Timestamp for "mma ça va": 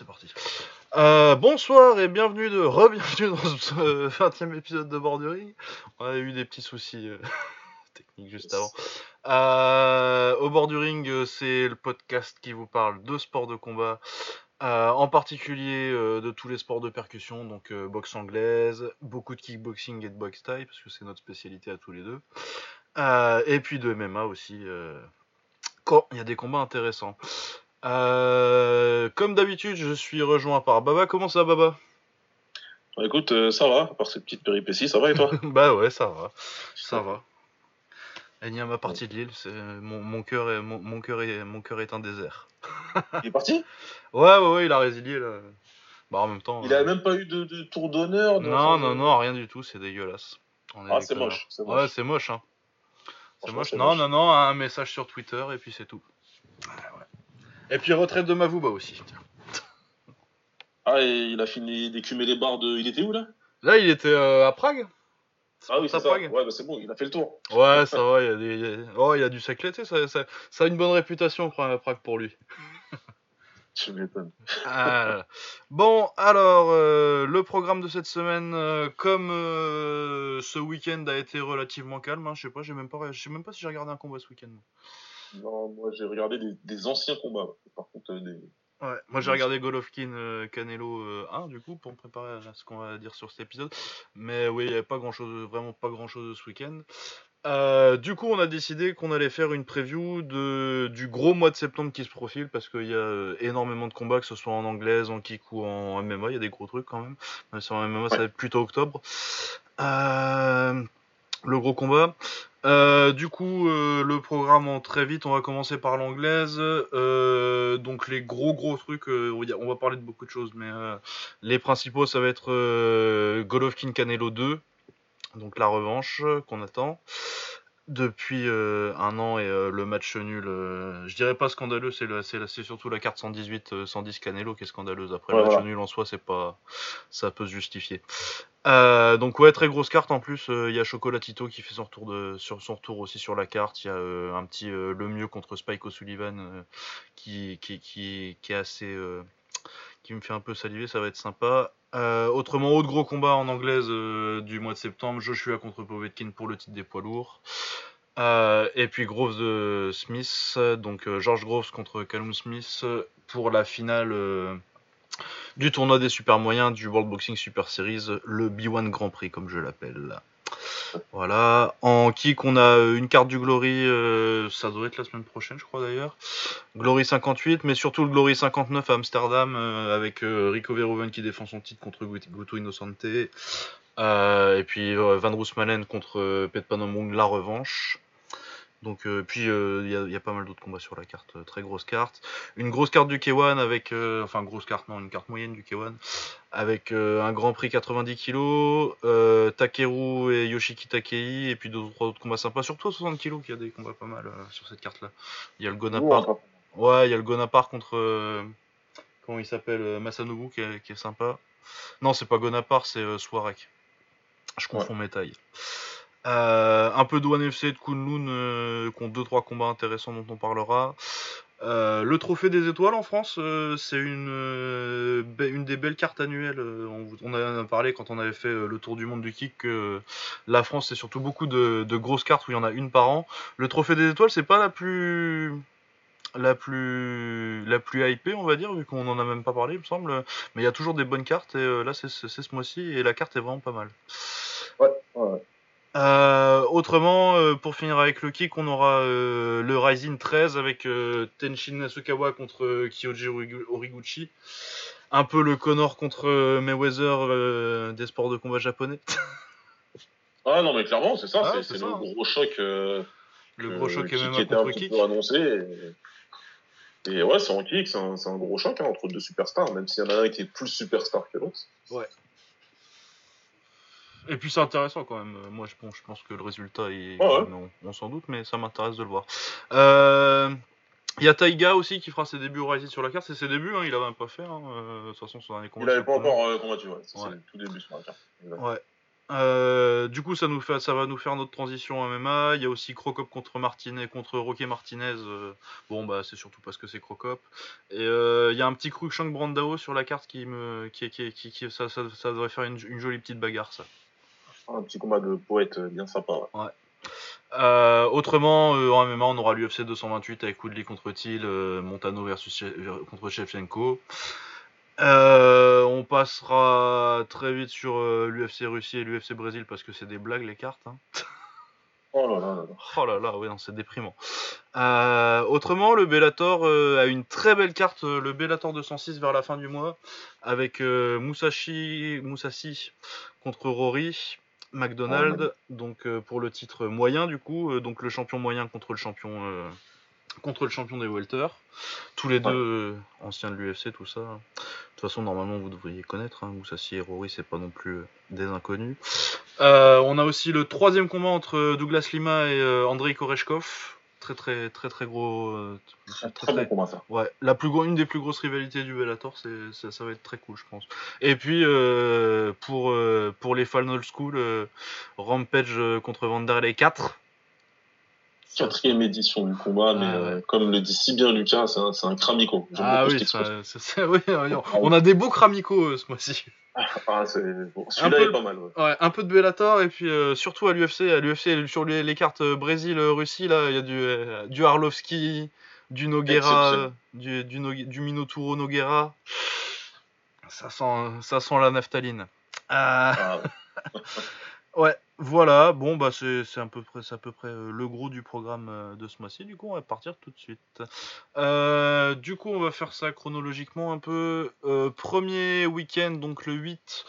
107.88-108.24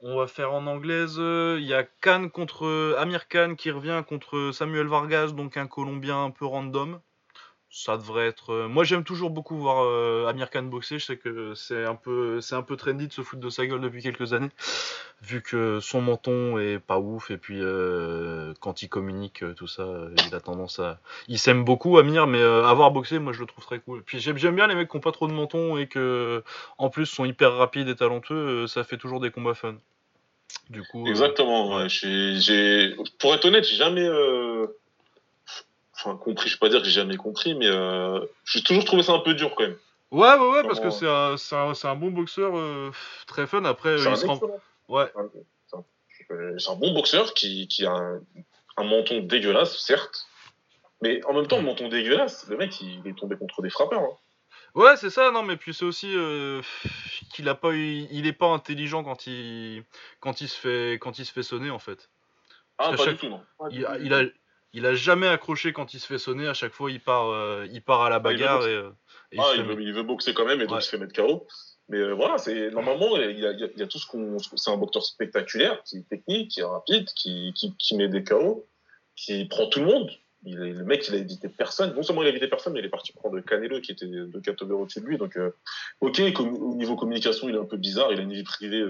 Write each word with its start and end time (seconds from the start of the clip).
On 0.00 0.16
va 0.16 0.26
faire 0.26 0.54
en 0.54 0.66
anglaise. 0.66 1.16
Il 1.18 1.64
y 1.66 1.74
a 1.74 1.84
Khan 1.84 2.30
contre 2.30 2.96
Amir 2.98 3.28
Khan 3.28 3.56
qui 3.56 3.70
revient 3.70 4.02
contre 4.08 4.50
Samuel 4.54 4.86
Vargas, 4.86 5.28
donc 5.28 5.58
un 5.58 5.66
Colombien 5.66 6.24
un 6.24 6.30
peu 6.30 6.46
random 6.46 7.00
ça 7.74 7.96
devrait 7.96 8.28
être. 8.28 8.50
Euh, 8.52 8.68
moi, 8.68 8.84
j'aime 8.84 9.02
toujours 9.02 9.30
beaucoup 9.30 9.56
voir 9.56 9.82
euh, 9.82 10.26
Amir 10.28 10.48
Khan 10.48 10.62
boxer. 10.62 11.00
Je 11.00 11.06
sais 11.06 11.16
que 11.16 11.54
c'est 11.54 11.84
un 11.84 11.96
peu, 11.96 12.40
c'est 12.40 12.54
un 12.54 12.62
peu 12.62 12.76
trendy 12.76 13.08
de 13.08 13.12
se 13.12 13.22
foutre 13.22 13.42
de 13.42 13.50
sa 13.50 13.66
gueule 13.66 13.80
depuis 13.80 14.00
quelques 14.00 14.32
années, 14.32 14.50
vu 15.22 15.42
que 15.42 15.80
son 15.80 16.00
menton 16.00 16.60
est 16.60 16.78
pas 16.78 17.00
ouf 17.00 17.32
et 17.32 17.36
puis 17.36 17.58
euh, 17.60 18.54
quand 18.60 18.82
il 18.82 18.88
communique, 18.88 19.42
tout 19.56 19.66
ça, 19.66 19.88
il 20.28 20.34
a 20.36 20.40
tendance 20.40 20.78
à, 20.78 21.00
il 21.26 21.38
s'aime 21.38 21.64
beaucoup 21.64 21.98
Amir, 21.98 22.28
mais 22.28 22.40
avoir 22.40 22.92
boxé, 22.92 23.18
moi, 23.18 23.32
je 23.32 23.40
le 23.40 23.46
trouve 23.46 23.64
très 23.64 23.80
cool. 23.80 24.04
Puis 24.04 24.20
j'aime, 24.20 24.36
bien 24.36 24.68
les 24.68 24.76
mecs 24.76 24.88
qui 24.88 24.96
ont 24.96 25.00
pas 25.00 25.12
trop 25.12 25.26
de 25.26 25.32
menton 25.32 25.76
et 25.76 25.88
que, 25.88 26.44
en 26.78 26.90
plus, 26.90 27.06
sont 27.06 27.24
hyper 27.24 27.54
rapides 27.54 27.88
et 27.88 27.96
talentueux. 27.96 28.68
ça 28.68 28.84
fait 28.84 28.98
toujours 28.98 29.18
des 29.18 29.32
combats 29.32 29.54
fun. 29.54 29.74
Du 30.70 30.82
coup. 30.84 31.08
Exactement. 31.08 31.76
Ouais. 31.76 31.88
J'ai, 31.88 32.94
pour 33.18 33.34
être 33.34 33.44
honnête, 33.44 33.64
j'ai 33.64 33.76
jamais 33.76 34.08
enfin 36.04 36.16
compris, 36.16 36.48
je 36.48 36.54
vais 36.54 36.58
pas 36.58 36.68
dire 36.68 36.80
que 36.80 36.86
j'ai 36.86 36.92
jamais 36.92 37.16
compris, 37.16 37.54
mais 37.54 37.66
euh, 37.66 38.20
j'ai 38.44 38.62
toujours 38.62 38.84
trouvé 38.84 39.02
ça 39.02 39.12
un 39.12 39.20
peu 39.20 39.34
dur 39.34 39.54
quand 39.56 39.64
même. 39.64 39.76
Ouais, 40.10 40.34
ouais, 40.34 40.50
ouais, 40.50 40.62
parce 40.62 40.80
que 40.80 40.90
c'est 40.90 41.08
un, 41.08 41.34
un, 41.34 41.72
un, 41.72 41.94
bon 41.96 42.10
boxeur 42.10 42.56
euh, 42.56 42.90
très 43.26 43.46
fun. 43.46 43.64
Après, 43.64 43.94
il 43.96 44.16
se 44.16 44.26
rend... 44.26 44.40
Ouais. 44.88 45.10
C'est 46.58 46.70
un 46.70 46.76
bon 46.76 46.92
boxeur 46.92 47.34
qui, 47.34 47.68
qui 47.68 47.84
a 47.84 47.92
un, 47.92 48.20
un, 48.76 48.84
menton 48.84 49.20
dégueulasse, 49.20 49.76
certes, 49.78 50.26
mais 51.02 51.24
en 51.24 51.34
même 51.34 51.46
temps, 51.46 51.56
le 51.56 51.64
menton 51.64 51.88
dégueulasse, 51.88 52.46
le 52.48 52.56
mec, 52.56 52.80
il 52.80 53.06
est 53.06 53.18
tombé 53.18 53.36
contre 53.36 53.60
des 53.62 53.70
frappeurs. 53.70 54.02
Hein. 54.02 54.16
Ouais, 54.74 54.96
c'est 54.96 55.10
ça, 55.10 55.30
non, 55.30 55.42
mais 55.42 55.56
puis 55.56 55.74
c'est 55.74 55.84
aussi 55.84 56.12
euh, 56.16 56.60
qu'il 57.32 57.48
a 57.48 57.54
pas 57.54 57.72
eu, 57.72 58.06
il 58.10 58.26
est 58.26 58.32
pas 58.32 58.48
intelligent 58.48 59.04
quand 59.04 59.26
il, 59.26 59.84
quand 60.20 60.40
il 60.40 60.48
se 60.48 60.58
fait, 60.58 60.98
quand 61.00 61.18
il 61.18 61.24
se 61.24 61.32
fait 61.32 61.42
sonner 61.44 61.70
en 61.70 61.78
fait. 61.78 62.10
ah, 62.78 62.92
pas 62.96 63.06
du 63.06 63.16
tout, 63.16 63.28
non. 63.28 63.40
il, 63.70 63.86
il, 64.00 64.14
a, 64.14 64.22
il 64.74 64.86
a 64.86 64.94
jamais 64.94 65.28
accroché 65.28 65.72
quand 65.72 65.94
il 65.94 66.00
se 66.00 66.06
fait 66.06 66.18
sonner. 66.18 66.48
À 66.48 66.54
chaque 66.54 66.72
fois, 66.72 66.90
il 66.90 67.00
part, 67.00 67.28
euh, 67.28 67.66
il 67.72 67.80
part 67.80 68.02
à 68.02 68.10
la 68.10 68.16
ah, 68.16 68.20
bagarre. 68.20 68.62
Euh, 68.62 68.90
et, 69.30 69.38
ah, 69.38 69.52
il, 69.54 69.62
veut, 69.62 69.80
il, 69.80 69.92
veut, 69.94 70.02
boxer 70.02 70.34
quand 70.34 70.44
même 70.44 70.60
et 70.60 70.66
donc 70.66 70.80
il 70.80 70.82
se 70.82 70.90
fait 70.90 70.98
mettre 70.98 71.14
KO. 71.14 71.46
Mais 71.88 71.98
euh, 71.98 72.12
voilà, 72.12 72.38
c'est 72.38 72.70
normalement 72.70 73.16
il 73.16 73.38
y, 73.38 73.46
a, 73.46 73.52
il 73.52 73.78
y 73.78 73.82
a 73.82 73.86
tout 73.86 73.98
ce 73.98 74.06
qu'on. 74.06 74.36
C'est 74.38 74.70
un 74.70 74.76
boxeur 74.76 75.04
spectaculaire, 75.04 75.82
qui 75.84 75.98
est 75.98 76.08
technique, 76.08 76.50
qui 76.50 76.60
est 76.60 76.64
rapide, 76.64 77.06
qui, 77.14 77.52
qui, 77.54 77.74
qui 77.76 77.96
met 77.96 78.08
des 78.08 78.24
KO, 78.24 78.66
qui 79.16 79.44
prend 79.44 79.68
tout 79.68 79.78
le 79.78 79.86
monde. 79.86 80.10
Il 80.42 80.60
est, 80.60 80.72
le 80.72 80.84
mec, 80.84 81.06
il 81.08 81.14
a 81.14 81.18
évité 81.18 81.48
personne. 81.48 81.94
Non 81.94 82.02
seulement 82.02 82.22
il 82.22 82.26
a 82.26 82.30
évité 82.30 82.48
personne, 82.48 82.72
mais 82.72 82.80
il 82.80 82.84
est 82.84 82.90
parti 82.90 83.12
prendre 83.12 83.38
Canelo, 83.40 83.80
qui 83.80 83.92
était 83.92 84.06
de 84.06 84.40
catégorie 84.40 84.82
au-dessus 84.82 85.00
de 85.00 85.06
lui. 85.06 85.18
Donc, 85.18 85.38
ok, 86.00 86.20
au 86.40 86.74
niveau 86.74 86.96
communication, 86.96 87.48
il 87.48 87.54
est 87.54 87.58
un 87.58 87.64
peu 87.64 87.76
bizarre. 87.76 88.12
Il 88.12 88.18
a 88.18 88.22
une 88.22 88.32
vie 88.32 88.42
privée 88.42 88.84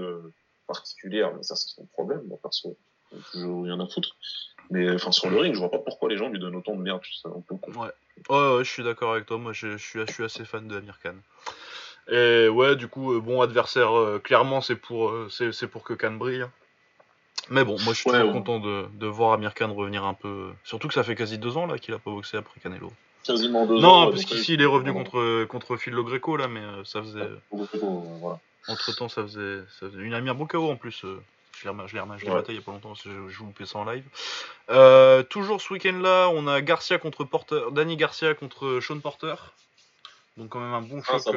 particulière, 0.66 1.32
mais 1.36 1.42
ça, 1.42 1.54
c'est 1.54 1.68
son 1.68 1.84
problème. 1.86 2.22
Moi, 2.26 2.38
perso, 2.42 2.76
toujours 3.32 3.64
rien 3.64 3.78
à 3.78 3.86
foutre. 3.86 4.16
Mais 4.70 4.90
enfin, 4.90 5.12
sur 5.12 5.30
le 5.30 5.38
ring, 5.38 5.54
je 5.54 5.60
vois 5.60 5.70
pas 5.70 5.78
pourquoi 5.78 6.08
les 6.08 6.16
gens 6.16 6.28
lui 6.28 6.38
donnent 6.38 6.56
autant 6.56 6.74
de 6.74 6.82
merde. 6.82 7.00
C'est 7.22 7.28
un 7.28 7.42
peu 7.46 7.56
con. 7.56 7.72
Ouais. 7.72 7.88
ouais, 8.30 8.56
ouais, 8.56 8.64
je 8.64 8.70
suis 8.70 8.82
d'accord 8.82 9.12
avec 9.12 9.26
toi. 9.26 9.38
Moi, 9.38 9.52
je, 9.52 9.76
suis, 9.76 10.00
je 10.06 10.12
suis 10.12 10.24
assez 10.24 10.44
fan 10.44 10.66
de 10.66 10.76
Amir 10.76 10.98
Khan. 11.02 11.14
Et 12.10 12.48
ouais, 12.48 12.76
du 12.76 12.88
coup, 12.88 13.14
euh, 13.14 13.20
bon 13.20 13.40
adversaire, 13.40 13.96
euh, 13.96 14.18
clairement, 14.18 14.60
c'est 14.60 14.76
pour, 14.76 15.10
euh, 15.10 15.28
c'est 15.30 15.68
pour 15.68 15.82
que 15.84 15.94
Khan 15.94 16.12
brille. 16.12 16.46
Mais 17.50 17.64
bon, 17.64 17.76
moi, 17.84 17.92
je 17.92 18.00
suis 18.00 18.10
très 18.10 18.30
content 18.30 18.58
de, 18.58 18.86
de, 18.94 19.06
voir 19.06 19.32
Amir 19.32 19.54
Khan 19.54 19.72
revenir 19.72 20.04
un 20.04 20.14
peu. 20.14 20.50
Surtout 20.64 20.88
que 20.88 20.94
ça 20.94 21.02
fait 21.02 21.14
quasi 21.14 21.38
deux 21.38 21.56
ans 21.56 21.66
là 21.66 21.78
qu'il 21.78 21.92
a 21.94 21.98
pas 21.98 22.10
boxé 22.10 22.36
après 22.36 22.60
Canelo. 22.60 22.92
Quasiment 23.22 23.66
deux 23.66 23.78
non, 23.78 23.88
ans. 23.88 24.04
Non, 24.06 24.10
parce 24.10 24.24
qu'ici, 24.24 24.54
il 24.54 24.62
est 24.62 24.66
revenu 24.66 24.92
contre, 24.92 25.44
contre 25.44 25.76
Phil 25.76 25.94
Greco 25.94 26.36
là, 26.36 26.48
mais 26.48 26.62
ça 26.84 27.02
faisait. 27.02 27.28
voilà. 27.50 28.38
Entre 28.66 28.96
temps, 28.96 29.10
ça 29.10 29.22
faisait, 29.22 29.60
ça 29.78 29.90
faisait. 29.90 30.06
Il 30.06 30.14
a 30.14 30.20
mis 30.22 30.30
un 30.30 30.34
bon 30.34 30.46
KO 30.46 30.70
en 30.70 30.76
plus. 30.76 31.04
Je 31.58 31.64
l'ai 31.64 31.70
l'ai 31.94 32.00
ouais. 32.00 32.42
il 32.48 32.54
y 32.54 32.58
a 32.58 32.60
pas 32.60 32.72
longtemps, 32.72 32.94
je, 32.94 33.10
je 33.28 33.38
vous 33.38 33.52
ça 33.66 33.78
en 33.78 33.84
live. 33.84 34.04
Euh, 34.70 35.22
toujours 35.22 35.60
ce 35.60 35.72
week-end-là, 35.72 36.28
on 36.28 36.46
a 36.46 36.60
Garcia 36.60 36.98
contre 36.98 37.24
Porter, 37.24 37.60
Danny 37.72 37.96
Garcia 37.96 38.34
contre 38.34 38.80
Sean 38.80 38.98
Porter. 39.00 39.34
Donc 40.36 40.50
quand 40.50 40.60
même 40.60 40.72
un 40.72 40.82
bon 40.82 41.00
ah, 41.08 41.18
choc. 41.18 41.34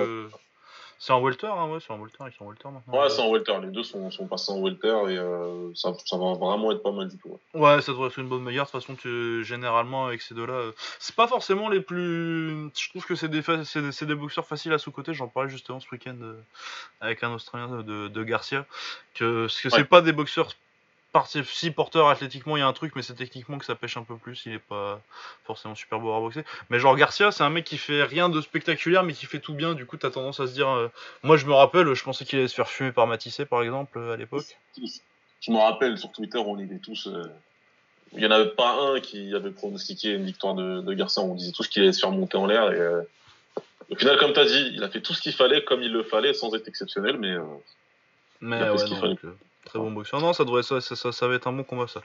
C'est 0.99 1.13
en 1.13 1.21
welter, 1.21 1.47
hein, 1.47 1.67
ouais, 1.67 1.79
c'est 1.79 1.91
en 1.91 1.99
welter, 1.99 2.17
ils 2.25 2.33
sont 2.33 2.45
en 2.45 2.47
welter 2.47 2.69
maintenant. 2.69 2.99
Ouais, 2.99 3.09
c'est 3.09 3.21
en 3.21 3.31
welter, 3.31 3.53
les 3.61 3.67
deux 3.67 3.83
sont, 3.83 4.09
sont 4.09 4.27
passés 4.27 4.51
en 4.51 4.59
welter 4.59 4.87
et 5.09 5.17
euh, 5.17 5.69
ça, 5.75 5.93
ça, 6.05 6.17
va 6.17 6.33
vraiment 6.33 6.71
être 6.71 6.81
pas 6.81 6.91
mal 6.91 7.07
du 7.07 7.17
tout. 7.17 7.37
Ouais, 7.53 7.61
ouais 7.61 7.81
ça 7.81 7.91
devrait 7.91 8.07
être 8.07 8.17
une 8.17 8.27
bonne 8.27 8.41
meilleure. 8.41 8.65
De 8.65 8.71
toute 8.71 8.81
façon, 8.81 8.95
tu, 8.95 9.43
généralement, 9.43 10.07
avec 10.07 10.21
ces 10.21 10.33
deux-là, 10.33 10.53
euh, 10.53 10.71
c'est 10.99 11.15
pas 11.15 11.27
forcément 11.27 11.69
les 11.69 11.81
plus. 11.81 12.69
Je 12.75 12.89
trouve 12.89 13.05
que 13.05 13.15
c'est 13.15 13.27
des, 13.27 13.41
des, 13.41 14.05
des, 14.05 14.15
boxeurs 14.15 14.47
faciles 14.47 14.73
à 14.73 14.79
sous-côté. 14.79 15.13
J'en 15.13 15.27
parlais 15.27 15.49
justement 15.49 15.79
ce 15.79 15.87
week-end 15.91 16.17
euh, 16.21 16.33
avec 16.99 17.23
un 17.23 17.31
Australien 17.31 17.83
de, 17.83 18.07
de 18.07 18.23
Garcia. 18.23 18.65
Que, 19.13 19.47
que 19.61 19.69
c'est 19.69 19.85
pas 19.85 20.01
des 20.01 20.13
boxeurs 20.13 20.49
si 21.25 21.71
porteur 21.71 22.09
athlétiquement 22.09 22.57
il 22.57 22.59
y 22.59 22.63
a 22.63 22.67
un 22.67 22.73
truc 22.73 22.93
mais 22.95 23.01
c'est 23.01 23.15
techniquement 23.15 23.57
que 23.57 23.65
ça 23.65 23.75
pêche 23.75 23.97
un 23.97 24.03
peu 24.03 24.15
plus. 24.15 24.45
Il 24.45 24.53
est 24.53 24.59
pas 24.59 25.01
forcément 25.45 25.73
super 25.73 25.99
beau 25.99 26.13
à 26.13 26.19
boxer 26.19 26.43
mais 26.69 26.79
genre 26.79 26.95
Garcia 26.95 27.31
c'est 27.31 27.43
un 27.43 27.49
mec 27.49 27.65
qui 27.65 27.77
fait 27.77 28.03
rien 28.03 28.29
de 28.29 28.39
spectaculaire 28.41 29.03
mais 29.03 29.13
qui 29.13 29.25
fait 29.25 29.39
tout 29.39 29.53
bien. 29.53 29.73
Du 29.73 29.85
coup 29.85 29.97
t'as 29.97 30.11
tendance 30.11 30.39
à 30.39 30.47
se 30.47 30.53
dire 30.53 30.69
euh, 30.69 30.89
moi 31.23 31.37
je 31.37 31.45
me 31.45 31.53
rappelle 31.53 31.93
je 31.93 32.03
pensais 32.03 32.25
qu'il 32.25 32.39
allait 32.39 32.47
se 32.47 32.55
faire 32.55 32.69
fumer 32.69 32.91
par 32.91 33.07
Matissé 33.07 33.45
par 33.45 33.63
exemple 33.63 33.97
euh, 33.97 34.13
à 34.13 34.17
l'époque. 34.17 34.57
Je 35.39 35.51
me 35.51 35.57
rappelle 35.57 35.97
sur 35.97 36.11
Twitter 36.11 36.37
on 36.37 36.59
était 36.59 36.79
tous 36.79 37.07
euh, 37.07 37.23
il 38.13 38.21
y 38.21 38.27
en 38.27 38.31
avait 38.31 38.51
pas 38.51 38.79
un 38.79 38.99
qui 38.99 39.33
avait 39.33 39.51
pronostiqué 39.51 40.11
une 40.13 40.25
victoire 40.25 40.55
de, 40.55 40.93
Garcia. 40.93 41.21
On 41.23 41.35
disait 41.35 41.51
tous 41.51 41.67
qu'il 41.67 41.81
allait 41.81 41.91
se 41.91 41.99
faire 41.99 42.11
monter 42.11 42.37
en 42.37 42.45
l'air 42.45 42.71
et 42.71 43.03
au 43.89 43.95
final 43.95 44.17
comme 44.17 44.33
t'as 44.33 44.45
dit 44.45 44.71
il 44.73 44.83
a 44.83 44.89
fait 44.89 45.01
tout 45.01 45.13
ce 45.13 45.21
qu'il 45.21 45.33
fallait 45.33 45.63
comme 45.63 45.81
il 45.81 45.91
le 45.91 46.03
fallait 46.03 46.33
sans 46.33 46.53
être 46.53 46.67
exceptionnel 46.67 47.17
mais 47.17 47.35
mais 48.41 48.69
ouais, 48.69 49.15
Très 49.67 49.79
bon 49.79 49.91
boxeur. 49.91 50.21
Non, 50.21 50.31
ça 50.31 50.45
devrait 50.45 50.63
ça, 50.63 50.79
ça, 50.79 51.11
ça, 51.11 51.27
va 51.27 51.35
être 51.35 51.47
un 51.47 51.51
bon 51.51 51.63
combat 51.63 51.87
ça. 51.87 52.01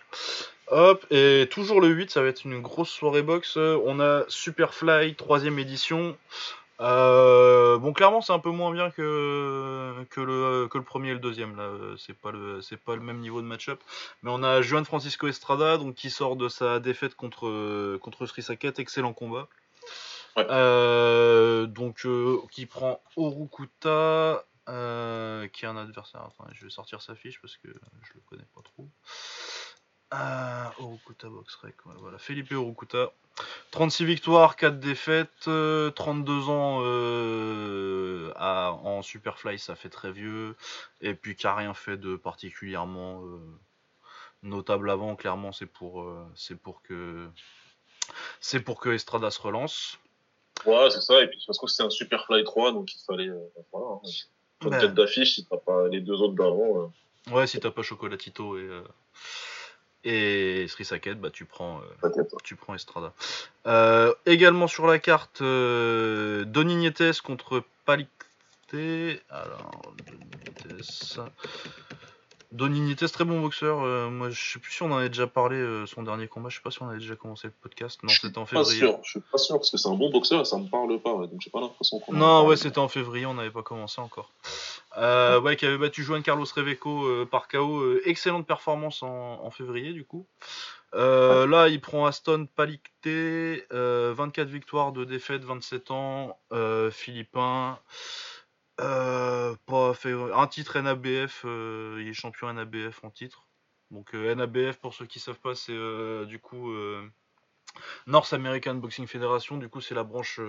Hop, 0.69 1.07
et 1.11 1.49
toujours 1.51 1.81
le 1.81 1.89
8, 1.89 2.11
ça 2.11 2.23
va 2.23 2.29
être 2.29 2.45
une 2.45 2.61
grosse 2.61 2.91
soirée 2.91 3.23
boxe. 3.23 3.57
On 3.57 4.01
a 4.01 4.25
Superfly, 4.29 5.15
troisième 5.15 5.59
édition. 5.59 6.17
Euh, 6.81 7.79
bon, 7.79 7.93
clairement, 7.93 8.21
c'est 8.21 8.33
un 8.33 8.41
peu 8.41 8.51
moins 8.51 8.73
bien 8.73 8.91
que, 8.91 9.95
que, 10.11 10.21
le, 10.21 10.67
que 10.69 10.79
le 10.79 10.85
premier 10.85 11.11
et 11.11 11.13
le 11.13 11.21
deuxième. 11.21 11.57
Là, 11.57 11.71
c'est 11.99 12.17
pas 12.17 12.33
le, 12.33 12.61
c'est 12.61 12.77
pas 12.77 12.97
le 12.97 13.03
même 13.03 13.19
niveau 13.19 13.41
de 13.41 13.47
match-up. 13.47 13.81
Mais 14.23 14.31
on 14.33 14.43
a 14.43 14.61
Juan 14.63 14.85
Francisco 14.85 15.29
Estrada, 15.29 15.77
donc 15.77 15.95
qui 15.95 16.11
sort 16.11 16.35
de 16.35 16.49
sa 16.49 16.81
défaite 16.81 17.15
contre 17.15 17.97
contre 17.99 18.27
Saket, 18.27 18.81
excellent 18.81 19.13
combat. 19.13 19.47
Euh, 20.39 21.67
donc 21.67 22.07
euh, 22.07 22.39
qui 22.51 22.67
prend 22.67 23.03
Orukuta, 23.17 24.45
qui 24.67 25.65
est 25.65 25.69
un 25.69 25.77
adversaire. 25.77 26.23
Attends, 26.23 26.47
je 26.53 26.65
vais 26.65 26.71
sortir 26.71 27.03
sa 27.03 27.15
fiche 27.15 27.41
parce 27.41 27.57
que 27.57 27.69
je 27.69 28.15
le 28.15 28.21
connais 28.29 28.47
pas 28.55 28.63
trop. 28.63 28.89
Euh, 30.15 30.69
voilà. 31.99 32.19
Felipe 32.19 32.53
Orukuta. 32.53 33.13
36 33.71 34.05
victoires, 34.05 34.57
4 34.57 34.79
défaites, 34.79 35.31
32 35.41 35.49
euh, 35.49 36.43
ans 36.49 36.81
euh, 36.83 38.31
en 38.37 39.01
Superfly, 39.01 39.59
ça 39.59 39.75
fait 39.75 39.89
très 39.89 40.13
vieux. 40.13 40.55
Et 41.01 41.15
puis 41.15 41.35
qui 41.35 41.47
a 41.47 41.55
rien 41.55 41.73
fait 41.73 41.97
de 41.97 42.17
particulièrement 42.17 43.23
notable 44.43 44.91
avant. 44.91 45.17
Clairement, 45.17 45.53
c'est 45.53 45.67
pour, 45.67 46.07
pour 46.63 46.83
que 46.83 47.29
c'est 48.41 48.61
pour 48.61 48.81
que 48.81 48.91
Estrada 48.91 49.31
se 49.31 49.41
relance. 49.41 49.99
Ouais, 50.67 50.91
c'est 50.91 51.01
ça. 51.01 51.23
Et 51.23 51.29
puis 51.29 51.43
parce 51.47 51.59
que 51.59 51.67
c'est 51.69 51.83
un 51.83 51.91
Superfly 51.91 52.45
3, 52.45 52.73
donc 52.73 52.95
il 52.95 53.03
fallait. 53.07 53.31
voilà, 53.73 53.99
hein. 54.67 54.71
Comme 54.71 54.81
tête 54.81 54.95
d'affiche, 54.95 55.35
si 55.35 55.45
t'as 55.45 55.57
pas 55.57 55.89
les 55.89 56.01
deux 56.01 56.21
autres 56.21 56.35
d'avant. 56.35 56.93
Ouais, 57.31 57.47
si 57.47 57.61
t'as 57.61 57.71
pas 57.71 57.83
Chocolatito 57.83 58.59
et. 58.59 58.69
Et 60.05 60.67
Sri 60.69 60.85
Saket, 60.85 61.21
bah, 61.21 61.31
tu, 61.31 61.45
prends, 61.45 61.81
euh, 62.05 62.25
tu 62.43 62.57
prends 62.57 62.75
Estrada. 62.75 63.13
Euh, 63.69 64.13
également 64.27 64.67
sur 64.67 64.87
la 64.89 64.99
carte, 64.99 65.43
euh, 65.43 66.45
contre 67.23 67.63
Palicte. 67.85 68.11
Alors, 69.29 69.83
Nietes. 72.53 72.59
Doninites, 72.59 73.13
très 73.13 73.25
bon 73.25 73.41
boxeur. 73.41 73.83
Euh, 73.83 74.11
moi, 74.11 74.31
je 74.31 74.53
sais 74.53 74.59
plus 74.59 74.73
si 74.73 74.83
on 74.83 74.93
en 74.93 74.99
avait 74.99 75.09
déjà 75.09 75.27
parlé 75.27 75.57
euh, 75.57 75.87
son 75.87 76.03
dernier 76.03 76.29
combat. 76.29 76.49
Je 76.49 76.57
sais 76.57 76.63
pas 76.63 76.71
si 76.71 76.83
on 76.83 76.89
avait 76.89 76.99
déjà 76.99 77.17
commencé 77.17 77.49
le 77.49 77.55
podcast. 77.61 78.03
Non, 78.03 78.11
c'était 78.11 78.39
en 78.39 78.47
février. 78.47 78.79
Sûr. 78.79 78.99
Je 79.03 79.11
suis 79.11 79.21
pas 79.21 79.39
sûr 79.39 79.57
parce 79.57 79.71
que 79.71 79.77
c'est 79.77 79.89
un 79.89 79.95
bon 79.95 80.11
boxeur. 80.11 80.47
Ça 80.47 80.59
me 80.59 80.69
parle 80.69 80.99
pas. 81.01 81.13
Donc 81.13 81.41
j'ai 81.41 81.51
pas 81.51 81.61
l'impression 81.61 81.99
qu'on. 82.01 82.13
Non, 82.13 82.47
ouais, 82.47 82.57
c'était 82.57 82.79
en 82.79 82.89
février. 82.89 83.27
On 83.27 83.35
n'avait 83.35 83.51
pas 83.51 83.63
commencé 83.63 84.01
encore. 84.01 84.31
Euh, 84.99 85.41
ouais, 85.41 85.57
qui 85.57 85.67
avait 85.67 85.79
battu 85.79 86.03
Juan 86.03 86.23
Carlos 86.23 86.47
Reveco 86.55 87.27
par 87.27 87.49
KO. 87.49 87.99
excellente 88.05 88.47
performance 88.47 89.03
en, 89.03 89.51
février 89.51 89.93
du 89.93 90.05
coup. 90.05 90.27
Là, 90.93 91.69
il 91.69 91.81
prend 91.81 92.07
Aston 92.07 92.47
Palicte, 92.55 92.91
24 93.07 94.49
victoires, 94.49 94.93
de 94.93 95.05
défaites, 95.05 95.45
27 95.45 95.91
ans, 95.91 96.39
philippin. 96.91 97.79
Euh, 98.81 99.55
pas 99.67 99.93
fait 99.95 100.13
un 100.13 100.47
titre 100.47 100.79
NABF, 100.81 101.43
euh, 101.45 101.99
il 102.01 102.09
est 102.09 102.15
champion 102.15 102.53
NABF 102.53 103.05
en 103.05 103.11
titre. 103.11 103.47
Donc 103.91 104.15
euh, 104.15 104.35
NABF 104.35 104.79
pour 104.79 104.95
ceux 104.95 105.07
qui 105.07 105.21
savent 105.21 105.39
pas, 105.39 105.55
c'est 105.55 105.77
du 106.27 106.39
coup 106.39 106.73
North 108.07 108.33
American 108.33 108.75
Boxing 108.77 109.07
Federation. 109.07 109.59
Du 109.59 109.69
coup, 109.69 109.81
c'est 109.81 109.95
la 109.95 110.05
branche, 110.05 110.41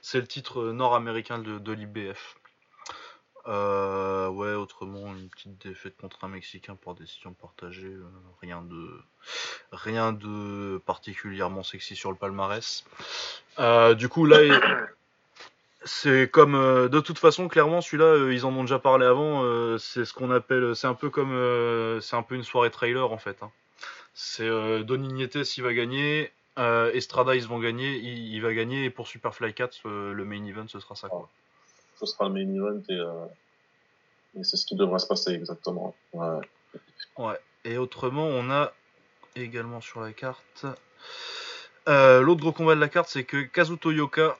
c'est 0.00 0.20
le 0.20 0.26
titre 0.26 0.70
nord-américain 0.70 1.38
de, 1.38 1.72
l'IBF. 1.72 2.36
ouais, 3.46 4.54
autrement, 4.54 5.12
une 5.14 5.28
petite 5.28 5.66
défaite 5.66 5.96
contre 5.96 6.22
un 6.24 6.28
Mexicain 6.28 6.76
pour 6.76 6.94
décision 6.94 7.34
partagée. 7.34 7.96
rien 8.40 8.62
de 8.62 9.00
rien 9.72 10.12
de 10.12 10.80
particulièrement 10.86 11.64
sexy 11.64 11.96
sur 11.96 12.12
le 12.12 12.16
palmarès. 12.16 12.84
du 13.96 14.08
coup, 14.08 14.26
là, 14.26 14.38
c'est 15.84 16.30
comme 16.30 16.54
euh, 16.54 16.88
de 16.88 17.00
toute 17.00 17.18
façon 17.18 17.48
clairement 17.48 17.80
celui-là 17.80 18.04
euh, 18.04 18.34
ils 18.34 18.46
en 18.46 18.54
ont 18.54 18.62
déjà 18.62 18.78
parlé 18.78 19.06
avant 19.06 19.42
euh, 19.42 19.78
c'est 19.78 20.04
ce 20.04 20.12
qu'on 20.12 20.30
appelle 20.30 20.76
c'est 20.76 20.86
un 20.86 20.94
peu 20.94 21.10
comme 21.10 21.32
c'est 22.00 22.16
un 22.16 22.22
peu 22.22 22.34
une 22.34 22.44
soirée 22.44 22.70
trailer 22.70 23.10
en 23.10 23.18
fait 23.18 23.42
hein. 23.42 23.50
c'est 24.14 24.48
Donny 24.84 25.12
Nietes 25.12 25.56
il 25.56 25.62
va 25.62 25.74
gagner 25.74 26.32
Estrada 26.56 27.34
ils 27.34 27.46
vont 27.46 27.58
gagner 27.58 27.96
il, 27.96 28.40
va 28.40 28.54
gagner 28.54 28.84
et 28.84 28.90
pour 28.90 29.06
Superfly 29.06 29.54
4 29.54 29.88
le 29.88 30.24
main 30.24 30.44
event 30.44 30.68
ce 30.68 30.80
sera 30.80 30.94
ça 30.94 31.08
quoi. 31.08 31.28
Ce 31.98 32.06
sera 32.06 32.28
le 32.28 32.34
main 32.34 32.54
event 32.54 32.82
et, 34.34 34.44
c'est 34.44 34.56
ce 34.56 34.64
qui 34.64 34.76
devrait 34.76 34.98
se 34.98 35.06
passer 35.06 35.32
exactement. 35.32 35.94
Ouais. 36.14 36.38
ouais. 37.18 37.38
Et 37.64 37.76
autrement 37.76 38.26
on 38.26 38.50
a 38.50 38.72
également 39.36 39.80
sur 39.80 40.00
la 40.00 40.12
carte 40.12 40.66
l'autre 41.86 42.40
gros 42.40 42.52
combat 42.52 42.74
de 42.74 42.80
la 42.80 42.88
carte 42.88 43.08
c'est 43.08 43.24
que 43.24 43.42
Kazuto 43.42 43.90
Yoka 43.90 44.38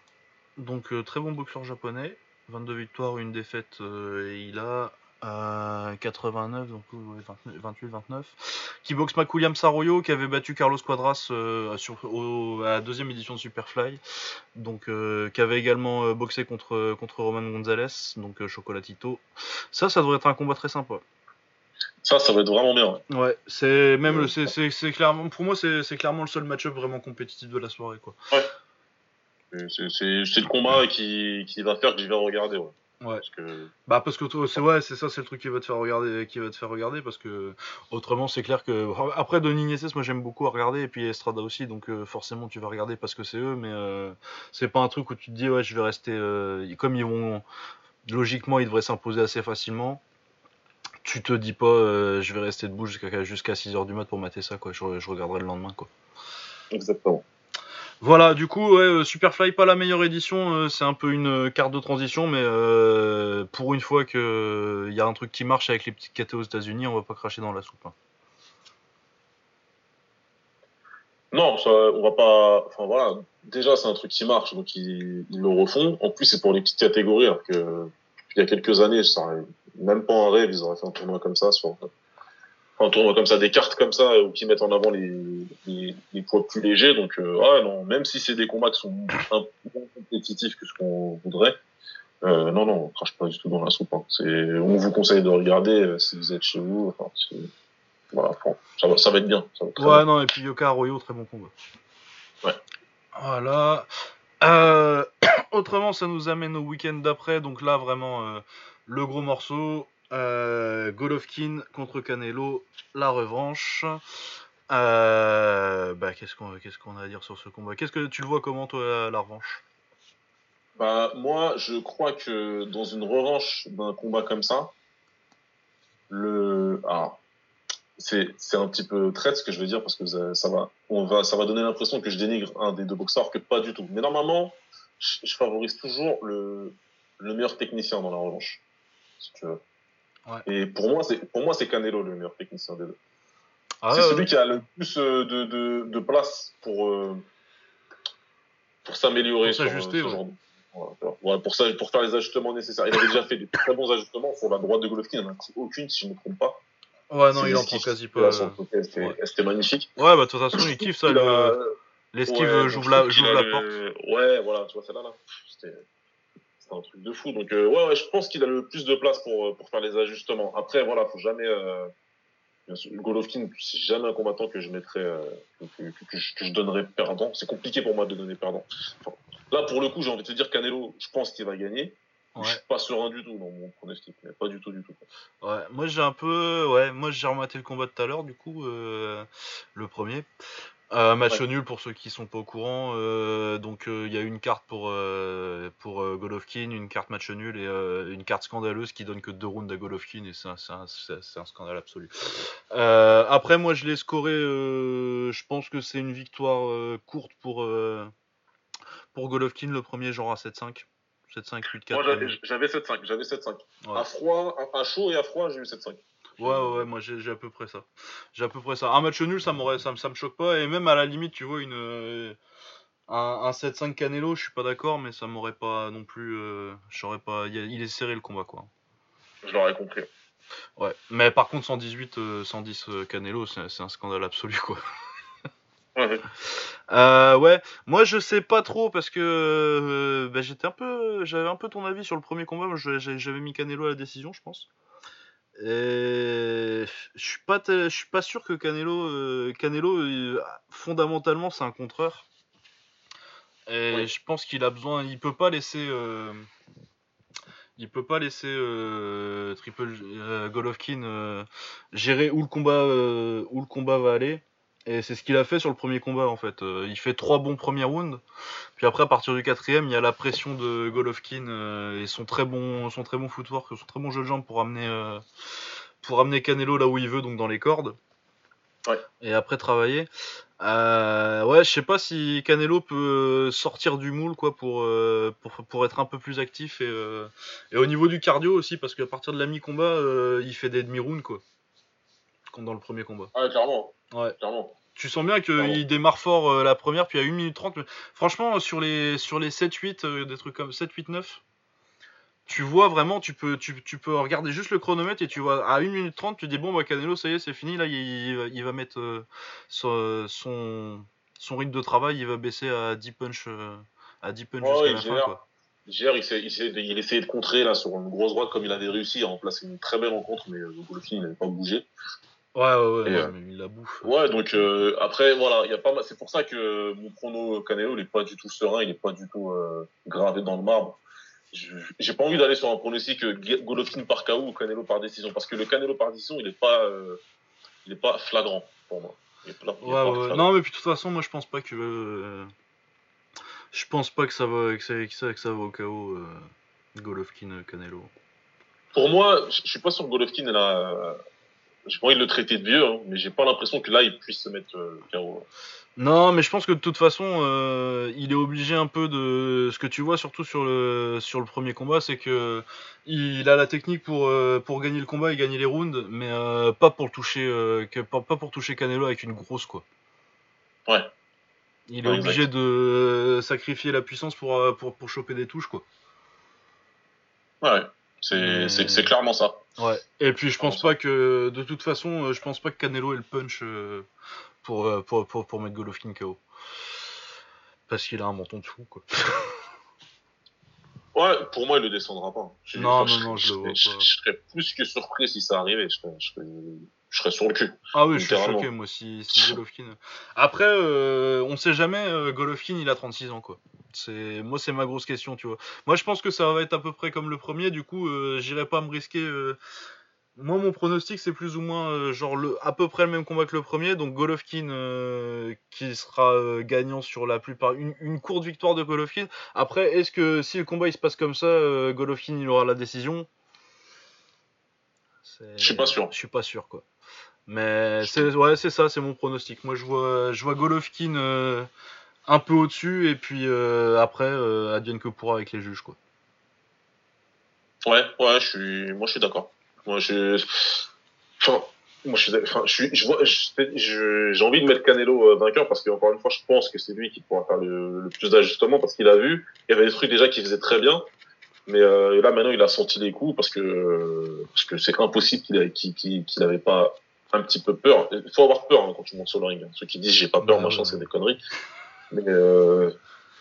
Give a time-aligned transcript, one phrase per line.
[0.59, 2.17] donc euh, très bon boxeur japonais,
[2.49, 4.93] 22 victoires, une défaite, euh, et il a
[6.01, 6.83] 89, donc
[7.63, 8.25] 28-29,
[8.83, 12.01] qui boxe Mac Williams Arroyo, qui avait battu Carlos Quadras euh, sur,
[12.65, 14.01] à la deuxième édition de Superfly,
[14.57, 14.91] donc
[15.33, 19.21] qui avait également boxé contre, contre Roman Gonzalez, donc Chocolatito.
[19.71, 20.97] Ça, ça devrait être un combat très sympa.
[22.03, 22.99] Ça, ça va être vraiment bien.
[23.11, 27.59] Ouais, c'est même, c'est clairement, pour moi, c'est clairement le seul match-up vraiment compétitif de
[27.59, 28.15] la soirée, quoi.
[28.33, 28.43] Ouais.
[29.69, 32.57] C'est le combat qui, qui, va faire que je vais regarder.
[32.57, 32.71] Ouais.
[33.05, 33.15] Ouais.
[33.15, 33.69] Parce que...
[33.89, 36.27] Bah parce que c'est ouais, c'est ça, c'est le truc qui va te faire regarder,
[36.27, 37.55] qui va te faire regarder parce que
[37.91, 41.41] autrement c'est clair que après Denis Niesses, moi j'aime beaucoup à regarder et puis Estrada
[41.41, 44.13] aussi, donc euh, forcément tu vas regarder parce que c'est eux, mais euh,
[44.53, 47.05] c'est pas un truc où tu te dis ouais je vais rester euh, comme ils
[47.05, 47.43] vont
[48.09, 50.01] logiquement ils devraient s'imposer assez facilement.
[51.03, 54.19] Tu te dis pas je vais rester debout jusqu'à jusqu'à 6 heures du mat pour
[54.19, 55.89] mater ça quoi, je, je regarderai le lendemain quoi.
[56.71, 57.25] Exactement.
[58.05, 61.51] Voilà, du coup, euh, Superfly, pas la meilleure édition, euh, c'est un peu une euh,
[61.51, 62.43] carte de transition, mais
[63.53, 66.43] pour une fois qu'il y a un truc qui marche avec les petites KT aux
[66.43, 67.79] États-Unis, on va pas cracher dans la soupe.
[67.85, 67.93] Hein.
[71.33, 72.67] Non, on va pas.
[72.67, 75.97] Enfin voilà, déjà c'est un truc qui marche, donc ils, le refont.
[76.03, 77.87] En plus, c'est pour les petites catégories, alors que
[78.35, 79.23] il y a quelques années, ça
[79.77, 81.77] même pas un rêve, ils auraient fait un tournoi comme ça sur
[82.83, 85.13] un tournoi comme ça, des cartes comme ça, ou qui mettent en avant les,
[85.67, 86.95] les, poids plus légers.
[86.95, 88.95] Donc, euh, ouais, non, même si c'est des combats qui sont
[89.31, 91.55] un peu moins compétitifs que ce qu'on voudrait,
[92.25, 93.93] euh, non, non, on crache pas du tout dans la soupe.
[93.93, 94.05] Hein.
[94.21, 96.95] On vous conseille de regarder euh, si vous êtes chez vous.
[96.99, 97.11] Enfin,
[98.13, 98.37] voilà,
[98.81, 99.45] ça, va, ça va être bien.
[99.61, 101.49] ouais, non, et puis Yoka Arroyo, très bon combat.
[102.45, 102.55] Ouais.
[103.21, 103.87] Voilà.
[105.53, 107.41] autrement, ça nous amène au week-end d'après.
[107.41, 108.41] Donc là, vraiment,
[108.87, 109.87] le gros morceau.
[110.13, 112.65] Euh, Golovkin contre Canelo,
[112.95, 113.85] la revanche.
[114.71, 117.77] Euh, bah, qu'est-ce qu'on a à dire sur ce combat?
[117.77, 119.65] Qu'est-ce que tu le vois comment toi la, revanche?
[120.77, 124.71] Bah moi je crois que dans une revanche d'un combat comme ça,
[127.99, 131.63] c'est un petit peu traite ce que je veux dire parce que ça va donner
[131.63, 133.87] l'impression que je dénigre un des deux boxeurs que pas du tout.
[133.91, 134.53] Mais normalement
[134.99, 136.73] je, favorise toujours le
[137.19, 138.61] le meilleur technicien dans la revanche
[139.19, 139.61] si tu veux.
[140.47, 142.97] Et pour moi, c'est pour moi c'est Canelo le meilleur technicien des deux.
[143.81, 147.17] Ah c'est celui qui a le plus euh, de, de, de place pour, euh,
[148.85, 149.53] pour s'améliorer.
[149.53, 150.03] S'ajuster.
[151.21, 152.87] Voilà, pour, ça, pour faire les ajustements nécessaires.
[152.87, 155.31] Il avait déjà fait des très bons ajustements sur la droite de Golovkin, il n'y
[155.31, 156.59] en a aucune si je ne me trompe pas.
[157.11, 158.31] Ouais, non, il en prend quasi pas.
[159.25, 159.91] C'était magnifique.
[159.99, 161.11] Ouais, bah de toute façon, il kiffe ça.
[161.11, 161.77] Le...
[162.15, 163.65] L'esquive ouais, joue la, la porte.
[164.09, 165.13] Ouais, voilà, tu vois, celle-là, là.
[165.49, 165.75] C'était
[166.73, 167.33] un truc de fou.
[167.33, 169.81] Donc, euh, ouais, ouais, je pense qu'il a le plus de place pour, pour faire
[169.81, 170.55] les ajustements.
[170.57, 171.47] Après, voilà, faut jamais.
[171.47, 171.87] Euh,
[172.93, 175.19] Golovkin, c'est jamais un combattant que je mettrais, euh,
[175.61, 177.33] que, que, je, que, je, donnerais perdant.
[177.35, 178.65] C'est compliqué pour moi de donner perdant.
[179.01, 179.17] Enfin,
[179.51, 181.93] là, pour le coup, j'ai envie de te dire Canelo, je pense qu'il va gagner.
[182.35, 182.45] Ouais.
[182.45, 184.95] Je suis pas serein du tout dans mon pronostic, mais pas du tout, du tout.
[185.43, 188.25] Ouais, moi j'ai un peu, ouais, moi j'ai rematé le combat de tout à l'heure,
[188.25, 189.23] du coup, euh,
[189.75, 190.25] le premier.
[190.93, 192.93] Euh, match nul pour ceux qui sont pas au courant.
[192.97, 197.31] Euh, donc euh, il y a une carte pour euh, pour Golovkin, une carte match
[197.31, 200.57] nul et une carte scandaleuse qui donne que deux rounds à Golovkin et c'est un,
[200.69, 202.09] un, un, scandale absolu.
[202.71, 207.67] après moi je l'ai scoré, je pense que c'est une victoire courte pour
[209.15, 210.85] pour Golovkin le premier genre à 7-5.
[211.35, 211.95] 7-5, 8-4.
[211.95, 212.03] Moi
[212.43, 213.57] j'avais 7-5, j'avais 7-5.
[213.97, 215.97] À froid, à chaud et à froid j'ai eu 7-5.
[216.39, 217.85] Ouais, ouais, moi j'ai à peu près ça.
[218.33, 218.93] J'ai à peu près ça.
[218.93, 220.59] Un match nul, ça, m'aurait, ça, ça me choque pas.
[220.59, 222.35] Et même à la limite, tu vois, une, euh,
[223.09, 226.37] un, 7-5 Canelo, je suis pas d'accord, mais ça m'aurait pas non plus.
[226.39, 226.75] Euh,
[227.25, 227.47] pas.
[227.49, 228.67] Il est serré le combat, quoi.
[229.47, 230.03] Je l'aurais compris.
[230.77, 234.79] Ouais, mais par contre, 118, 110 euh, Canelo, c'est un scandale absolu, quoi.
[235.95, 236.19] Ouais.
[236.91, 241.57] Euh, ouais, moi je sais pas trop parce que bah, j'étais un peu, j'avais un
[241.57, 242.75] peu ton avis sur le premier combat.
[242.77, 244.69] J'avais mis Canelo à la décision, je pense.
[245.61, 251.65] Et je suis pas, je suis pas sûr que Canelo, euh, Canelo euh, fondamentalement c'est
[251.65, 252.27] un contreur.
[253.69, 256.33] Et je pense qu'il a besoin, il peut pas laisser, euh,
[257.79, 258.49] il peut pas laisser
[259.57, 261.47] Triple Golovkin
[261.93, 264.43] gérer où le combat, où le combat va aller.
[264.87, 266.63] Et c'est ce qu'il a fait sur le premier combat en fait.
[266.63, 268.19] Euh, il fait trois bons premiers rounds.
[268.75, 272.07] Puis après à partir du quatrième, il y a la pression de Golovkin euh, et
[272.07, 274.87] son très bon, son très bon footwork, son très bon jeu de jambes pour amener,
[274.87, 275.21] euh,
[276.03, 277.95] pour amener Canelo là où il veut, donc dans les cordes.
[278.89, 278.99] Ouais.
[279.21, 280.09] Et après travailler.
[280.61, 284.85] ouais, je sais pas si Canelo peut sortir du moule quoi pour,
[285.43, 286.93] pour, pour être un peu plus actif et,
[287.71, 290.01] et au niveau du cardio aussi parce qu'à partir de la mi-combat,
[290.43, 291.39] il fait des demi-rounds quoi.
[292.53, 293.27] Comme dans le premier combat.
[293.35, 293.93] Ah, clairement.
[294.13, 294.37] Ouais.
[294.95, 297.79] Tu sens bien qu'il démarre fort euh, la première, puis à 1 minute 30.
[298.15, 301.25] Franchement, sur les, sur les 7-8, euh, des trucs comme 7-8-9,
[302.47, 305.79] tu vois vraiment, tu peux, tu, peux regarder juste le chronomètre et tu vois à
[305.79, 308.63] 1 minute 30, tu dis bon, bah Canelo, ça y est, c'est fini, là, il,
[308.63, 309.27] va mettre euh,
[309.69, 310.27] son,
[311.39, 313.49] son, rythme de travail, il va baisser à 10 punch,
[314.21, 315.25] à 10 punch jusqu'à la fin.
[315.25, 315.49] Quoi.
[315.87, 316.23] Hier, il,
[316.77, 319.67] il, essayait de contrer là, sur une grosse droite comme il avait réussi à remplacer
[319.67, 321.87] une très belle rencontre, mais le Golovkin n'avait pas bougé.
[322.55, 324.03] Ouais, ouais, ouais, euh, mais il la bouffe.
[324.05, 327.97] Ouais, donc euh, après, voilà, y a pas c'est pour ça que mon prono Canelo,
[327.97, 330.63] il est pas du tout serein, il est pas du tout euh, gravé dans le
[330.63, 330.99] marbre.
[331.53, 335.47] J'ai pas envie d'aller sur un pronostic Golovkin par KO ou Canelo par décision, parce
[335.47, 336.83] que le Canelo par décision, il est pas,
[337.87, 339.15] il est pas flagrant pour moi.
[339.47, 340.37] ouais, ouais.
[340.37, 342.47] Non, mais puis de toute façon, moi, je pense pas que.
[343.71, 346.19] je pense pas que ça va, que ça, que ça, va au KO
[346.97, 348.03] Golovkin Canelo.
[348.95, 351.17] Pour moi, je suis pas sur Golovkin là
[351.87, 354.03] j'ai pas envie de le traiter de vieux, hein, mais j'ai pas l'impression que là,
[354.03, 355.47] il puisse se mettre euh, KO.
[355.99, 359.69] Non, mais je pense que de toute façon, euh, il est obligé un peu de.
[359.71, 362.63] Ce que tu vois surtout sur le sur le premier combat, c'est que
[363.05, 366.31] il a la technique pour euh, pour gagner le combat et gagner les rounds, mais
[366.31, 367.45] euh, pas pour le toucher,
[367.91, 369.85] que, pas, pour toucher Canelo avec une grosse quoi.
[370.89, 371.05] Ouais.
[371.89, 375.83] Il est obligé de sacrifier la puissance pour, pour pour choper des touches quoi.
[377.61, 377.83] Ouais.
[378.23, 379.57] C'est clairement ça.
[379.79, 379.99] Ouais.
[380.21, 383.15] Et puis je pense pas que de toute façon, euh, je pense pas que Canelo
[383.15, 384.07] ait le punch euh,
[384.63, 386.39] pour, euh, pour, pour, pour mettre Golovkin KO.
[387.89, 389.03] Parce qu'il a un menton de fou quoi.
[391.15, 392.51] Ouais, pour moi il le descendra pas.
[392.77, 393.75] Non, non, non, je, le vois pas.
[393.75, 395.87] Je, serais plus que surpris si ça arrivait.
[395.91, 395.99] Je
[397.13, 397.71] je serais sur le cul.
[397.93, 399.85] Ah oui, je suis choqué moi si, si Golovkin.
[400.35, 403.61] Après, euh, on sait jamais, euh, Golovkin il a 36 ans quoi.
[403.93, 405.59] C'est moi c'est ma grosse question, tu vois.
[405.87, 408.09] Moi je pense que ça va être à peu près comme le premier, du coup
[408.09, 409.19] euh, j'irai pas me risquer.
[409.19, 409.59] Euh,
[410.39, 413.45] moi mon pronostic c'est plus ou moins genre le à peu près le même combat
[413.45, 414.69] que le premier, donc Golovkin
[415.71, 419.27] qui sera gagnant sur la plupart, une, une, courte victoire de Golovkin.
[419.55, 422.73] Après est-ce que si le combat il se passe comme ça, Golovkin il aura la
[422.73, 423.27] décision?
[425.57, 426.09] Je suis pas sûr.
[426.11, 426.85] Je suis pas sûr quoi.
[427.47, 429.65] Mais c'est ouais, c'est ça, c'est mon pronostic.
[429.65, 431.65] Moi, je vois, je vois Golovkin euh,
[432.27, 435.97] un peu au-dessus et puis euh, après, euh, que pourra avec les juges, quoi.
[437.87, 439.51] Ouais, ouais, je suis, moi, je suis d'accord.
[439.87, 440.41] Moi, je.
[441.41, 441.65] Enfin,
[442.05, 446.13] moi, je, enfin, je, je vois, j'ai envie de mettre Canelo euh, vainqueur parce qu'encore
[446.13, 449.09] une fois, je pense que c'est lui qui pourra faire le, plus d'ajustements parce qu'il
[449.09, 451.03] a vu, il y avait des trucs déjà qu'il faisait très bien,
[451.67, 455.95] mais là maintenant il a senti les coups parce que parce que c'est impossible qu'il
[455.95, 456.95] qu'il n'avait pas
[457.33, 458.09] un petit peu peur.
[458.13, 459.67] Il faut avoir peur hein, quand tu montes sur le ring.
[459.75, 461.39] Ceux qui disent j'ai pas peur, machin, c'est des conneries.
[462.13, 462.91] Mais euh,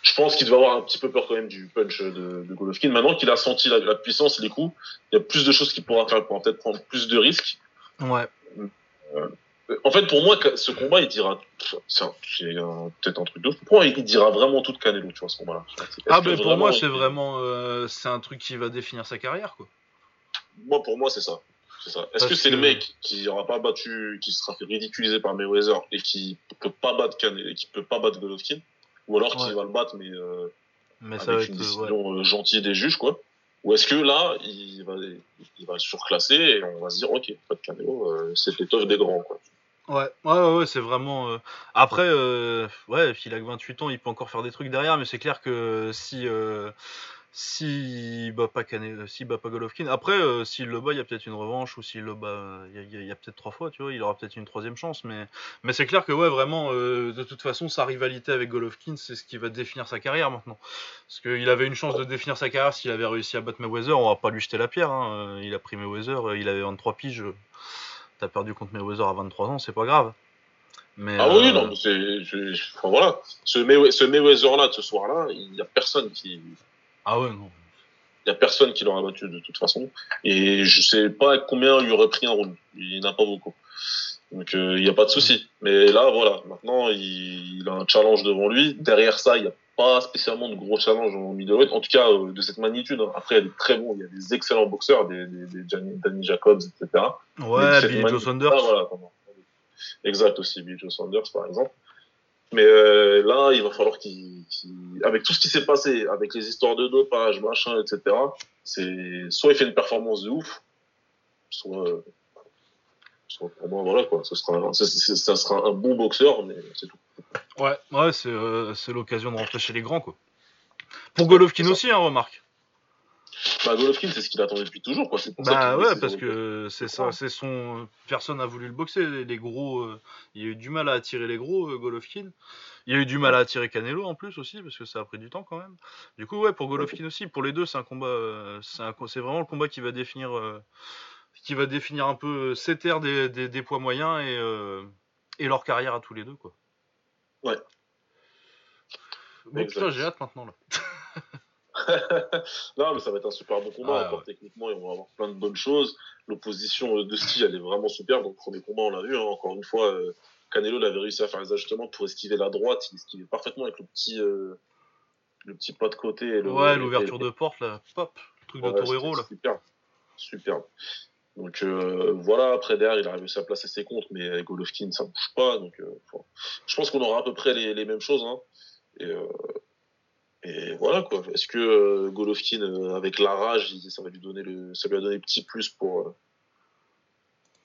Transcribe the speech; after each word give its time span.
je 0.01 0.13
pense 0.15 0.36
qu'il 0.36 0.47
devait 0.47 0.58
avoir 0.58 0.77
un 0.77 0.82
petit 0.82 0.97
peu 0.97 1.12
peur 1.12 1.25
quand 1.27 1.36
même 1.36 1.47
du 1.47 1.67
punch 1.67 2.01
de, 2.01 2.45
de 2.47 2.54
Golovkin. 2.54 2.89
Maintenant 2.89 3.15
qu'il 3.15 3.30
a 3.30 3.36
senti 3.36 3.69
la, 3.69 3.80
la, 3.80 3.95
puissance 3.95 4.39
et 4.39 4.43
les 4.43 4.49
coups, 4.49 4.73
il 5.12 5.17
y 5.17 5.19
a 5.19 5.21
plus 5.21 5.45
de 5.45 5.51
choses 5.51 5.73
qu'il 5.73 5.84
pourra 5.84 6.08
faire. 6.08 6.19
Il 6.19 6.23
pourra 6.23 6.41
peut-être 6.41 6.60
prendre 6.60 6.82
plus 6.84 7.08
de 7.08 7.17
risques. 7.17 7.60
Ouais. 7.99 8.27
Euh, 9.15 9.27
en 9.84 9.91
fait, 9.91 10.06
pour 10.08 10.23
moi, 10.23 10.38
ce 10.56 10.71
combat, 10.71 11.01
il 11.01 11.08
dira, 11.08 11.39
c'est 11.88 12.06
peut-être 12.06 13.19
un 13.19 13.23
truc 13.23 13.43
de 13.43 13.51
Pour 13.51 13.77
moi, 13.77 13.86
il 13.86 14.04
dira 14.04 14.30
vraiment 14.30 14.62
tout 14.62 14.71
de 14.71 14.77
Canelo, 14.77 15.12
tu 15.12 15.19
vois, 15.19 15.30
ce 15.30 15.38
combat-là. 15.38 15.65
Ah, 16.10 16.21
ben 16.21 16.38
pour 16.39 16.58
moi, 16.58 16.73
c'est 16.73 16.88
vraiment, 16.88 17.39
euh, 17.39 17.88
c'est 17.88 18.10
un 18.10 18.19
truc 18.19 18.39
qui 18.39 18.58
va 18.58 18.69
définir 18.69 19.06
sa 19.06 19.17
carrière, 19.17 19.56
quoi. 19.56 19.67
Moi, 20.65 20.84
pour 20.84 20.97
moi, 20.97 21.10
c'est 21.10 21.21
ça. 21.21 21.39
Ça. 21.89 22.08
Est-ce 22.13 22.28
que 22.28 22.36
c'est 22.36 22.50
le 22.50 22.58
mec 22.58 22.94
qui 23.02 23.28
aura 23.28 23.46
pas 23.46 23.60
battu, 23.60 24.20
qui 24.22 24.32
sera 24.32 24.56
fait 24.56 24.65
ridiculiser 24.65 25.20
par 25.20 25.34
Mayweather 25.34 25.82
et 25.91 26.00
qui 26.00 26.38
peut 26.60 26.70
pas 26.70 26.94
battre 26.94 27.17
qui 27.17 27.65
peut 27.67 27.84
pas 27.84 28.00
battre 28.00 28.20
Golovkin, 28.20 28.60
ou 29.08 29.17
alors 29.17 29.36
qui 29.36 29.52
va 29.54 29.63
le 29.63 29.70
battre, 29.70 29.96
mais, 29.96 30.10
euh, 30.10 30.48
mais 31.02 31.15
avec 31.20 31.46
ça 31.46 31.52
une 31.52 31.58
décision 31.58 32.13
euh, 32.13 32.24
gentille 32.24 32.62
des 32.62 32.76
juges, 32.76 32.98
quoi. 32.98 33.20
Ou 33.63 33.74
est-ce 33.74 33.86
que 33.86 33.96
là, 33.96 34.36
il 34.44 34.84
va, 34.84 34.96
il 35.60 35.65
va 35.65 35.78
surclasser 35.78 36.36
et 36.36 36.63
on 36.63 36.80
va 36.80 36.89
se 36.89 36.98
dire, 36.98 37.12
ok, 37.12 37.32
pas 37.48 37.56
de 37.56 37.60
Canelo, 37.60 38.12
euh, 38.12 38.34
c'est 38.36 38.58
l'étoffe 38.60 38.88
des 38.88 38.98
grands, 38.98 39.22
quoi. 39.22 39.39
Ouais, 39.88 40.10
ouais, 40.24 40.56
ouais, 40.56 40.65
c'est 40.65 40.80
vraiment. 40.80 41.30
Euh, 41.30 41.38
après, 41.74 42.06
euh, 42.06 42.67
ouais, 42.88 43.13
il 43.26 43.34
a 43.34 43.39
que 43.39 43.44
28 43.44 43.82
ans, 43.82 43.89
il 43.89 44.00
peut 44.00 44.10
encore 44.10 44.30
faire 44.30 44.41
des 44.41 44.52
trucs 44.52 44.70
derrière, 44.70 44.98
mais 44.98 45.06
c'est 45.06 45.20
clair 45.20 45.41
que 45.41 45.91
si 45.94 46.26
s'il 47.34 48.34
bat 48.34 48.50
pas 48.50 48.63
s'il 49.08 49.26
bat 49.26 49.38
pas 49.38 49.50
Golovkin, 49.50 49.88
après 49.88 50.12
euh, 50.20 50.44
s'il 50.44 50.65
le 50.65 50.82
bat, 50.82 50.91
il 50.91 50.98
y 50.98 51.00
a 51.00 51.06
peut-être 51.06 51.26
une 51.26 51.34
revanche 51.34 51.78
ou 51.78 51.82
s'il 51.82 52.02
le 52.02 52.13
bat, 52.13 52.63
il 52.74 53.06
y 53.06 53.12
a, 53.12 53.15
peut-être 53.15 53.38
trois 53.38 53.54
fois, 53.54 53.72
tu 53.72 53.84
vois, 53.84 53.94
il 53.94 54.04
aura 54.04 54.17
peut-être 54.17 54.36
une 54.36 54.46
troisième 54.46 54.76
chance, 54.76 55.06
mais 55.06 55.28
mais 55.63 55.72
c'est 55.72 55.86
clair 55.86 56.04
que 56.04 56.12
ouais, 56.12 56.28
vraiment, 56.28 56.70
euh, 56.74 57.13
de 57.13 57.24
toute 57.24 57.41
façon, 57.41 57.70
sa 57.70 57.86
rivalité 57.86 58.34
avec 58.34 58.50
Golovkin, 58.50 58.98
c'est 58.98 59.15
ce 59.15 59.24
qui 59.24 59.38
va 59.38 59.48
définir 59.48 59.88
sa 59.88 60.02
carrière 60.02 60.30
maintenant, 60.30 60.60
parce 61.08 61.22
qu'il 61.22 61.50
avait 61.50 61.67
une 61.67 61.76
chance 61.76 61.96
de 61.96 62.04
définir 62.04 62.36
sa 62.38 62.50
carrière 62.50 62.74
s'il 62.74 62.91
avait 62.91 63.06
réussi 63.06 63.38
à 63.38 63.41
battre 63.41 63.62
Mayweather, 63.62 63.98
on 63.98 64.10
va 64.10 64.17
pas 64.17 64.30
lui 64.30 64.41
jeter 64.41 64.58
la 64.58 64.67
pierre, 64.67 64.91
hein. 64.91 65.39
il 65.41 65.54
a 65.54 65.60
pris 65.60 65.78
Mayweather, 65.78 66.36
il 66.36 66.50
avait 66.50 66.62
23 66.62 66.98
piges, 66.98 67.24
t'as 68.20 68.28
perdu 68.28 68.54
contre 68.54 68.74
Mayweather 68.74 69.08
à 69.08 69.13
23 69.13 69.48
ans, 69.48 69.60
c'est 69.60 69.72
pas 69.72 69.86
grave. 69.86 70.12
Mais 70.98 71.17
ah 71.17 71.30
oui, 71.30 71.48
euh, 71.48 71.52
non, 71.54 71.67
mais 71.67 71.76
c'est, 71.76 72.52
enfin, 72.78 72.89
voilà, 72.89 73.22
ce, 73.46 73.60
Mayweather 73.60 74.58
là, 74.58 74.70
ce 74.72 74.82
soir-là, 74.82 75.28
il 75.32 75.56
y 75.56 75.62
a 75.62 75.65
personne 75.65 76.12
qui 76.12 76.41
ah 77.05 77.19
ouais, 77.19 77.29
non. 77.29 77.49
Il 78.25 78.29
n'y 78.29 78.35
a 78.35 78.35
personne 78.35 78.73
qui 78.73 78.83
l'aura 78.83 79.01
battu 79.01 79.27
de 79.27 79.39
toute 79.39 79.57
façon. 79.57 79.89
Et 80.23 80.63
je 80.63 80.81
sais 80.81 81.09
pas 81.09 81.39
combien 81.39 81.79
il 81.81 81.91
aurait 81.91 82.09
pris 82.09 82.27
un 82.27 82.31
round. 82.31 82.55
Il 82.75 82.99
n'a 83.01 83.13
pas 83.13 83.25
beaucoup. 83.25 83.53
Donc 84.31 84.53
euh, 84.53 84.77
il 84.77 84.83
n'y 84.83 84.89
a 84.89 84.93
pas 84.93 85.05
de 85.05 85.09
souci. 85.09 85.47
Mais 85.61 85.87
là, 85.87 86.09
voilà, 86.11 86.41
maintenant 86.47 86.89
il, 86.89 87.63
a 87.67 87.73
un 87.73 87.85
challenge 87.87 88.23
devant 88.23 88.47
lui. 88.47 88.75
Derrière 88.75 89.19
ça, 89.19 89.37
il 89.37 89.43
n'y 89.43 89.49
a 89.49 89.53
pas 89.75 90.01
spécialement 90.01 90.49
de 90.49 90.55
gros 90.55 90.79
challenge 90.79 91.15
au 91.15 91.33
middleweight, 91.33 91.71
en 91.71 91.81
tout 91.81 91.89
cas 91.91 92.09
euh, 92.09 92.31
de 92.31 92.41
cette 92.41 92.59
magnitude. 92.59 93.01
Hein. 93.01 93.11
Après, 93.15 93.35
il 93.35 93.37
y 93.39 93.41
a 93.41 93.43
des 93.43 93.55
très 93.57 93.77
bons, 93.77 93.95
il 93.95 94.01
y 94.01 94.03
a 94.03 94.07
des 94.07 94.33
excellents 94.33 94.67
boxeurs, 94.67 95.07
des, 95.07 95.25
des, 95.25 95.45
des 95.47 95.63
Danny 95.65 96.23
Jacobs, 96.23 96.61
etc. 96.61 97.05
Ouais, 97.39 97.87
Billy 97.87 98.07
Joe 98.07 98.23
Saunders. 98.23 98.53
Ah, 98.53 98.61
voilà, 98.61 98.89
exact 100.03 100.39
aussi, 100.39 100.61
Billy 100.61 100.77
Joe 100.77 100.93
Saunders 100.93 101.23
par 101.33 101.47
exemple. 101.47 101.71
Mais 102.53 102.63
euh, 102.63 103.23
là, 103.23 103.51
il 103.53 103.63
va 103.63 103.71
falloir 103.71 103.97
qu'il, 103.97 104.45
avec 105.03 105.23
tout 105.23 105.33
ce 105.33 105.39
qui 105.39 105.47
s'est 105.47 105.65
passé, 105.65 106.05
avec 106.07 106.33
les 106.33 106.47
histoires 106.47 106.75
de 106.75 106.87
dopage, 106.87 107.39
machin, 107.39 107.81
etc. 107.81 108.15
C'est 108.63 109.29
soit 109.29 109.53
il 109.53 109.57
fait 109.57 109.65
une 109.65 109.73
performance 109.73 110.23
de 110.23 110.29
ouf, 110.29 110.61
soit, 111.49 112.03
soit 113.27 113.49
pour 113.57 113.69
moi 113.69 113.83
voilà 113.83 114.03
quoi, 114.03 114.23
ce 114.23 114.35
sera, 114.35 114.73
ça, 114.73 114.85
ça 114.85 115.35
sera 115.35 115.67
un 115.67 115.71
bon 115.71 115.95
boxeur, 115.95 116.43
mais 116.43 116.55
c'est 116.75 116.87
tout. 116.87 116.97
Ouais, 117.57 117.77
ouais, 117.91 118.11
c'est, 118.11 118.29
euh, 118.29 118.73
l'occasion 118.89 119.31
de 119.31 119.37
rentrer 119.37 119.59
chez 119.59 119.73
les 119.73 119.81
grands 119.81 120.01
quoi. 120.01 120.15
Pour 121.13 121.27
Golovkin 121.27 121.67
aussi, 121.67 121.89
hein, 121.89 121.97
remarque. 121.97 122.43
Bah, 123.65 123.76
Golovkin, 123.76 124.10
c'est 124.10 124.21
ce 124.21 124.30
qu'il 124.30 124.41
attendait 124.41 124.63
depuis 124.63 124.82
toujours, 124.82 125.10
quoi. 125.10 125.19
C'est 125.19 125.36
pour 125.36 125.45
bah 125.45 125.52
ça 125.52 125.78
ouais, 125.78 126.00
parce 126.00 126.15
que 126.15 126.67
c'est 126.69 126.88
ça, 126.88 127.12
c'est 127.12 127.30
son. 127.30 127.88
Personne 128.08 128.38
n'a 128.38 128.45
voulu 128.45 128.67
le 128.67 128.74
boxer. 128.74 129.06
Les 129.26 129.38
gros, 129.38 129.82
euh, 129.82 130.02
il 130.34 130.43
a 130.43 130.45
eu 130.47 130.56
du 130.56 130.69
mal 130.69 130.89
à 130.89 130.93
attirer 130.93 131.28
les 131.28 131.38
gros, 131.38 131.69
euh, 131.69 131.78
Golovkin. 131.78 132.32
Il 132.88 132.95
a 132.95 132.97
eu 132.97 133.06
du 133.06 133.19
mal 133.19 133.36
à 133.36 133.39
attirer 133.39 133.69
Canelo 133.69 134.06
en 134.06 134.15
plus 134.15 134.38
aussi, 134.38 134.62
parce 134.62 134.78
que 134.78 134.86
ça 134.86 135.00
a 135.00 135.06
pris 135.06 135.19
du 135.19 135.30
temps 135.30 135.43
quand 135.43 135.58
même. 135.58 135.76
Du 136.17 136.26
coup, 136.26 136.39
ouais, 136.39 136.54
pour 136.54 136.67
Golovkin 136.67 137.06
aussi, 137.06 137.28
pour 137.28 137.43
les 137.43 137.52
deux, 137.52 137.65
c'est 137.65 137.78
un 137.78 137.84
combat. 137.84 138.08
Euh, 138.08 138.60
c'est 138.62 139.19
vraiment 139.19 139.39
le 139.39 139.45
combat 139.45 139.67
qui 139.67 139.82
va 139.82 139.91
définir, 139.91 140.32
qui 141.43 141.54
va 141.54 141.67
définir 141.67 142.08
un 142.08 142.15
peu 142.15 142.56
ces 142.56 142.78
terres 142.78 143.00
des, 143.00 143.30
des, 143.30 143.62
poids 143.62 143.80
moyens 143.80 144.21
et, 144.21 145.43
et 145.43 145.47
leur 145.47 145.63
carrière 145.63 145.93
à 145.93 146.00
tous 146.00 146.13
les 146.13 146.24
deux, 146.24 146.36
quoi. 146.36 146.56
Ouais. 147.43 147.58
Bon, 149.45 149.65
putain, 149.65 149.89
j'ai 149.89 150.04
hâte 150.04 150.19
maintenant 150.19 150.45
là. 150.45 150.54
non, 152.78 152.94
mais 152.94 153.00
ça 153.00 153.12
va 153.12 153.17
être 153.17 153.28
un 153.28 153.32
super 153.32 153.62
bon 153.62 153.72
combat. 153.72 154.08
encore, 154.08 154.24
Techniquement, 154.24 154.70
ils 154.70 154.78
vont 154.78 154.91
avoir 154.91 155.08
plein 155.17 155.28
de 155.28 155.34
bonnes 155.34 155.56
choses. 155.56 155.98
L'opposition 156.28 156.98
euh, 156.98 157.06
de 157.06 157.15
style, 157.15 157.46
elle 157.46 157.56
est 157.56 157.60
vraiment 157.60 157.88
super. 157.88 158.22
Donc, 158.22 158.36
premier 158.36 158.62
combat, 158.62 158.84
on 158.84 158.89
l'a 158.89 159.02
vu. 159.02 159.15
Hein. 159.15 159.22
Encore 159.22 159.56
une 159.56 159.63
fois, 159.63 159.94
euh, 159.94 160.15
Canelo 160.52 160.84
avait 160.84 161.00
réussi 161.00 161.24
à 161.24 161.28
faire 161.28 161.41
les 161.41 161.54
ajustements 161.54 161.88
pour 161.88 162.06
esquiver 162.06 162.38
la 162.38 162.50
droite. 162.50 162.89
Il 162.91 162.96
esquivait 162.96 163.26
parfaitement 163.26 163.63
avec 163.63 163.80
le 163.80 163.86
petit, 163.86 164.20
euh, 164.20 164.56
le 165.46 165.56
petit 165.56 165.74
pas 165.74 165.89
de 165.89 165.96
côté. 165.96 166.41
ouais, 166.41 166.76
l'ouverture 166.78 167.20
de 167.20 167.30
porte, 167.30 167.60
là. 167.60 167.82
Pop, 167.96 168.17
le 168.41 168.48
truc 168.48 168.63
de 168.63 168.72
Torero, 168.72 169.15
là. 169.15 169.24
Super. 169.28 169.60
Super. 170.17 170.62
Donc 171.38 171.63
voilà, 171.63 172.52
après 172.52 172.78
derrière, 172.78 173.00
il 173.00 173.08
a 173.08 173.13
réussi 173.13 173.39
à 173.39 173.44
placer 173.44 173.67
ses 173.67 173.86
comptes, 173.86 174.06
mais 174.12 174.44
Golovkin, 174.44 174.91
ça 174.91 175.06
bouge 175.06 175.32
pas. 175.34 175.58
Donc 175.58 175.82
je 176.67 176.76
pense 176.76 176.91
qu'on 176.91 177.02
aura 177.02 177.20
à 177.20 177.24
peu 177.24 177.34
près 177.34 177.54
les, 177.54 177.74
les 177.74 177.86
mêmes 177.86 178.02
choses. 178.02 178.24
Hein. 178.24 178.39
Et, 179.00 179.12
et 180.43 180.75
voilà 180.75 181.04
quoi. 181.04 181.21
Est-ce 181.34 181.47
que 181.47 181.58
euh, 181.58 182.10
Golovkin 182.10 182.62
euh, 182.62 182.95
avec 182.95 183.19
la 183.19 183.34
rage, 183.34 183.75
ça 183.89 184.01
va 184.01 184.10
lui 184.10 184.19
donner 184.19 184.41
le, 184.41 184.73
ça 184.73 184.89
lui 184.89 184.97
a 184.97 185.01
donné 185.01 185.19
petit 185.19 185.43
plus 185.43 185.69
pour. 185.69 185.99
Euh, 185.99 186.15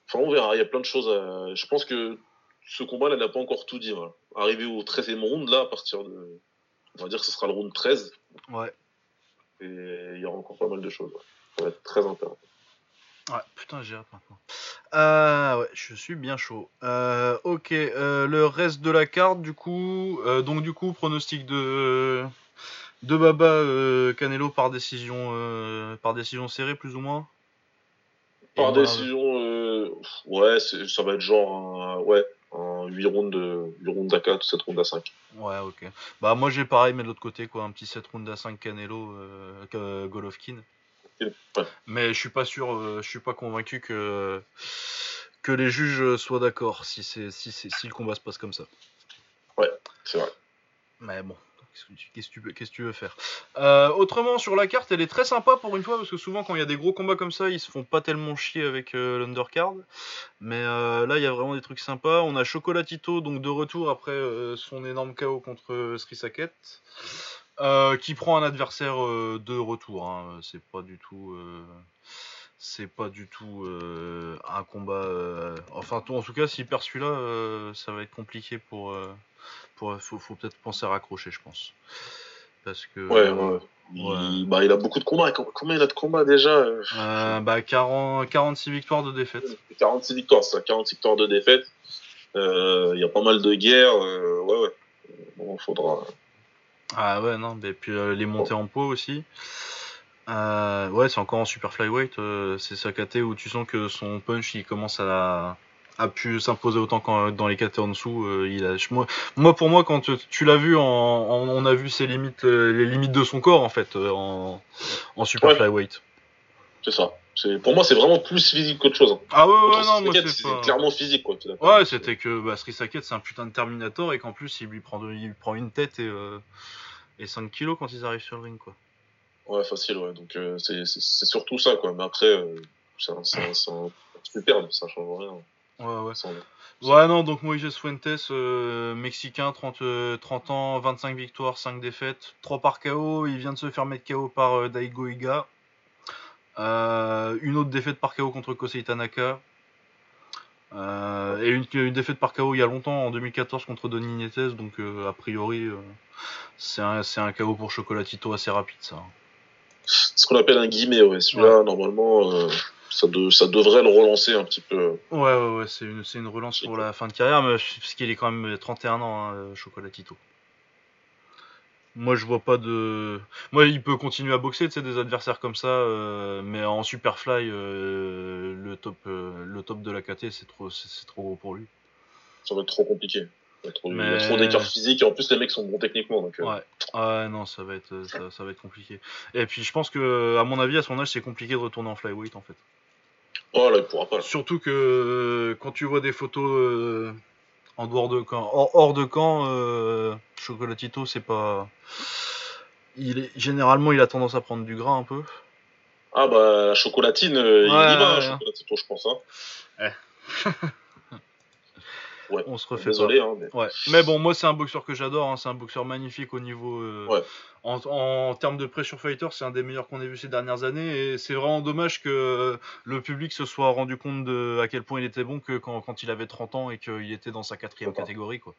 enfin, 0.07 0.19
on 0.23 0.31
verra. 0.31 0.55
Il 0.55 0.59
y 0.59 0.61
a 0.61 0.65
plein 0.65 0.79
de 0.79 0.85
choses. 0.85 1.07
Je 1.07 1.65
pense 1.67 1.85
que 1.85 2.19
ce 2.67 2.83
combat-là 2.83 3.15
n'a 3.15 3.29
pas 3.29 3.39
encore 3.39 3.65
tout 3.65 3.79
dit. 3.79 3.91
Voilà. 3.91 4.13
Arrivé 4.35 4.65
au 4.65 4.83
13e 4.83 5.21
round 5.21 5.49
là, 5.49 5.61
à 5.61 5.65
partir 5.65 6.03
de, 6.03 6.39
on 6.99 7.03
va 7.03 7.09
dire 7.09 7.19
que 7.19 7.25
ce 7.25 7.31
sera 7.31 7.47
le 7.47 7.53
round 7.53 7.73
13. 7.73 8.11
Ouais. 8.49 8.71
Et 9.59 9.65
il 9.65 10.19
y 10.19 10.25
aura 10.25 10.37
encore 10.37 10.57
pas 10.57 10.67
mal 10.67 10.81
de 10.81 10.89
choses. 10.89 11.11
Ça 11.57 11.63
va 11.63 11.69
être 11.69 11.81
très 11.81 12.05
intéressant. 12.05 12.37
Ouais, 13.31 13.41
putain, 13.55 13.81
j'ai 13.81 13.95
hâte 13.95 14.05
maintenant. 14.13 14.39
Euh, 14.93 15.61
ouais, 15.61 15.69
je 15.73 15.95
suis 15.95 16.15
bien 16.15 16.37
chaud. 16.37 16.69
ok, 16.83 17.71
le 17.71 18.45
reste 18.45 18.81
de 18.81 18.91
la 18.91 19.07
carte, 19.07 19.41
du 19.41 19.53
coup, 19.53 20.21
donc 20.45 20.61
du 20.61 20.73
coup, 20.73 20.93
pronostic 20.93 21.47
de 21.47 22.23
de 23.03 23.15
Baba 23.15 23.45
euh, 23.45 24.13
Canelo 24.13 24.49
par 24.49 24.69
décision, 24.69 25.29
euh, 25.33 25.95
par 25.97 26.13
décision 26.13 26.47
serrée, 26.47 26.75
plus 26.75 26.95
ou 26.95 26.99
moins 26.99 27.27
Par 28.55 28.73
décision, 28.73 29.39
euh, 29.39 29.89
ouais, 30.25 30.59
ça 30.59 31.03
va 31.03 31.13
être 31.13 31.21
genre 31.21 31.81
un, 31.81 31.97
ouais, 31.99 32.25
un 32.53 32.87
8 32.87 33.05
rounds, 33.05 33.73
8 33.81 33.89
rounds 33.91 34.13
à 34.15 34.19
4, 34.19 34.43
7 34.43 34.61
rounds 34.63 34.79
à 34.79 34.83
5. 34.83 35.13
Ouais, 35.35 35.59
ok. 35.59 35.85
Bah, 36.21 36.35
moi 36.35 36.49
j'ai 36.49 36.65
pareil, 36.65 36.93
mais 36.93 37.03
de 37.03 37.07
l'autre 37.07 37.21
côté, 37.21 37.47
quoi, 37.47 37.63
un 37.63 37.71
petit 37.71 37.85
7 37.85 38.07
rounds 38.07 38.31
à 38.31 38.35
5 38.35 38.59
Canelo, 38.59 39.13
Golovkin. 40.07 40.57
Mais 41.87 42.13
je 42.13 42.19
suis 42.19 42.29
pas 42.29 42.45
sûr, 42.45 43.01
je 43.01 43.07
suis 43.07 43.19
pas 43.19 43.33
convaincu 43.33 43.79
que, 43.79 44.41
que 45.41 45.51
les 45.51 45.69
juges 45.69 46.17
soient 46.17 46.39
d'accord 46.39 46.85
si, 46.85 47.03
c'est, 47.03 47.31
si, 47.31 47.51
si 47.51 47.87
le 47.87 47.93
combat 47.93 48.15
se 48.15 48.19
passe 48.19 48.37
comme 48.37 48.53
ça. 48.53 48.65
Ouais, 49.57 49.69
c'est 50.03 50.19
vrai. 50.19 50.29
Mais 50.99 51.23
bon, 51.23 51.35
Qu'est-ce 52.13 52.29
que 52.29 52.63
tu, 52.63 52.83
veux 52.83 52.91
faire? 52.91 53.15
Euh, 53.57 53.89
Autrement, 53.89 54.37
sur 54.37 54.55
la 54.55 54.67
carte, 54.67 54.91
elle 54.91 55.01
est 55.01 55.07
très 55.07 55.25
sympa 55.25 55.57
pour 55.57 55.75
une 55.77 55.83
fois, 55.83 55.97
parce 55.97 56.09
que 56.09 56.17
souvent, 56.17 56.43
quand 56.43 56.55
il 56.55 56.59
y 56.59 56.61
a 56.61 56.65
des 56.65 56.77
gros 56.77 56.93
combats 56.93 57.15
comme 57.15 57.31
ça, 57.31 57.49
ils 57.49 57.59
se 57.59 57.71
font 57.71 57.83
pas 57.83 58.01
tellement 58.01 58.35
chier 58.35 58.63
avec 58.63 58.95
euh, 58.95 59.19
l'undercard. 59.19 59.73
Mais 60.39 60.63
euh, 60.63 61.05
là, 61.05 61.17
il 61.17 61.23
y 61.23 61.25
a 61.25 61.31
vraiment 61.31 61.55
des 61.55 61.61
trucs 61.61 61.79
sympas. 61.79 62.21
On 62.21 62.35
a 62.35 62.43
Chocolatito, 62.43 63.21
donc 63.21 63.41
de 63.41 63.49
retour 63.49 63.89
après 63.89 64.17
son 64.55 64.85
énorme 64.85 65.13
KO 65.15 65.39
contre 65.39 65.95
Srisaket, 65.97 66.53
qui 68.01 68.13
prend 68.15 68.37
un 68.37 68.43
adversaire 68.43 68.95
de 68.97 69.57
retour. 69.57 70.07
Hein. 70.07 70.39
C'est 70.41 70.63
pas 70.71 70.81
du 70.81 70.97
tout 70.97 71.37
c'est 72.59 72.87
pas 72.87 73.09
du 73.09 73.27
tout 73.27 73.67
un 74.47 74.63
combat. 74.63 75.55
enfin, 75.71 76.03
en 76.09 76.21
tout 76.21 76.33
cas, 76.33 76.47
s'il 76.47 76.65
perd 76.65 76.81
celui-là, 76.81 77.73
ça 77.73 77.91
va 77.91 78.01
être 78.01 78.11
compliqué 78.11 78.57
pour, 78.57 78.95
faut, 79.75 80.35
peut-être 80.35 80.57
penser 80.57 80.85
à 80.85 80.89
raccrocher, 80.89 81.31
je 81.31 81.39
pense. 81.43 81.73
Parce 82.63 82.85
que. 82.87 83.07
Ouais, 83.07 83.29
ouais. 83.29 83.59
Il, 83.95 84.45
bah, 84.47 84.63
il 84.63 84.71
a 84.71 84.77
beaucoup 84.77 84.99
de 84.99 85.03
combats. 85.03 85.31
Combien 85.31 85.75
il 85.75 85.81
a 85.81 85.87
de 85.87 85.93
combats 85.93 86.25
déjà 86.25 86.49
euh, 86.49 87.39
bah, 87.39 87.61
40, 87.61 88.29
46 88.29 88.71
victoires 88.71 89.03
de 89.03 89.11
défaite. 89.11 89.45
46 89.79 90.13
victoires, 90.13 90.43
ça. 90.43 90.61
46 90.61 90.95
victoires 90.95 91.15
de 91.15 91.25
défaite. 91.25 91.71
Euh, 92.35 92.91
il 92.95 93.01
y 93.01 93.03
a 93.03 93.07
pas 93.07 93.21
mal 93.21 93.41
de 93.41 93.53
guerres. 93.53 93.95
Euh, 93.95 94.41
ouais, 94.41 94.59
ouais. 94.59 94.73
Bon, 95.37 95.57
faudra. 95.57 96.05
Ah 96.95 97.21
ouais, 97.21 97.37
non. 97.37 97.57
Et 97.63 97.73
puis 97.73 97.93
les 98.15 98.25
montées 98.25 98.53
en 98.53 98.67
poids 98.67 98.87
aussi. 98.87 99.23
Ouais, 100.27 101.09
c'est 101.09 101.19
encore 101.19 101.39
en 101.39 101.45
super 101.45 101.73
flyweight. 101.73 102.13
c'est 102.59 102.75
Sakaté 102.75 103.21
où 103.21 103.35
tu 103.35 103.49
sens 103.49 103.65
que 103.67 103.87
son 103.87 104.19
punch 104.19 104.55
il 104.55 104.65
commence 104.65 104.99
à 104.99 105.57
a 105.97 106.07
pu 106.07 106.39
s'imposer 106.39 106.79
autant 106.79 106.99
qu'en 106.99 107.31
dans 107.31 107.47
les 107.47 107.55
KT 107.55 107.79
en 107.79 107.87
dessous. 107.87 108.25
Euh, 108.25 108.49
il 108.49 108.65
a, 108.65 108.75
moi, 109.35 109.55
pour 109.55 109.69
moi, 109.69 109.83
quand 109.83 110.01
tu, 110.29 110.45
l'as 110.45 110.55
vu, 110.55 110.77
en, 110.77 110.83
on 110.83 111.65
a 111.65 111.73
vu 111.73 111.89
ses 111.89 112.07
limites, 112.07 112.43
euh, 112.43 112.71
les 112.71 112.85
limites 112.85 113.11
de 113.11 113.23
son 113.23 113.41
corps 113.41 113.63
en 113.63 113.69
fait, 113.69 113.95
euh, 113.95 114.11
en, 114.11 114.61
en 115.15 115.25
super 115.25 115.55
flyweight. 115.55 116.01
C'est 116.83 116.91
ça. 116.91 117.11
Pour 117.61 117.75
moi, 117.75 117.83
c'est 117.83 117.93
vraiment 117.93 118.17
plus 118.17 118.49
physique 118.49 118.79
qu'autre 118.79 118.95
chose. 118.95 119.11
Hein. 119.11 119.19
Ah 119.31 119.47
ouais, 119.47 119.53
ouais, 119.53 119.85
non, 119.85 120.01
moi 120.01 120.13
c'est 120.25 120.43
pas... 120.43 120.61
clairement 120.61 120.89
physique 120.89 121.23
quoi. 121.23 121.35
Ouais, 121.61 121.85
c'était 121.85 122.15
que 122.15 122.39
bah, 122.39 122.55
Saket 122.57 123.03
c'est 123.03 123.13
un 123.13 123.19
putain 123.19 123.45
de 123.45 123.51
Terminator 123.51 124.11
et 124.13 124.19
qu'en 124.19 124.33
plus 124.33 124.59
il 124.61 124.67
lui 124.67 124.79
prend, 124.79 124.99
il 125.11 125.35
prend 125.35 125.53
une 125.53 125.69
tête 125.69 125.99
et, 125.99 126.09
et 127.19 127.27
5 127.27 127.51
kilos 127.51 127.77
quand 127.77 127.93
ils 127.93 128.05
arrivent 128.05 128.23
sur 128.23 128.37
le 128.37 128.43
ring 128.43 128.57
quoi. 128.57 128.73
Ouais, 129.47 129.63
facile, 129.63 129.97
ouais. 129.97 130.13
Donc 130.13 130.37
c'est 130.57 130.85
surtout 130.85 131.57
ça 131.57 131.75
quoi. 131.77 131.93
Mais 131.93 132.03
après, 132.03 132.43
c'est 132.97 133.11
un, 133.11 133.17
un, 133.17 133.89
super, 134.23 134.73
ça 134.73 134.87
change 134.87 135.19
rien. 135.19 135.41
Ouais, 135.79 136.01
ouais. 136.01 136.13
Ouais, 136.83 137.07
non, 137.07 137.23
donc 137.23 137.41
Moïse 137.41 137.75
Fuentes, 137.75 138.07
euh, 138.29 138.93
mexicain, 138.93 139.51
30, 139.51 139.77
30 139.77 139.81
euh, 139.81 140.17
ans, 140.53 140.79
25 140.79 141.15
victoires, 141.17 141.57
5 141.57 141.81
défaites, 141.81 142.35
3 142.43 142.59
par 142.61 142.79
KO. 142.79 143.25
Il 143.25 143.37
vient 143.37 143.53
de 143.53 143.57
se 143.57 143.71
faire 143.71 143.85
mettre 143.85 144.05
KO 144.05 144.29
par 144.29 144.53
euh, 144.59 144.69
Daigo 144.69 145.07
Iga. 145.07 145.47
une 146.57 147.57
autre 147.57 147.69
défaite 147.69 147.99
par 147.99 148.15
KO 148.15 148.31
contre 148.31 148.53
Kosei 148.53 148.83
Tanaka. 148.83 149.39
et 150.73 151.49
une, 151.49 151.91
défaite 151.91 152.19
par 152.19 152.33
KO 152.33 152.53
il 152.53 152.59
y 152.59 152.63
a 152.63 152.67
longtemps, 152.67 153.05
en 153.05 153.11
2014 153.11 153.65
contre 153.65 153.89
Donny 153.89 154.25
Netes. 154.25 154.55
Donc, 154.55 154.79
a 154.79 155.13
priori, 155.13 155.69
c'est 156.57 156.81
un, 156.81 157.01
un 157.17 157.33
KO 157.33 157.55
pour 157.55 157.71
Chocolatito 157.71 158.33
assez 158.33 158.51
rapide, 158.51 158.77
ça. 158.81 158.97
Ce 159.87 160.27
qu'on 160.27 160.35
appelle 160.35 160.57
un 160.57 160.67
guillemet, 160.67 161.01
ouais. 161.01 161.21
Celui-là, 161.21 161.63
normalement 161.63 162.49
ça, 162.97 163.07
ça 163.31 163.47
devrait 163.47 163.83
le 163.83 163.89
relancer 163.89 164.33
un 164.33 164.43
petit 164.43 164.61
peu. 164.61 164.97
Ouais, 165.11 165.19
ouais, 165.19 165.57
ouais, 165.57 165.67
c'est 165.67 165.85
une, 165.85 166.03
une, 166.15 166.27
relance 166.27 166.61
pour 166.61 166.77
la 166.77 166.93
fin 166.93 167.07
de 167.07 167.13
carrière, 167.13 167.43
mais 167.43 167.57
parce 167.57 167.93
qu'il 167.95 168.09
est 168.09 168.15
quand 168.15 168.31
même 168.31 168.57
31 168.57 169.01
ans, 169.01 169.29
hein, 169.29 169.33
euh, 169.35 169.55
Chocolatito. 169.55 170.15
Moi, 171.95 172.15
je 172.15 172.25
vois 172.25 172.39
pas 172.39 172.57
de. 172.57 173.19
Moi, 173.51 173.65
il 173.65 173.81
peut 173.81 173.97
continuer 173.97 174.33
à 174.33 174.37
boxer, 174.37 174.65
tu 174.65 174.73
sais, 174.73 174.81
des 174.81 174.99
adversaires 174.99 175.39
comme 175.39 175.55
ça, 175.55 175.67
euh, 175.67 176.41
mais 176.43 176.63
en 176.63 176.83
Superfly, 176.83 177.49
euh, 177.49 178.55
le 178.55 178.77
top, 178.77 178.97
le 179.05 179.61
top 179.63 179.81
de 179.81 179.91
la 179.91 180.01
KT, 180.01 180.29
c'est 180.29 180.47
trop, 180.47 180.69
c'est 180.69 181.05
trop 181.07 181.23
gros 181.23 181.35
pour 181.35 181.55
lui. 181.55 181.65
Ça 182.43 182.55
va 182.55 182.61
être 182.61 182.67
trop 182.67 182.85
compliqué. 182.85 183.27
Il 183.63 183.67
y 183.67 183.69
a 183.69 183.73
trop, 183.73 183.91
trop 184.19 184.37
d'écart 184.37 184.63
physique 184.63 185.01
et 185.01 185.05
en 185.05 185.11
plus 185.11 185.29
les 185.31 185.37
mecs 185.37 185.51
sont 185.51 185.65
bons 185.65 185.79
techniquement. 185.79 186.21
Donc, 186.21 186.35
Ouais. 186.39 186.61
ouais, 186.93 187.27
non, 187.27 187.45
ça 187.45 187.63
va 187.63 187.75
être, 187.75 188.03
ça, 188.07 188.31
ça, 188.31 188.43
va 188.43 188.51
être 188.51 188.61
compliqué. 188.61 188.99
Et 189.33 189.45
puis 189.45 189.63
je 189.63 189.71
pense 189.71 189.89
que, 189.89 190.37
à 190.37 190.43
mon 190.43 190.59
avis, 190.59 190.77
à 190.77 190.83
son 190.83 190.99
âge, 190.99 191.09
c'est 191.09 191.21
compliqué 191.21 191.53
de 191.53 191.57
retourner 191.57 191.89
en 191.89 191.95
flyweight 191.95 192.35
en 192.35 192.41
fait. 192.41 192.55
Oh 193.53 193.69
là, 193.69 193.77
il 193.77 193.83
pourra 193.83 194.05
pas. 194.05 194.21
Surtout 194.21 194.59
que 194.59 194.69
euh, 194.69 195.57
quand 195.59 195.71
tu 195.71 195.85
vois 195.85 196.01
des 196.01 196.11
photos 196.11 196.49
euh, 196.51 197.13
en 197.77 197.87
dehors 197.87 198.09
de 198.09 198.21
camp, 198.21 198.49
hors, 198.53 198.93
de 198.93 199.03
camp, 199.03 199.45
euh, 199.47 200.15
Chocolatito, 200.39 201.05
c'est 201.05 201.21
pas. 201.21 201.67
Il 202.97 203.19
est... 203.19 203.31
Généralement, 203.35 203.91
il 203.91 204.01
a 204.01 204.07
tendance 204.07 204.35
à 204.35 204.41
prendre 204.41 204.65
du 204.65 204.75
gras 204.75 204.93
un 204.93 205.03
peu. 205.03 205.21
Ah 206.13 206.27
bah, 206.27 206.67
la 206.67 206.73
chocolatine, 206.73 207.35
il 207.35 207.65
y 207.65 207.69
va, 207.69 208.21
Chocolatito, 208.21 208.75
je 208.75 208.85
pense. 208.85 209.07
Hein. 209.79 209.91
on 212.29 212.57
se 212.57 212.67
refait 212.67 212.89
Désolé, 212.89 213.19
hein, 213.19 213.35
mais... 213.37 213.53
Ouais. 213.53 213.67
mais 213.91 214.03
bon, 214.03 214.19
moi 214.19 214.33
c'est 214.33 214.47
un 214.47 214.53
boxeur 214.53 214.85
que 214.85 214.93
j'adore, 214.93 215.29
hein. 215.29 215.37
c'est 215.37 215.49
un 215.49 215.53
boxeur 215.53 215.85
magnifique 215.85 216.33
au 216.33 216.39
niveau. 216.39 216.79
Euh, 216.81 217.07
en, 217.63 218.35
termes 218.35 218.57
de 218.57 218.65
pressure 218.65 218.99
fighter, 218.99 219.27
c'est 219.31 219.43
un 219.43 219.51
des 219.51 219.63
meilleurs 219.63 219.87
qu'on 219.87 220.01
ait 220.01 220.07
vu 220.07 220.17
ces 220.17 220.29
dernières 220.29 220.63
années 220.63 221.13
et 221.13 221.17
c'est 221.17 221.33
vraiment 221.33 221.61
dommage 221.61 222.01
que 222.01 222.57
le 222.85 223.01
public 223.01 223.33
se 223.33 223.45
soit 223.45 223.69
rendu 223.69 223.97
compte 223.97 224.23
de 224.23 224.59
à 224.61 224.67
quel 224.67 224.83
point 224.83 225.01
il 225.01 225.05
était 225.05 225.23
bon 225.23 225.39
que 225.39 225.57
quand, 225.57 225.81
quand 225.81 226.03
il 226.03 226.11
avait 226.11 226.27
30 226.27 226.55
ans 226.55 226.71
et 226.71 226.77
qu'il 226.77 227.11
était 227.11 227.31
dans 227.31 227.43
sa 227.43 227.57
quatrième 227.57 227.93
catégorie. 227.93 228.39
quoi. 228.39 228.53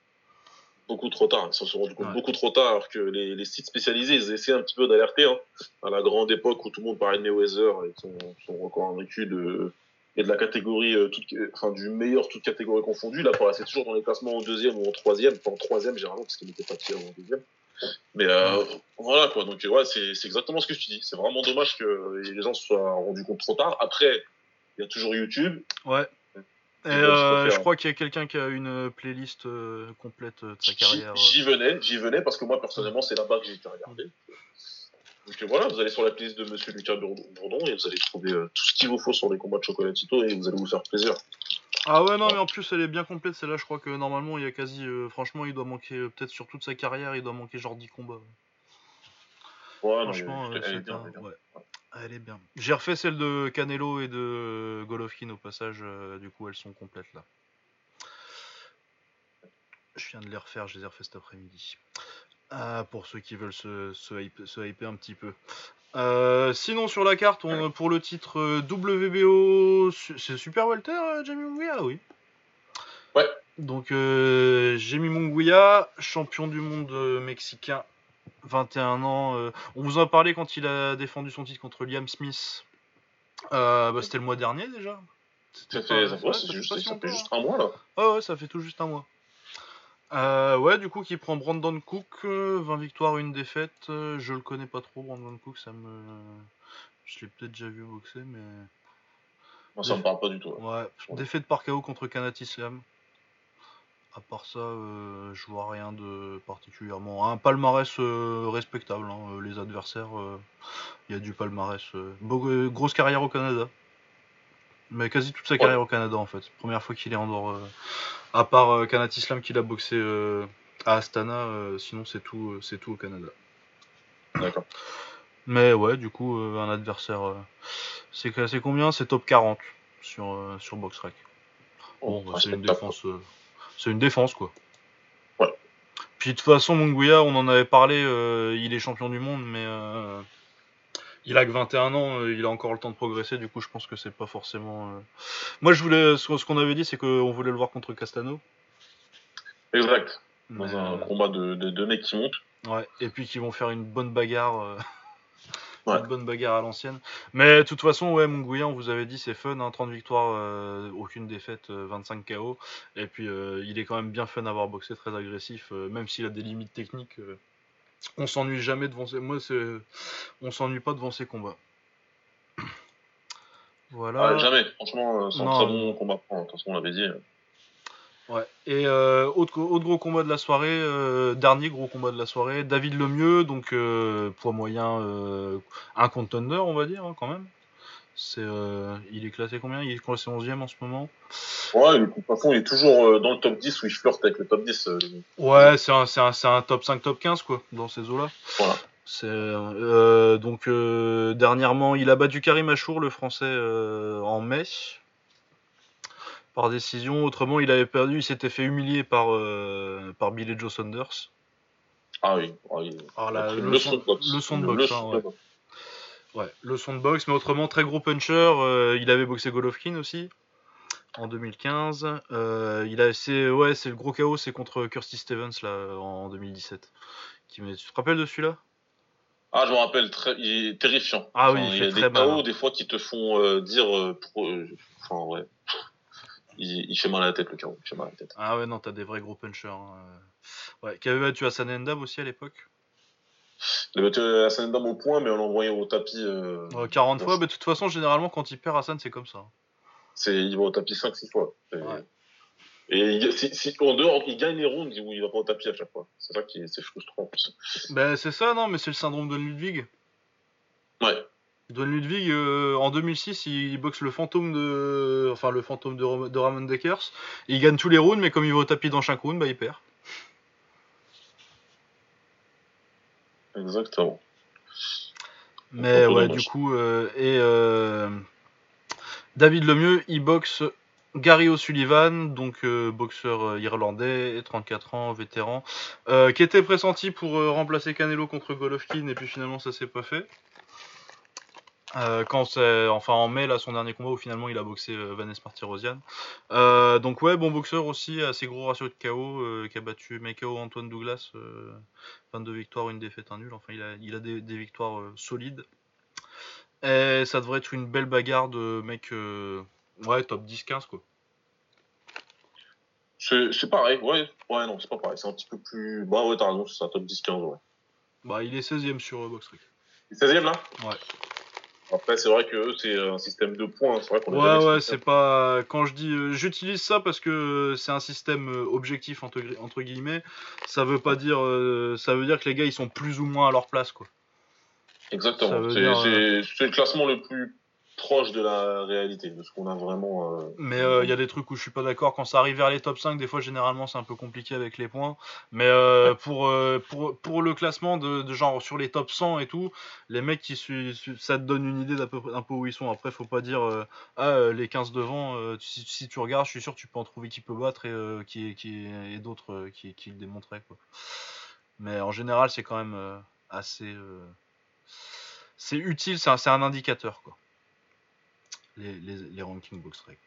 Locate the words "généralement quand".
247.89-248.51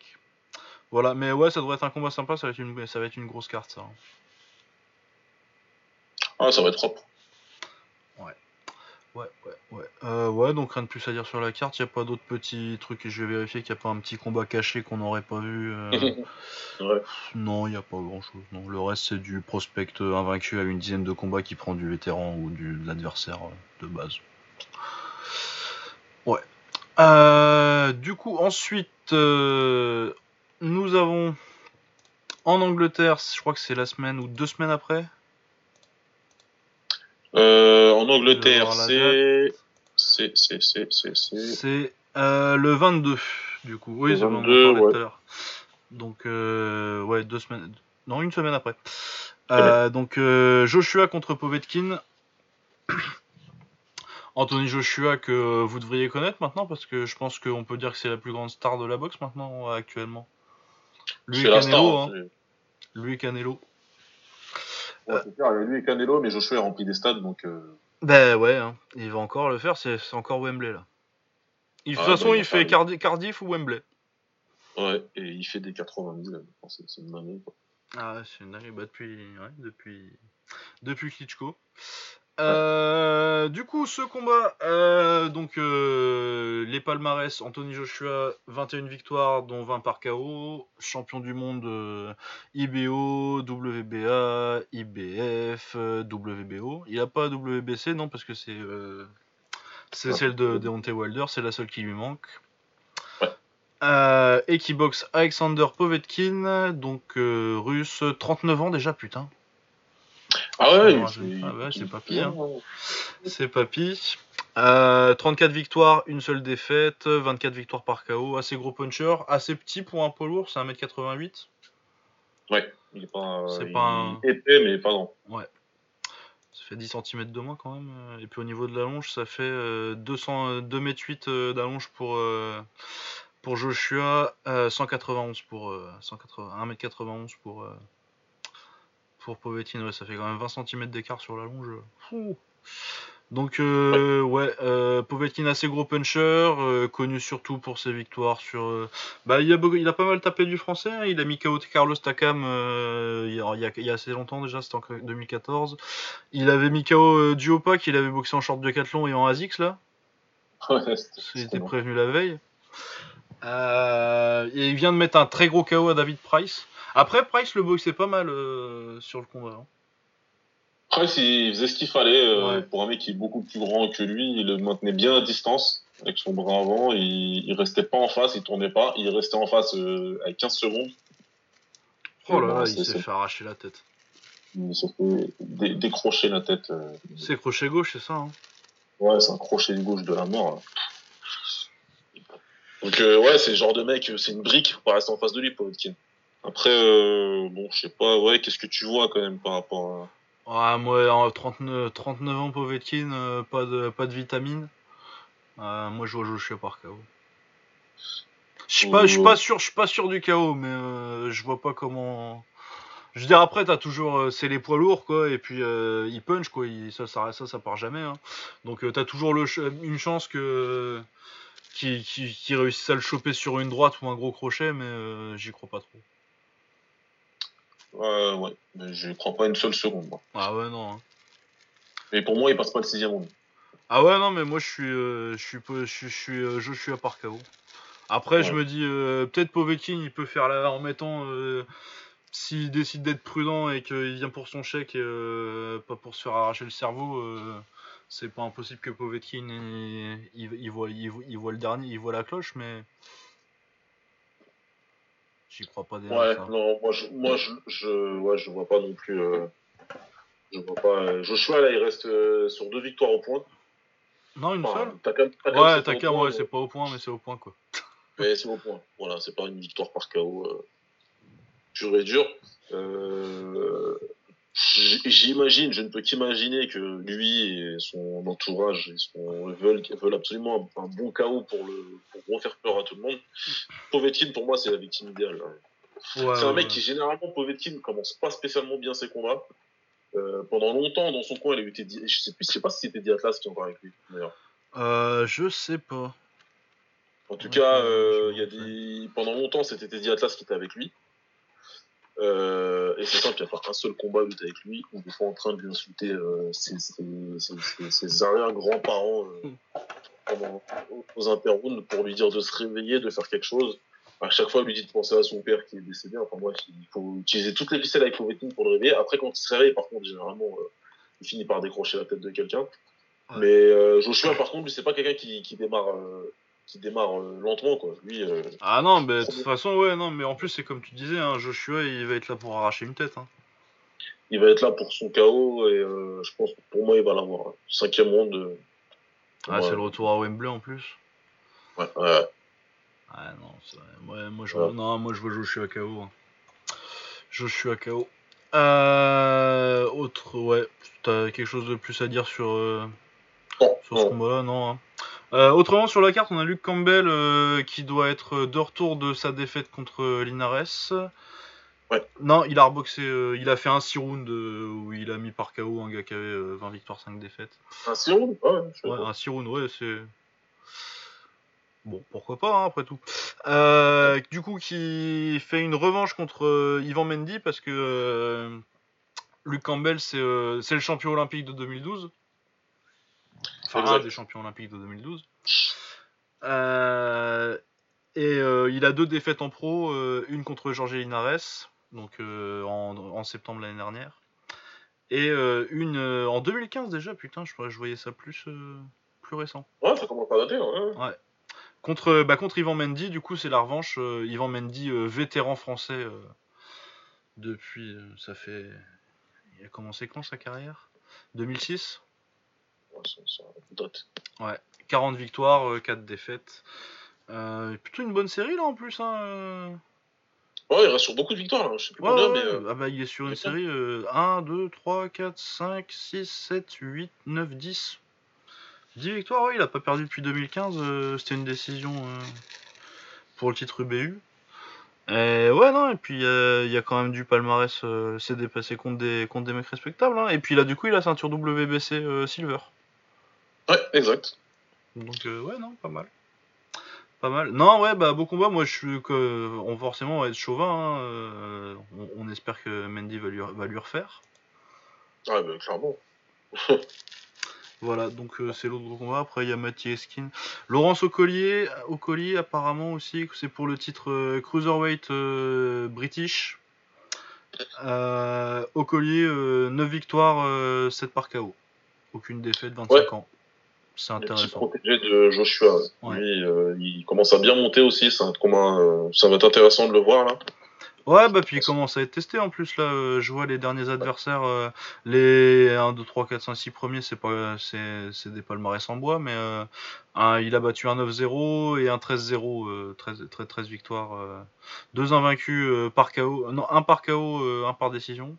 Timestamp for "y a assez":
153.86-154.12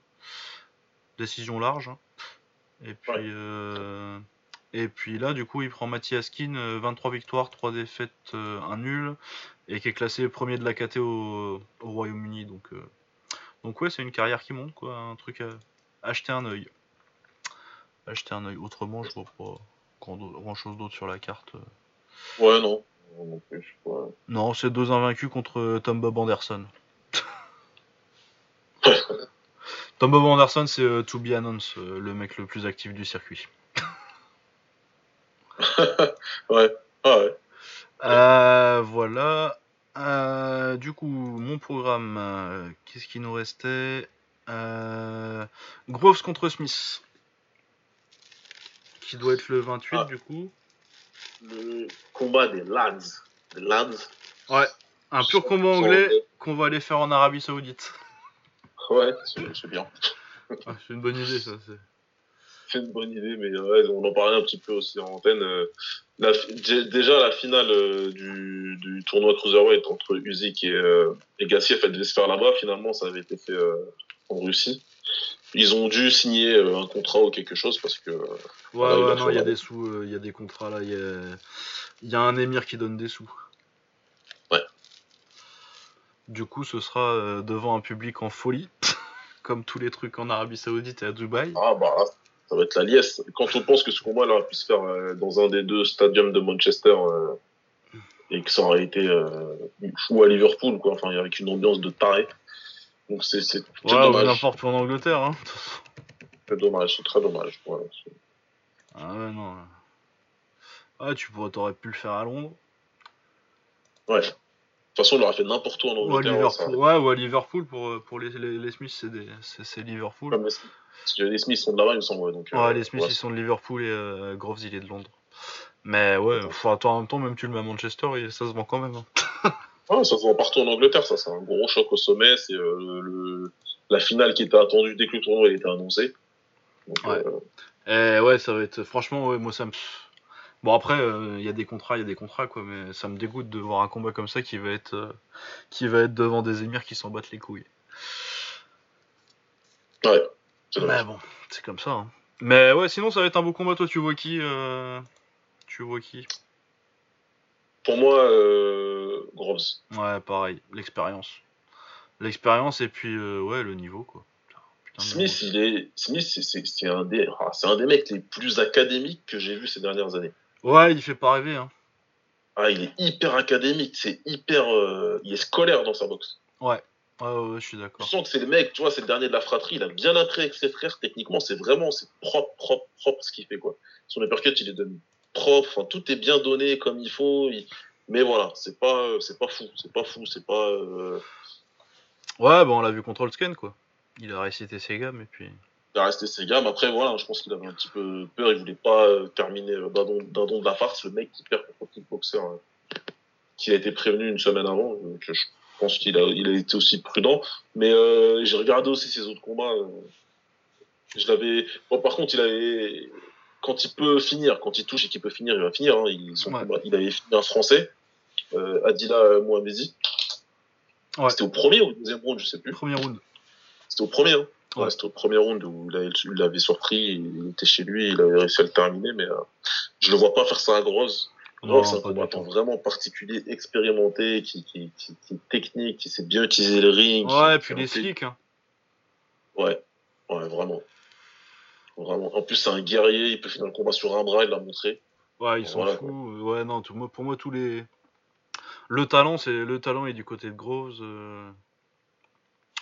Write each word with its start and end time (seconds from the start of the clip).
décision 1.18 1.58
large. 1.60 1.88
Hein. 1.88 1.98
Et 2.84 2.94
puis. 2.94 3.32
Et 4.74 4.88
puis 4.88 5.18
là, 5.18 5.34
du 5.34 5.44
coup, 5.44 5.62
il 5.62 5.70
prend 5.70 5.86
Mathias 5.86 6.30
Kin, 6.30 6.54
23 6.78 7.10
victoires, 7.10 7.50
3 7.50 7.72
défaites, 7.72 8.10
euh, 8.34 8.60
un 8.62 8.78
nul, 8.78 9.14
et 9.68 9.80
qui 9.80 9.88
est 9.88 9.92
classé 9.92 10.28
premier 10.28 10.56
de 10.56 10.64
la 10.64 10.72
KT 10.72 10.96
au, 10.98 11.60
Royaume-Uni. 11.80 12.46
Donc, 12.46 12.72
euh, 12.72 12.82
donc 13.64 13.80
ouais, 13.80 13.90
c'est 13.90 14.02
une 14.02 14.12
carrière 14.12 14.42
qui 14.42 14.54
monte, 14.54 14.72
quoi. 14.74 14.96
Un 14.96 15.16
truc 15.16 15.42
à 15.42 15.50
acheter 16.02 16.32
un 16.32 16.46
œil. 16.46 16.68
Acheter 18.06 18.34
un 18.34 18.46
œil. 18.46 18.56
Autrement, 18.56 19.02
je 19.02 19.12
vois 19.12 19.24
pas 19.36 19.60
grand, 20.00 20.54
chose 20.54 20.76
d'autre 20.78 20.94
sur 20.94 21.06
la 21.06 21.18
carte. 21.18 21.52
Ouais, 22.38 22.60
non. 22.60 22.82
Non, 24.28 24.54
c'est 24.54 24.70
deux 24.70 24.90
invaincus 24.90 25.28
contre 25.28 25.80
Tom 25.84 26.00
Bob 26.00 26.16
Anderson. 26.16 26.64
Tom 29.98 30.10
Bob 30.10 30.24
Anderson, 30.24 30.66
c'est 30.66 30.82
euh, 30.82 31.02
To 31.02 31.18
Be 31.18 31.32
Announced, 31.32 31.76
le 31.76 32.14
mec 32.14 32.38
le 32.38 32.46
plus 32.46 32.64
actif 32.64 32.94
du 32.94 33.04
circuit. 33.04 33.48
ouais. 36.50 36.74
Ah 37.04 37.18
ouais. 37.18 37.36
Euh, 38.04 38.82
voilà. 38.82 39.58
Euh, 39.98 40.76
du 40.76 40.92
coup, 40.92 41.06
mon 41.06 41.58
programme, 41.58 42.16
euh, 42.18 42.68
qu'est-ce 42.84 43.06
qui 43.06 43.20
nous 43.20 43.32
restait? 43.32 44.08
Groves 45.88 46.22
contre 46.22 46.48
Smith. 46.48 47.02
Qui 49.00 49.16
doit 49.16 49.34
être 49.34 49.48
le 49.48 49.60
28 49.60 49.96
ah. 49.96 50.04
du 50.04 50.18
coup. 50.18 50.50
Le 51.42 51.86
combat 52.12 52.48
des 52.48 52.64
lads. 52.64 53.22
Des 53.54 53.60
lads. 53.60 54.08
Ouais, 54.48 54.66
un 55.10 55.22
pur 55.24 55.44
combat 55.44 55.68
anglais 55.68 56.08
qu'on 56.38 56.54
va 56.54 56.66
aller 56.66 56.80
faire 56.80 56.98
en 56.98 57.10
Arabie 57.10 57.40
Saoudite. 57.40 57.92
Ouais, 58.90 59.12
c'est 59.24 59.68
bien. 59.68 59.86
Ah, 60.66 60.74
c'est 60.86 60.94
une 60.94 61.00
bonne 61.00 61.16
idée 61.16 61.38
ça. 61.38 61.52
c'est 61.66 61.78
une 62.78 62.92
bonne 62.92 63.12
idée, 63.12 63.36
mais 63.36 63.50
on 63.88 64.04
en 64.04 64.12
parlait 64.12 64.36
un 64.36 64.42
petit 64.42 64.58
peu 64.58 64.72
aussi 64.72 64.98
en 65.00 65.06
antenne. 65.06 65.42
Euh, 65.42 65.66
déjà, 66.20 67.18
la 67.18 67.32
finale 67.32 67.70
euh, 67.70 68.10
du, 68.10 69.02
tournoi 69.06 69.34
Cruiserweight 69.34 69.86
entre 69.88 70.16
Usyk 70.16 70.64
et, 70.64 70.70
euh, 70.70 71.14
et 71.38 71.46
Gassiev, 71.46 71.80
elle 71.82 71.92
devait 71.92 72.04
se 72.04 72.12
faire 72.12 72.28
là-bas. 72.28 72.52
Finalement, 72.58 72.92
ça 72.92 73.06
avait 73.06 73.20
été 73.20 73.36
fait 73.36 73.56
en 74.28 74.40
Russie. 74.40 74.84
Ils 75.54 75.74
ont 75.74 75.88
dû 75.88 76.10
signer 76.10 76.56
un 76.56 76.86
contrat 76.86 77.20
ou 77.20 77.30
quelque 77.30 77.54
chose 77.54 77.78
parce 77.78 77.98
que. 77.98 78.10
Ouais, 78.72 78.94
ouais, 78.94 79.14
non, 79.16 79.28
il 79.28 79.36
y 79.36 79.38
a 79.38 79.42
des 79.42 79.56
sous, 79.56 80.02
il 80.04 80.10
y 80.10 80.14
a 80.14 80.18
des 80.18 80.32
contrats 80.32 80.70
là. 80.70 80.78
Il 80.82 82.08
y 82.08 82.14
a, 82.14 82.20
un 82.20 82.36
émir 82.36 82.64
qui 82.64 82.76
donne 82.76 82.96
des 82.96 83.08
sous. 83.08 83.30
Ouais. 84.50 84.62
Du 86.28 86.46
coup, 86.46 86.64
ce 86.64 86.80
sera 86.80 87.42
devant 87.42 87.76
un 87.76 87.80
public 87.80 88.22
en 88.22 88.30
folie, 88.30 88.68
comme 89.42 89.64
tous 89.64 89.78
les 89.78 89.90
trucs 89.90 90.18
en 90.18 90.30
Arabie 90.30 90.56
Saoudite 90.56 91.02
et 91.02 91.06
à 91.06 91.12
Dubaï. 91.12 91.52
Ah 91.56 91.74
bah 91.74 91.96
ça 92.48 92.56
va 92.56 92.62
être 92.64 92.74
la 92.76 92.84
liesse. 92.84 93.22
Quand 93.34 93.54
on 93.56 93.62
pense 93.62 93.82
que 93.82 93.90
ce 93.90 94.02
combat 94.02 94.26
aurait 94.26 94.46
pu 94.46 94.54
se 94.54 94.66
faire 94.66 94.82
euh, 94.82 95.14
dans 95.14 95.40
un 95.40 95.48
des 95.48 95.62
deux 95.62 95.84
stadiums 95.84 96.32
de 96.32 96.40
Manchester 96.40 96.94
euh, 96.94 97.34
et 98.30 98.42
que 98.42 98.50
ça 98.50 98.62
aurait 98.62 98.84
été 98.84 99.06
euh, 99.06 99.54
ou 100.10 100.22
à 100.22 100.28
Liverpool, 100.28 100.78
quoi, 100.78 100.92
enfin, 100.92 101.10
avec 101.10 101.38
une 101.38 101.48
ambiance 101.48 101.80
de 101.80 101.90
taré. 101.90 102.28
Donc 103.08 103.24
c'est 103.24 103.40
c'est 103.40 103.60
ouais, 103.84 103.90
dommage. 103.90 104.26
n'importe 104.26 104.62
où 104.62 104.68
en 104.68 104.74
Angleterre. 104.74 105.18
Hein. 105.18 105.36
C'est 106.48 106.58
dommage, 106.58 106.96
c'est 106.96 107.04
très 107.04 107.20
dommage. 107.20 107.60
ah 108.94 109.14
ouais, 109.14 109.30
non. 109.30 109.54
Ah, 111.00 111.14
tu 111.14 111.32
pourrais, 111.32 111.50
t'aurais 111.50 111.72
pu 111.72 111.88
le 111.88 111.94
faire 111.94 112.12
à 112.12 112.24
Londres. 112.24 112.52
Ouais. 114.08 114.20
De 114.20 114.26
toute 114.26 114.36
façon, 114.96 115.16
on 115.16 115.20
l'aurait 115.20 115.32
fait 115.32 115.44
n'importe 115.44 115.82
où 115.84 115.88
en 115.88 115.96
Angleterre. 115.96 116.12
Ou 116.12 116.16
à 116.16 116.22
Liverpool, 116.22 116.76
ouais, 116.76 116.96
ou 116.96 117.08
à 117.08 117.14
Liverpool 117.14 117.64
pour, 117.66 118.04
pour 118.04 118.20
les, 118.20 118.28
les, 118.28 118.58
les 118.58 118.70
Smiths, 118.70 119.06
c'est 119.40 119.82
Liverpool. 119.82 120.52
Parce 121.00 121.14
que 121.14 121.22
les 121.24 121.38
Smiths 121.38 121.58
sont 121.58 121.72
de 121.72 121.78
là-bas, 121.78 121.92
il 121.92 121.96
me 121.96 122.00
semble. 122.00 122.32
Donc, 122.32 122.48
ouais, 122.52 122.58
euh, 122.58 122.72
les 122.72 122.84
Smiths, 122.84 123.06
ils 123.08 123.14
sont 123.14 123.30
de 123.30 123.34
Liverpool 123.34 123.82
et 123.82 123.88
euh, 123.88 124.34
Groves, 124.36 124.60
il 124.64 124.74
est 124.74 124.80
de 124.80 124.88
Londres. 124.88 125.10
Mais 125.84 126.16
ouais, 126.16 126.40
enfin, 126.44 126.76
toi, 126.76 126.92
en 126.92 126.98
même 126.98 127.08
temps, 127.08 127.18
même 127.18 127.34
tu 127.34 127.46
le 127.46 127.52
mets 127.52 127.58
à 127.58 127.62
Manchester, 127.62 128.08
et 128.16 128.30
ça 128.30 128.46
se 128.46 128.52
vend 128.52 128.64
quand 128.64 128.78
même. 128.78 128.94
Hein. 128.94 129.52
ouais, 129.90 130.04
ça 130.04 130.16
se 130.16 130.22
vend 130.22 130.34
partout 130.34 130.60
en 130.60 130.66
Angleterre, 130.66 131.04
ça. 131.04 131.16
C'est 131.16 131.30
un 131.30 131.40
gros 131.40 131.66
choc 131.66 131.92
au 131.92 131.96
sommet. 131.96 132.36
C'est 132.36 132.54
euh, 132.54 133.00
le, 133.02 133.52
la 133.90 133.98
finale 133.98 134.34
qui 134.34 134.44
était 134.44 134.56
attendue 134.56 134.94
dès 134.94 135.06
que 135.06 135.16
le 135.16 135.22
tournoi 135.22 135.50
était 135.50 135.68
annoncé. 135.68 136.14
ouais. 137.04 137.24
Et 137.88 138.20
ouais, 138.20 138.38
ça 138.38 138.52
va 138.52 138.62
être. 138.62 138.84
Franchement, 138.84 139.28
ouais, 139.28 139.38
moi, 139.38 139.52
ça 139.52 139.66
me. 139.66 139.72
Bon 140.62 140.72
après, 140.74 140.96
il 141.38 141.42
y 141.42 141.48
a 141.48 141.52
des 141.52 141.64
contrats, 141.64 141.96
il 141.96 142.00
y 142.00 142.04
a 142.04 142.06
des 142.06 142.14
contrats 142.14 142.46
quoi, 142.46 142.62
mais 142.62 142.92
ça 142.92 143.08
me 143.08 143.18
dégoûte 143.18 143.48
de 143.50 143.58
voir 143.58 143.82
un 143.82 143.88
combat 143.88 144.12
comme 144.12 144.28
ça 144.28 144.42
qui 144.42 144.58
va 144.58 144.70
être, 144.70 145.12
qui 145.70 145.88
va 145.88 146.02
être 146.02 146.14
devant 146.14 146.42
des 146.42 146.62
émirs 146.62 146.84
qui 146.84 146.94
s'en 146.94 147.10
battent 147.10 147.32
les 147.32 147.40
couilles. 147.40 147.64
Ouais. 150.04 150.22
Mais 150.80 151.04
bon, 151.04 151.18
c'est 151.50 151.64
comme 151.64 151.78
ça. 151.78 151.90
Hein. 151.90 152.10
Mais 152.40 152.72
ouais, 152.72 152.88
sinon 152.88 153.10
ça 153.10 153.20
va 153.20 153.26
être 153.26 153.36
un 153.36 153.42
beau 153.42 153.52
combat. 153.52 153.74
Toi, 153.74 153.86
tu 153.86 153.98
vois 153.98 154.14
qui 154.14 154.38
euh... 154.40 155.00
Tu 155.66 155.82
vois 155.82 156.00
qui? 156.00 156.26
Pour 157.84 157.96
moi, 157.96 158.18
euh... 158.24 159.30
Groves. 159.34 159.60
Ouais, 159.96 160.20
pareil. 160.20 160.60
L'expérience. 160.72 161.30
L'expérience 162.20 162.80
et 162.80 162.88
puis 162.88 163.14
euh, 163.14 163.40
ouais, 163.40 163.62
le 163.62 163.74
niveau 163.74 164.04
quoi. 164.04 164.24
Smith, 164.98 165.40
il 165.42 165.56
est 165.56 165.90
Smith, 165.96 166.22
c'est 166.22 166.86
un 166.86 167.04
des, 167.04 167.26
ah, 167.40 167.50
un 167.64 167.76
des 167.76 167.86
mecs 167.86 168.10
les 168.10 168.20
plus 168.20 168.60
académiques 168.60 169.22
que 169.26 169.38
j'ai 169.38 169.56
vu 169.56 169.66
ces 169.66 169.80
dernières 169.80 170.14
années. 170.14 170.32
Ouais, 170.62 170.92
il 170.92 171.02
fait 171.02 171.14
pas 171.14 171.32
rêver. 171.32 171.56
Hein. 171.56 171.70
Ah, 172.56 172.70
il 172.70 172.82
est 172.84 172.92
hyper 172.98 173.34
académique. 173.34 173.96
C'est 173.96 174.20
hyper, 174.26 174.70
euh, 174.72 175.20
il 175.24 175.32
est 175.32 175.36
scolaire 175.38 175.82
dans 175.82 175.94
sa 175.94 176.06
boxe. 176.06 176.38
Ouais. 176.60 176.82
Ah 177.24 177.40
ouais, 177.40 177.60
je 177.60 177.66
suis 177.66 177.78
d'accord. 177.78 178.04
Tu 178.04 178.10
sens 178.10 178.24
que 178.24 178.28
c'est 178.28 178.40
le 178.40 178.46
mec, 178.46 178.72
tu 178.72 178.82
vois, 178.82 178.90
c'est 178.90 179.00
le 179.00 179.06
dernier 179.06 179.28
de 179.28 179.32
la 179.32 179.40
fratrie, 179.40 179.76
il 179.76 179.82
a 179.82 179.88
bien 179.88 180.16
appris 180.16 180.42
avec 180.42 180.54
ses 180.54 180.68
frères, 180.68 180.98
techniquement, 180.98 181.38
c'est 181.38 181.54
vraiment, 181.54 181.92
c'est 181.92 182.08
propre, 182.20 182.56
propre, 182.56 182.86
propre 183.00 183.22
ce 183.22 183.30
qu'il 183.30 183.46
fait, 183.46 183.58
quoi. 183.58 183.76
Son 184.08 184.22
uppercut, 184.22 184.60
il 184.60 184.68
est 184.68 184.72
donné 184.72 184.96
propre, 185.32 185.68
enfin, 185.68 185.86
tout 185.86 186.10
est 186.10 186.16
bien 186.16 186.38
donné 186.38 186.78
comme 186.78 186.98
il 186.98 187.10
faut, 187.10 187.50
mais 188.08 188.22
voilà, 188.22 188.50
c'est 188.54 188.78
pas, 188.78 189.08
c'est 189.20 189.38
pas 189.38 189.48
fou, 189.48 189.64
c'est 189.76 189.92
pas 189.92 190.04
fou, 190.04 190.26
c'est 190.26 190.44
pas. 190.44 190.68
Euh, 190.68 191.20
ouais, 192.38 192.64
bon, 192.64 192.78
on 192.78 192.80
l'a 192.80 192.90
vu 192.90 193.02
contre 193.02 193.28
Scan, 193.30 193.54
quoi. 193.54 193.74
Il 194.20 194.32
a 194.32 194.40
récité 194.40 194.78
ses 194.78 194.98
gammes 194.98 195.22
et 195.22 195.26
puis. 195.30 195.48
Il 195.94 195.98
a 195.98 196.06
resté 196.06 196.26
ses 196.26 196.46
gammes. 196.46 196.66
Après, 196.66 196.90
voilà, 196.90 197.16
je 197.16 197.24
pense 197.24 197.42
qu'il 197.42 197.52
avait 197.52 197.66
un 197.66 197.72
petit 197.72 197.88
peu 197.88 198.26
peur. 198.34 198.52
Il 198.52 198.58
voulait 198.58 198.74
pas 198.74 199.06
euh, 199.06 199.26
terminer 199.28 199.74
d'un 199.94 200.04
don, 200.04 200.60
de 200.60 200.64
la 200.64 200.74
farce. 200.74 201.04
Le 201.04 201.10
mec 201.10 201.30
qui 201.32 201.42
perd 201.44 201.62
contre 201.78 201.92
un 201.98 202.02
boxeur 202.10 202.44
hein, 202.44 202.58
qui 203.56 203.72
a 203.72 203.74
été 203.74 203.92
prévenu 203.92 204.28
une 204.28 204.38
semaine 204.38 204.66
avant. 204.66 204.94
Donc, 204.94 205.20
je 205.20 205.32
pense 205.82 205.98
qu'il 205.98 206.16
a, 206.16 206.22
il 206.22 206.48
a 206.48 206.56
été 206.56 206.76
aussi 206.76 207.02
prudent. 207.02 207.42
Mais 207.74 207.90
euh, 207.90 208.44
j'ai 208.44 208.56
regardé 208.56 208.88
aussi 208.88 209.08
ses 209.08 209.22
autres 209.22 209.40
combats. 209.40 209.72
je 211.16 211.26
l'avais. 211.28 211.66
Bon, 211.90 212.00
par 212.00 212.14
contre, 212.16 212.34
il 212.34 212.40
avait. 212.40 213.10
Quand 213.60 213.84
il 213.84 213.90
peut 213.90 214.18
finir, 214.18 214.58
quand 214.60 214.78
il 214.78 214.84
touche 214.84 215.04
et 215.04 215.08
qu'il 215.08 215.20
peut 215.20 215.30
finir, 215.30 215.54
il 215.54 215.62
va 215.62 215.72
finir. 215.72 215.96
Hein. 215.96 216.04
Il, 216.08 216.36
son 216.36 216.50
combat, 216.50 216.78
il 216.84 216.94
avait 216.94 217.10
fini 217.10 217.28
un 217.32 217.42
français, 217.42 217.90
euh, 218.54 218.84
Adila 218.86 219.40
Mohamedi. 219.40 219.94
Ouais. 221.18 221.30
C'était 221.30 221.42
au 221.42 221.48
premier 221.48 221.80
ou 221.80 221.88
au 221.88 221.92
deuxième 221.92 222.20
round, 222.20 222.38
je 222.38 222.46
sais 222.46 222.58
plus. 222.58 222.72
Premier 222.72 222.94
round. 222.94 223.18
C'était 223.88 224.02
au 224.02 224.06
premier. 224.06 224.32
Hein. 224.32 224.46
Ouais. 224.76 224.90
C'était 224.90 225.04
au 225.04 225.10
premier 225.10 225.36
round 225.36 225.62
où 225.64 225.90
il 225.92 226.32
l'avait 226.34 226.58
surpris, 226.58 227.20
il 227.20 227.50
était 227.50 227.66
chez 227.66 227.84
lui, 227.84 228.08
il 228.08 228.20
avait 228.20 228.38
réussi 228.38 228.62
à 228.62 228.64
le 228.64 228.70
terminer, 228.70 229.12
mais 229.12 229.24
euh, 229.24 229.34
je 230.00 230.10
le 230.10 230.16
vois 230.16 230.32
pas 230.32 230.44
faire 230.46 230.60
ça 230.60 230.76
à 230.76 230.82
Grosse. 230.82 231.30
Grosse, 231.62 231.90
c'est 231.90 231.98
un 231.98 232.00
combattant 232.00 232.42
vraiment 232.42 232.76
particulier, 232.76 233.44
expérimenté, 233.46 234.42
qui, 234.42 234.64
qui, 234.64 234.90
qui, 234.96 235.16
qui, 235.16 235.34
est 235.34 235.48
technique, 235.48 235.98
qui 235.98 236.08
sait 236.08 236.24
bien 236.24 236.42
utiliser 236.42 236.80
le 236.80 236.90
ring. 236.90 237.30
Ouais, 237.30 237.56
et 237.56 237.58
puis 237.60 237.74
les 237.76 237.86
slick. 237.86 238.24
Hein. 238.24 238.36
Ouais, 239.56 239.80
ouais, 240.28 240.48
vraiment. 240.48 240.82
Vraiment. 241.96 242.34
En 242.34 242.42
plus, 242.42 242.56
c'est 242.56 242.70
un 242.70 242.80
guerrier, 242.80 243.28
il 243.28 243.40
peut 243.40 243.48
finir 243.48 243.66
le 243.66 243.72
combat 243.72 243.92
sur 243.92 244.16
un 244.16 244.24
bras, 244.24 244.42
il 244.42 244.50
l'a 244.50 244.58
montré. 244.58 245.00
Ouais, 245.38 245.60
ils 245.60 245.68
sont 245.68 245.86
fous. 245.96 246.50
Ouais, 246.50 246.64
non, 246.64 246.82
tout, 246.82 246.94
pour 247.08 247.24
moi, 247.24 247.36
tous 247.36 247.50
les. 247.50 247.84
Le 248.88 249.06
talent, 249.06 249.36
c'est 249.36 249.52
le 249.52 249.80
talent 249.80 250.06
est 250.06 250.12
du 250.12 250.24
côté 250.24 250.48
de 250.48 250.54
Groves. 250.54 250.98
Euh... 251.00 251.50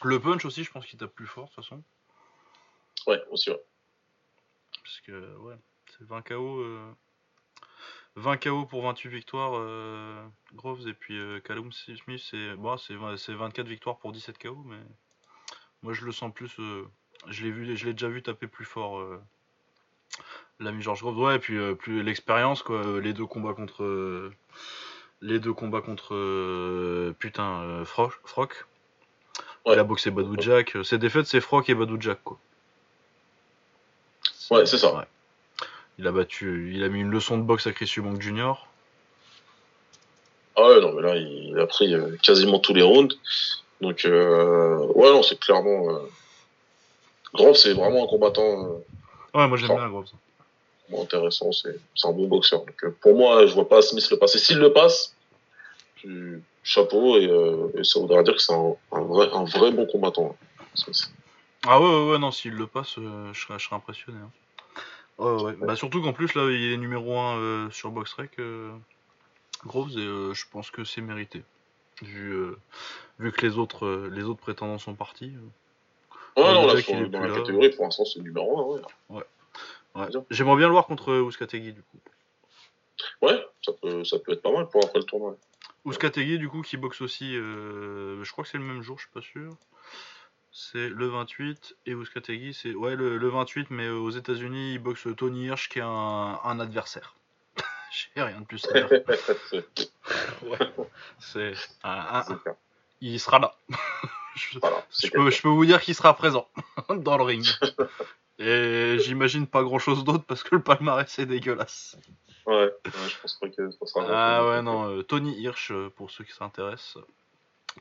Le 0.02 0.18
punch 0.18 0.44
aussi, 0.46 0.64
je 0.64 0.70
pense 0.70 0.86
qu'il 0.86 0.98
tape 0.98 1.14
plus 1.14 1.26
fort, 1.26 1.44
de 1.44 1.50
toute 1.50 1.64
façon. 1.64 1.82
Ouais, 3.06 3.22
aussi, 3.30 3.50
ouais. 3.50 3.60
Parce 4.82 5.00
que, 5.02 5.36
ouais, 5.38 5.56
c'est 5.90 6.06
20 6.06 6.22
KO. 6.22 6.60
Euh... 6.60 6.92
20 8.16 8.36
KO 8.38 8.64
pour 8.66 8.82
28 8.82 9.08
victoires, 9.08 9.52
euh... 9.54 10.26
Groves, 10.54 10.88
et 10.88 10.94
puis 10.94 11.18
euh, 11.18 11.40
Callum 11.40 11.70
Smith, 11.72 12.22
c'est 12.22 12.54
bon, 12.56 12.76
24 12.76 13.66
victoires 13.66 13.98
pour 13.98 14.12
17 14.12 14.38
KO, 14.38 14.64
mais 14.66 14.78
moi 15.82 15.92
je 15.92 16.04
le 16.04 16.12
sens 16.12 16.32
plus. 16.32 16.58
Euh, 16.58 16.86
je 17.28 17.46
l'ai 17.46 17.74
déjà 17.92 18.08
vu 18.08 18.22
taper 18.22 18.46
plus 18.46 18.64
fort. 18.64 18.98
Euh, 18.98 19.20
l'ami 20.58 20.82
George 20.82 21.00
Groves, 21.02 21.18
ouais, 21.18 21.36
et 21.36 21.38
puis 21.38 21.56
euh, 21.56 21.74
plus 21.74 22.02
l'expérience, 22.02 22.62
quoi. 22.62 23.00
Les 23.00 23.12
deux 23.12 23.26
combats 23.26 23.54
contre. 23.54 24.30
les 25.20 25.38
deux 25.38 25.52
combats 25.52 25.82
contre. 25.82 27.12
putain, 27.18 27.84
Frock. 27.84 28.66
Il 29.66 29.78
a 29.78 29.84
boxé 29.84 30.10
Badou 30.10 30.36
Jack. 30.40 30.76
Ses 30.84 30.98
défaites, 30.98 31.26
c'est 31.26 31.40
Frock 31.40 31.68
et 31.68 31.74
Badou 31.74 32.00
Jack, 32.00 32.22
quoi. 32.24 32.38
Ouais, 34.50 34.66
c'est 34.66 34.78
ça. 34.78 35.06
Il 36.00 36.06
a 36.06 36.12
battu, 36.12 36.72
il 36.74 36.82
a 36.82 36.88
mis 36.88 37.00
une 37.00 37.10
leçon 37.10 37.36
de 37.36 37.42
boxe 37.42 37.66
à 37.66 37.72
Chris 37.72 37.92
Eubank 37.98 38.22
Jr. 38.22 38.54
Ah 40.56 40.66
ouais, 40.66 40.80
non, 40.80 40.94
mais 40.94 41.02
là, 41.02 41.14
il 41.16 41.58
a 41.60 41.66
pris 41.66 41.94
quasiment 42.22 42.58
tous 42.58 42.72
les 42.72 42.80
rounds. 42.80 43.14
Donc, 43.82 44.06
euh, 44.06 44.78
ouais, 44.94 45.10
non, 45.10 45.22
c'est 45.22 45.38
clairement. 45.38 45.90
Euh... 45.90 45.98
Grove, 47.34 47.54
c'est 47.54 47.74
vraiment 47.74 48.04
un 48.04 48.06
combattant. 48.06 48.64
Euh, 48.64 49.38
ouais, 49.38 49.46
moi 49.46 49.58
j'aime 49.58 49.76
bien 49.76 49.90
Grove. 49.90 50.06
Bon, 50.88 51.02
intéressant, 51.02 51.52
c'est 51.52 51.76
un 52.04 52.12
bon 52.12 52.28
boxeur. 52.28 52.60
Donc, 52.60 52.82
euh, 52.82 52.96
pour 53.02 53.14
moi, 53.14 53.44
je 53.46 53.52
vois 53.52 53.68
pas 53.68 53.82
Smith 53.82 54.10
le 54.10 54.16
passer. 54.16 54.38
S'il 54.38 54.56
le 54.56 54.72
passe, 54.72 55.14
chapeau 56.62 57.18
et, 57.18 57.24
et, 57.78 57.84
ça 57.84 58.00
voudra 58.00 58.22
dire 58.22 58.36
que 58.36 58.40
c'est 58.40 58.54
un, 58.54 58.74
un, 58.92 59.02
vrai, 59.02 59.28
un 59.34 59.44
vrai 59.44 59.70
bon 59.70 59.84
combattant. 59.84 60.34
Ah 61.66 61.78
ouais, 61.78 61.86
ouais, 61.86 62.12
ouais, 62.12 62.18
non, 62.18 62.30
s'il 62.30 62.52
le 62.52 62.66
passe, 62.66 62.94
je, 62.96 63.38
serais, 63.38 63.58
je 63.58 63.66
serais 63.66 63.76
impressionné. 63.76 64.18
Hein. 64.18 64.30
Ouais. 65.18 65.54
Bah, 65.60 65.76
surtout 65.76 66.00
qu'en 66.00 66.12
plus, 66.12 66.34
là, 66.34 66.50
il 66.50 66.72
est 66.72 66.76
numéro 66.76 67.18
1 67.18 67.38
euh, 67.38 67.70
sur 67.70 67.90
BoxRec, 67.90 68.38
euh, 68.38 68.72
Groves, 69.66 69.98
et 69.98 69.98
euh, 69.98 70.32
je 70.32 70.46
pense 70.50 70.70
que 70.70 70.84
c'est 70.84 71.02
mérité. 71.02 71.42
Vu, 72.02 72.34
vu 73.18 73.30
que 73.30 73.44
les 73.44 73.58
autres, 73.58 74.08
les 74.10 74.22
autres 74.24 74.40
prétendants 74.40 74.78
sont 74.78 74.94
partis. 74.94 75.34
ouais, 76.38 76.42
non, 76.54 76.66
là, 76.66 76.80
sur, 76.80 77.10
dans 77.10 77.20
la 77.20 77.28
là. 77.28 77.36
catégorie, 77.36 77.68
pour 77.70 77.84
l'instant, 77.84 78.06
c'est 78.06 78.20
numéro 78.20 78.74
1. 78.74 78.74
Ouais. 78.74 78.80
ouais. 79.10 79.24
ouais. 79.96 80.22
J'aimerais 80.30 80.56
bien 80.56 80.66
le 80.66 80.72
voir 80.72 80.86
contre 80.86 81.14
Ouskategui, 81.20 81.74
du 81.74 81.82
coup. 81.82 81.98
Ouais, 83.20 83.46
ça 83.62 83.72
peut, 83.82 84.04
ça 84.04 84.18
peut 84.18 84.32
être 84.32 84.42
pas 84.42 84.52
mal 84.52 84.68
pour 84.68 84.82
après 84.82 85.00
le 85.00 85.04
tournoi. 85.04 85.36
Ouskategui, 85.84 86.38
du 86.38 86.48
coup, 86.48 86.62
qui 86.62 86.78
boxe 86.78 87.02
aussi, 87.02 87.34
je 87.34 88.32
crois 88.32 88.44
que 88.44 88.50
c'est 88.50 88.58
le 88.58 88.64
même 88.64 88.80
jour, 88.80 88.96
je 88.98 89.02
suis 89.02 89.12
pas 89.12 89.20
sûr 89.20 89.54
c'est 90.52 90.88
le 90.88 91.06
28 91.06 91.76
et 91.86 91.94
Ouskategui 91.94 92.54
c'est 92.54 92.74
ouais 92.74 92.96
le, 92.96 93.18
le, 93.18 93.28
28 93.28 93.70
mais 93.70 93.88
aux 93.88 94.10
États-Unis 94.10 94.74
il 94.74 94.78
boxe 94.78 95.06
Tony 95.16 95.46
Hirsch 95.46 95.68
qui 95.68 95.78
est 95.78 95.82
un, 95.82 96.40
un 96.42 96.60
adversaire. 96.60 97.14
J'ai 98.14 98.22
rien 98.22 98.40
de 98.40 98.46
plus 98.46 98.66
à 98.66 98.72
dire. 98.72 98.90
ouais. 100.42 100.58
C'est 101.18 101.54
un, 101.84 102.24
un, 102.28 102.40
il 103.00 103.20
sera 103.20 103.38
là. 103.38 103.54
je, 104.34 104.58
voilà, 104.58 104.84
je, 104.90 105.08
peux, 105.08 105.30
je, 105.30 105.42
peux, 105.42 105.48
vous 105.48 105.66
dire 105.66 105.80
qu'il 105.80 105.94
sera 105.94 106.14
présent 106.14 106.48
dans 106.88 107.16
le 107.16 107.24
ring. 107.24 107.46
et 108.38 108.98
j'imagine 109.00 109.46
pas 109.46 109.62
grand 109.62 109.78
chose 109.78 110.04
d'autre 110.04 110.24
parce 110.24 110.42
que 110.42 110.54
le 110.54 110.62
palmarès 110.62 111.18
est 111.18 111.26
dégueulasse. 111.26 111.96
Ouais, 112.46 112.54
ouais 112.56 112.72
je 112.84 113.20
pense 113.20 113.34
pas 113.34 113.48
que 113.48 113.70
ça 113.70 113.86
sera. 113.86 114.06
Ah 114.08 114.48
ouais, 114.48 114.62
non, 114.62 114.88
euh, 114.88 115.02
Tony 115.02 115.38
Hirsch, 115.40 115.70
euh, 115.70 115.90
pour 115.90 116.10
ceux 116.10 116.24
qui 116.24 116.32
s'intéressent, 116.32 116.98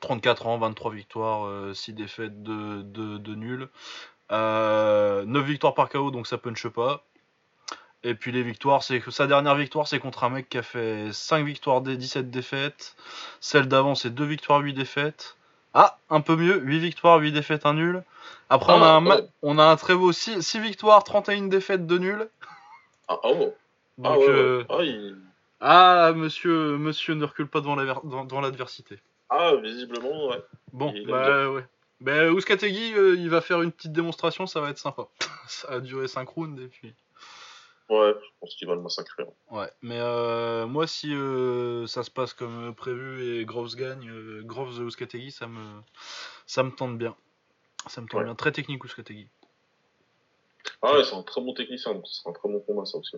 34 0.00 0.46
ans, 0.46 0.58
23 0.58 0.92
victoires, 0.92 1.74
6 1.74 1.90
euh, 1.90 1.94
défaites, 1.94 2.42
2 2.42 2.82
de, 2.82 3.18
de, 3.18 3.34
nuls. 3.34 3.68
Euh, 4.32 5.24
9 5.24 5.44
victoires 5.44 5.74
par 5.74 5.88
KO, 5.88 6.10
donc 6.10 6.26
ça 6.26 6.38
punche 6.38 6.68
pas. 6.68 7.04
Et 8.02 8.14
puis 8.14 8.32
les 8.32 8.42
victoires, 8.42 8.82
c'est 8.82 9.00
que 9.00 9.10
sa 9.10 9.26
dernière 9.26 9.56
victoire, 9.56 9.86
c'est 9.86 9.98
contre 9.98 10.24
un 10.24 10.30
mec 10.30 10.48
qui 10.48 10.58
a 10.58 10.62
fait 10.62 11.12
5 11.12 11.44
victoires, 11.44 11.82
17 11.82 12.30
défaites. 12.30 12.96
Celle 13.40 13.68
d'avant, 13.68 13.94
c'est 13.94 14.10
2 14.10 14.24
victoires, 14.24 14.60
8 14.60 14.72
défaites. 14.72 15.36
Ah, 15.74 15.98
un 16.08 16.20
peu 16.20 16.34
mieux, 16.34 16.60
8 16.60 16.78
victoires, 16.78 17.18
8 17.18 17.32
défaites, 17.32 17.66
1 17.66 17.74
nul. 17.74 18.02
Après, 18.48 18.72
ah, 18.72 18.76
on, 18.76 18.82
a 18.82 18.88
un 18.88 19.06
ouais. 19.06 19.28
on 19.42 19.58
a 19.58 19.64
un 19.64 19.76
très 19.76 19.94
beau 19.94 20.12
6, 20.12 20.40
6 20.40 20.60
victoires, 20.60 21.04
31 21.04 21.48
défaites, 21.48 21.86
2 21.86 21.98
nuls. 21.98 22.28
Ah, 23.08 23.18
oh. 23.24 23.54
Donc, 23.98 24.12
ah, 24.12 24.18
ouais, 24.18 24.28
euh... 24.28 24.64
ah, 24.70 24.82
il... 24.82 25.16
ah, 25.60 26.12
monsieur, 26.16 26.78
monsieur 26.78 27.14
ne 27.14 27.24
recule 27.24 27.48
pas 27.48 27.60
devant 27.60 28.40
l'adversité. 28.40 28.98
Ah, 29.30 29.54
visiblement, 29.62 30.28
ouais. 30.28 30.42
Bon, 30.72 30.92
bah 31.06 31.50
ouais. 31.50 31.64
Bah, 32.00 32.30
Ouskategui, 32.30 32.94
euh, 32.94 33.14
il 33.16 33.28
va 33.28 33.40
faire 33.40 33.60
une 33.62 33.72
petite 33.72 33.92
démonstration, 33.92 34.46
ça 34.46 34.60
va 34.60 34.70
être 34.70 34.78
sympa. 34.78 35.06
ça 35.48 35.68
a 35.68 35.80
duré 35.80 36.08
5 36.08 36.28
rounds 36.28 36.60
et 36.60 36.68
puis. 36.68 36.94
Ouais, 37.90 38.14
je 38.14 38.28
pense 38.40 38.54
qu'il 38.54 38.68
va 38.68 38.74
le 38.74 38.80
massacrer. 38.80 39.24
Ouais, 39.50 39.70
mais 39.82 39.98
euh, 39.98 40.66
moi, 40.66 40.86
si 40.86 41.12
euh, 41.12 41.86
ça 41.86 42.02
se 42.02 42.10
passe 42.10 42.32
comme 42.32 42.74
prévu 42.74 43.40
et 43.40 43.44
Groves 43.44 43.74
gagne, 43.74 44.42
Groves 44.42 44.78
Ouskategui, 44.80 45.32
ça 45.32 45.46
me, 45.46 45.80
ça 46.46 46.62
me 46.62 46.70
tente 46.70 46.96
bien. 46.96 47.16
Ça 47.88 48.00
me 48.00 48.06
tente 48.06 48.20
ouais. 48.20 48.24
bien. 48.24 48.34
Très 48.34 48.52
technique 48.52 48.84
Ouskategui. 48.84 49.28
Ah 50.82 50.94
ouais, 50.94 51.04
c'est 51.04 51.14
un 51.14 51.22
très 51.22 51.40
bon 51.40 51.52
technicien, 51.52 51.92
donc 51.92 52.06
ce 52.06 52.14
sera 52.14 52.30
un 52.30 52.32
très 52.32 52.48
bon 52.48 52.60
combat, 52.60 52.84
ça 52.84 52.96
aussi. 52.96 53.16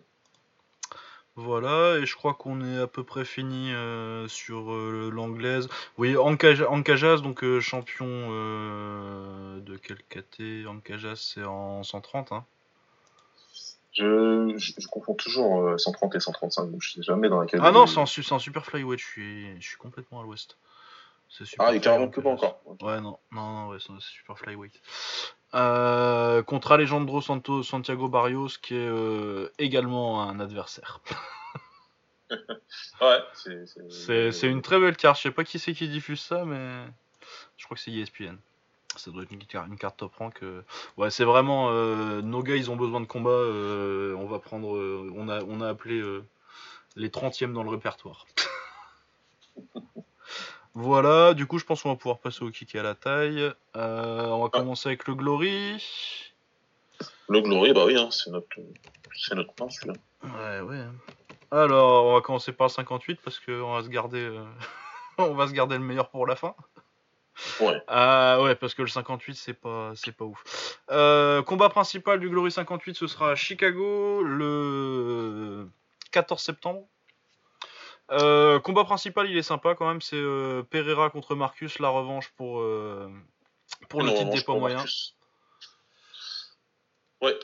Voilà, 1.34 1.96
et 1.98 2.04
je 2.04 2.14
crois 2.14 2.34
qu'on 2.34 2.62
est 2.62 2.78
à 2.78 2.86
peu 2.86 3.04
près 3.04 3.24
fini 3.24 3.72
euh, 3.72 4.28
sur 4.28 4.72
euh, 4.72 5.10
l'anglaise. 5.10 5.66
Oui, 5.96 6.14
Ancajas, 6.16 7.18
donc 7.22 7.42
euh, 7.42 7.58
champion 7.58 8.04
de 9.58 9.76
quel 9.78 9.96
KT 10.10 10.66
Ancajas, 10.68 11.16
c'est 11.16 11.44
en 11.44 11.82
130. 11.82 12.32
Hein 12.32 12.44
je, 13.92 14.54
je, 14.58 14.72
je, 14.76 14.88
confonds 14.88 15.14
toujours 15.14 15.78
130 15.78 16.14
et 16.16 16.20
135, 16.20 16.70
donc 16.70 16.82
je 16.82 16.92
sais 16.92 17.02
jamais 17.02 17.30
dans 17.30 17.40
laquelle. 17.40 17.60
Ah 17.62 17.72
non, 17.72 17.86
c'est 17.86 17.98
en, 17.98 18.02
en, 18.34 18.38
super 18.38 18.66
flyweight, 18.66 19.00
je 19.00 19.04
suis, 19.04 19.60
je 19.60 19.66
suis 19.66 19.78
complètement 19.78 20.20
à 20.20 20.24
l'ouest. 20.24 20.58
Ah, 21.58 21.72
il 21.72 21.76
est 21.76 21.80
carrément 21.80 22.08
que 22.08 22.20
pas 22.20 22.30
encore. 22.30 22.60
Ouais, 22.82 23.00
non, 23.00 23.18
non, 23.30 23.52
non 23.52 23.68
ouais, 23.68 23.78
c'est 23.80 23.92
super 24.00 24.38
flyweight. 24.38 24.80
Euh, 25.54 26.42
contre 26.42 26.72
Alejandro 26.72 27.20
Santos, 27.20 27.62
Santiago 27.62 28.08
Barrios, 28.08 28.58
qui 28.60 28.74
est 28.74 28.88
euh, 28.88 29.50
également 29.58 30.22
un 30.22 30.40
adversaire. 30.40 31.00
ouais, 33.00 33.20
c'est 34.32 34.48
une 34.48 34.62
très 34.62 34.78
belle 34.78 34.96
carte. 34.96 35.18
Je 35.18 35.22
sais 35.22 35.30
pas 35.30 35.44
qui 35.44 35.58
c'est 35.58 35.74
qui 35.74 35.88
diffuse 35.88 36.20
ça, 36.20 36.44
mais 36.44 36.84
je 37.56 37.64
crois 37.64 37.76
que 37.76 37.82
c'est 37.82 37.92
ESPN. 37.92 38.36
Ça 38.96 39.10
doit 39.10 39.22
être 39.22 39.32
une, 39.32 39.42
une 39.68 39.78
carte 39.78 39.98
top 39.98 40.14
rank. 40.16 40.42
Euh... 40.42 40.62
Ouais, 40.98 41.10
c'est 41.10 41.24
vraiment 41.24 41.70
euh, 41.70 42.20
nos 42.20 42.42
gars, 42.42 42.56
ils 42.56 42.70
ont 42.70 42.76
besoin 42.76 43.00
de 43.00 43.06
combat. 43.06 43.30
On 43.30 44.26
va 44.26 44.38
prendre, 44.38 44.68
on 45.14 45.28
a, 45.28 45.42
on 45.44 45.60
a 45.60 45.68
appelé 45.68 46.02
les 46.96 47.08
30e 47.08 47.52
dans 47.52 47.62
le 47.62 47.70
répertoire. 47.70 48.26
Voilà, 50.74 51.34
du 51.34 51.46
coup, 51.46 51.58
je 51.58 51.64
pense 51.64 51.82
qu'on 51.82 51.90
va 51.90 51.96
pouvoir 51.96 52.18
passer 52.18 52.44
au 52.44 52.50
kick 52.50 52.74
et 52.74 52.78
à 52.78 52.82
la 52.82 52.94
taille. 52.94 53.50
Euh, 53.76 54.26
on 54.26 54.42
va 54.42 54.50
ah. 54.52 54.58
commencer 54.58 54.88
avec 54.88 55.06
le 55.06 55.14
Glory. 55.14 55.82
Le 57.28 57.40
Glory, 57.40 57.72
bah 57.72 57.84
oui, 57.86 57.96
hein, 57.96 58.08
c'est 58.10 58.30
notre, 58.30 58.56
c'est 59.14 59.34
notre 59.34 59.52
celui-là. 59.70 59.94
Ouais, 60.24 60.60
ouais. 60.60 60.84
Alors, 61.50 62.06
on 62.06 62.14
va 62.14 62.20
commencer 62.22 62.52
par 62.52 62.68
le 62.68 62.72
58 62.72 63.20
parce 63.22 63.38
qu'on 63.38 63.74
va 63.74 63.82
se 63.82 63.88
garder, 63.88 64.20
euh, 64.20 64.44
on 65.18 65.34
va 65.34 65.46
se 65.46 65.52
garder 65.52 65.76
le 65.76 65.84
meilleur 65.84 66.08
pour 66.08 66.26
la 66.26 66.36
fin. 66.36 66.54
Ouais. 67.60 67.82
Ah 67.88 68.40
ouais, 68.42 68.54
parce 68.54 68.74
que 68.74 68.82
le 68.82 68.88
58, 68.88 69.34
c'est 69.34 69.54
pas, 69.54 69.92
c'est 69.94 70.12
pas 70.12 70.24
ouf. 70.24 70.78
Euh, 70.90 71.42
combat 71.42 71.68
principal 71.68 72.20
du 72.20 72.28
Glory 72.28 72.50
58, 72.50 72.94
ce 72.94 73.06
sera 73.06 73.32
à 73.32 73.34
Chicago 73.34 74.22
le 74.22 75.68
14 76.10 76.42
septembre. 76.42 76.86
Euh, 78.12 78.60
combat 78.60 78.84
principal, 78.84 79.30
il 79.30 79.36
est 79.36 79.42
sympa 79.42 79.74
quand 79.74 79.88
même. 79.88 80.00
C'est 80.00 80.16
euh, 80.16 80.62
Pereira 80.62 81.10
contre 81.10 81.34
Marcus, 81.34 81.78
la 81.78 81.88
revanche 81.88 82.30
pour, 82.36 82.60
euh, 82.60 83.08
pour 83.88 84.02
le 84.02 84.10
titre 84.10 84.30
des 84.30 84.42
poids 84.42 84.58
moyens. 84.58 85.14
Ouais. 87.20 87.38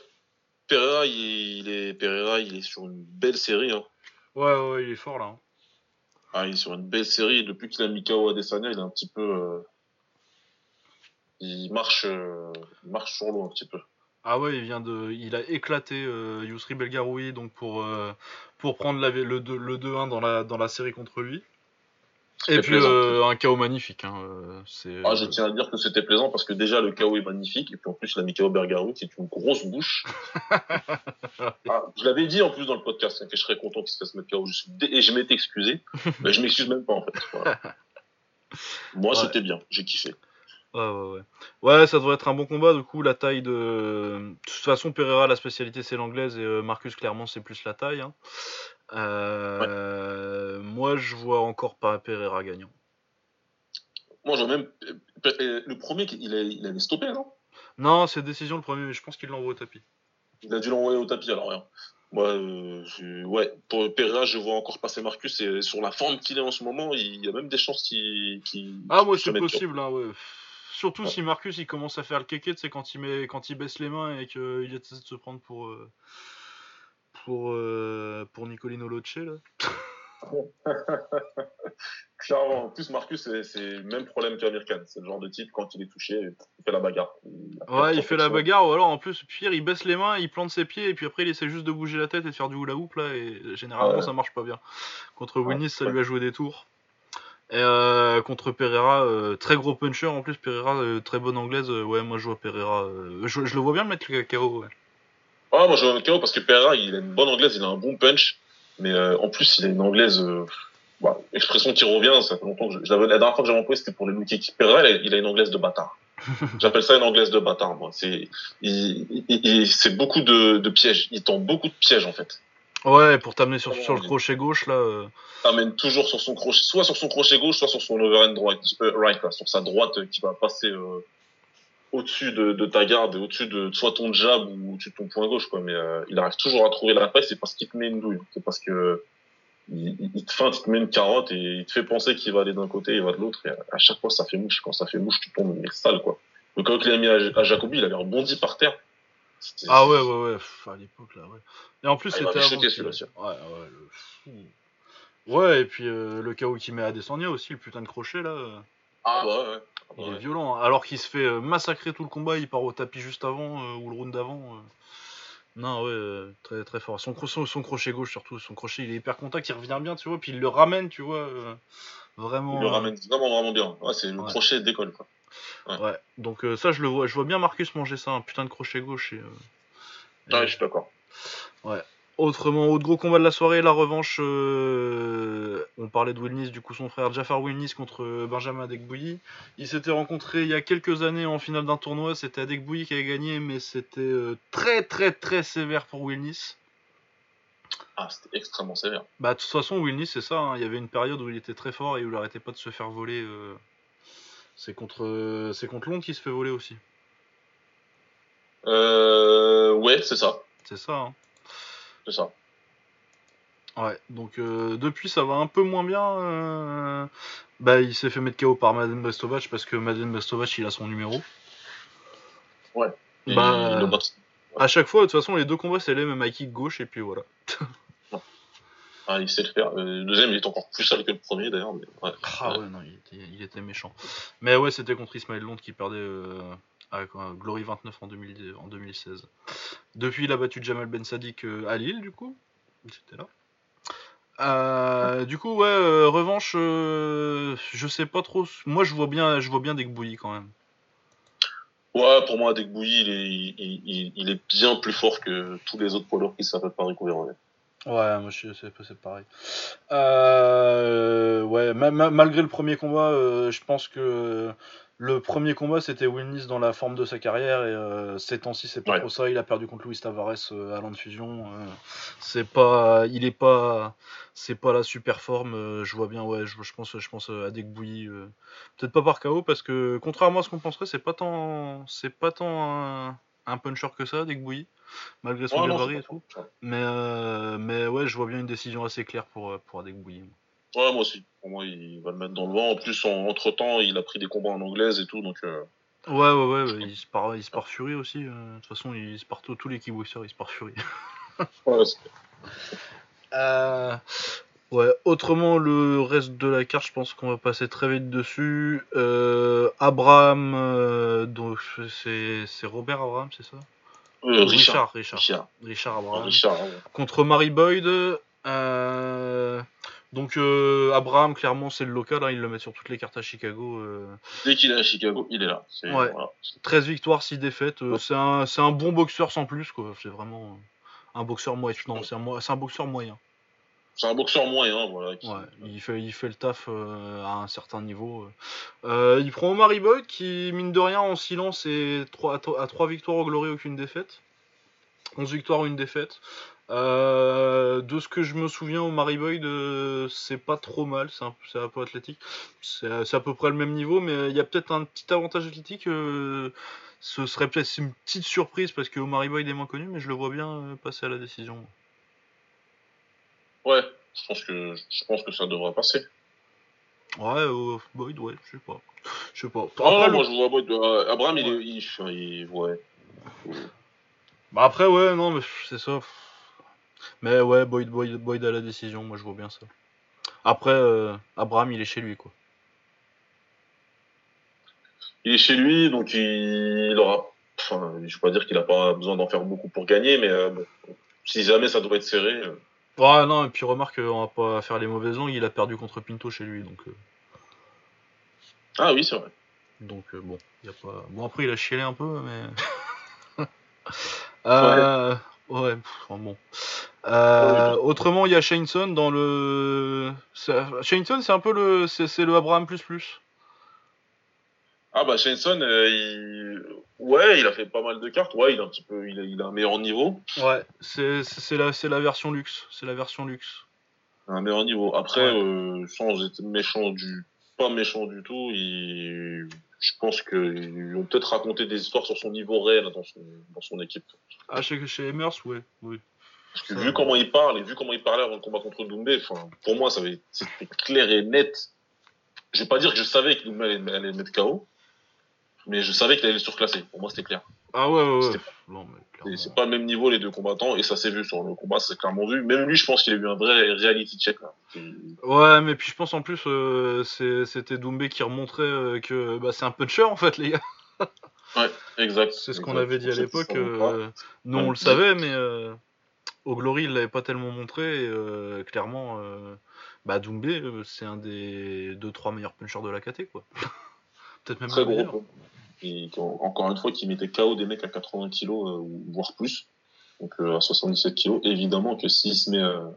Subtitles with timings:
[0.67, 3.71] Pereira il, est, Pereira, il est sur une belle série.
[3.71, 3.83] Hein.
[4.35, 5.25] Ouais, ouais, il est fort là.
[5.25, 5.39] Hein.
[6.33, 7.43] Ah, il est sur une belle série.
[7.43, 9.63] Depuis qu'il a mis KO Adesanya, il est un petit peu.
[11.39, 13.79] il marche, il marche sur l'eau un petit peu.
[14.23, 18.11] Ah ouais, il vient de, il a éclaté euh, Yusri Belgaroui donc pour euh,
[18.57, 21.43] pour prendre la, le 2 le 2-1 dans la dans la série contre lui.
[22.47, 24.05] Et puis euh, un chaos magnifique.
[24.05, 27.17] Hein, euh, ah, je tiens à dire que c'était plaisant parce que déjà le chaos
[27.17, 29.65] est magnifique et puis en plus il a mis KO Belgaroui qui est une grosse
[29.65, 30.05] bouche.
[30.49, 33.89] ah, je l'avais dit en plus dans le podcast hein, que je serais content qu'il
[33.89, 34.45] se fasse mettre KO.
[34.45, 35.83] Je suis et je m'étais excusé,
[36.21, 37.13] mais je m'excuse même pas en fait.
[38.95, 40.15] Moi c'était bien, j'ai kiffé.
[40.73, 41.21] Ouais, ouais, ouais.
[41.63, 42.73] Ouais, ça devrait être un bon combat.
[42.73, 43.49] Du coup, la taille de.
[43.51, 46.37] De toute façon, Pereira, la spécialité, c'est l'anglaise.
[46.37, 48.01] Et euh, Marcus, clairement, c'est plus la taille.
[48.01, 48.13] Hein.
[48.93, 52.69] Euh, moi, je vois encore pas Pereira gagnant.
[54.25, 54.69] Moi, j'ai même.
[55.23, 57.25] Le premier, il, a, il avait stoppé, non?
[57.79, 59.81] Non, c'est décision le premier, mais je pense qu'il l'envoie au tapis.
[60.43, 61.63] Il a dû l'envoyer au tapis, alors rien.
[62.11, 66.37] Moi, euh, ouais, pour Pereira, je vois encore passer Marcus et sur la forme qu'il
[66.37, 68.41] est en ce moment, il y a même des chances qu'il.
[68.89, 70.05] ah, moi, c'est possible, hein, ouais.
[70.71, 73.55] Surtout si Marcus il commence à faire le kéké, c'est quand il met, quand il
[73.55, 75.91] baisse les mains et qu'il essaie de se prendre pour euh,
[77.25, 79.33] pour euh, pour Nicolino Loce là.
[82.17, 85.49] Clairement, en plus Marcus c'est le même problème qu'Amir Khan, c'est le genre de type
[85.53, 87.13] quand il est touché, il fait la bagarre.
[87.69, 90.29] ouais, il fait la bagarre ou alors en plus pire il baisse les mains, il
[90.29, 92.35] plante ses pieds et puis après il essaie juste de bouger la tête et de
[92.35, 94.59] faire du hula hoop là et généralement ça marche pas bien.
[95.15, 96.67] Contre Winnie ça lui a joué des tours.
[97.51, 100.35] Et euh, contre Pereira, euh, très gros puncher en plus.
[100.35, 101.69] Pereira, euh, très bonne anglaise.
[101.69, 102.87] ouais, moi je vois Pereira.
[103.25, 104.61] Je, le vois bien le mettre le KO.
[104.61, 104.67] Ouais.
[105.51, 107.63] Ah, moi je vois le KO parce que Pereira, il a une bonne anglaise, il
[107.63, 108.37] a un bon punch.
[108.77, 110.23] Mais en plus, il a une anglaise.
[111.01, 113.77] Bah, expression qui revient, ça fait longtemps que je, la dernière fois que j'avais employé,
[113.77, 114.53] c'était pour les lookies.
[114.57, 115.97] Pereira, il a, une anglaise de bâtard.
[116.59, 117.89] J'appelle ça une anglaise de bâtard, moi.
[117.93, 118.27] C'est,
[118.61, 121.07] c'est beaucoup de, de pièges.
[121.11, 122.39] Il tend beaucoup de pièges, en fait.
[122.85, 124.75] Ouais, pour t'amener sur, sur le crochet gauche là.
[124.75, 125.05] Euh...
[125.43, 128.59] T'amènes toujours sur son crochet, soit sur son crochet gauche, soit sur son overhand droite,
[128.81, 131.03] euh, right, là, sur sa droite euh, qui va passer euh,
[131.91, 135.27] au-dessus de, de, ta garde, au-dessus de soit ton jab ou au-dessus de ton point
[135.27, 135.59] gauche, quoi.
[135.59, 135.73] Mais
[136.09, 138.43] il arrive toujours à trouver la faille, c'est parce qu'il te met une douille, c'est
[138.43, 139.03] parce que
[139.71, 142.33] il, il, te feinte, il te met une carotte et il te fait penser qu'il
[142.33, 143.39] va aller d'un côté, il va de l'autre.
[143.45, 144.61] Et à, chaque fois, ça fait mouche.
[144.61, 146.19] Quand ça fait mouche, tu tombes sale, quoi.
[146.57, 148.77] Donc quand il a mis à, à Jacobi, il avait rebondi par terre.
[149.67, 150.37] Ah ouais, ouais, ouais,
[150.67, 151.39] à l'époque là, ouais.
[151.83, 152.39] Et en plus, ah, c'était.
[152.81, 153.35] Ouais,
[154.27, 154.33] ouais,
[155.27, 158.21] ouais, et puis euh, le chaos qui met à Descendia aussi, le putain de crochet
[158.21, 158.31] là.
[158.31, 158.59] Euh.
[159.03, 159.57] Ah bah ouais.
[159.97, 160.61] Il est violent, hein.
[160.61, 163.75] alors qu'il se fait euh, massacrer tout le combat, il part au tapis juste avant,
[163.77, 164.61] ou le round d'avant.
[165.55, 166.99] Non, ouais, très très fort.
[166.99, 169.95] Son, son, son, crochet gauche surtout, son crochet il est hyper contact, il revient bien,
[169.95, 171.27] tu vois, puis il le ramène, tu vois,
[172.17, 172.59] vraiment.
[172.59, 173.77] Il le ramène vraiment vraiment bien.
[173.81, 175.07] Ouais, c'est le crochet décolle quoi.
[175.67, 175.97] Ouais.
[176.17, 177.07] Donc euh, ça, je le vois.
[177.07, 179.13] Je vois bien Marcus manger ça, un putain de crochet gauche.
[179.13, 180.89] Et, euh, ouais, je suis d'accord.
[181.63, 181.81] Ouais.
[182.17, 184.17] Autrement, autre gros combat de la soirée, la revanche.
[184.19, 189.19] Euh, on parlait de Wilnis, du coup son frère Jafar Wilnis contre Benjamin Adekbouyi.
[189.57, 192.15] Ils s'étaient rencontrés il y a quelques années en finale d'un tournoi.
[192.15, 194.11] C'était Adekbouyi qui avait gagné, mais c'était
[194.51, 196.55] très très très sévère pour Wilnis.
[197.95, 199.05] Ah, c'était extrêmement sévère.
[199.21, 200.39] Bah, de toute façon, Wilnis, c'est ça.
[200.39, 200.57] Hein.
[200.57, 202.51] Il y avait une période où il était très fort et où il arrêtait pas
[202.51, 203.25] de se faire voler.
[204.59, 206.75] C'est contre, c'est contre Londres qui se fait voler aussi.
[208.67, 210.41] Euh, ouais, c'est ça.
[210.65, 210.95] C'est ça.
[210.97, 211.13] Hein.
[212.05, 212.29] C'est ça.
[213.77, 216.03] Ouais, donc euh, depuis ça va un peu moins bien.
[216.03, 217.05] Euh...
[217.61, 220.71] Bah, il s'est fait mettre KO par Madden Bestovac parce que Madden Bestovac il a
[220.71, 221.21] son numéro.
[222.75, 222.89] Ouais.
[223.27, 223.79] bah,
[224.57, 226.81] à chaque fois, de toute façon, les deux combats c'est les mêmes à kick gauche
[226.81, 227.21] et puis voilà.
[229.11, 229.71] Ah, il sait le faire.
[229.73, 231.73] Le deuxième, il est encore plus sale que le premier, d'ailleurs.
[231.73, 232.11] Ouais.
[232.39, 232.79] Ah ouais, non,
[233.11, 233.91] il était, méchant.
[234.39, 236.39] Mais ouais, c'était contre Ismaël Londres qui perdait euh,
[236.91, 238.07] avec Glory 29 en,
[238.67, 239.23] 2016.
[239.95, 242.37] Depuis, il a battu Jamal Ben Sadik euh, à Lille, du coup.
[242.87, 243.25] C'était là.
[244.41, 248.45] Euh, du coup, ouais, revanche, je sais pas trop.
[248.67, 249.75] Moi, je vois bien, je vois bien
[250.17, 250.49] quand même.
[251.95, 256.05] Ouais, pour moi, Dekbouilly, il est, il, est bien plus fort que tous les autres
[256.05, 257.35] poilers qui s'appellent Paris Gouvernement.
[257.85, 259.23] Ouais, moi c'est pareil.
[259.91, 264.53] Euh, ouais, malgré le premier combat, euh, je pense que
[264.97, 268.67] le premier combat c'était Wilnis dans la forme de sa carrière et euh, ces temps-ci
[268.67, 269.29] c'est pas trop ça.
[269.29, 271.45] Il a perdu contre Luis Tavares à l'an de fusion.
[272.19, 273.95] c'est pas, il est pas,
[274.33, 275.83] c'est pas la super forme.
[275.85, 277.49] je vois bien, ouais, je, pense, je pense à.
[277.49, 282.09] Peut-être pas par KO parce que contrairement à ce qu'on penserait, c'est pas tant, c'est
[282.09, 283.19] pas tant un,
[283.57, 284.67] puncher que ça, Degbouilly
[285.23, 286.21] malgré son gabarit et tout.
[286.61, 289.95] Mais, euh, mais ouais, je vois bien une décision assez claire pour, euh, pour Adek
[290.05, 291.23] Ouais, moi aussi.
[291.41, 292.71] Pour moi, il va le mettre dans le vent.
[292.71, 295.37] En plus, entre temps, il a pris des combats en anglaise et tout, donc.
[295.43, 295.63] Euh,
[296.07, 298.23] ouais, ouais, ouais, il, se part, il se part Fury aussi.
[298.23, 300.73] De toute façon, il se part tous les kickboxers, il se part Fury.
[301.65, 301.83] ouais,
[303.33, 303.95] euh,
[304.71, 308.81] ouais, autrement, le reste de la carte, je pense qu'on va passer très vite dessus.
[308.95, 311.59] Euh, Abraham, donc
[311.89, 313.57] c'est Robert Abraham, c'est ça?
[314.25, 315.97] Euh, Richard, Richard, Richard.
[315.97, 316.29] Abraham.
[316.93, 317.85] Contre Mary Boyd.
[318.45, 319.61] Euh,
[320.11, 322.23] donc euh, Abraham, clairement, c'est le local.
[322.23, 323.81] Hein, il le met sur toutes les cartes à Chicago.
[324.45, 325.65] Dès qu'il est à Chicago, il est là.
[325.83, 326.11] ouais.
[326.63, 327.79] 13 victoires, 6 défaites.
[327.97, 329.71] C'est un, un, bon boxeur sans plus.
[330.01, 330.59] C'est vraiment
[331.15, 331.77] un boxeur moyen.
[331.87, 333.17] Non, c'est un, un boxeur moyen.
[333.99, 335.09] C'est un boxeur moyen, voilà.
[335.09, 338.29] Ouais, il fait, il fait le taf à un certain niveau.
[338.85, 343.25] il prend Omar Boyd qui, mine de rien, en silence, est à 3 victoires au
[343.25, 344.21] Glory, aucune défaite.
[345.17, 346.21] 11 victoires, une défaite.
[346.69, 349.45] de ce que je me souviens, Omar Boyd,
[350.09, 352.19] c'est pas trop mal, c'est un, un, peu athlétique.
[352.61, 355.45] C'est à peu près le même niveau, mais il y a peut-être un petit avantage
[355.45, 355.83] athlétique.
[355.83, 360.07] ce serait peut-être une petite surprise parce que Omar Boyd est moins connu, mais je
[360.07, 361.67] le vois bien passer à la décision.
[363.65, 363.81] Ouais,
[364.15, 366.05] je pense que, je pense que ça devrait passer.
[367.17, 368.79] Ouais, euh, Boyd, ouais, je sais pas.
[369.33, 369.67] Je sais pas.
[369.83, 370.69] Ah, moi je vois Boyd.
[370.69, 371.63] Euh, Abraham, il est.
[371.63, 372.79] Il, il, ouais.
[374.51, 375.99] Bah après, ouais, non, mais c'est ça.
[377.21, 379.65] Mais ouais, Boyd, Boyd, Boyd a la décision, moi je vois bien ça.
[380.43, 382.31] Après, euh, Abraham, il est chez lui, quoi.
[385.25, 387.25] Il est chez lui, donc il, aura.
[387.59, 390.29] Enfin, je vais pas dire qu'il a pas besoin d'en faire beaucoup pour gagner, mais
[390.49, 390.65] bon,
[391.25, 392.41] si jamais ça devrait être serré.
[392.99, 395.77] Ouais, non, et puis remarque, on va pas faire les mauvaises langues, il a perdu
[395.77, 396.79] contre Pinto chez lui, donc.
[396.87, 396.91] Euh.
[398.77, 399.29] Ah oui, c'est vrai.
[399.79, 401.05] Donc euh, bon, y a pas.
[401.09, 402.19] Bon après il a chialé un peu,
[403.37, 403.45] mais.
[404.45, 405.15] euh...
[405.47, 405.77] Ouais,
[406.09, 406.37] bon.
[407.07, 410.13] Euh, autrement, il y a Shaneson dans le.
[410.81, 413.21] Shaneson, c'est un peu le, c'est le Abraham plus plus.
[414.91, 416.38] Ah bah Shenson, euh, il...
[416.99, 418.33] ouais, il a fait pas mal de cartes.
[418.35, 420.21] Ouais, il a un petit peu, il a, il a un meilleur niveau.
[420.37, 421.23] Ouais, c'est
[421.57, 422.67] la, c'est la version luxe.
[422.71, 423.65] C'est la version luxe.
[424.27, 424.95] Un meilleur niveau.
[424.95, 427.25] Après, euh, sans être méchant du,
[427.57, 429.49] pas méchant du tout, il...
[429.79, 433.21] je pense qu'ils ont peut-être raconté des histoires sur son niveau réel dans son,
[433.55, 434.05] dans son équipe.
[434.47, 435.99] Ah, chez, chez Emers, ouais, oui.
[436.53, 438.83] Parce que vu comment il parle et vu comment il parlait avant le combat contre
[438.85, 439.19] Doumbé,
[439.63, 441.69] pour moi, ça c'était clair et net.
[442.53, 444.67] Je vais pas dire que je savais que Doumbé allait, allait mettre KO,
[445.69, 446.83] mais je savais qu'il allait le surclasser.
[446.91, 447.41] Pour moi, c'était clair.
[447.73, 449.35] Ah ouais, ouais, ouais.
[449.35, 451.79] C'est pas le même niveau, les deux combattants, et ça s'est vu sur le combat,
[451.79, 452.43] c'est clairement vu.
[452.43, 454.37] Même lui, je pense qu'il a eu un vrai reality check.
[454.41, 454.53] Là.
[455.23, 459.51] Ouais, mais puis je pense en plus, euh, c'était Doumbé qui remontrait euh, que bah,
[459.51, 460.61] c'est un puncher, en fait, les gars.
[461.57, 462.33] ouais, exact.
[462.33, 463.53] C'est ce qu'on avait dit à l'époque.
[463.55, 464.09] Euh,
[464.45, 465.33] nous, on le savait, mais
[466.45, 468.05] au Glory, il l'avait pas tellement montré.
[468.05, 469.21] Et, clairement,
[470.05, 473.45] bah, Doumbé, c'est un des 2-3 meilleurs punchers de la KT, quoi.
[474.45, 475.25] Peut-être même très gros.
[475.81, 479.67] Et encore une fois, qui mettait KO des mecs à 80 kg, euh, voire plus.
[480.19, 481.39] Donc euh, à 77 kg.
[481.43, 482.89] Évidemment que s'il se met euh,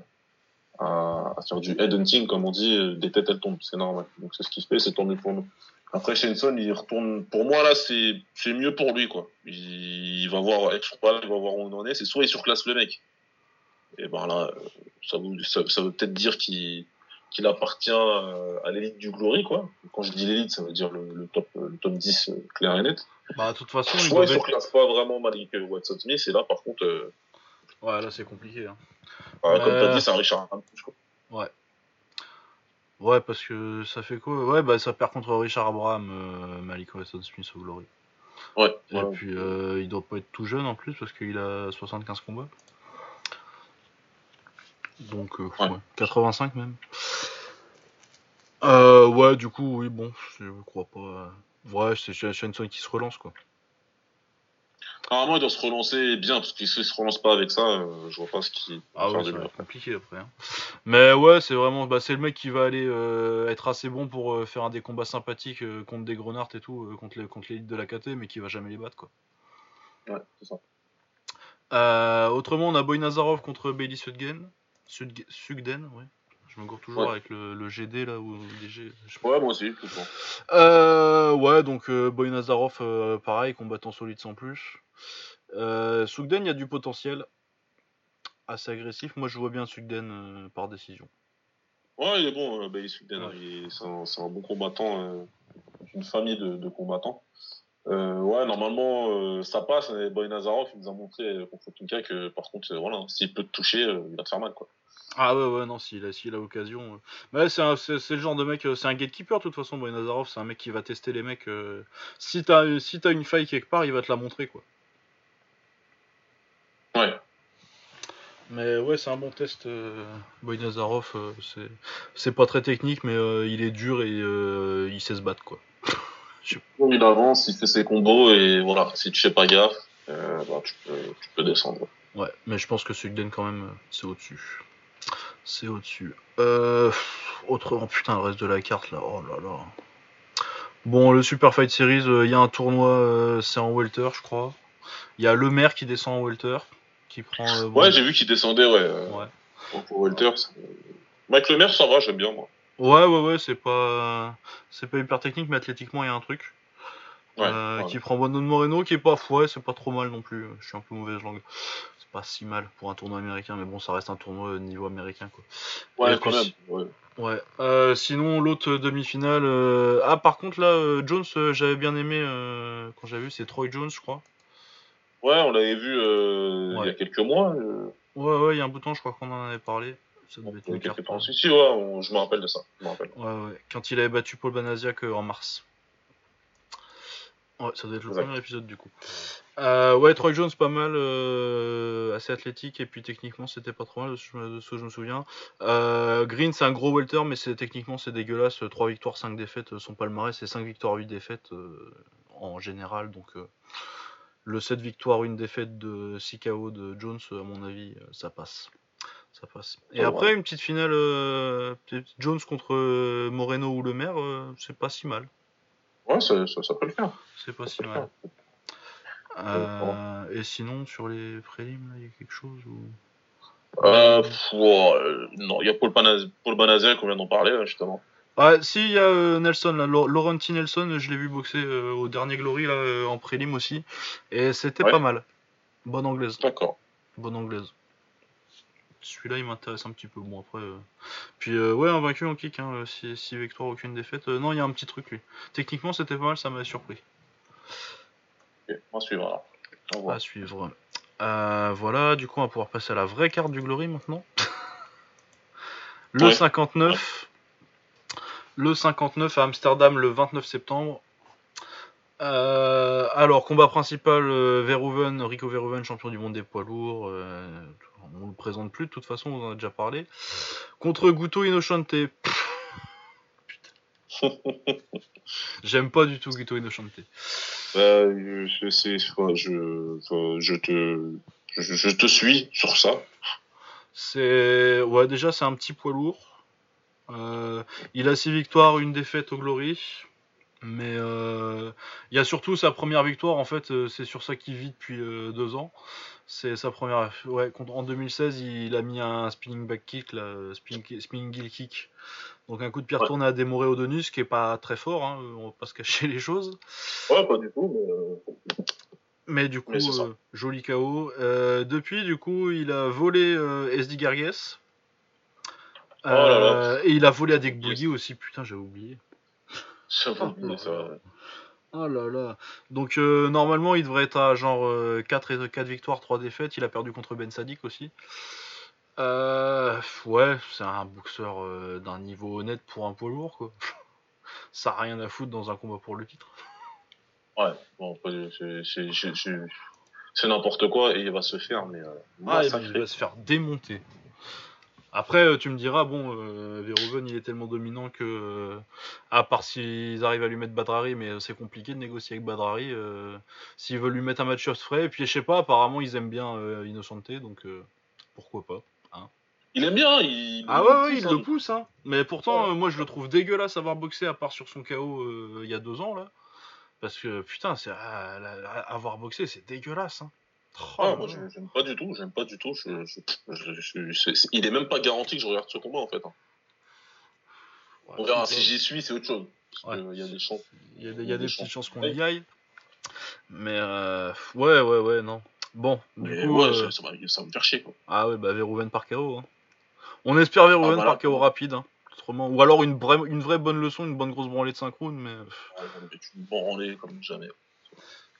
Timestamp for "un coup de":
302.62-302.86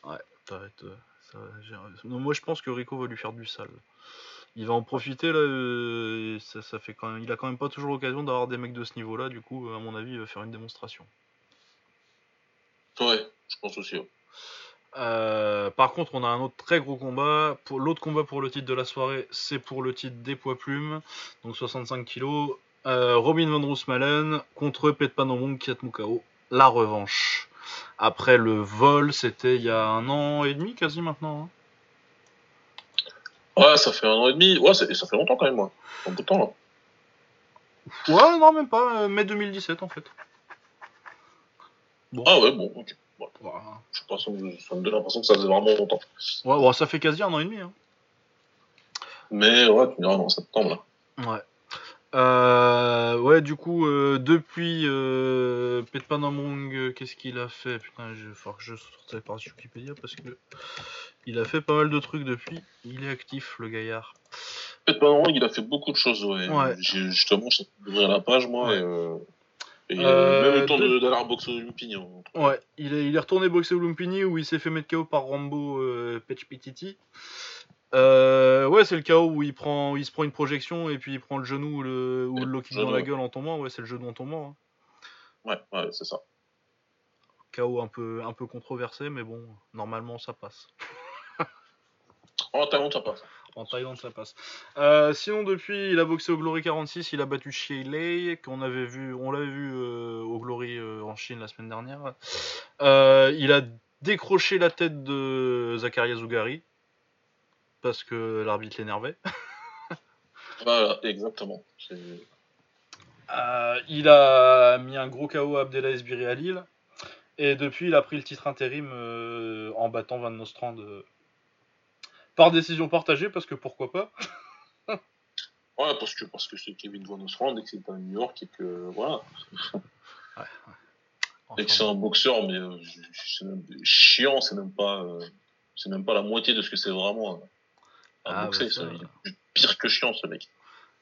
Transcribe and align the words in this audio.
Ouais, 0.04 0.18
t'arrêtes. 0.46 0.84
Euh, 0.84 0.94
moi, 2.04 2.34
je 2.34 2.40
pense 2.40 2.62
que 2.62 2.70
Rico 2.70 2.98
va 2.98 3.06
lui 3.06 3.16
faire 3.16 3.32
du 3.32 3.46
sale. 3.46 3.70
Il 4.54 4.66
va 4.66 4.74
en 4.74 4.82
profiter 4.82 5.32
là. 5.32 5.38
Euh, 5.38 6.38
ça, 6.40 6.78
fait 6.78 6.94
quand 6.94 7.08
même, 7.08 7.22
il 7.22 7.32
a 7.32 7.36
quand 7.36 7.46
même 7.46 7.58
pas 7.58 7.68
toujours 7.68 7.90
l'occasion 7.90 8.22
d'avoir 8.22 8.48
des 8.48 8.58
mecs 8.58 8.74
de 8.74 8.84
ce 8.84 8.92
niveau-là. 8.96 9.28
Du 9.28 9.40
coup, 9.40 9.70
à 9.74 9.78
mon 9.78 9.96
avis, 9.96 10.12
il 10.12 10.20
va 10.20 10.26
faire 10.26 10.42
une 10.42 10.50
démonstration. 10.50 11.06
Ouais, 13.00 13.26
je 13.48 13.56
pense 13.60 13.78
aussi. 13.78 13.96
Euh, 14.98 15.70
par 15.70 15.92
contre, 15.94 16.14
on 16.14 16.22
a 16.22 16.28
un 16.28 16.40
autre 16.40 16.56
très 16.56 16.80
gros 16.80 16.96
combat. 16.96 17.56
Pour 17.64 17.80
l'autre 17.80 18.02
combat 18.02 18.24
pour 18.24 18.42
le 18.42 18.50
titre 18.50 18.66
de 18.66 18.74
la 18.74 18.84
soirée, 18.84 19.26
c'est 19.30 19.58
pour 19.58 19.82
le 19.82 19.94
titre 19.94 20.16
des 20.16 20.36
poids 20.36 20.58
plumes, 20.58 21.00
donc 21.44 21.56
65 21.56 22.04
kg. 22.04 22.50
Euh, 22.84 23.16
Robin 23.16 23.48
van 23.48 23.64
Roosmalen 23.64 24.42
contre 24.54 24.90
Petpanomong 24.90 25.56
Kiatmukao. 25.56 26.22
La 26.50 26.66
revanche 26.66 27.48
après 27.98 28.36
le 28.36 28.60
vol, 28.60 29.12
c'était 29.12 29.56
il 29.56 29.62
y 29.62 29.70
a 29.70 29.84
un 29.84 30.08
an 30.08 30.44
et 30.44 30.54
demi 30.54 30.74
quasi 30.74 31.00
maintenant. 31.00 31.42
Hein. 31.42 31.48
Ouais, 33.56 33.76
ça 33.76 33.92
fait 33.92 34.06
un 34.06 34.14
an 34.14 34.28
et 34.28 34.32
demi. 34.32 34.58
Ouais, 34.58 34.74
ça 34.74 34.86
fait 34.86 35.16
longtemps 35.16 35.36
quand 35.36 35.44
même, 35.44 35.56
moi. 35.56 35.70
Un 36.06 36.10
bout 36.10 36.22
de 36.22 36.26
temps, 36.26 36.38
là. 36.38 36.50
Ouais, 38.08 38.38
non, 38.38 38.52
même 38.52 38.68
pas. 38.68 39.02
Euh, 39.02 39.08
mai 39.08 39.24
2017, 39.24 39.82
en 39.82 39.88
fait. 39.88 40.04
Ah 42.26 42.40
ouais, 42.40 42.52
bon, 42.52 42.72
ok. 42.74 42.96
Je 43.20 43.98
sais 43.98 44.04
pas, 44.08 44.18
ça 44.18 44.30
me, 44.30 44.82
donne 44.82 44.94
l'impression 44.94 45.20
que 45.20 45.26
ça 45.26 45.34
faisait 45.34 45.46
vraiment 45.46 45.74
longtemps. 45.76 46.00
Ouais, 46.44 46.56
bon, 46.56 46.72
ça 46.72 46.86
fait 46.86 46.98
quasi 46.98 47.22
un 47.22 47.32
an 47.32 47.38
et 47.38 47.44
demi. 47.44 47.58
Hein. 47.58 47.72
Mais 49.30 49.68
ouais, 49.68 49.86
tu 49.86 50.00
me 50.00 50.06
diras, 50.06 50.16
dans 50.16 50.28
septembre, 50.28 50.84
là. 51.18 51.30
Ouais. 51.30 51.40
Euh, 52.14 53.18
ouais, 53.18 53.40
du 53.40 53.56
coup, 53.56 53.86
euh, 53.86 54.18
depuis 54.18 54.82
euh, 54.86 55.82
Petpanamong, 55.92 56.74
euh, 56.74 56.92
qu'est-ce 56.92 57.16
qu'il 57.16 57.38
a 57.38 57.48
fait? 57.48 57.78
Putain, 57.78 58.10
il 58.10 58.34
falloir 58.34 58.58
que 58.58 58.64
je 58.64 58.74
sorte 58.76 59.10
ça 59.10 59.20
par 59.20 59.36
Wikipédia 59.36 59.94
parce 60.00 60.14
que 60.14 60.36
il 61.26 61.38
a 61.38 61.44
fait 61.44 61.60
pas 61.60 61.74
mal 61.74 61.90
de 61.90 61.98
trucs 62.00 62.24
depuis. 62.24 62.60
Il 62.84 63.04
est 63.04 63.08
actif, 63.08 63.56
le 63.58 63.68
gaillard. 63.68 64.14
Petpanamong, 64.84 65.32
il 65.34 65.42
a 65.44 65.48
fait 65.48 65.62
beaucoup 65.62 65.92
de 65.92 65.96
choses, 65.96 66.24
ouais. 66.24 66.48
ouais. 66.48 66.76
Justement, 66.78 67.48
j'ai 67.50 67.66
ouvrir 67.86 68.08
la 68.08 68.20
page, 68.20 68.46
moi, 68.46 68.74
et, 68.74 68.80
euh, 68.80 69.16
et 69.88 69.94
il 69.94 70.04
a 70.04 70.42
même 70.42 70.60
le 70.60 70.66
temps 70.66 70.78
de... 70.78 70.98
d'aller 70.98 71.24
boxer 71.26 71.52
au 71.52 71.60
Lumpini. 71.60 71.94
Hein. 71.94 72.06
Ouais, 72.34 72.60
il 72.78 72.94
est, 72.94 73.06
il 73.06 73.14
est 73.14 73.18
retourné 73.18 73.48
boxer 73.48 73.74
au 73.74 73.78
Lumpini 73.78 74.24
où 74.24 74.38
il 74.38 74.44
s'est 74.44 74.58
fait 74.58 74.70
mettre 74.70 74.88
KO 74.88 75.04
par 75.04 75.22
Rambo 75.22 75.78
euh, 75.78 76.20
Petiti. 76.26 76.96
Euh, 77.94 78.66
ouais, 78.68 78.84
c'est 78.84 78.96
le 78.96 79.02
chaos 79.02 79.30
où 79.30 79.42
il 79.42 79.54
prend, 79.54 79.96
il 79.96 80.04
se 80.04 80.12
prend 80.12 80.24
une 80.24 80.32
projection 80.32 80.88
et 80.88 80.98
puis 80.98 81.12
il 81.12 81.20
prend 81.20 81.38
le 81.38 81.44
genou 81.44 81.78
ou 81.78 81.82
le, 81.82 82.26
ou 82.28 82.36
le 82.36 82.62
dans 82.76 82.90
la 82.90 83.02
gueule 83.02 83.20
en 83.20 83.28
tombant. 83.28 83.58
Ouais, 83.58 83.70
c'est 83.70 83.82
le 83.82 83.86
genou 83.86 84.08
en 84.08 84.12
tombant. 84.12 84.56
Hein. 85.44 85.60
Ouais, 85.72 85.78
ouais, 85.78 85.88
c'est 85.92 86.04
ça. 86.04 86.20
Chaos 87.50 87.82
un 87.82 87.88
peu, 87.88 88.22
un 88.24 88.32
peu 88.32 88.46
controversé, 88.46 89.10
mais 89.10 89.22
bon, 89.22 89.46
normalement 89.74 90.18
ça 90.18 90.32
passe. 90.32 90.68
en 92.54 92.66
Thaïlande, 92.66 92.94
ça 92.94 93.00
passe. 93.02 93.22
En 93.56 93.66
Thaïlande, 93.66 93.98
ça 93.98 94.10
passe. 94.10 94.34
Euh, 94.78 95.12
sinon, 95.12 95.42
depuis, 95.42 95.90
il 95.90 96.00
a 96.00 96.06
boxé 96.06 96.32
au 96.32 96.38
Glory 96.38 96.62
46, 96.62 97.12
il 97.12 97.20
a 97.20 97.26
battu 97.26 97.50
Lei, 97.84 98.40
qu'on 98.42 98.62
avait 98.62 98.86
vu, 98.86 99.12
on 99.12 99.30
l'avait 99.30 99.44
vu 99.44 99.70
euh, 99.74 100.22
au 100.22 100.38
Glory 100.38 100.80
en 100.80 101.14
Chine 101.16 101.40
la 101.40 101.48
semaine 101.48 101.68
dernière. 101.68 102.14
il 102.80 103.52
a 103.52 103.60
décroché 104.00 104.58
la 104.58 104.70
tête 104.70 105.04
de 105.04 105.76
Zakaria 105.76 106.14
Zougari 106.14 106.62
parce 107.82 108.04
que 108.04 108.42
l'arbitre 108.46 108.76
l'énervait. 108.78 109.16
voilà, 110.64 110.98
exactement. 111.02 111.62
Euh, 113.30 113.80
il 113.88 114.08
a 114.08 114.78
mis 114.78 114.96
un 114.96 115.08
gros 115.08 115.28
KO 115.28 115.56
à 115.56 115.62
Abdelaziz 115.62 116.00
Esbiri 116.00 116.26
à 116.26 116.34
Lille. 116.34 116.64
Et 117.38 117.56
depuis, 117.56 117.86
il 117.86 117.94
a 117.94 118.02
pris 118.02 118.16
le 118.16 118.22
titre 118.22 118.46
intérim 118.46 118.90
euh, 118.92 119.72
en 119.76 119.88
battant 119.88 120.18
Van 120.18 120.30
Nostrand 120.30 120.78
euh, 120.78 121.04
par 122.36 122.50
décision 122.50 122.88
partagée, 122.88 123.30
parce 123.30 123.46
que 123.46 123.54
pourquoi 123.54 123.90
pas 123.90 124.12
Ouais, 124.88 125.94
parce 125.98 126.14
que 126.14 126.26
parce 126.26 126.46
que 126.46 126.56
c'est 126.56 126.74
Kevin 126.74 127.04
Van 127.04 127.16
Nostrand 127.16 127.56
et 127.56 127.62
que 127.62 127.68
c'est 127.68 127.88
un 127.88 127.98
New 127.98 128.20
York 128.20 128.42
et 128.42 128.46
que 128.46 128.90
voilà. 128.94 129.22
Ouais, 130.36 131.62
Et 131.62 131.66
que 131.66 131.70
c'est 131.70 131.84
un 131.84 131.92
boxeur, 131.92 132.46
mais 132.46 132.58
c'est 133.12 133.44
chiant, 133.82 134.40
c'est 134.40 134.54
même 134.54 134.72
pas 134.72 135.04
c'est 135.76 135.90
même 135.90 136.04
pas 136.04 136.14
la 136.14 136.22
moitié 136.22 136.54
de 136.54 136.62
ce 136.62 136.70
que 136.70 136.76
c'est 136.76 136.90
vraiment. 136.90 137.42
Ah, 138.24 138.46
bah, 138.46 138.50
c'est 138.52 138.68
pire 139.54 139.78
que 139.78 139.88
chiant 139.88 140.12
ce 140.12 140.26
mec. 140.26 140.48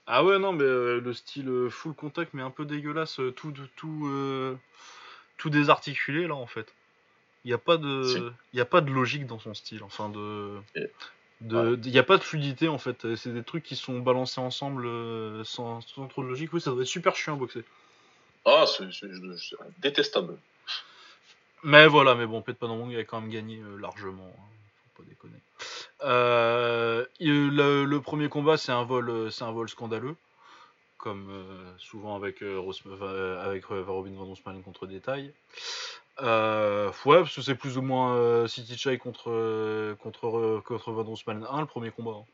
Ah 0.06 0.24
ouais, 0.24 0.38
non, 0.38 0.52
mais 0.52 0.64
euh, 0.64 1.00
le 1.00 1.12
style 1.12 1.48
euh, 1.48 1.70
full 1.70 1.94
contact, 1.94 2.34
mais 2.34 2.42
un 2.42 2.50
peu 2.50 2.64
dégueulasse, 2.64 3.20
euh, 3.20 3.30
tout, 3.30 3.52
tout, 3.76 4.58
tout 5.36 5.50
désarticulé 5.50 6.26
là 6.26 6.34
en 6.34 6.46
fait. 6.46 6.74
Il 7.44 7.48
n'y 7.48 7.54
a, 7.54 7.58
pas 7.58 7.78
de... 7.78 8.32
a 8.58 8.64
pas 8.66 8.82
de 8.82 8.90
logique 8.90 9.26
dans 9.26 9.38
son 9.38 9.54
style, 9.54 9.82
enfin 9.82 10.10
de. 10.10 10.58
Il 11.42 11.80
n'y 11.90 11.98
a 11.98 12.02
pas 12.02 12.18
de 12.18 12.22
fluidité 12.22 12.68
en 12.68 12.76
fait, 12.76 13.14
c'est 13.14 13.32
des 13.32 13.42
trucs 13.42 13.62
qui 13.62 13.76
sont 13.76 14.00
balancés 14.00 14.40
ensemble 14.40 14.84
sans, 15.44 15.80
trop 16.08 16.22
de 16.22 16.28
logique. 16.28 16.52
Oui, 16.52 16.60
ça 16.60 16.70
doit 16.70 16.82
être 16.82 16.88
super 16.88 17.16
chiant 17.16 17.34
à 17.34 17.36
boxer. 17.36 17.64
Ah, 18.44 18.64
c'est 18.66 19.06
détestable. 19.78 20.36
Mais 21.62 21.86
voilà, 21.86 22.14
mais 22.14 22.26
bon, 22.26 22.42
Pet 22.42 22.56
il 22.60 22.96
a 22.98 23.04
quand 23.04 23.20
même 23.20 23.30
gagné 23.30 23.62
largement, 23.78 24.34
hein, 24.36 24.59
faut 25.00 25.08
déconner. 25.08 25.40
Euh, 26.02 27.06
le, 27.20 27.98
premier 27.98 28.28
combat, 28.28 28.56
c'est 28.56 28.72
un 28.72 28.84
vol, 28.84 29.10
euh, 29.10 29.30
c'est 29.30 29.44
un 29.44 29.52
vol 29.52 29.68
scandaleux, 29.68 30.16
comme 30.98 31.28
euh, 31.30 31.72
souvent 31.78 32.16
avec 32.16 32.42
avec 32.42 33.64
Robin 33.64 34.12
van 34.12 34.62
contre 34.62 34.86
Détail. 34.86 35.32
ouais, 36.18 36.92
parce 37.04 37.34
que 37.34 37.42
c'est 37.42 37.54
plus 37.54 37.78
ou 37.78 37.82
moins 37.82 38.46
City 38.48 38.76
Chai 38.76 38.98
contre 38.98 39.96
contre 40.02 40.62
contre 40.64 40.92
Van 40.92 41.04
Roosmalen 41.04 41.46
1 41.50 41.60
le 41.60 41.66
premier 41.66 41.90
combat. 41.90 42.18
Hein. 42.18 42.24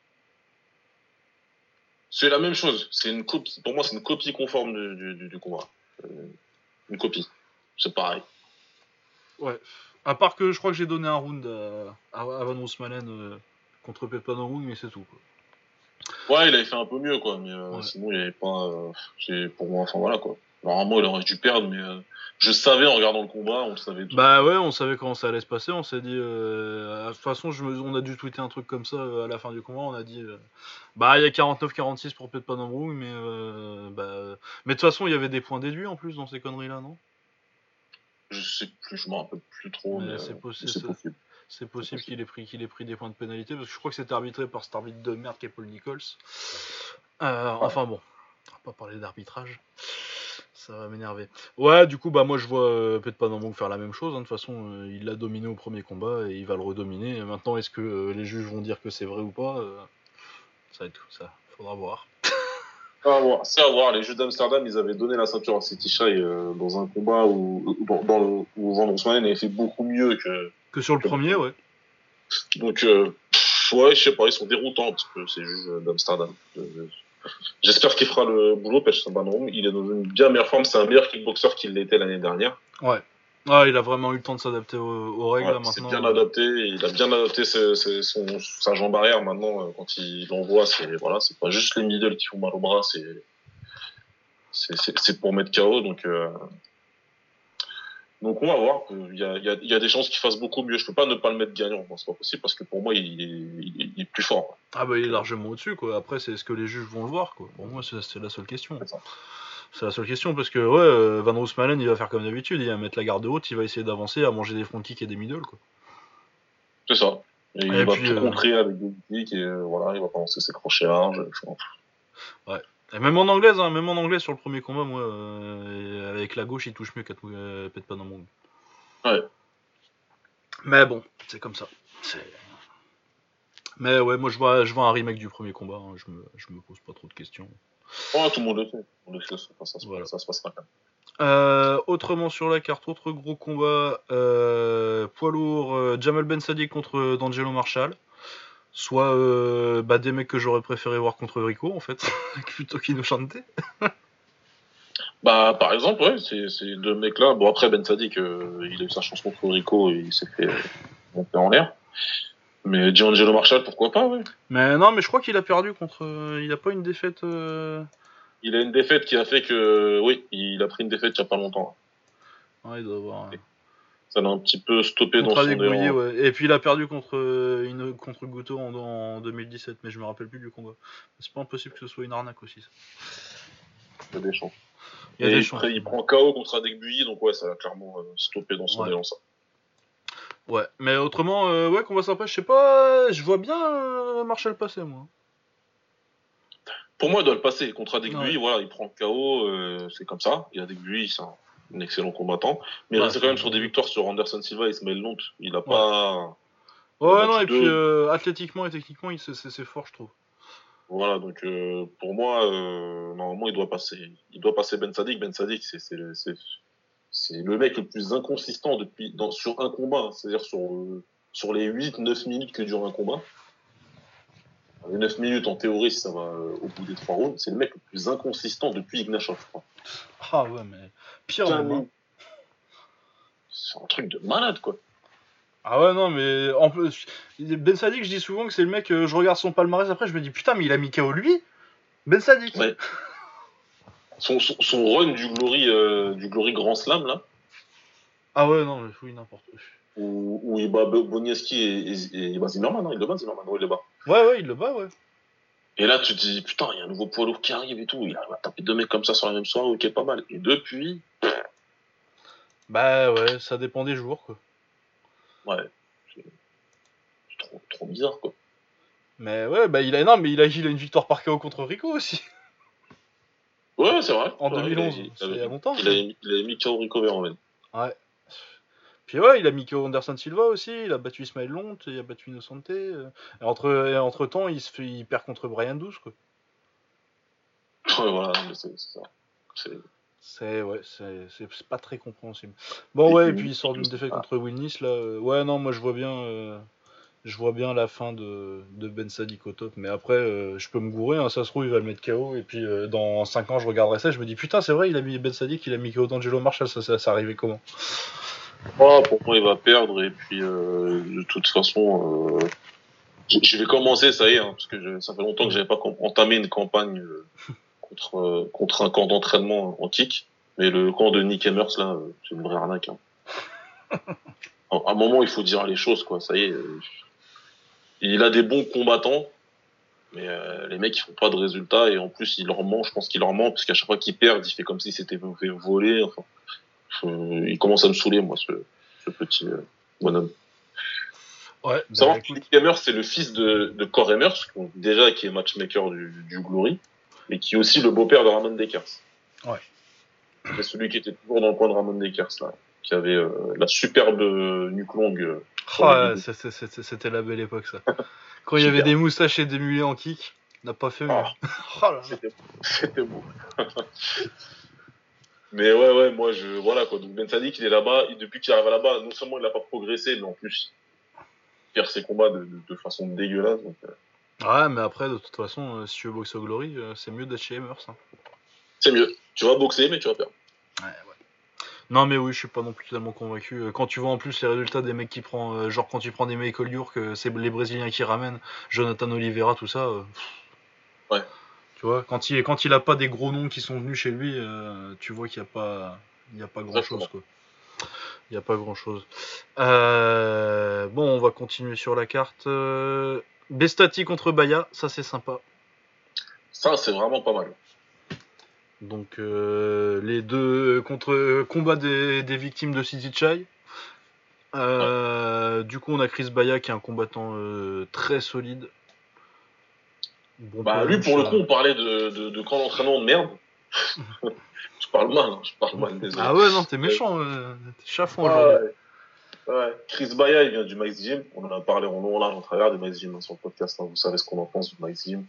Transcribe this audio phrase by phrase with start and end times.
[2.10, 2.88] C'est la même chose.
[2.92, 3.60] C'est une copie.
[3.62, 5.68] Pour moi, c'est une copie conforme du, du, combat.
[6.88, 7.28] une copie.
[7.76, 8.22] C'est pareil.
[9.38, 9.60] Ouais.
[10.06, 11.46] À part que je crois que j'ai donné un round
[12.12, 13.38] à, Van Roosmalen
[13.82, 15.04] contre Pepanong, mais c'est tout.
[15.10, 15.18] Quoi.
[16.28, 17.38] Ouais, il avait fait un peu mieux, quoi.
[17.38, 18.68] Mais euh, sinon, il n'y avait pas.
[19.28, 20.36] Euh, pour moi, enfin voilà, quoi.
[20.64, 22.00] Normalement, il aurait dû perdre, mais euh,
[22.38, 24.16] je savais en regardant le combat, on le savait tout.
[24.16, 25.70] Bah ouais, on savait comment ça allait se passer.
[25.70, 26.14] On s'est dit.
[26.14, 29.52] de toute façon, je on a dû tweeter un truc comme ça à la fin
[29.52, 29.80] du combat.
[29.80, 30.24] On a dit.
[30.96, 33.12] bah, il y a 49-46 pour Pepanong, mais.
[33.90, 34.36] bah...
[34.64, 36.80] Mais de toute façon, il y avait des points déduits en plus dans ces conneries-là,
[36.80, 36.96] non?
[38.30, 40.00] Je sais plus, je m'en rappelle plus trop.
[40.00, 41.14] Mais, c'est possible
[41.48, 43.78] c'est possible qu'il ait, pris, qu'il ait pris des points de pénalité, parce que je
[43.78, 46.00] crois que c'était arbitré par cet arbitre de merde qui est Paul Nichols.
[47.22, 48.00] Euh, enfin bon,
[48.48, 49.60] on va pas parler d'arbitrage.
[50.52, 51.28] Ça va m'énerver.
[51.56, 54.14] Ouais, du coup, bah moi je vois euh, peut-être pas Nambong faire la même chose.
[54.14, 54.22] Hein.
[54.22, 57.20] De toute façon, euh, il l'a dominé au premier combat et il va le redominer.
[57.22, 59.62] maintenant, est-ce que les juges vont dire que c'est vrai ou pas
[60.72, 61.32] Ça va être tout ça.
[61.50, 62.08] Faudra voir.
[63.44, 63.92] C'est à voir.
[63.92, 66.20] Les juges d'Amsterdam, ils avaient donné la ceinture à City Shy
[66.58, 70.94] dans un combat où, dans, dans où Van avait fait beaucoup mieux que, que sur
[70.94, 71.52] le premier, ouais.
[72.56, 73.14] Donc, euh,
[73.72, 76.34] ouais, je sais pas, ils sont déroutants parce que c'est juste d'Amsterdam.
[77.62, 79.10] J'espère qu'il fera le boulot, parce que
[79.50, 80.64] il est dans une bien meilleure forme.
[80.64, 82.56] C'est un meilleur kickboxer qu'il l'était l'année dernière.
[82.82, 83.00] Ouais.
[83.48, 85.88] Ah, il a vraiment eu le temps de s'adapter aux, règles là, maintenant.
[85.88, 87.74] bien adapté, il a bien adapté son,
[88.40, 90.66] sa jambe arrière maintenant quand il l'envoie.
[90.66, 93.04] C'est voilà, c'est pas juste les middle qui font mal au bras, c'est
[94.50, 95.80] c'est pour mettre KO.
[95.80, 96.06] Donc
[98.22, 98.80] donc on va voir.
[98.90, 100.78] Il y a, y a, des chances qu'il fasse beaucoup mieux.
[100.78, 101.84] Je peux pas ne pas le mettre gagnant.
[101.96, 104.56] c'est pas possible parce que pour moi, il est, il est, plus fort.
[104.74, 105.76] Ah bah il est largement au-dessus.
[105.76, 105.96] Quoi.
[105.96, 107.34] Après, c'est ce que les juges vont le voir.
[107.34, 107.48] Quoi.
[107.56, 108.80] Pour moi, c'est la seule question.
[109.72, 112.60] C'est la seule question parce que ouais, euh, Van Roosmalen, il va faire comme d'habitude.
[112.60, 113.50] Il va mettre la garde haute.
[113.50, 115.42] Il va essayer d'avancer, à manger des front kicks et des middle.
[115.42, 115.58] Quoi.
[116.88, 117.18] C'est ça.
[117.56, 120.40] Et, il va tout euh, contrer avec des kicks et euh, voilà, il va commencer
[120.40, 121.22] ses crochets larges.
[122.46, 122.60] Ouais
[122.92, 126.44] même en anglaise, hein, même en anglais sur le premier combat, moi, euh, avec la
[126.44, 128.24] gauche, il touche mieux qu'à euh, pète pas dans mon.
[129.04, 129.22] Ouais.
[130.64, 131.68] Mais bon, c'est comme ça.
[133.78, 135.76] Mais ouais, moi je vois, je vois un remake du premier combat.
[135.76, 137.48] Hein, je, me, je me pose pas trop de questions.
[138.14, 139.36] Oh, tout le monde le sait.
[139.64, 140.66] Ça, se passera quand même.
[141.20, 147.52] Euh, autrement sur la carte, autre gros combat, poids lourd, Jamal Ben Sadi contre D'Angelo
[147.52, 147.94] Marshall
[148.76, 152.04] soit euh, bah, des mecs que j'aurais préféré voir contre Rico en fait,
[152.46, 153.38] plutôt qu'Inocente.
[155.22, 158.84] bah par exemple ouais, ces, deux mecs là, bon après Ben Sadik euh, il a
[158.84, 160.48] eu sa chance contre Rico et il s'est fait
[161.14, 161.72] monter en l'air.
[162.66, 164.22] Mais D'Angelo Marshall pourquoi pas ouais.
[164.50, 167.22] Mais non mais je crois qu'il a perdu contre, il a pas une défaite.
[167.24, 167.82] Euh,
[168.42, 171.18] il a une défaite qui a fait que oui il a pris une défaite il
[171.20, 171.76] y a pas longtemps.
[172.64, 173.30] Ouais il doit avoir
[174.16, 176.26] ça l'a un petit peu stoppé dans son ouais.
[176.26, 180.06] Et puis il a perdu contre, euh, une, contre Guto en, 2017, mais je me
[180.06, 180.72] rappelle plus du combat.
[181.20, 182.60] C'est pas impossible que ce soit une arnaque aussi.
[184.12, 184.52] Il y a des chances.
[185.18, 185.64] Il, y a des chances.
[185.68, 189.02] il prend KO contre Adekbuyi, donc ouais, ça l'a clairement euh, stoppé dans son élan
[189.02, 189.16] ça.
[190.48, 194.82] Ouais, mais autrement, euh, ouais, combat sympa, je sais pas, je vois bien Marshall passer,
[194.82, 195.06] moi.
[196.98, 197.72] Pour moi, il doit le passer.
[197.72, 199.48] Contre Adekbuyi, voilà, il prend KO,
[199.90, 200.48] c'est comme ça.
[200.52, 201.36] Et Adekbuyi, ça
[201.74, 202.60] un excellent combattant.
[202.90, 205.16] Mais il reste quand même sur des victoires sur Anderson Silva et Ismail Lont.
[205.40, 206.36] Il a pas.
[207.00, 210.08] Ouais, non, et puis euh, athlétiquement et techniquement, c'est fort, je trouve.
[210.88, 214.12] Voilà, donc euh, pour moi, euh, normalement, il doit passer.
[214.32, 215.18] Il doit passer Ben Sadik.
[215.18, 215.78] Ben Sadik, c'est
[217.30, 219.98] le mec le plus inconsistant depuis, dans, sur un combat.
[219.98, 220.12] Hein.
[220.12, 220.60] C'est-à-dire sur,
[221.32, 223.20] sur les 8-9 minutes que dure un combat.
[224.90, 227.42] Les 9 minutes, en théorie, ça va au bout des 3 rounds.
[227.42, 229.64] C'est le mec le plus inconsistant depuis Ignashov, je crois.
[230.32, 230.90] Ah ouais, mais
[231.26, 231.46] pire
[233.48, 234.76] C'est un truc de malade, quoi.
[235.68, 237.06] Ah ouais, non, mais en plus,
[237.40, 240.06] Ben Sadik, je dis souvent que c'est le mec, euh, je regarde son palmarès après,
[240.06, 241.42] je me dis putain, mais il a mis KO lui
[242.06, 242.76] Ben Sadik ouais.
[244.18, 247.22] Son, son, run du Glory, euh, du Glory Grand Slam, là.
[248.34, 249.44] Ah ouais, non, mais oui, n'importe
[249.96, 253.44] où, où il bat Bonieski et, et, il bat Zimmerman, non Il le bat Zimmerman,
[253.54, 253.80] il le bat.
[254.06, 254.88] Ouais, ouais, il le bat, ouais.
[255.78, 257.78] Et là, tu te dis, putain, il y a un nouveau poids lourd qui arrive
[257.78, 258.02] et tout.
[258.02, 260.24] Il arrive à taper deux mecs comme ça sur la même soirée, ok, pas mal.
[260.30, 261.00] Et depuis.
[262.68, 264.38] Bah ouais, ça dépend des jours, quoi.
[265.46, 265.62] Ouais.
[266.14, 266.24] C'est
[267.38, 268.32] trop, trop bizarre, quoi.
[269.18, 271.38] Mais ouais, bah il a, non, mais il a, il a une victoire par KO
[271.38, 272.22] contre Rico aussi.
[273.78, 274.32] Ouais, c'est vrai.
[274.38, 275.74] En 2011, c'est il y a longtemps.
[275.76, 277.36] Il a, il a mis KO Rico Verhoeven.
[277.74, 277.94] Ouais.
[279.06, 282.02] Puis ouais, il a mis Anderson Silva aussi, il a battu Ismaël Lont, il a
[282.02, 282.70] battu Innocente.
[282.70, 283.10] Euh.
[283.40, 286.12] Et entre, entre temps, il, se fait, il perd contre Brian 12, quoi.
[288.00, 289.00] Ouais, voilà, c'est ça.
[290.28, 292.52] C'est ouais, c'est pas très compréhensible.
[292.96, 294.88] Bon ouais, et puis il sort d'une défaite contre Wilnis là.
[294.88, 296.58] Euh, ouais non, moi je vois bien, euh,
[297.26, 299.72] je vois bien la fin de, de Ben Sadik au top.
[299.76, 300.16] Mais après,
[300.56, 301.18] je peux me gourer.
[301.18, 303.66] Hein, ça se trouve il va le mettre KO et puis dans 5 ans je
[303.66, 305.76] regarderai ça, je me dis putain c'est vrai il a mis Ben Sadik, il a
[305.76, 307.60] mis KO d'Angelo Marshall, ça, ça, ça arrivait comment?
[308.78, 312.46] Oh, pour moi, il va perdre et puis euh, de toute façon, euh,
[313.28, 315.78] je, vais commencer, ça y est, hein, parce que ça fait longtemps que j'avais pas
[316.00, 317.26] entamé une campagne euh,
[317.80, 320.26] contre euh, contre un camp d'entraînement antique,
[320.58, 321.96] mais le camp de Nick Emmers là,
[322.28, 322.88] c'est une vraie arnaque.
[322.88, 322.96] Hein.
[324.70, 326.20] à un moment, il faut dire les choses, quoi.
[326.20, 326.54] Ça y est,
[328.00, 329.26] il a des bons combattants,
[330.12, 330.26] mais
[330.68, 332.82] les mecs ils font pas de résultats et en plus il leur ment.
[332.82, 334.92] Je pense qu'il leur ment parce qu'à chaque fois qu'il perd, il fait comme si
[334.92, 336.02] c'était volé.
[336.02, 336.22] Enfin,
[337.04, 339.58] euh, il commence à me saouler, moi, ce, petit euh,
[340.00, 340.30] bonhomme.
[341.64, 344.46] Ouais, bah, que Nick Hammer, c'est le fils de, de Core Hammers,
[344.76, 346.78] déjà qui est matchmaker du, du Glory,
[347.28, 348.84] mais qui est aussi le beau-père de Ramon Dekers.
[349.44, 349.58] Ouais.
[350.56, 352.54] C'est celui qui était toujours dans le coin de Ramon Dekers, là,
[352.86, 354.20] qui avait euh, la superbe
[354.72, 355.40] nuque longue.
[355.80, 357.80] Oh, c'était la belle époque, ça.
[358.44, 361.12] Quand il y avait des moustaches et des mulets en kick, n'a pas fait mieux.
[361.82, 362.00] oh
[362.62, 363.24] C'était beau.
[365.52, 366.98] Mais ouais, ouais, moi, je, voilà, quoi.
[366.98, 369.60] Donc, Ben Sadik, il est là-bas, depuis qu'il arrive là-bas, non seulement il n'a pas
[369.60, 370.72] progressé, mais en plus,
[371.18, 373.62] il perd ses combats de, de, façon dégueulasse.
[373.62, 373.88] Donc, euh.
[374.46, 377.10] Ouais, mais après, de toute façon, euh, si tu veux boxer au Glory, euh, c'est
[377.10, 377.78] mieux d'être chez Emers.
[377.88, 377.94] Hein.
[378.80, 379.16] C'est mieux.
[379.34, 380.32] Tu vas boxer, mais tu vas perdre.
[380.82, 381.15] Ouais, ouais.
[381.90, 383.56] Non, mais oui, je suis pas non plus tellement convaincu.
[383.56, 386.00] Euh, quand tu vois en plus les résultats des mecs qui prend, euh, genre quand
[386.00, 388.40] tu prends des Michael York, euh, c'est les Brésiliens qui ramènent,
[388.70, 389.88] Jonathan Oliveira, tout ça.
[391.10, 391.22] ouais.
[391.78, 394.10] Tu vois, quand il, quand il a pas des gros noms qui sont venus chez
[394.10, 394.40] lui,
[394.98, 395.98] tu vois qu'il n'y a pas,
[396.32, 397.20] il y a pas grand chose quoi.
[398.30, 399.06] Il n'y a pas grand chose.
[399.58, 402.48] bon, on va continuer sur la carte.
[403.50, 405.38] Bestati contre Baya, ça c'est sympa.
[406.50, 407.52] Ça, c'est vraiment pas mal.
[408.82, 413.46] Donc euh, les deux contre combat des, victimes de City Chai.
[414.54, 418.68] Euh, du coup, on a Chris Baya qui est un combattant euh, très solide.
[420.38, 423.28] bah, lui, pour le coup, on parlait de, de, de camp d'entraînement de merde.
[424.22, 426.22] je parle mal, hein, je parle mal, désolé.
[426.24, 428.28] Ah ouais, non, t'es méchant, t'es chafon
[429.46, 431.24] ouais, Chris Baya, il vient du Max Gym.
[431.34, 433.34] On en a parlé en long, en large, en travers du Max Gym hein, sur
[433.34, 433.80] le podcast.
[433.80, 433.86] Hein.
[433.88, 435.24] Vous savez ce qu'on en pense du Max Gym.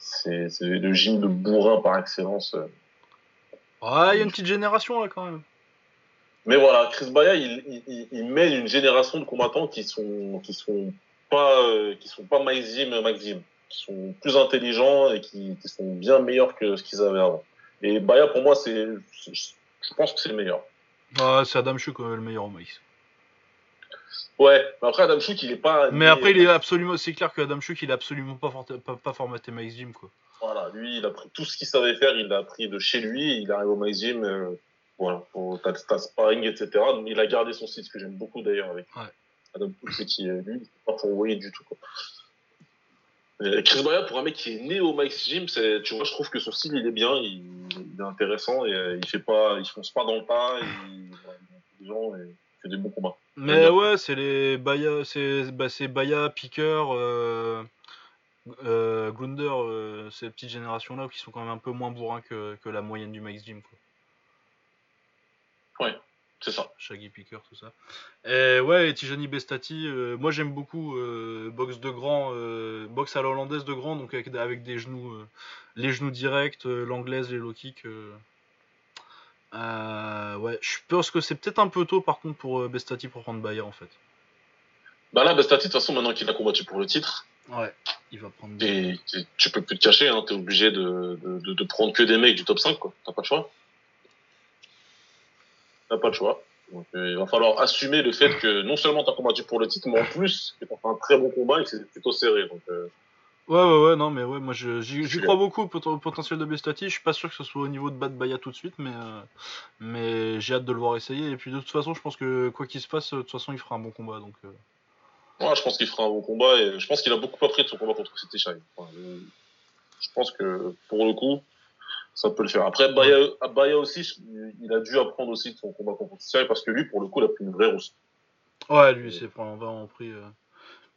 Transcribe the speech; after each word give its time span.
C'est 0.00 0.48
le 0.60 0.92
gym 0.92 1.20
de 1.20 1.26
bourrin 1.26 1.80
par 1.82 1.98
excellence. 1.98 2.54
Ouais, 3.82 4.14
il 4.14 4.18
y 4.18 4.20
a 4.20 4.24
une 4.24 4.30
petite 4.30 4.46
génération 4.46 5.00
là 5.00 5.08
quand 5.08 5.24
même. 5.24 5.42
Mais 6.46 6.56
voilà, 6.56 6.88
Chris 6.90 7.10
Baya, 7.10 7.34
il, 7.34 7.82
il, 7.86 8.08
il, 8.10 8.24
mène 8.24 8.52
une 8.54 8.66
génération 8.66 9.20
de 9.20 9.24
combattants 9.24 9.68
qui 9.68 9.84
sont 9.84 10.40
qui 10.42 10.54
sont 10.54 10.92
pas 11.28 11.62
euh, 11.66 11.94
qui 12.00 12.08
sont 12.08 12.24
pas 12.24 12.42
Maxime 12.42 12.98
Maxime, 13.02 13.42
qui 13.68 13.84
sont 13.84 14.14
plus 14.22 14.36
intelligents 14.36 15.12
et 15.12 15.20
qui, 15.20 15.56
qui 15.60 15.68
sont 15.68 15.94
bien 15.94 16.18
meilleurs 16.18 16.54
que 16.54 16.76
ce 16.76 16.82
qu'ils 16.82 17.02
avaient 17.02 17.20
avant. 17.20 17.44
Et 17.82 18.00
Baya 18.00 18.26
pour 18.28 18.42
moi 18.42 18.54
c'est 18.54 18.86
je 19.26 19.94
pense 19.96 20.12
que 20.14 20.20
c'est 20.20 20.30
le 20.30 20.36
meilleur. 20.36 20.62
Ouais, 21.18 21.44
c'est 21.44 21.58
Adam 21.58 21.76
Chuk 21.76 21.98
le 21.98 22.20
meilleur 22.20 22.44
au 22.44 22.48
Max. 22.48 22.80
Ouais, 24.38 24.64
mais 24.80 24.88
après 24.88 25.02
Adam 25.02 25.20
Chouk, 25.20 25.42
il 25.42 25.52
est 25.52 25.56
pas. 25.56 25.90
Mais 25.90 26.06
après, 26.06 26.30
il 26.30 26.40
est 26.40 26.46
absolument, 26.46 26.96
c'est 26.96 27.12
clair 27.12 27.32
que 27.32 27.42
Adam 27.42 27.60
Chouk, 27.60 27.82
il 27.82 27.90
est 27.90 27.92
absolument 27.92 28.36
pas, 28.36 28.52
pas, 29.02 29.12
formaté 29.12 29.52
Max 29.52 29.74
Gym, 29.74 29.92
quoi. 29.92 30.10
Voilà, 30.40 30.70
lui, 30.72 30.98
il 30.98 31.04
a 31.04 31.10
pris 31.10 31.28
tout 31.34 31.44
ce 31.44 31.56
qu'il 31.56 31.66
savait 31.66 31.94
faire, 31.96 32.16
il 32.16 32.28
l'a 32.28 32.38
appris 32.38 32.68
de 32.68 32.78
chez 32.78 33.00
lui, 33.00 33.42
il 33.42 33.52
arrive 33.52 33.68
au 33.68 33.76
Max 33.76 33.98
Gym, 33.98 34.24
euh, 34.24 34.50
voilà, 34.98 35.22
pour 35.32 35.60
ta, 35.60 35.74
sparring, 35.74 36.44
etc. 36.44 36.70
Donc, 36.72 37.04
il 37.06 37.20
a 37.20 37.26
gardé 37.26 37.52
son 37.52 37.66
site, 37.66 37.84
ce 37.84 37.90
que 37.90 37.98
j'aime 37.98 38.16
beaucoup 38.16 38.40
d'ailleurs 38.40 38.70
avec 38.70 38.86
Adam 39.54 39.70
Chouk, 39.80 39.92
c'est 39.92 40.06
qu'il 40.06 40.28
est, 40.28 40.40
lui, 40.42 40.62
pas 40.86 40.94
pour 40.94 41.10
envoyer 41.10 41.36
du 41.36 41.52
tout, 41.52 41.64
quoi. 41.64 41.76
Chris 43.64 43.82
Baya, 43.82 44.02
pour 44.02 44.18
un 44.18 44.22
mec 44.22 44.34
qui 44.34 44.56
est 44.56 44.60
né 44.60 44.80
au 44.80 44.92
Max 44.92 45.26
Gym, 45.26 45.48
c'est, 45.48 45.82
tu 45.82 45.94
vois, 45.94 46.04
je 46.04 46.12
trouve 46.12 46.28
que 46.28 46.38
son 46.38 46.52
style, 46.52 46.74
il 46.74 46.86
est 46.86 46.92
bien, 46.92 47.14
il, 47.16 47.42
est 47.98 48.02
intéressant 48.02 48.66
et 48.66 48.74
euh, 48.74 48.98
il 48.98 49.06
fait 49.06 49.18
pas, 49.18 49.56
il 49.58 49.66
fonce 49.66 49.90
pas 49.90 50.04
dans 50.04 50.16
le 50.16 50.24
pas, 50.24 50.58
il, 50.60 51.10
il, 51.80 51.86
gens 51.86 52.14
et 52.16 52.34
fait 52.62 52.68
des 52.68 52.76
bons 52.76 52.90
combats. 52.90 53.16
Mais 53.36 53.68
ouais, 53.68 53.96
c'est 53.96 54.14
les 54.14 54.58
Baya, 54.58 55.04
c'est 55.04 55.50
bah, 55.52 55.66
Baya, 55.88 56.30
Picker, 56.30 56.84
euh, 56.92 57.62
euh, 58.64 59.10
Glunder, 59.12 59.50
euh, 59.50 60.10
ces 60.10 60.30
petites 60.30 60.50
générations-là 60.50 61.08
qui 61.08 61.18
sont 61.18 61.30
quand 61.30 61.40
même 61.40 61.48
un 61.48 61.58
peu 61.58 61.70
moins 61.70 61.90
bourrins 61.90 62.20
que, 62.20 62.56
que 62.62 62.68
la 62.68 62.82
moyenne 62.82 63.12
du 63.12 63.20
Max 63.20 63.44
Gym. 63.44 63.62
Quoi. 63.62 65.86
Ouais, 65.86 65.96
c'est 66.40 66.52
ça. 66.52 66.70
Shaggy 66.76 67.08
Picker, 67.08 67.38
tout 67.48 67.54
ça. 67.54 67.72
Et 68.24 68.60
ouais, 68.60 68.90
et 68.90 68.94
Tijani 68.94 69.26
Bestati, 69.26 69.86
euh, 69.86 70.18
moi 70.18 70.30
j'aime 70.30 70.52
beaucoup 70.52 70.96
boxe 71.52 71.80
de 71.80 71.90
grand, 71.90 72.32
boxe 72.88 73.16
à 73.16 73.22
l'hollandaise 73.22 73.64
de 73.64 73.72
grand, 73.72 73.96
donc 73.96 74.12
avec, 74.12 74.28
avec 74.34 74.62
des 74.62 74.78
genoux, 74.78 75.16
les 75.76 75.92
genoux 75.92 76.10
directs, 76.10 76.64
l'anglaise, 76.64 77.30
les 77.30 77.38
low 77.38 77.52
kicks. 77.52 77.86
Euh, 79.54 80.36
ouais, 80.36 80.58
je 80.60 80.78
pense 80.88 81.10
que 81.10 81.20
c'est 81.20 81.34
peut-être 81.34 81.58
un 81.58 81.68
peu 81.68 81.84
tôt 81.84 82.00
par 82.00 82.20
contre 82.20 82.38
pour 82.38 82.60
euh, 82.60 82.68
Bestati 82.68 83.08
pour 83.08 83.22
prendre 83.22 83.40
Bayer 83.40 83.62
en 83.62 83.72
fait. 83.72 83.88
Bah 85.12 85.24
là, 85.24 85.34
Bestati, 85.34 85.66
de 85.66 85.72
toute 85.72 85.80
façon, 85.80 85.92
maintenant 85.92 86.12
qu'il 86.12 86.28
a 86.30 86.34
combattu 86.34 86.64
pour 86.64 86.78
le 86.78 86.86
titre, 86.86 87.26
ouais, 87.48 87.74
il 88.12 88.20
va 88.20 88.30
prendre. 88.30 88.54
Et, 88.62 88.98
tu 89.36 89.50
peux 89.50 89.60
plus 89.60 89.76
te 89.76 89.82
cacher, 89.82 90.08
hein, 90.08 90.22
t'es 90.26 90.34
obligé 90.34 90.70
de, 90.70 91.18
de, 91.20 91.52
de, 91.52 91.64
prendre 91.64 91.92
que 91.92 92.04
des 92.04 92.16
mecs 92.16 92.36
du 92.36 92.44
top 92.44 92.60
5, 92.60 92.78
quoi. 92.78 92.92
T'as 93.04 93.12
pas 93.12 93.22
le 93.22 93.26
choix. 93.26 93.50
T'as 95.88 95.98
pas 95.98 96.08
le 96.08 96.14
choix. 96.14 96.42
Donc, 96.72 96.86
euh, 96.94 97.10
il 97.10 97.16
va 97.16 97.26
falloir 97.26 97.58
assumer 97.60 98.02
le 98.02 98.12
fait 98.12 98.38
que 98.38 98.62
non 98.62 98.76
seulement 98.76 99.02
t'as 99.02 99.12
combattu 99.12 99.42
pour 99.42 99.58
le 99.58 99.66
titre, 99.66 99.88
mais 99.88 100.00
en 100.00 100.04
plus, 100.04 100.54
t'as 100.60 100.66
fait 100.66 100.76
un 100.84 100.94
très 100.94 101.18
bon 101.18 101.30
combat 101.30 101.60
et 101.60 101.64
que 101.64 101.70
c'est 101.70 101.90
plutôt 101.90 102.12
serré. 102.12 102.46
Donc, 102.46 102.60
euh, 102.68 102.86
Ouais, 103.50 103.60
ouais, 103.60 103.82
ouais, 103.82 103.96
non, 103.96 104.10
mais 104.10 104.22
ouais, 104.22 104.38
moi 104.38 104.54
j'y 104.54 105.20
crois 105.22 105.34
beaucoup 105.34 105.62
au 105.62 105.66
potentiel 105.98 106.38
de 106.38 106.44
Bestati. 106.44 106.84
Je 106.84 106.90
suis 106.90 107.02
pas 107.02 107.12
sûr 107.12 107.28
que 107.28 107.34
ce 107.34 107.42
soit 107.42 107.62
au 107.62 107.66
niveau 107.66 107.90
de 107.90 107.96
Bad 107.96 108.16
Baya 108.16 108.38
tout 108.38 108.52
de 108.52 108.54
suite, 108.54 108.74
mais, 108.78 108.92
euh, 108.94 109.20
mais 109.80 110.40
j'ai 110.40 110.54
hâte 110.54 110.64
de 110.64 110.72
le 110.72 110.78
voir 110.78 110.96
essayer. 110.96 111.30
Et 111.30 111.36
puis 111.36 111.50
de 111.50 111.58
toute 111.58 111.72
façon, 111.72 111.92
je 111.92 112.00
pense 112.00 112.16
que 112.16 112.50
quoi 112.50 112.68
qu'il 112.68 112.80
se 112.80 112.86
passe, 112.86 113.12
de 113.12 113.22
toute 113.22 113.32
façon, 113.32 113.52
il 113.52 113.58
fera 113.58 113.74
un 113.74 113.80
bon 113.80 113.90
combat. 113.90 114.20
Donc, 114.20 114.34
euh. 114.44 115.44
Ouais, 115.44 115.56
je 115.56 115.62
pense 115.62 115.78
qu'il 115.78 115.88
fera 115.88 116.04
un 116.04 116.10
bon 116.10 116.22
combat 116.22 116.60
et 116.60 116.78
je 116.78 116.86
pense 116.86 117.02
qu'il 117.02 117.12
a 117.12 117.16
beaucoup 117.16 117.44
appris 117.44 117.64
de 117.64 117.68
son 117.68 117.76
combat 117.76 117.94
contre 117.94 118.16
City 118.16 118.38
Shine. 118.38 118.60
je 118.78 120.08
pense 120.14 120.30
que 120.30 120.72
pour 120.88 121.04
le 121.04 121.14
coup, 121.14 121.42
ça 122.14 122.30
peut 122.30 122.44
le 122.44 122.48
faire. 122.48 122.64
Après, 122.64 122.92
Baya, 122.92 123.30
Baya 123.52 123.76
aussi, 123.76 124.08
il 124.62 124.72
a 124.72 124.78
dû 124.78 124.96
apprendre 124.96 125.32
aussi 125.32 125.54
de 125.54 125.58
son 125.58 125.72
combat 125.72 125.94
contre 125.94 126.20
City 126.20 126.44
parce 126.46 126.62
que 126.62 126.70
lui, 126.70 126.84
pour 126.84 127.00
le 127.00 127.08
coup, 127.08 127.20
il 127.20 127.24
a 127.24 127.28
pris 127.28 127.42
une 127.42 127.50
vraie 127.50 127.72
rousse. 127.72 127.96
Ouais, 128.68 128.92
lui, 128.92 129.12
c'est 129.12 129.26
vraiment 129.26 129.88
pris. 129.88 130.12
Euh. 130.12 130.22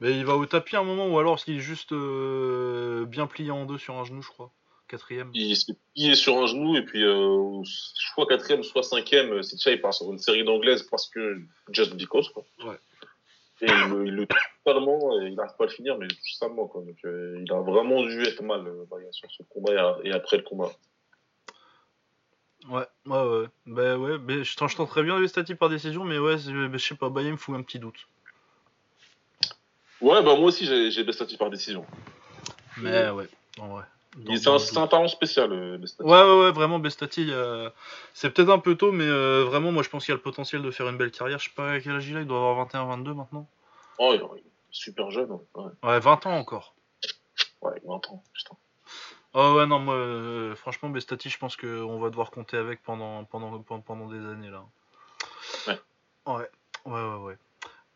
Mais 0.03 0.17
il 0.17 0.25
va 0.25 0.35
au 0.35 0.45
tapis 0.45 0.75
un 0.75 0.83
moment 0.83 1.07
ou 1.07 1.17
alors 1.17 1.41
qu'il 1.41 1.55
est 1.55 1.61
juste 1.61 1.93
euh, 1.93 3.05
bien 3.05 3.25
plié 3.25 3.51
en 3.51 3.63
deux 3.63 3.77
sur 3.77 3.95
un 3.95 4.03
genou, 4.03 4.21
je 4.21 4.27
crois. 4.27 4.51
Quatrième. 4.89 5.31
Il 5.33 5.55
s'est 5.55 5.77
plié 5.93 6.13
sur 6.15 6.37
un 6.39 6.45
genou 6.45 6.75
et 6.75 6.81
puis 6.81 7.05
euh, 7.05 7.63
je 7.63 8.11
crois 8.11 8.25
quatrième, 8.25 8.63
soit 8.63 8.83
cinquième, 8.83 9.41
c'est 9.43 9.55
ça, 9.55 9.71
il 9.71 9.79
part 9.79 9.93
sur 9.93 10.11
une 10.11 10.19
série 10.19 10.43
d'anglaises 10.43 10.83
parce 10.83 11.07
que 11.07 11.41
just 11.71 11.95
because 11.95 12.27
quoi. 12.31 12.43
Ouais. 12.65 12.75
Et 13.61 13.67
il, 13.67 14.13
le 14.13 14.27
totalement, 14.65 15.21
et 15.21 15.27
il 15.27 15.35
n'arrive 15.35 15.55
pas 15.57 15.63
à 15.63 15.67
le 15.67 15.73
finir, 15.73 15.97
mais 15.97 16.09
justement 16.21 16.67
quoi. 16.67 16.81
Donc 16.81 16.97
euh, 17.05 17.41
il 17.41 17.53
a 17.53 17.61
vraiment 17.61 18.03
dû 18.03 18.23
être 18.23 18.43
mal 18.43 18.69
sur 19.11 19.31
ce 19.31 19.43
combat 19.43 19.99
et, 20.03 20.11
après 20.11 20.35
le 20.35 20.43
combat. 20.43 20.73
Ouais, 22.67 22.85
ouais, 23.05 23.21
ouais. 23.21 23.47
Bah 23.67 23.97
ouais, 23.97 24.17
mais 24.17 24.43
je, 24.43 24.51
je 24.51 24.83
très 24.83 25.03
bien 25.03 25.17
les 25.17 25.29
statistiques 25.29 25.59
par 25.59 25.69
décision, 25.69 26.03
mais 26.03 26.19
ouais, 26.19 26.37
je 26.39 26.77
sais 26.77 26.95
pas, 26.95 27.07
Bayern 27.07 27.35
me 27.35 27.37
fout 27.37 27.55
un 27.55 27.63
petit 27.63 27.79
doute. 27.79 28.05
Ouais, 30.03 30.21
bah 30.21 30.35
moi 30.35 30.47
aussi 30.47 30.65
j'ai 30.65 31.03
Bestati 31.05 31.37
par 31.37 31.49
décision. 31.49 31.85
Mais 32.77 33.09
ouais, 33.09 33.27
en 33.59 33.67
vrai. 33.69 33.83
C'est 34.35 34.77
un, 34.77 34.87
talent 34.87 35.07
spécial, 35.07 35.51
euh, 35.51 35.77
Bestati. 35.77 36.07
Ouais, 36.07 36.21
ouais, 36.21 36.39
ouais, 36.41 36.51
vraiment, 36.51 36.77
Bestati, 36.77 37.27
euh, 37.29 37.69
c'est 38.13 38.29
peut-être 38.31 38.49
un 38.49 38.59
peu 38.59 38.75
tôt, 38.75 38.91
mais 38.91 39.07
euh, 39.07 39.45
vraiment, 39.45 39.71
moi 39.71 39.81
je 39.81 39.89
pense 39.89 40.05
qu'il 40.05 40.11
a 40.11 40.15
le 40.15 40.21
potentiel 40.21 40.61
de 40.61 40.69
faire 40.71 40.89
une 40.89 40.97
belle 40.97 41.11
carrière. 41.11 41.39
Je 41.39 41.45
sais 41.45 41.55
pas 41.55 41.71
à 41.71 41.79
quel 41.79 41.93
âge 41.93 42.07
il 42.07 42.17
a, 42.17 42.21
il 42.21 42.27
doit 42.27 42.37
avoir 42.37 42.67
21-22 42.67 43.13
maintenant. 43.13 43.47
Oh, 43.97 44.13
il 44.13 44.21
est 44.21 44.43
super 44.71 45.09
jeune. 45.09 45.31
Ouais. 45.55 45.71
ouais, 45.83 45.99
20 45.99 46.25
ans 46.27 46.37
encore. 46.37 46.75
Ouais, 47.61 47.81
20 47.85 47.93
ans, 48.09 48.23
putain. 48.33 48.55
Oh 49.33 49.53
ouais, 49.55 49.65
non, 49.65 49.79
moi, 49.79 50.55
franchement, 50.57 50.89
Bestati, 50.89 51.29
je 51.29 51.37
pense 51.37 51.55
qu'on 51.55 51.97
va 51.97 52.09
devoir 52.09 52.29
compter 52.29 52.57
avec 52.57 52.83
pendant, 52.83 53.23
pendant, 53.23 53.59
pendant 53.61 54.07
des 54.07 54.19
années 54.19 54.51
là. 54.51 54.65
Ouais. 55.67 55.79
Ouais, 56.27 56.49
ouais, 56.85 57.01
ouais, 57.01 57.15
ouais. 57.15 57.37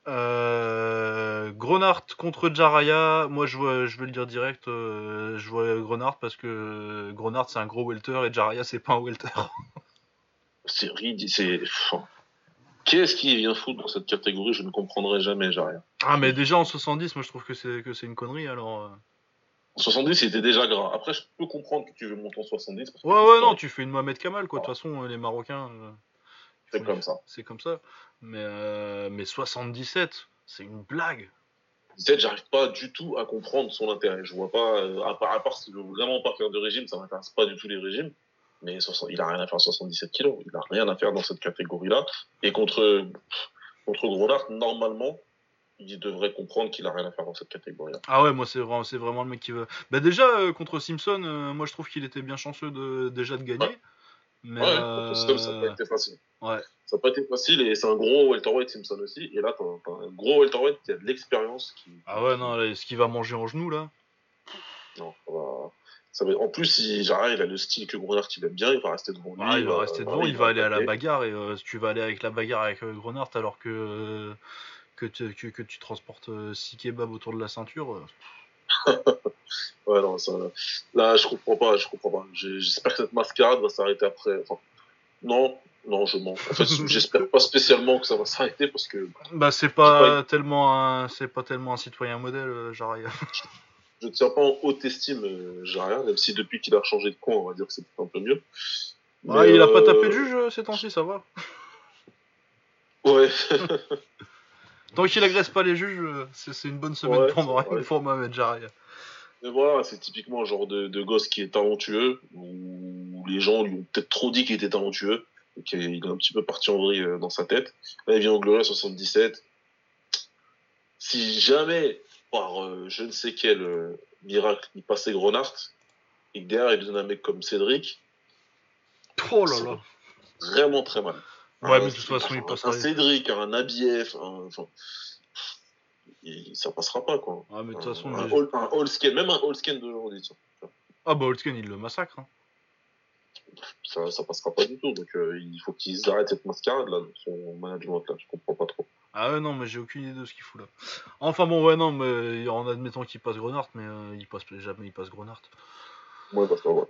Euh, 0.08 1.52
Grenard 1.52 2.06
contre 2.18 2.54
Jaraya, 2.54 3.28
moi 3.30 3.46
je, 3.46 3.58
vois, 3.58 3.86
je 3.88 3.98
vais 3.98 4.06
le 4.06 4.12
dire 4.12 4.26
direct, 4.26 4.68
euh, 4.70 5.38
je 5.38 5.50
vois 5.50 5.76
Grenard 5.82 6.18
parce 6.20 6.38
que 6.38 7.12
Grenard 7.12 7.50
c'est 7.50 7.60
un 7.60 7.66
gros 7.66 7.86
welter 7.86 8.26
et 8.26 8.32
Jaraya 8.32 8.64
c'est 8.64 8.80
pas 8.80 8.94
un 8.94 9.02
welter. 9.02 9.28
c'est 10.66 10.90
ridicule. 10.92 11.68
Qu'est-ce 12.86 13.18
qui 13.18 13.36
vient 13.36 13.54
foutre 13.54 13.82
dans 13.82 13.90
cette 13.90 14.06
catégorie 14.06 14.54
Je 14.54 14.64
ne 14.64 14.70
comprendrai 14.70 15.20
jamais 15.20 15.52
Jaraya. 15.52 15.84
Ah 16.06 16.16
mais 16.16 16.32
déjà 16.32 16.58
en 16.58 16.64
70, 16.64 17.16
moi 17.16 17.24
je 17.24 17.28
trouve 17.28 17.44
que 17.44 17.54
c'est 17.54 17.84
que 17.84 17.94
c'est 17.94 18.06
une 18.06 18.16
connerie 18.16 18.48
alors. 18.48 18.84
Euh. 18.84 18.90
En 19.76 19.82
70 19.82 20.16
c'était 20.16 20.42
déjà 20.42 20.68
gras. 20.68 20.92
Après 20.94 21.14
je 21.14 21.22
peux 21.38 21.48
comprendre 21.48 21.86
que 21.86 21.92
tu 21.98 22.06
veux 22.06 22.16
monter 22.16 22.40
en 22.40 22.44
70. 22.44 22.94
ouais 23.04 23.14
ouais 23.14 23.42
non, 23.42 23.56
tu 23.56 23.68
fais 23.68 23.84
une 23.84 23.90
Mohamed 23.90 24.18
Kamal 24.18 24.48
quoi. 24.48 24.60
De 24.60 24.66
toute 24.66 24.74
façon 24.74 25.04
les 25.04 25.18
Marocains. 25.18 25.70
C'est 26.72 26.84
comme 26.84 27.02
ça. 27.02 27.20
C'est 27.26 27.44
comme 27.44 27.60
ça. 27.60 27.80
Mais, 28.22 28.40
euh, 28.42 29.10
mais 29.10 29.26
77, 29.26 30.28
c'est 30.46 30.64
une 30.64 30.84
blague. 30.84 31.30
17, 31.98 32.20
j'arrive 32.20 32.44
pas 32.52 32.68
du 32.68 32.92
tout 32.94 33.18
à 33.18 33.26
comprendre 33.26 33.72
son 33.72 33.90
intérêt. 33.90 34.24
Je 34.24 34.34
vois 34.34 34.52
pas, 34.52 34.82
euh, 34.82 35.02
à 35.04 35.16
part, 35.16 35.32
à 35.32 35.44
part 35.44 35.60
veut 35.74 35.82
vraiment 35.82 36.22
pas 36.22 36.34
faire 36.38 36.50
de 36.50 36.60
régime, 36.60 36.88
ça 36.88 36.98
m'intéresse 36.98 37.30
pas 37.32 37.46
du 37.46 37.56
tout 37.56 37.68
les 37.68 37.78
régimes. 37.78 38.12
Mais 38.64 38.80
il 39.10 39.22
a 39.22 39.28
rien 39.28 39.40
à 39.40 39.46
faire 39.46 39.56
à 39.56 39.60
77 39.60 40.12
kilos. 40.12 40.36
Il 40.46 40.56
a 40.56 40.62
rien 40.72 40.88
à 40.88 40.96
faire 40.96 41.12
dans 41.12 41.22
cette 41.22 41.40
catégorie-là. 41.40 42.06
Et 42.42 42.52
contre, 42.52 43.08
contre 43.86 44.08
Gronard, 44.08 44.50
normalement, 44.50 45.20
il 45.78 46.00
devrait 46.00 46.34
comprendre 46.34 46.72
qu'il 46.72 46.88
a 46.88 46.92
rien 46.92 47.06
à 47.06 47.12
faire 47.12 47.26
dans 47.26 47.36
cette 47.36 47.50
catégorie-là. 47.50 48.00
Ah 48.08 48.24
ouais, 48.24 48.34
moi 48.34 48.48
c'est 48.48 48.58
vraiment, 48.58 48.84
c'est 48.84 48.98
vraiment 48.98 49.24
le 49.24 49.30
mec 49.30 49.42
qui 49.42 49.52
veut. 49.52 49.68
Bah 49.92 50.00
déjà 50.00 50.28
euh, 50.40 50.54
contre 50.54 50.80
Simpson, 50.80 51.20
moi 51.54 51.68
je 51.68 51.74
trouve 51.74 51.88
qu'il 51.88 52.04
était 52.04 52.24
bien 52.24 52.36
chanceux 52.36 52.72
de 52.72 53.10
déjà 53.10 53.38
de 53.38 53.44
gagner. 53.44 53.78
Mais 54.48 54.62
ouais, 54.62 54.68
euh... 54.68 55.14
ça 55.14 55.52
n'a 55.52 55.68
pas 55.68 55.74
été 55.74 55.86
facile. 55.86 56.18
Ouais. 56.42 56.60
Ça 56.86 56.96
n'a 56.96 57.02
pas 57.02 57.10
été 57.10 57.24
facile 57.26 57.68
et 57.68 57.76
c'est 57.76 57.88
un 57.88 57.96
gros 57.96 58.32
welterweight 58.32 58.70
Simpson 58.70 58.98
aussi. 59.02 59.30
Et 59.34 59.42
là, 59.42 59.54
t'as 59.58 59.66
un 59.66 60.10
gros 60.12 60.42
welterweight 60.42 60.78
qui 60.86 60.94
a 60.94 60.98
de 60.98 61.06
l'expérience. 61.06 61.74
Qui... 61.84 61.92
Ah 62.06 62.24
ouais, 62.24 62.38
non, 62.38 62.62
est-ce 62.62 62.86
qu'il 62.86 62.98
va 62.98 63.08
manger 63.08 63.36
en 63.36 63.46
genou 63.48 63.70
là? 63.70 63.90
Non, 64.98 65.14
ça 65.26 65.34
va... 65.34 65.72
Ça 66.14 66.26
va... 66.26 66.38
En 66.38 66.48
plus, 66.48 66.80
il... 66.80 67.02
il 67.02 67.12
a 67.12 67.36
le 67.46 67.58
style 67.58 67.88
que 67.88 67.98
Gronart 67.98 68.30
il 68.38 68.46
aime 68.46 68.54
bien, 68.54 68.74
il 68.74 68.80
va 68.80 68.92
rester 68.92 69.12
devant 69.12 69.36
lui. 69.36 69.42
Ah, 69.42 69.60
il 69.60 69.66
va 69.66 69.80
rester 69.80 70.06
devant, 70.06 70.24
il 70.24 70.38
va 70.38 70.48
aller 70.48 70.62
à 70.62 70.70
la 70.70 70.80
bagarre 70.80 71.26
et 71.26 71.32
euh, 71.32 71.56
tu 71.56 71.78
vas 71.78 71.90
aller 71.90 72.02
avec 72.02 72.24
la 72.24 72.30
bagarre 72.30 72.64
avec 72.64 72.82
euh, 72.84 72.94
Gronart 72.94 73.32
alors 73.34 73.60
que, 73.60 73.70
euh, 73.70 74.34
que, 74.96 75.06
que, 75.08 75.62
tu 75.62 75.80
transportes 75.80 76.30
6 76.54 76.78
kebabs 76.78 77.12
autour 77.12 77.34
de 77.34 77.40
la 77.40 77.50
ceinture. 77.50 78.08
ouais, 79.86 80.02
non, 80.02 80.18
ça... 80.18 80.34
là, 80.94 81.16
je 81.16 81.28
comprends 81.28 81.56
pas, 81.56 81.78
je 81.78 81.88
comprends 81.88 82.12
pas. 82.12 82.26
J'espère 82.34 82.94
que 82.96 83.04
cette 83.04 83.14
mascarade 83.14 83.60
va 83.60 83.70
s'arrêter 83.70 84.06
après. 84.06 84.40
Enfin, 84.44 84.60
non, 85.24 85.58
non, 85.88 86.06
je 86.06 86.18
mens. 86.18 86.32
En 86.32 86.36
fait, 86.36 86.66
j'espère 86.88 87.28
pas 87.28 87.40
spécialement 87.40 88.00
que 88.00 88.08
ça 88.08 88.16
va 88.16 88.26
s'arrêter 88.26 88.68
parce 88.68 88.88
que. 88.88 89.10
Bah, 89.32 89.52
c'est 89.52 89.70
pas, 89.70 90.24
tellement 90.24 90.74
un, 90.74 91.08
c'est 91.08 91.28
pas 91.28 91.44
tellement 91.44 91.74
un 91.74 91.78
citoyen 91.78 92.18
modèle, 92.18 92.50
euh, 92.50 92.74
Jaria. 92.74 93.10
je 94.02 94.08
ne 94.08 94.12
tiens 94.12 94.30
pas 94.30 94.42
en 94.42 94.58
haute 94.64 94.84
estime 94.84 95.24
euh, 95.24 95.66
Jaria, 95.66 96.04
même 96.04 96.18
si 96.18 96.34
depuis 96.34 96.60
qu'il 96.60 96.76
a 96.76 96.84
changé 96.84 97.10
de 97.10 97.16
coin, 97.20 97.36
on 97.36 97.48
va 97.48 97.54
dire 97.54 97.66
que 97.66 97.74
c'est 97.74 97.86
un 98.00 98.06
peu 98.06 98.20
mieux. 98.20 98.42
Mais 99.24 99.54
il 99.54 99.62
a 99.62 99.68
pas 99.68 99.82
tapé 99.82 100.08
de 100.08 100.12
juge 100.12 100.34
euh, 100.34 100.50
ces 100.50 100.64
temps-ci, 100.64 100.92
ça 100.92 101.04
va. 101.04 101.24
Ouais. 103.04 103.30
Tant 104.96 105.06
qu'il 105.06 105.24
agresse 105.24 105.50
pas 105.50 105.64
les 105.64 105.76
juges, 105.76 106.28
c'est 106.34 106.68
une 106.68 106.80
bonne 106.80 106.96
semaine 106.96 107.32
pour, 107.34 107.64
pour 107.86 108.02
Mohamed 108.02 108.34
Jaria. 108.34 108.68
Mais 109.44 109.50
voilà, 109.50 109.84
c'est 109.84 110.00
typiquement 110.00 110.42
un 110.42 110.46
genre 110.46 110.66
de, 110.66 110.88
de, 110.88 111.04
gosse 111.04 111.28
qui 111.28 111.42
est 111.42 111.54
talentueux, 111.54 112.22
où 112.34 113.24
les 113.28 113.40
gens 113.40 113.64
lui 113.64 113.76
ont 113.76 113.86
peut-être 113.92 114.10
trop 114.10 114.32
dit 114.32 114.46
qu'il 114.46 114.56
était 114.56 114.70
talentueux, 114.70 115.26
et 115.58 115.64
qu'il 115.64 115.96
est 115.96 116.08
un 116.08 116.18
petit 116.18 116.34
peu 116.34 116.44
parti 116.44 116.70
en 116.72 116.78
vrille 116.78 117.02
euh, 117.02 117.20
dans 117.20 117.30
sa 117.30 117.46
tête. 117.46 117.74
Là, 118.08 118.16
il 118.16 118.22
vient 118.22 118.32
au 118.32 118.40
Gloria 118.40 118.64
77. 118.64 119.44
Si 121.00 121.40
jamais, 121.40 122.02
par 122.32 122.64
euh, 122.64 122.86
je 122.90 123.04
ne 123.04 123.12
sais 123.12 123.34
quel 123.34 123.62
euh, 123.62 123.96
miracle, 124.24 124.70
il 124.76 124.84
passait 124.84 125.12
Gronart, 125.12 125.54
et 126.34 126.42
que 126.42 126.48
derrière 126.48 126.74
il 126.74 126.86
donne 126.86 126.98
un 126.98 127.04
mec 127.04 127.22
comme 127.22 127.44
Cédric, 127.44 128.00
oh 129.32 129.46
là 129.46 129.60
là. 129.64 129.80
Vraiment 130.42 130.84
très 130.84 131.02
mal. 131.02 131.16
Ouais, 131.62 131.80
mais 131.80 131.90
de 131.90 131.96
toute 131.96 132.06
façon, 132.06 132.36
il 132.36 132.44
passe 132.44 132.66
un 132.66 132.72
Cédric, 132.72 133.30
un 133.30 133.52
un, 133.52 133.66
enfin, 134.46 134.68
ça 136.54 136.72
passera 136.72 137.06
pas 137.06 137.18
quoi. 137.20 137.46
Ah, 137.52 137.64
mais 137.64 137.74
de 137.74 137.80
toute 137.80 137.94
façon, 137.94 138.14
un, 138.14 138.30
all, 138.30 139.14
même 139.14 139.30
un 139.30 139.54
scan 139.54 139.76
d'aujourd'hui. 139.76 140.30
Ah 141.06 141.16
bah 141.16 141.26
scan 141.38 141.56
il 141.56 141.68
le 141.68 141.78
massacre. 141.78 142.20
Hein. 142.20 142.26
Ça, 143.84 144.12
ça 144.12 144.24
passera 144.24 144.54
pas 144.54 144.66
du 144.66 144.78
tout, 144.78 144.92
donc 144.92 145.08
euh, 145.16 145.40
il 145.40 145.60
faut 145.60 145.74
qu'ils 145.74 146.08
arrêtent 146.10 146.30
cette 146.30 146.46
mascarade 146.46 146.90
là, 146.90 147.00
son 147.24 147.56
management 147.60 148.04
là, 148.08 148.16
je 148.20 148.26
comprends 148.28 148.54
pas 148.54 148.66
trop. 148.66 148.86
Ah 149.14 149.32
ouais 149.32 149.40
non 149.40 149.54
mais 149.54 149.66
j'ai 149.66 149.80
aucune 149.80 150.04
idée 150.04 150.20
de 150.20 150.26
ce 150.26 150.34
qu'il 150.34 150.44
fout 150.44 150.62
là. 150.62 150.68
Enfin 151.20 151.48
bon 151.48 151.66
ouais 151.66 151.76
non 151.76 151.92
mais 151.92 152.48
en 152.50 152.68
admettant 152.68 153.04
qu'il 153.04 153.20
passe 153.20 153.38
Grenard, 153.38 153.70
mais 153.74 153.84
euh, 153.84 154.16
il 154.20 154.28
passe 154.28 154.44
jamais 154.60 154.88
il 154.88 154.92
passe 154.94 155.10
Grenard. 155.10 155.42
Ouais 156.34 156.48
parce 156.48 156.62
que 156.62 156.68
ouais. 156.68 156.86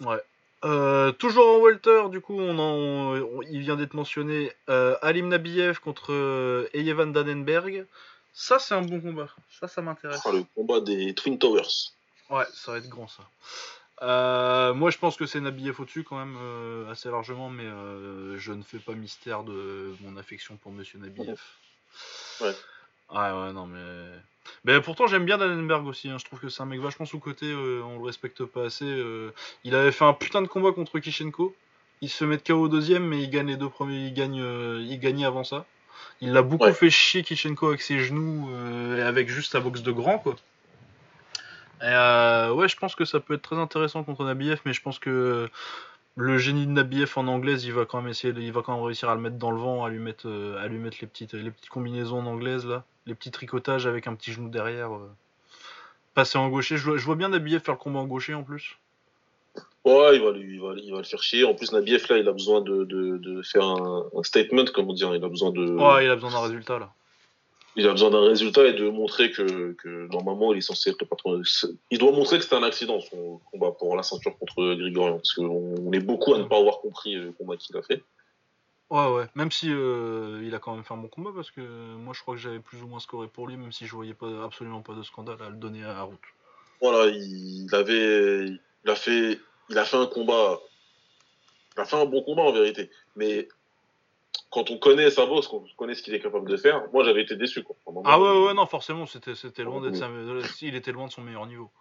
Ouais. 0.00 0.22
Euh, 0.64 1.12
toujours 1.12 1.56
en 1.56 1.60
welter, 1.60 2.08
du 2.10 2.20
coup, 2.20 2.38
on, 2.38 2.58
en, 2.58 3.42
il 3.42 3.60
vient 3.60 3.76
d'être 3.76 3.94
mentionné 3.94 4.52
Alim 4.68 5.28
Nabiev 5.28 5.80
contre 5.80 6.68
Eyevan 6.72 7.12
Dannenberg. 7.12 7.86
Ça, 8.32 8.58
c'est 8.58 8.74
un 8.74 8.82
bon 8.82 9.00
combat. 9.00 9.28
Ça, 9.50 9.68
ça 9.68 9.82
m'intéresse. 9.82 10.22
Ah, 10.24 10.32
le 10.32 10.44
combat 10.54 10.80
des 10.80 11.14
Twin 11.14 11.38
Towers. 11.38 11.92
Ouais, 12.30 12.46
ça 12.54 12.72
va 12.72 12.78
être 12.78 12.88
grand, 12.88 13.08
ça. 13.08 13.24
Euh, 14.02 14.74
moi, 14.74 14.90
je 14.90 14.98
pense 14.98 15.16
que 15.16 15.26
c'est 15.26 15.40
Nabiev 15.40 15.80
au-dessus, 15.80 16.02
quand 16.02 16.18
même, 16.18 16.36
euh, 16.40 16.90
assez 16.90 17.08
largement, 17.10 17.50
mais 17.50 17.64
euh, 17.64 18.36
je 18.38 18.52
ne 18.52 18.62
fais 18.62 18.78
pas 18.78 18.94
mystère 18.94 19.44
de 19.44 19.94
mon 20.00 20.16
affection 20.16 20.56
pour 20.56 20.72
Monsieur 20.72 20.98
Nabiev. 20.98 21.40
Ouais. 22.40 22.54
Ouais, 23.10 23.30
ouais, 23.30 23.52
non, 23.52 23.66
mais. 23.66 24.08
Mais 24.64 24.80
pourtant, 24.80 25.06
j'aime 25.06 25.24
bien 25.24 25.38
Dannenberg 25.38 25.86
aussi. 25.86 26.08
Hein. 26.08 26.18
Je 26.18 26.24
trouve 26.24 26.40
que 26.40 26.48
c'est 26.48 26.62
un 26.62 26.66
mec 26.66 26.80
vachement 26.80 27.06
sous-côté. 27.06 27.52
on 27.54 27.98
le 27.98 28.04
respecte 28.04 28.44
pas 28.44 28.64
assez. 28.64 28.86
il 29.64 29.74
avait 29.74 29.92
fait 29.92 30.04
un 30.04 30.14
putain 30.14 30.42
de 30.42 30.48
combat 30.48 30.72
contre 30.72 30.98
Kishenko. 30.98 31.54
Il 32.00 32.08
se 32.08 32.24
met 32.24 32.38
KO 32.38 32.54
au 32.54 32.68
deuxième, 32.68 33.06
mais 33.06 33.22
il 33.22 33.30
gagne 33.30 33.46
les 33.46 33.56
deux 33.56 33.68
premiers. 33.68 34.06
Il 34.06 34.14
gagne, 34.14 34.42
il 34.80 34.98
gagnait 34.98 35.24
avant 35.24 35.44
ça. 35.44 35.66
Il 36.20 36.32
l'a 36.32 36.42
beaucoup 36.42 36.72
fait 36.72 36.88
chier 36.88 37.24
Kishenko 37.24 37.66
avec 37.68 37.82
ses 37.82 37.98
genoux 37.98 38.48
euh, 38.52 38.98
et 38.98 39.02
avec 39.02 39.28
juste 39.28 39.52
sa 39.52 39.60
boxe 39.60 39.82
de 39.82 39.90
grand 39.90 40.18
quoi. 40.18 40.36
Et 41.80 41.86
euh, 41.86 42.52
ouais, 42.52 42.68
je 42.68 42.76
pense 42.76 42.94
que 42.94 43.04
ça 43.04 43.18
peut 43.18 43.34
être 43.34 43.42
très 43.42 43.56
intéressant 43.56 44.04
contre 44.04 44.24
Nabiev, 44.24 44.60
mais 44.64 44.72
je 44.72 44.80
pense 44.80 45.00
que 45.00 45.50
le 46.16 46.38
génie 46.38 46.66
de 46.66 46.72
Nabiev 46.72 47.12
en 47.16 47.26
anglaise, 47.26 47.64
il 47.64 47.72
va 47.72 47.84
quand 47.84 48.00
même 48.00 48.10
essayer, 48.10 48.34
il 48.36 48.52
va 48.52 48.62
quand 48.62 48.74
même 48.74 48.84
réussir 48.84 49.08
à 49.08 49.14
le 49.14 49.20
mettre 49.20 49.36
dans 49.36 49.50
le 49.50 49.58
vent, 49.58 49.84
à 49.84 49.90
lui 49.90 49.98
mettre, 49.98 50.28
euh, 50.28 50.62
à 50.62 50.68
lui 50.68 50.78
mettre 50.78 50.98
les 51.00 51.06
petites, 51.06 51.32
les 51.32 51.50
petites 51.50 51.70
combinaisons 51.70 52.18
en 52.18 52.26
anglaise 52.26 52.66
là, 52.66 52.84
les 53.06 53.14
petits 53.14 53.30
tricotages 53.30 53.86
avec 53.86 54.06
un 54.06 54.14
petit 54.14 54.32
genou 54.32 54.48
derrière. 54.48 54.90
passer 56.14 56.38
en 56.38 56.48
gaucher, 56.48 56.76
je, 56.76 56.96
je 56.96 57.04
vois 57.04 57.16
bien 57.16 57.30
Nabiev 57.30 57.60
faire 57.60 57.74
le 57.74 57.80
combat 57.80 58.00
en 58.00 58.06
gaucher 58.06 58.34
en 58.34 58.42
plus. 58.42 58.76
Ouais, 59.84 60.16
il 60.16 60.22
va, 60.22 60.30
il, 60.30 60.60
va, 60.60 60.74
il 60.76 60.92
va 60.92 60.98
le 60.98 61.04
faire 61.04 61.22
chier. 61.22 61.44
En 61.44 61.54
plus, 61.54 61.72
Nabiev, 61.72 62.06
là, 62.08 62.18
il 62.18 62.28
a 62.28 62.32
besoin 62.32 62.60
de, 62.60 62.84
de, 62.84 63.16
de 63.18 63.42
faire 63.42 63.64
un, 63.64 64.04
un, 64.16 64.22
statement, 64.22 64.66
comme 64.72 64.88
on 64.88 64.92
dit. 64.92 65.04
Hein. 65.04 65.12
Il 65.14 65.24
a 65.24 65.28
besoin 65.28 65.50
de. 65.50 65.72
Ouais, 65.72 66.04
il 66.04 66.10
a 66.10 66.14
besoin 66.14 66.30
d'un 66.30 66.40
résultat, 66.40 66.78
là. 66.78 66.92
Il 67.76 67.86
a 67.86 67.92
besoin 67.92 68.10
d'un 68.10 68.28
résultat 68.28 68.66
et 68.66 68.74
de 68.74 68.88
montrer 68.88 69.30
que, 69.30 69.72
que 69.72 70.06
normalement, 70.12 70.52
il 70.52 70.58
est 70.58 70.62
censé 70.62 70.90
être 70.90 71.00
le 71.00 71.06
patron. 71.06 71.42
Il 71.90 71.98
doit 71.98 72.12
montrer 72.12 72.36
que 72.36 72.44
c'était 72.44 72.56
un 72.56 72.62
accident, 72.62 73.00
son 73.00 73.40
combat 73.50 73.72
pour 73.72 73.96
la 73.96 74.02
ceinture 74.02 74.36
contre 74.38 74.74
Grigorian. 74.74 75.16
Parce 75.16 75.32
qu'on 75.32 75.92
est 75.92 76.00
beaucoup 76.00 76.34
à 76.34 76.38
ne 76.38 76.44
pas 76.44 76.58
avoir 76.58 76.80
compris 76.80 77.14
le 77.14 77.32
combat 77.32 77.56
qu'il 77.56 77.76
a 77.76 77.82
fait. 77.82 78.02
Ouais, 78.90 79.10
ouais. 79.10 79.24
Même 79.34 79.50
si 79.50 79.70
euh, 79.70 80.42
il 80.44 80.54
a 80.54 80.58
quand 80.58 80.74
même 80.74 80.84
fait 80.84 80.92
un 80.92 80.98
bon 80.98 81.08
combat, 81.08 81.30
parce 81.34 81.50
que 81.50 81.62
moi, 81.96 82.12
je 82.14 82.20
crois 82.20 82.34
que 82.34 82.40
j'avais 82.40 82.60
plus 82.60 82.82
ou 82.82 82.86
moins 82.86 83.00
scoré 83.00 83.26
pour 83.26 83.48
lui, 83.48 83.56
même 83.56 83.72
si 83.72 83.86
je 83.86 83.94
voyais 83.94 84.12
pas, 84.12 84.44
absolument 84.44 84.82
pas 84.82 84.92
de 84.92 85.02
scandale 85.02 85.40
à 85.40 85.48
le 85.48 85.56
donner 85.56 85.82
à 85.82 85.94
la 85.94 86.02
route. 86.02 86.20
Voilà, 86.82 87.10
il 87.10 87.74
avait. 87.74 88.48
Il 88.84 88.90
a 88.90 88.94
fait 88.94 89.38
il 89.72 89.78
a 89.78 89.84
fait 89.84 89.96
un 89.96 90.06
combat. 90.06 90.60
Il 91.76 91.80
a 91.80 91.84
fait 91.84 91.96
un 91.96 92.04
bon 92.04 92.22
combat 92.22 92.42
en 92.42 92.52
vérité. 92.52 92.90
Mais 93.16 93.48
quand 94.52 94.70
on 94.70 94.78
connaît 94.78 95.10
sa 95.10 95.24
bosse, 95.24 95.48
quand 95.48 95.56
on 95.56 95.76
connaît 95.76 95.94
ce 95.94 96.02
qu'il 96.02 96.14
est 96.14 96.20
capable 96.20 96.48
de 96.48 96.56
faire, 96.58 96.84
moi 96.92 97.04
j'avais 97.04 97.22
été 97.22 97.36
déçu. 97.36 97.62
Quoi. 97.64 97.74
Ah 98.04 98.20
ouais, 98.20 98.44
ouais, 98.44 98.54
non, 98.54 98.66
forcément, 98.66 99.06
c'était, 99.06 99.34
c'était 99.34 99.64
loin 99.64 99.80
d'être 99.80 99.98
il 100.60 100.74
était 100.76 100.92
loin 100.92 101.06
de 101.06 101.10
son 101.10 101.22
meilleur 101.22 101.46
niveau. 101.46 101.72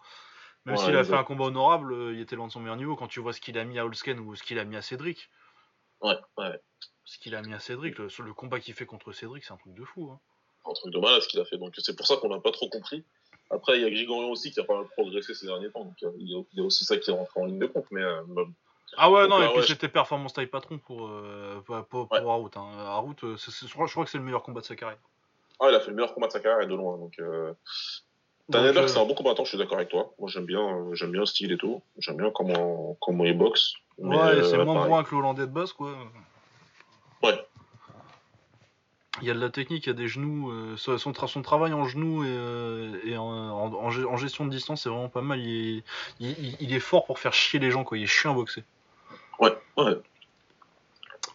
Même 0.65 0.77
s'il 0.77 0.95
a 0.95 1.03
fait 1.03 1.15
un 1.15 1.23
combat 1.23 1.45
honorable, 1.45 1.93
euh, 1.93 2.13
il 2.13 2.21
était 2.21 2.35
loin 2.35 2.47
de 2.47 2.51
son 2.51 2.61
meilleur 2.61 2.77
niveau 2.77 2.95
quand 2.95 3.07
tu 3.07 3.19
vois 3.19 3.33
ce 3.33 3.41
qu'il 3.41 3.57
a 3.57 3.65
mis 3.65 3.77
à 3.77 3.85
Holsken 3.85 4.19
ou 4.19 4.35
ce 4.35 4.43
qu'il 4.43 4.57
a 4.57 4.63
mis 4.63 4.77
à 4.77 4.81
Cédric. 4.81 5.29
Ouais, 6.01 6.15
ouais. 6.37 6.59
Ce 7.03 7.17
qu'il 7.17 7.35
a 7.35 7.41
mis 7.41 7.53
à 7.53 7.59
Cédric, 7.59 7.97
le, 7.97 8.07
le 8.23 8.33
combat 8.33 8.59
qu'il 8.59 8.73
fait 8.73 8.85
contre 8.85 9.11
Cédric, 9.11 9.43
c'est 9.43 9.53
un 9.53 9.57
truc 9.57 9.73
de 9.73 9.83
fou. 9.83 10.09
Hein. 10.11 10.19
Un 10.65 10.73
truc 10.73 10.93
de 10.93 10.99
malade 10.99 11.21
ce 11.21 11.27
qu'il 11.27 11.39
a 11.39 11.45
fait. 11.45 11.57
Donc 11.57 11.73
c'est 11.77 11.95
pour 11.95 12.07
ça 12.07 12.15
qu'on 12.17 12.29
n'a 12.29 12.39
pas 12.39 12.51
trop 12.51 12.69
compris. 12.69 13.03
Après, 13.49 13.77
il 13.77 13.81
y 13.81 13.85
a 13.85 13.89
Grigorian 13.89 14.29
aussi 14.29 14.51
qui 14.51 14.61
a 14.61 14.63
pas 14.63 14.77
mal 14.77 14.87
progressé 14.87 15.33
ces 15.33 15.47
derniers 15.47 15.71
temps. 15.71 15.83
Donc, 15.83 15.95
il 16.19 16.45
y, 16.53 16.61
a 16.61 16.63
aussi 16.63 16.85
ça 16.85 16.95
qui 16.95 17.09
est 17.09 17.13
rentré 17.13 17.41
en 17.41 17.45
ligne 17.45 17.59
de 17.59 17.65
compte. 17.65 17.85
Mais, 17.91 18.01
euh, 18.01 18.23
ah 18.97 19.11
ouais, 19.11 19.27
non, 19.27 19.41
et 19.41 19.49
puis 19.53 19.63
c'était 19.67 19.87
performance 19.87 20.33
taille 20.33 20.47
patron 20.47 20.77
pour, 20.77 21.07
euh, 21.07 21.61
pour, 21.89 22.07
pour 22.07 22.31
Harout. 22.31 22.51
Hein. 22.55 22.67
Harout, 22.85 23.15
euh, 23.23 23.37
je 23.37 23.67
crois 23.67 24.05
que 24.05 24.09
c'est 24.09 24.17
le 24.17 24.23
meilleur 24.23 24.43
combat 24.43 24.61
de 24.61 24.65
sa 24.65 24.75
carrière. 24.75 24.99
Ah, 25.59 25.67
il 25.69 25.75
a 25.75 25.79
fait 25.79 25.89
le 25.89 25.95
meilleur 25.95 26.13
combat 26.13 26.27
de 26.27 26.33
sa 26.33 26.39
carrière 26.39 26.61
et 26.61 26.67
de 26.67 26.75
loin. 26.75 26.97
Donc, 26.97 27.13
euh... 27.19 27.53
Daniel 28.49 28.89
c'est 28.89 28.99
un 28.99 29.05
bon 29.05 29.13
combattant, 29.13 29.45
je 29.45 29.49
suis 29.49 29.57
d'accord 29.57 29.77
avec 29.77 29.89
toi. 29.89 30.11
Moi, 30.19 30.29
j'aime 30.29 30.45
bien, 30.45 30.93
j'aime 30.93 31.11
bien 31.11 31.21
le 31.21 31.25
style 31.25 31.51
et 31.51 31.57
tout. 31.57 31.81
J'aime 31.97 32.17
bien 32.17 32.31
comment, 32.31 32.97
comment 32.99 33.23
il 33.23 33.37
boxe. 33.37 33.73
Ouais, 33.97 34.43
c'est 34.43 34.57
moins 34.57 34.87
bon 34.87 35.03
que 35.03 35.15
l'Hollandais 35.15 35.47
de 35.47 35.51
base, 35.51 35.71
quoi. 35.71 35.93
Ouais. 37.23 37.39
Il 39.21 39.27
y 39.27 39.31
a 39.31 39.33
de 39.33 39.39
la 39.39 39.49
technique, 39.49 39.85
il 39.85 39.89
y 39.89 39.91
a 39.91 39.95
des 39.95 40.07
genoux. 40.07 40.51
Euh, 40.51 40.77
son, 40.77 40.97
son, 40.97 41.41
travail 41.41 41.73
en 41.73 41.85
genoux 41.85 42.23
et, 42.23 42.27
euh, 42.27 43.19
en, 43.19 44.17
gestion 44.17 44.45
de 44.45 44.49
distance, 44.49 44.83
c'est 44.83 44.89
vraiment 44.89 45.09
pas 45.09 45.21
mal. 45.21 45.39
Il 45.39 45.83
est, 46.19 46.79
fort 46.79 47.05
pour 47.05 47.19
faire 47.19 47.33
chier 47.33 47.59
les 47.59 47.71
gens, 47.71 47.83
quoi. 47.83 47.97
Il 47.97 48.03
est 48.03 48.07
chiant 48.07 48.31
à 48.31 48.35
boxer. 48.35 48.63
Ouais, 49.41 49.57
ouais. 49.77 49.97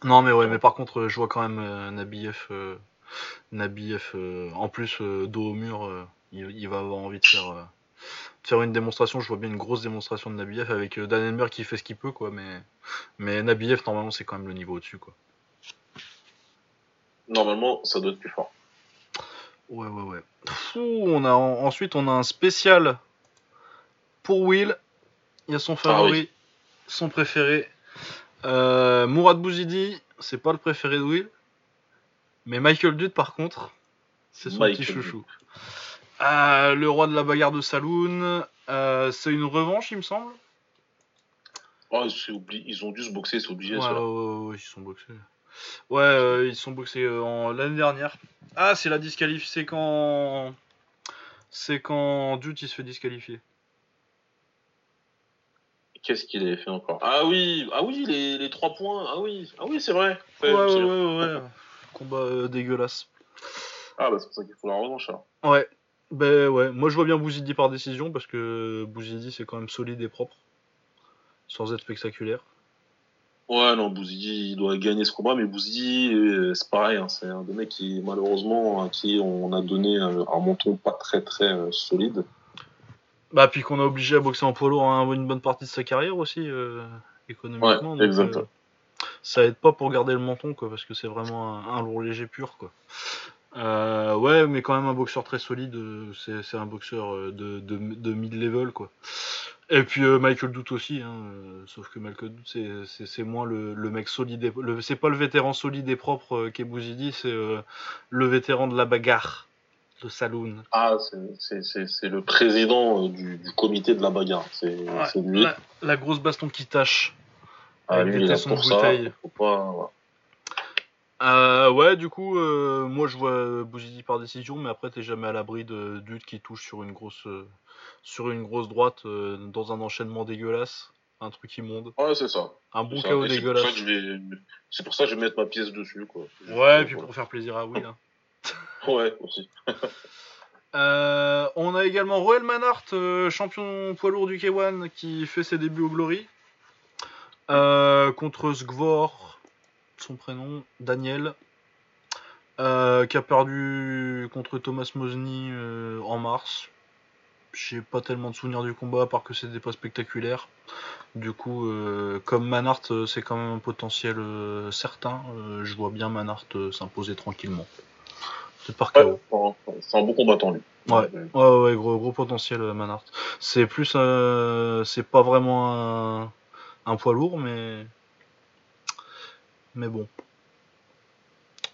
Non, 0.05 0.23
mais 0.23 0.33
ouais, 0.33 0.47
mais 0.47 0.59
par 0.59 0.75
contre, 0.75 1.09
je 1.09 1.17
vois 1.17 1.29
quand 1.29 1.43
même 1.43 1.59
euh, 1.59 1.91
Nabiev, 1.91 2.49
Nabiev 3.53 4.13
en 4.55 4.69
plus, 4.69 5.01
dos 5.01 5.51
au 5.51 5.55
mur, 5.55 6.09
il, 6.33 6.69
va 6.69 6.79
avoir 6.79 6.99
envie 6.99 7.21
de 7.21 7.27
faire, 7.27 7.69
faire 8.43 8.63
une 8.63 8.73
démonstration. 8.73 9.21
Je 9.21 9.29
vois 9.29 9.37
bien 9.37 9.51
une 9.51 9.57
grosse 9.57 9.83
démonstration 9.83 10.31
de 10.31 10.37
Nabiev 10.37 10.71
avec 10.71 10.99
Dannenberg 10.99 11.51
qui 11.51 11.65
fait 11.65 11.77
ce 11.77 11.83
qu'il 11.83 11.97
peut, 11.97 12.13
quoi. 12.13 12.31
Mais, 12.31 12.63
mais 13.19 13.43
Nabiev, 13.43 13.83
normalement, 13.87 14.11
c'est 14.11 14.25
quand 14.25 14.39
même 14.39 14.49
le 14.49 14.55
niveau 14.55 14.77
au-dessus, 14.77 14.99
quoi 14.99 15.15
normalement, 17.29 17.85
ça 17.85 18.01
doit 18.01 18.13
être 18.13 18.19
plus 18.19 18.31
fort. 18.31 18.53
Ouais, 19.69 19.89
ouais, 19.89 20.03
ouais. 20.03 20.23
on 20.77 21.25
a, 21.25 21.33
ensuite, 21.33 21.97
on 21.97 22.07
a 22.09 22.13
un 22.13 22.23
spécial 22.23 22.99
pour 24.23 24.43
Will. 24.43 24.77
Il 25.49 25.53
y 25.53 25.55
a 25.55 25.59
son 25.59 25.75
ah 25.75 25.77
favori, 25.77 26.29
son 26.87 27.09
préféré. 27.09 27.69
Euh, 28.47 29.07
Mourad 29.07 29.39
Bouzidi, 29.39 30.01
c'est 30.21 30.39
pas 30.39 30.53
le 30.53 30.59
préféré 30.59 30.97
de 30.97 31.03
Will. 31.03 31.29
Mais 32.47 32.61
Michael 32.61 32.97
Dutt, 32.97 33.13
par 33.13 33.35
contre, 33.35 33.73
c'est 34.31 34.51
son 34.51 34.61
petit 34.61 34.85
chouchou. 34.85 35.25
Euh, 36.21 36.75
le 36.75 36.89
roi 36.89 37.09
de 37.09 37.15
la 37.15 37.25
bagarre 37.25 37.51
de 37.51 37.61
Saloon. 37.61 38.45
Euh, 38.69 39.11
c'est 39.11 39.33
une 39.33 39.45
revanche, 39.45 39.91
il 39.91 39.99
me 39.99 40.03
semble. 40.03 40.33
Oh, 41.91 42.07
ils 42.07 42.85
ont 42.85 42.93
dû 42.93 43.03
se 43.03 43.13
boxer, 43.13 43.41
c'est 43.41 43.51
obligé. 43.51 43.77
Ouais, 43.77 43.83
ça. 43.83 43.95
ouais, 43.95 44.47
ouais, 44.47 44.57
ils 44.57 44.61
sont 44.61 44.81
boxés. 44.81 45.13
Ouais, 45.91 46.49
ils 46.49 46.57
sont 46.57 46.73
boxés 46.73 47.09
en 47.09 47.53
l'année 47.53 47.77
dernière. 47.77 48.17
Ah, 48.55 48.75
c'est 48.75 48.89
la 48.89 48.99
disqualif. 48.99 49.45
C'est 49.45 49.65
quand. 49.65 50.55
C'est 51.51 51.81
quand 51.81 52.37
Dude 52.37 52.61
il 52.61 52.69
se 52.69 52.75
fait 52.75 52.83
disqualifier. 52.83 53.41
Qu'est-ce 56.07 56.25
qu'il 56.25 56.47
avait 56.47 56.57
fait 56.57 56.71
encore? 56.71 57.01
Ah 57.03 57.25
oui, 57.27 57.69
ah 57.73 57.83
oui, 57.83 58.05
les, 58.07 58.39
les 58.39 58.49
3 58.49 58.75
points. 58.75 59.07
Ah 59.09 59.19
oui, 59.19 59.51
ah 59.59 59.65
oui, 59.69 59.81
c'est 59.81 59.93
vrai. 59.93 60.17
Ouais, 60.41 60.55
ouais, 60.55 60.83
ouais, 60.85 61.19
ouais, 61.19 61.43
Combat 61.95 62.19
euh, 62.19 62.47
dégueulasse. 62.47 63.09
Ah 63.99 64.09
bah 64.11 64.19
c'est 64.21 64.27
pour 64.27 64.35
ça 64.35 64.45
qu'il 64.45 64.55
faut 64.55 64.69
la 64.69 64.77
revanche 64.77 65.09
alors. 65.09 65.27
Ouais. 65.43 65.69
Ben 66.13 66.47
ouais, 66.47 66.71
moi 66.71 66.91
je 66.91 66.95
vois 66.95 67.05
bien 67.05 67.17
Bouzidi 67.17 67.55
par 67.55 67.71
décision 67.71 68.13
parce 68.13 68.29
que 68.29 68.85
Bouzidi 68.85 69.33
c'est 69.33 69.45
quand 69.45 69.57
même 69.57 69.69
solide 69.69 70.01
et 70.01 70.09
propre. 70.09 70.37
Sans 71.49 71.73
être 71.75 71.81
spectaculaire. 71.81 72.45
Ouais, 73.49 73.75
non, 73.75 73.91
Bouzidi 73.91 74.53
il 74.53 74.57
doit 74.57 74.77
gagner 74.77 75.05
ce 75.05 75.11
combat, 75.11 75.35
mais 75.35 75.45
Bouzidi 75.45 76.15
euh, 76.15 76.55
c'est 76.55 76.71
pareil, 76.71 76.99
hein, 76.99 77.09
c'est 77.09 77.27
un 77.27 77.43
des 77.43 77.53
mecs 77.53 77.71
qui 77.71 78.01
malheureusement 78.05 78.85
à 78.85 78.89
qui 78.89 79.21
on 79.21 79.53
a 79.53 79.61
donné 79.61 79.97
un, 79.99 80.25
menton 80.39 80.77
pas 80.77 80.93
très 80.93 81.23
très 81.23 81.53
euh, 81.53 81.73
solide. 81.73 82.25
Bah, 83.33 83.49
puis 83.49 83.63
qu'on 83.63 83.81
a 83.81 83.85
obligé 83.85 84.17
à 84.17 84.21
boxer 84.21 84.45
en 84.45 84.53
poids 84.53 84.69
lourd 84.69 84.85
hein, 84.85 85.13
une 85.13 85.27
bonne 85.27 85.41
partie 85.41 85.65
de 85.65 85.71
sa 85.71 85.85
carrière 85.85 86.17
aussi, 86.17 86.49
euh, 86.49 86.83
économiquement. 87.29 87.95
Ouais, 87.95 88.05
exactement. 88.05 88.45
Euh, 88.45 89.07
ça 89.23 89.45
aide 89.45 89.57
pas 89.57 89.73
pour 89.73 89.91
garder 89.91 90.13
le 90.13 90.21
menton, 90.21 90.55
quoi, 90.55 90.71
parce 90.71 90.85
que 90.85 90.95
c'est 90.95 91.09
vraiment 91.09 91.59
un, 91.69 91.83
lourd 91.83 92.03
léger 92.03 92.27
pur, 92.27 92.57
quoi. 92.57 92.71
Euh, 93.57 94.15
ouais, 94.15 94.47
mais 94.47 94.63
quand 94.63 94.77
même 94.77 94.87
un 94.87 94.95
boxeur 94.95 95.25
très 95.25 95.39
solide, 95.39 95.77
c'est 96.15 96.57
un 96.57 96.67
boxeur 96.67 97.17
de, 97.33 97.61
de, 97.61 98.15
mid-level, 98.15 98.71
quoi. 98.71 98.91
Et 99.69 99.83
puis 99.83 100.03
Michael 100.03 100.53
Doute 100.53 100.71
aussi, 100.71 101.01
hein, 101.03 101.25
sauf 101.67 101.89
que 101.89 101.99
Michael 101.99 102.31
Doute, 102.31 102.57
c'est 102.87 103.23
moins 103.25 103.45
le, 103.45 103.75
le, 103.75 103.91
mec 103.91 104.09
solide, 104.09 104.53
c'est 104.81 104.97
pas 104.97 105.09
le 105.09 105.17
vétéran 105.17 105.53
solide 105.53 105.89
et 105.89 105.97
propre 105.97 106.51
qu'est 106.51 106.65
Bouzidi, 106.65 107.11
c'est 107.13 107.35
le 108.11 108.27
vétéran 108.27 108.69
de 108.69 108.77
la 108.77 108.85
bagarre 108.85 109.46
le 110.03 110.09
saloon. 110.09 110.57
Ah, 110.73 110.97
c'est 111.39 112.09
le 112.09 112.21
président 112.21 113.05
euh, 113.05 113.09
du, 113.09 113.41
comité 113.57 113.95
de 113.95 114.03
la 114.03 114.11
bagarre. 114.11 114.45
C'est 114.53 114.77
lui. 115.17 115.47
La, 115.83 115.97
grosse 115.97 116.21
baston 116.21 116.49
qui 116.49 116.67
tâche. 116.67 117.15
Ah, 117.89 118.03
lui, 118.03 118.25
il 118.25 118.43
pour 118.47 118.65
ça. 118.65 118.93
Faut 119.23 119.29
pas, 119.29 119.93
euh, 121.23 121.71
ouais, 121.71 121.97
du 121.97 122.11
coup, 122.11 122.39
euh, 122.39 122.87
moi 122.87 123.07
je 123.07 123.17
vois 123.17 123.65
Bouzidi 123.65 124.03
par 124.03 124.21
décision, 124.21 124.57
mais 124.57 124.69
après 124.69 124.91
t'es 124.91 125.01
jamais 125.01 125.27
à 125.27 125.33
l'abri 125.33 125.65
de 125.65 126.03
Dude 126.05 126.25
qui 126.25 126.41
touche 126.41 126.67
sur 126.67 126.83
une 126.83 126.93
grosse, 126.93 127.27
sur 128.03 128.31
une 128.31 128.43
grosse 128.43 128.69
droite 128.69 129.07
dans 129.07 129.73
un 129.73 129.81
enchaînement 129.81 130.27
dégueulasse, 130.27 130.91
un 131.23 131.31
truc 131.31 131.57
immonde. 131.57 131.95
Ouais, 131.97 132.15
c'est 132.15 132.29
ça. 132.29 132.53
Un 132.75 132.85
bon 132.85 133.01
chaos 133.01 133.27
dégueulasse. 133.27 133.65
C'est 134.71 134.83
pour 134.83 134.95
ça 134.95 135.05
que 135.05 135.11
je 135.11 135.15
vais 135.15 135.23
mettre 135.23 135.39
ma 135.39 135.47
pièce 135.47 135.73
dessus, 135.73 136.05
quoi. 136.05 136.25
Ouais, 136.49 136.83
et 136.83 136.85
puis 136.85 136.97
pour 136.97 137.15
faire 137.15 137.29
plaisir 137.29 137.57
à 137.57 137.65
Will. 137.65 137.83
Hein. 137.83 137.97
Ouais, 138.87 139.15
aussi. 139.21 139.49
Euh, 140.75 141.49
on 141.57 141.75
a 141.75 141.87
également 141.87 142.21
Roel 142.21 142.43
Manhart, 142.43 142.85
euh, 142.93 143.31
champion 143.31 143.95
poids 143.95 144.11
lourd 144.11 144.27
du 144.27 144.37
K1, 144.37 144.91
qui 144.91 145.27
fait 145.27 145.43
ses 145.43 145.57
débuts 145.57 145.83
au 145.83 145.89
Glory. 145.89 146.27
Euh, 147.51 148.13
contre 148.13 148.53
Sgvor, 148.53 149.39
son 149.97 150.17
prénom, 150.17 150.65
Daniel. 150.81 151.35
qui 152.59 153.17
a 153.17 153.23
perdu 153.23 154.29
contre 154.35 154.59
Thomas 154.59 154.91
Mosny 154.95 155.51
en 156.05 156.19
mars. 156.19 156.69
J'ai 157.55 157.81
pas 157.81 158.03
tellement 158.03 158.31
de 158.31 158.37
souvenirs 158.37 158.63
du 158.63 158.75
combat, 158.75 159.03
à 159.03 159.07
part 159.07 159.23
que 159.23 159.33
c'était 159.33 159.61
pas 159.61 159.73
spectaculaire. 159.73 160.49
Du 161.15 161.33
coup, 161.33 161.73
comme 162.27 162.47
Manhart, 162.47 162.83
c'est 163.07 163.23
quand 163.23 163.37
même 163.37 163.53
un 163.53 163.59
potentiel 163.61 164.17
certain. 164.73 165.23
je 165.63 165.75
vois 165.75 165.91
bien 165.91 166.11
Manhart 166.11 166.45
s'imposer 166.73 167.15
tranquillement. 167.15 167.67
Par 168.73 168.93
c'est 168.93 169.97
un 169.97 170.03
bon 170.03 170.15
combattant, 170.15 170.51
lui. 170.51 170.63
Ouais, 170.89 171.09
ouais, 171.35 171.59
ouais, 171.59 171.75
gros, 171.75 171.99
gros 171.99 172.13
potentiel, 172.13 172.61
euh, 172.61 172.75
Manhart. 172.75 173.05
C'est 173.41 173.67
plus. 173.67 173.93
Euh, 173.97 174.85
c'est 174.85 175.03
pas 175.03 175.23
vraiment 175.23 176.31
un, 176.87 176.97
poids 176.97 177.13
lourd, 177.13 177.39
mais. 177.39 177.87
Mais 179.75 179.89
bon. 179.89 180.07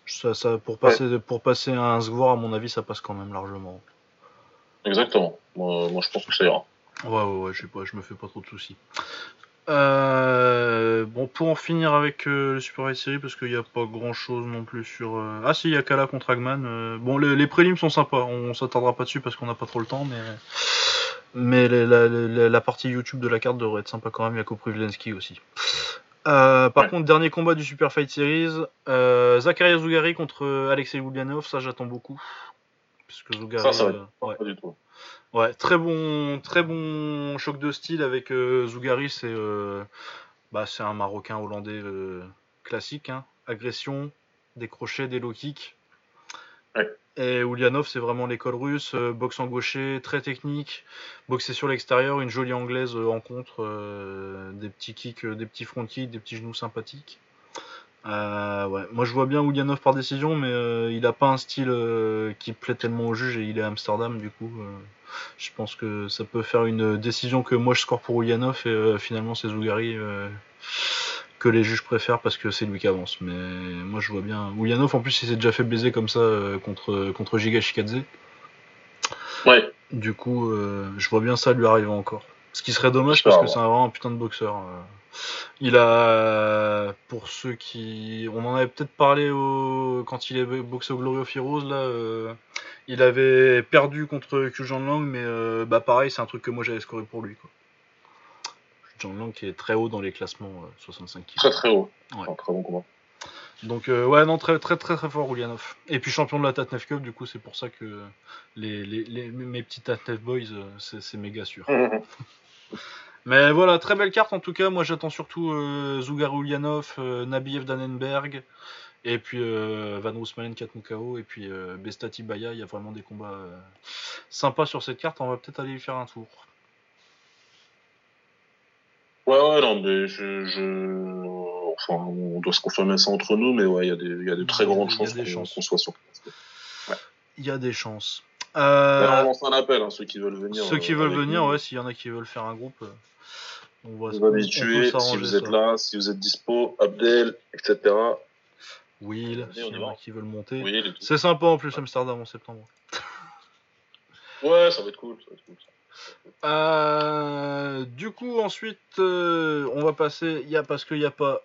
Ça, 0.06 0.34
ça, 0.34 0.58
pour, 0.58 0.78
passer, 0.78 1.18
pour 1.18 1.40
passer 1.40 1.72
un 1.72 2.00
Sgvor, 2.00 2.30
à 2.30 2.36
mon 2.36 2.52
avis, 2.52 2.68
ça 2.68 2.82
passe 2.82 3.00
quand 3.00 3.14
même 3.14 3.32
largement. 3.32 3.80
Exactement. 4.84 5.38
Moi, 5.56 5.88
moi 5.90 6.02
je 6.02 6.10
pense 6.10 6.26
que 6.26 6.34
ça 6.34 6.44
ira. 6.44 6.64
Ouais, 7.04 7.22
ouais, 7.22 7.38
ouais, 7.44 7.52
je 7.52 7.62
sais 7.62 7.68
pas, 7.68 7.84
je 7.84 7.96
me 7.96 8.02
fais 8.02 8.14
pas 8.14 8.28
trop 8.28 8.40
de 8.40 8.46
soucis. 8.46 8.76
Euh, 9.68 11.04
bon, 11.06 11.28
pour 11.28 11.48
en 11.48 11.54
finir 11.54 11.94
avec 11.94 12.26
euh, 12.26 12.54
le 12.54 12.60
Super 12.60 12.86
Fight 12.86 12.96
Series, 12.96 13.18
parce 13.18 13.36
qu'il 13.36 13.48
n'y 13.48 13.56
a 13.56 13.62
pas 13.62 13.84
grand 13.84 14.12
chose 14.12 14.44
non 14.46 14.64
plus 14.64 14.84
sur. 14.84 15.16
Euh, 15.16 15.42
ah, 15.44 15.54
si, 15.54 15.68
il 15.68 15.74
y 15.74 15.76
a 15.76 15.82
Kala 15.82 16.06
contre 16.06 16.30
Agman. 16.30 16.98
bon, 16.98 17.16
les, 17.18 17.36
les, 17.36 17.46
prélims 17.46 17.76
sont 17.76 17.90
sympas, 17.90 18.24
on 18.24 18.54
s'attardera 18.54 18.96
pas 18.96 19.04
dessus 19.04 19.20
parce 19.20 19.36
qu'on 19.36 19.46
n'a 19.46 19.54
pas 19.54 19.66
trop 19.66 19.80
le 19.80 19.86
temps, 19.86 20.04
mais. 20.04 20.16
Mais 21.34 21.68
la, 21.68 22.60
partie 22.60 22.90
YouTube 22.90 23.20
de 23.20 23.28
la 23.28 23.38
carte 23.38 23.56
devrait 23.56 23.80
être 23.80 23.88
sympa 23.88 24.10
quand 24.10 24.24
même. 24.24 24.34
Il 24.34 24.38
y 24.38 24.40
a 24.40 24.44
Koprivlensky 24.44 25.12
aussi. 25.12 25.40
par 26.24 26.88
contre, 26.90 27.04
dernier 27.04 27.30
combat 27.30 27.54
du 27.54 27.64
Super 27.64 27.92
Fight 27.92 28.10
Series 28.10 28.50
Zakaria 28.86 29.78
Zougari 29.78 30.14
contre 30.14 30.68
Alexei 30.70 30.98
Ulyanov, 30.98 31.46
ça 31.46 31.60
j'attends 31.60 31.86
beaucoup. 31.86 32.20
Puisque 33.06 33.34
Zougari. 33.34 33.62
Ça, 33.62 33.72
ça 33.72 33.84
va 33.86 34.34
pas 34.34 34.44
du 34.44 34.56
tout. 34.56 34.74
Ouais, 35.32 35.54
très 35.54 35.78
bon, 35.78 36.40
très 36.40 36.62
bon 36.62 37.38
choc 37.38 37.58
de 37.58 37.72
style 37.72 38.02
avec 38.02 38.30
euh, 38.30 38.66
Zougari. 38.66 39.08
C'est 39.08 39.26
euh, 39.26 39.82
bah, 40.52 40.66
c'est 40.66 40.82
un 40.82 40.92
Marocain 40.92 41.38
hollandais 41.38 41.70
euh, 41.72 42.22
classique. 42.64 43.08
Hein. 43.08 43.24
Agression, 43.46 44.10
des 44.56 44.68
crochets, 44.68 45.08
des 45.08 45.20
low 45.20 45.32
kicks. 45.32 45.74
Et 47.16 47.40
Ulyanov, 47.40 47.86
c'est 47.86 47.98
vraiment 47.98 48.26
l'école 48.26 48.54
russe. 48.54 48.94
boxe 48.94 49.40
en 49.40 49.46
gaucher, 49.46 50.00
très 50.02 50.22
technique. 50.22 50.84
Boxer 51.28 51.52
sur 51.52 51.68
l'extérieur, 51.68 52.22
une 52.22 52.30
jolie 52.30 52.54
anglaise 52.54 52.96
en 52.96 53.20
contre. 53.20 53.62
des 54.54 54.70
petits 54.70 54.94
kicks, 54.94 55.26
des 55.26 55.46
petits 55.46 55.64
front 55.64 55.84
kicks, 55.84 56.10
des 56.10 56.18
petits 56.18 56.36
genoux 56.36 56.54
sympathiques. 56.54 57.18
Euh, 58.06 58.66
ouais. 58.66 58.82
Moi 58.92 59.04
je 59.04 59.12
vois 59.12 59.26
bien 59.26 59.42
Ulyanov 59.42 59.80
par 59.80 59.94
décision, 59.94 60.34
mais 60.34 60.50
euh, 60.50 60.90
il 60.92 61.06
a 61.06 61.12
pas 61.12 61.28
un 61.28 61.36
style 61.36 61.68
euh, 61.68 62.32
qui 62.38 62.52
plaît 62.52 62.74
tellement 62.74 63.06
au 63.06 63.14
juge 63.14 63.38
et 63.38 63.42
il 63.42 63.58
est 63.58 63.62
à 63.62 63.68
Amsterdam 63.68 64.18
du 64.18 64.30
coup. 64.30 64.50
je 65.38 65.50
pense 65.56 65.76
que 65.76 66.08
ça 66.08 66.24
peut 66.24 66.42
faire 66.42 66.64
une 66.64 66.96
décision 66.96 67.42
que 67.42 67.54
moi 67.54 67.74
je 67.74 67.80
score 67.80 68.00
pour 68.00 68.22
Ulyanov 68.22 68.62
et 68.66 68.98
finalement 68.98 69.34
c'est 69.34 69.48
Zougari 69.48 69.96
que 71.38 71.48
les 71.48 71.64
juges 71.64 71.82
préfèrent 71.82 72.20
parce 72.20 72.36
que 72.36 72.50
c'est 72.50 72.66
lui 72.66 72.78
qui 72.80 72.88
avance. 72.88 73.18
Mais 73.20 73.32
moi 73.32 74.00
je 74.00 74.10
vois 74.10 74.22
bien. 74.22 74.52
Ulyanov 74.58 74.94
en 74.94 75.00
plus 75.00 75.22
il 75.22 75.26
s'est 75.28 75.36
déjà 75.36 75.52
fait 75.52 75.64
baiser 75.64 75.92
comme 75.92 76.08
ça 76.08 76.20
contre, 76.64 77.12
contre 77.12 77.38
Giga 77.38 77.60
Shikadze. 77.60 77.98
Ouais. 79.46 79.70
Du 79.92 80.12
coup 80.12 80.52
je 80.98 81.08
vois 81.08 81.20
bien 81.20 81.36
ça 81.36 81.52
lui 81.52 81.66
arriver 81.66 81.86
encore. 81.86 82.24
Ce 82.52 82.62
qui 82.62 82.72
serait 82.72 82.90
dommage 82.90 83.22
parce 83.22 83.38
que 83.38 83.46
c'est 83.46 83.60
vraiment 83.60 83.84
un 83.84 83.90
putain 83.90 84.10
de 84.10 84.16
boxeur. 84.16 84.64
Il 85.60 85.76
a, 85.76 86.94
pour 87.08 87.28
ceux 87.28 87.54
qui, 87.54 88.28
on 88.32 88.44
en 88.44 88.56
avait 88.56 88.66
peut-être 88.66 88.90
parlé 88.90 89.30
au... 89.30 90.04
quand 90.06 90.30
il 90.30 90.38
est 90.38 90.44
boxé 90.44 90.92
au 90.92 90.98
Glorio 90.98 91.24
Firoz 91.24 91.64
là, 91.64 91.76
euh, 91.76 92.34
il 92.88 93.02
avait 93.02 93.62
perdu 93.62 94.06
contre 94.06 94.48
Kujan 94.48 94.80
Lang, 94.80 95.02
mais 95.02 95.22
euh, 95.22 95.64
bah 95.64 95.80
pareil, 95.80 96.10
c'est 96.10 96.22
un 96.22 96.26
truc 96.26 96.42
que 96.42 96.50
moi 96.50 96.64
j'avais 96.64 96.80
scoré 96.80 97.04
pour 97.04 97.22
lui 97.22 97.36
quoi. 97.36 97.50
Lang 99.04 99.32
qui 99.32 99.46
est 99.46 99.56
très 99.56 99.74
haut 99.74 99.88
dans 99.88 100.00
les 100.00 100.12
classements 100.12 100.62
65 100.78 101.18
euh, 101.18 101.22
kg. 101.22 101.34
Très 101.34 101.50
très 101.50 101.68
haut. 101.70 101.90
Ouais. 102.16 102.36
très 102.38 102.52
bon 102.52 102.62
combat. 102.62 102.84
Donc 103.64 103.88
ouais 103.88 104.24
non 104.24 104.38
très 104.38 104.60
très 104.60 104.76
très 104.76 104.96
très 104.96 105.10
fort 105.10 105.32
Ulyanov. 105.32 105.74
Et 105.88 105.98
puis 105.98 106.12
champion 106.12 106.38
de 106.38 106.44
la 106.44 106.52
Tatnef 106.52 106.86
Cup, 106.86 107.00
du 107.00 107.12
coup 107.12 107.26
c'est 107.26 107.40
pour 107.40 107.56
ça 107.56 107.68
que 107.68 108.00
les, 108.54 108.84
les, 108.84 109.28
mes 109.30 109.62
petits 109.64 109.80
Tatnef 109.80 110.20
Boys 110.20 110.46
c'est 110.78 111.14
méga 111.14 111.44
sûr. 111.44 111.66
Mais 113.24 113.52
voilà, 113.52 113.78
très 113.78 113.94
belle 113.94 114.10
carte 114.10 114.32
en 114.32 114.40
tout 114.40 114.52
cas. 114.52 114.70
Moi 114.70 114.84
j'attends 114.84 115.10
surtout 115.10 115.52
euh, 115.52 116.00
Zugar 116.00 116.34
Ulyanov, 116.34 116.94
euh, 116.98 117.24
Nabiev 117.24 117.64
Danenberg, 117.64 118.42
et 119.04 119.18
puis 119.18 119.38
euh, 119.40 120.00
Van 120.02 120.12
Roosmalen 120.12 120.54
Katmukao, 120.54 121.18
et 121.18 121.22
puis 121.22 121.50
euh, 121.50 121.76
Bestati 121.76 122.22
Baya. 122.22 122.52
Il 122.52 122.58
y 122.58 122.62
a 122.62 122.66
vraiment 122.66 122.90
des 122.92 123.02
combats 123.02 123.38
sympas 124.28 124.66
sur 124.66 124.82
cette 124.82 124.98
carte. 124.98 125.20
On 125.20 125.28
va 125.28 125.36
peut-être 125.36 125.60
aller 125.60 125.74
y 125.74 125.78
faire 125.78 125.96
un 125.96 126.06
tour. 126.06 126.26
Ouais, 129.26 129.38
ouais, 129.38 129.60
non, 129.60 129.80
mais 129.80 130.08
je, 130.08 130.44
je... 130.44 131.22
Enfin, 131.74 132.02
on 132.04 132.40
doit 132.40 132.52
se 132.52 132.60
confirmer 132.60 132.98
ça 132.98 133.12
entre 133.12 133.36
nous, 133.36 133.52
mais 133.52 133.64
ouais, 133.64 133.86
il 133.86 133.88
y, 133.88 133.92
a 133.92 133.96
des, 133.96 134.24
y 134.24 134.30
a 134.30 134.36
des 134.36 134.46
très 134.46 134.66
grandes 134.66 134.90
chances 134.90 135.14
qu'on 135.14 135.44
soit 135.44 135.78
sur 135.78 135.94
Il 137.38 137.46
y 137.46 137.50
a 137.50 137.58
des 137.58 137.72
chances. 137.72 138.24
Euh... 138.56 139.22
on 139.22 139.24
lance 139.24 139.42
un 139.44 139.52
appel, 139.52 139.80
hein, 139.80 139.90
ceux 139.90 140.04
qui 140.04 140.18
veulent 140.18 140.34
venir. 140.34 140.64
Ceux 140.64 140.78
qui 140.78 140.92
veulent 140.92 141.14
venir, 141.14 141.44
ouais, 141.44 141.58
s'il 141.58 141.76
y 141.76 141.80
en 141.80 141.86
a 141.86 141.94
qui 141.94 142.08
veulent 142.10 142.26
faire 142.26 142.42
un 142.44 142.54
groupe. 142.54 142.84
On 143.84 143.96
va, 143.96 144.10
vous 144.10 144.24
habituer, 144.24 144.92
si 144.96 145.16
vous 145.16 145.34
êtes 145.34 145.48
là, 145.48 145.76
si 145.76 145.96
vous 145.96 146.08
êtes 146.08 146.18
dispo, 146.18 146.76
Abdel, 146.78 147.36
etc. 147.52 147.94
Will, 149.00 149.48
s'il 149.52 149.74
y 149.74 149.76
en 149.76 149.88
a 149.88 149.96
qui 149.96 150.12
veulent 150.12 150.22
monter. 150.22 150.94
c'est 151.00 151.18
sympa 151.18 151.46
en 151.46 151.58
plus 151.58 151.76
Amsterdam 151.76 152.20
en 152.20 152.24
septembre. 152.24 152.68
ouais, 154.44 154.70
ça 154.70 154.82
va 154.82 154.88
être 154.88 154.96
cool. 154.96 155.16
Ça 155.24 155.30
va 155.30 155.36
être 155.36 155.44
cool 155.44 155.56
Euh, 156.44 157.84
du 157.84 158.12
coup, 158.12 158.38
ensuite, 158.38 158.78
euh, 159.00 159.68
on 159.74 159.82
va 159.82 159.92
passer. 159.92 160.44
Y 160.48 160.56
a, 160.56 160.62
parce 160.62 160.84
qu'il 160.84 160.98
n'y 160.98 161.04
a 161.04 161.10
pas 161.10 161.42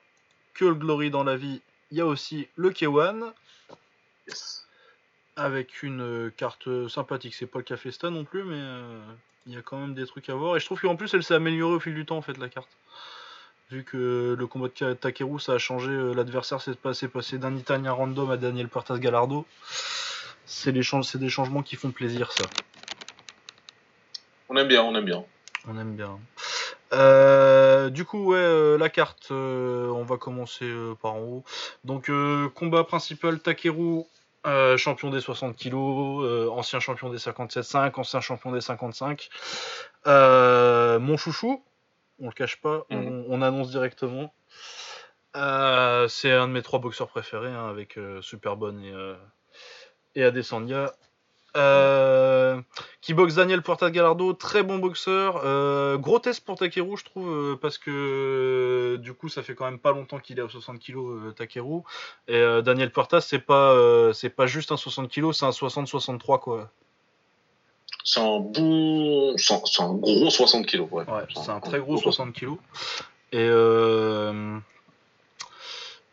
que 0.53 0.65
le 0.65 0.75
Glory 0.75 1.09
dans 1.09 1.23
la 1.23 1.37
vie, 1.37 1.61
il 1.89 1.97
y 1.97 2.01
a 2.01 2.05
aussi 2.05 2.47
le 2.55 2.69
K1. 2.69 3.33
Avec 5.35 5.81
une 5.81 6.31
carte 6.35 6.87
sympathique. 6.87 7.33
C'est 7.33 7.47
pas 7.47 7.59
le 7.59 7.63
Café 7.63 7.89
non 8.03 8.25
plus, 8.25 8.43
mais 8.43 8.61
il 9.47 9.53
y 9.53 9.57
a 9.57 9.61
quand 9.61 9.77
même 9.77 9.93
des 9.93 10.05
trucs 10.05 10.29
à 10.29 10.35
voir. 10.35 10.55
Et 10.55 10.59
je 10.59 10.65
trouve 10.65 10.79
qu'en 10.79 10.95
plus, 10.95 11.13
elle 11.13 11.23
s'est 11.23 11.33
améliorée 11.33 11.75
au 11.75 11.79
fil 11.79 11.95
du 11.95 12.05
temps, 12.05 12.17
en 12.17 12.21
fait, 12.21 12.37
la 12.37 12.49
carte. 12.49 12.69
Vu 13.71 13.83
que 13.83 14.35
le 14.37 14.47
combat 14.47 14.67
de 14.67 14.93
Takeru, 14.93 15.39
ça 15.39 15.53
a 15.53 15.57
changé, 15.57 15.91
l'adversaire 16.13 16.61
s'est 16.61 16.75
passé, 16.75 17.07
passé 17.07 17.37
d'un 17.37 17.55
Italien 17.55 17.91
random 17.91 18.31
à 18.31 18.37
Daniel 18.37 18.69
Portas 18.69 18.97
Gallardo. 18.97 19.45
C'est 20.45 20.71
des 20.71 20.83
changements 20.83 21.63
qui 21.63 21.75
font 21.75 21.91
plaisir, 21.91 22.31
ça. 22.31 22.45
On 24.49 24.55
aime 24.55 24.67
bien, 24.67 24.83
on 24.83 24.95
aime 24.95 25.03
bien. 25.03 25.25
On 25.67 25.77
aime 25.77 25.95
bien. 25.95 26.17
Euh, 26.93 27.89
du 27.89 28.05
coup, 28.05 28.31
ouais, 28.31 28.37
euh, 28.37 28.77
la 28.77 28.89
carte, 28.89 29.27
euh, 29.31 29.89
on 29.89 30.03
va 30.03 30.17
commencer 30.17 30.71
par 31.01 31.15
en 31.15 31.19
haut. 31.19 31.43
Donc, 31.83 32.09
combat 32.53 32.83
principal 32.83 33.39
Takeru, 33.39 34.05
champion 34.77 35.09
des 35.09 35.19
60 35.19 35.57
kg, 35.57 35.75
ancien 36.51 36.79
champion 36.79 37.09
des 37.09 37.17
57,5, 37.17 37.99
ancien 37.99 38.21
champion 38.21 38.51
des 38.51 38.61
55. 38.61 39.29
mon 40.05 41.17
chouchou, 41.17 41.63
on 42.19 42.27
le 42.27 42.33
cache 42.33 42.61
pas, 42.61 42.85
mhm. 42.89 43.25
on, 43.27 43.41
annonce 43.41 43.69
directement. 43.69 44.33
c'est 45.33 46.31
un 46.31 46.47
de 46.47 46.53
mes 46.53 46.61
trois 46.61 46.79
boxeurs 46.79 47.09
préférés, 47.09 47.51
hein, 47.51 47.69
avec 47.69 47.99
Superbonne 48.21 48.83
et, 48.83 48.93
et 50.15 50.23
Adesanya. 50.23 50.91
Euh, 51.57 52.61
qui 53.01 53.13
boxe 53.13 53.35
Daniel 53.35 53.61
Porta 53.63 53.89
Gallardo, 53.89 54.33
très 54.33 54.63
bon 54.63 54.77
boxeur. 54.77 55.41
Euh, 55.43 55.97
gros 55.97 56.19
test 56.19 56.45
pour 56.45 56.55
Takeru, 56.55 56.97
je 56.97 57.05
trouve, 57.05 57.29
euh, 57.29 57.55
parce 57.59 57.77
que 57.77 58.97
du 59.01 59.13
coup, 59.13 59.27
ça 59.27 59.41
fait 59.41 59.55
quand 59.55 59.65
même 59.65 59.79
pas 59.79 59.91
longtemps 59.91 60.19
qu'il 60.19 60.37
est 60.37 60.41
à 60.41 60.47
60 60.47 60.79
kg, 60.79 61.33
Takeru. 61.35 61.81
Et 62.27 62.41
Daniel 62.63 62.91
Porta, 62.91 63.21
c'est 63.21 63.39
pas, 63.39 63.75
c'est 64.13 64.29
pas 64.29 64.45
juste 64.45 64.71
un 64.71 64.77
60 64.77 65.09
kg, 65.09 65.31
c'est 65.31 65.45
un 65.45 65.49
60-63, 65.49 66.39
quoi. 66.39 66.69
C'est 68.03 68.21
un 68.21 68.39
bon. 68.39 69.35
C'est 69.37 69.81
un 69.81 69.93
gros 69.93 70.29
60 70.29 70.65
kg, 70.65 70.81
ouais. 70.93 71.03
ouais 71.09 71.23
c'est 71.33 71.49
un, 71.49 71.59
très 71.59 71.79
gros 71.79 71.97
60 71.97 72.33
kg. 72.33 72.53
Et 73.33 73.49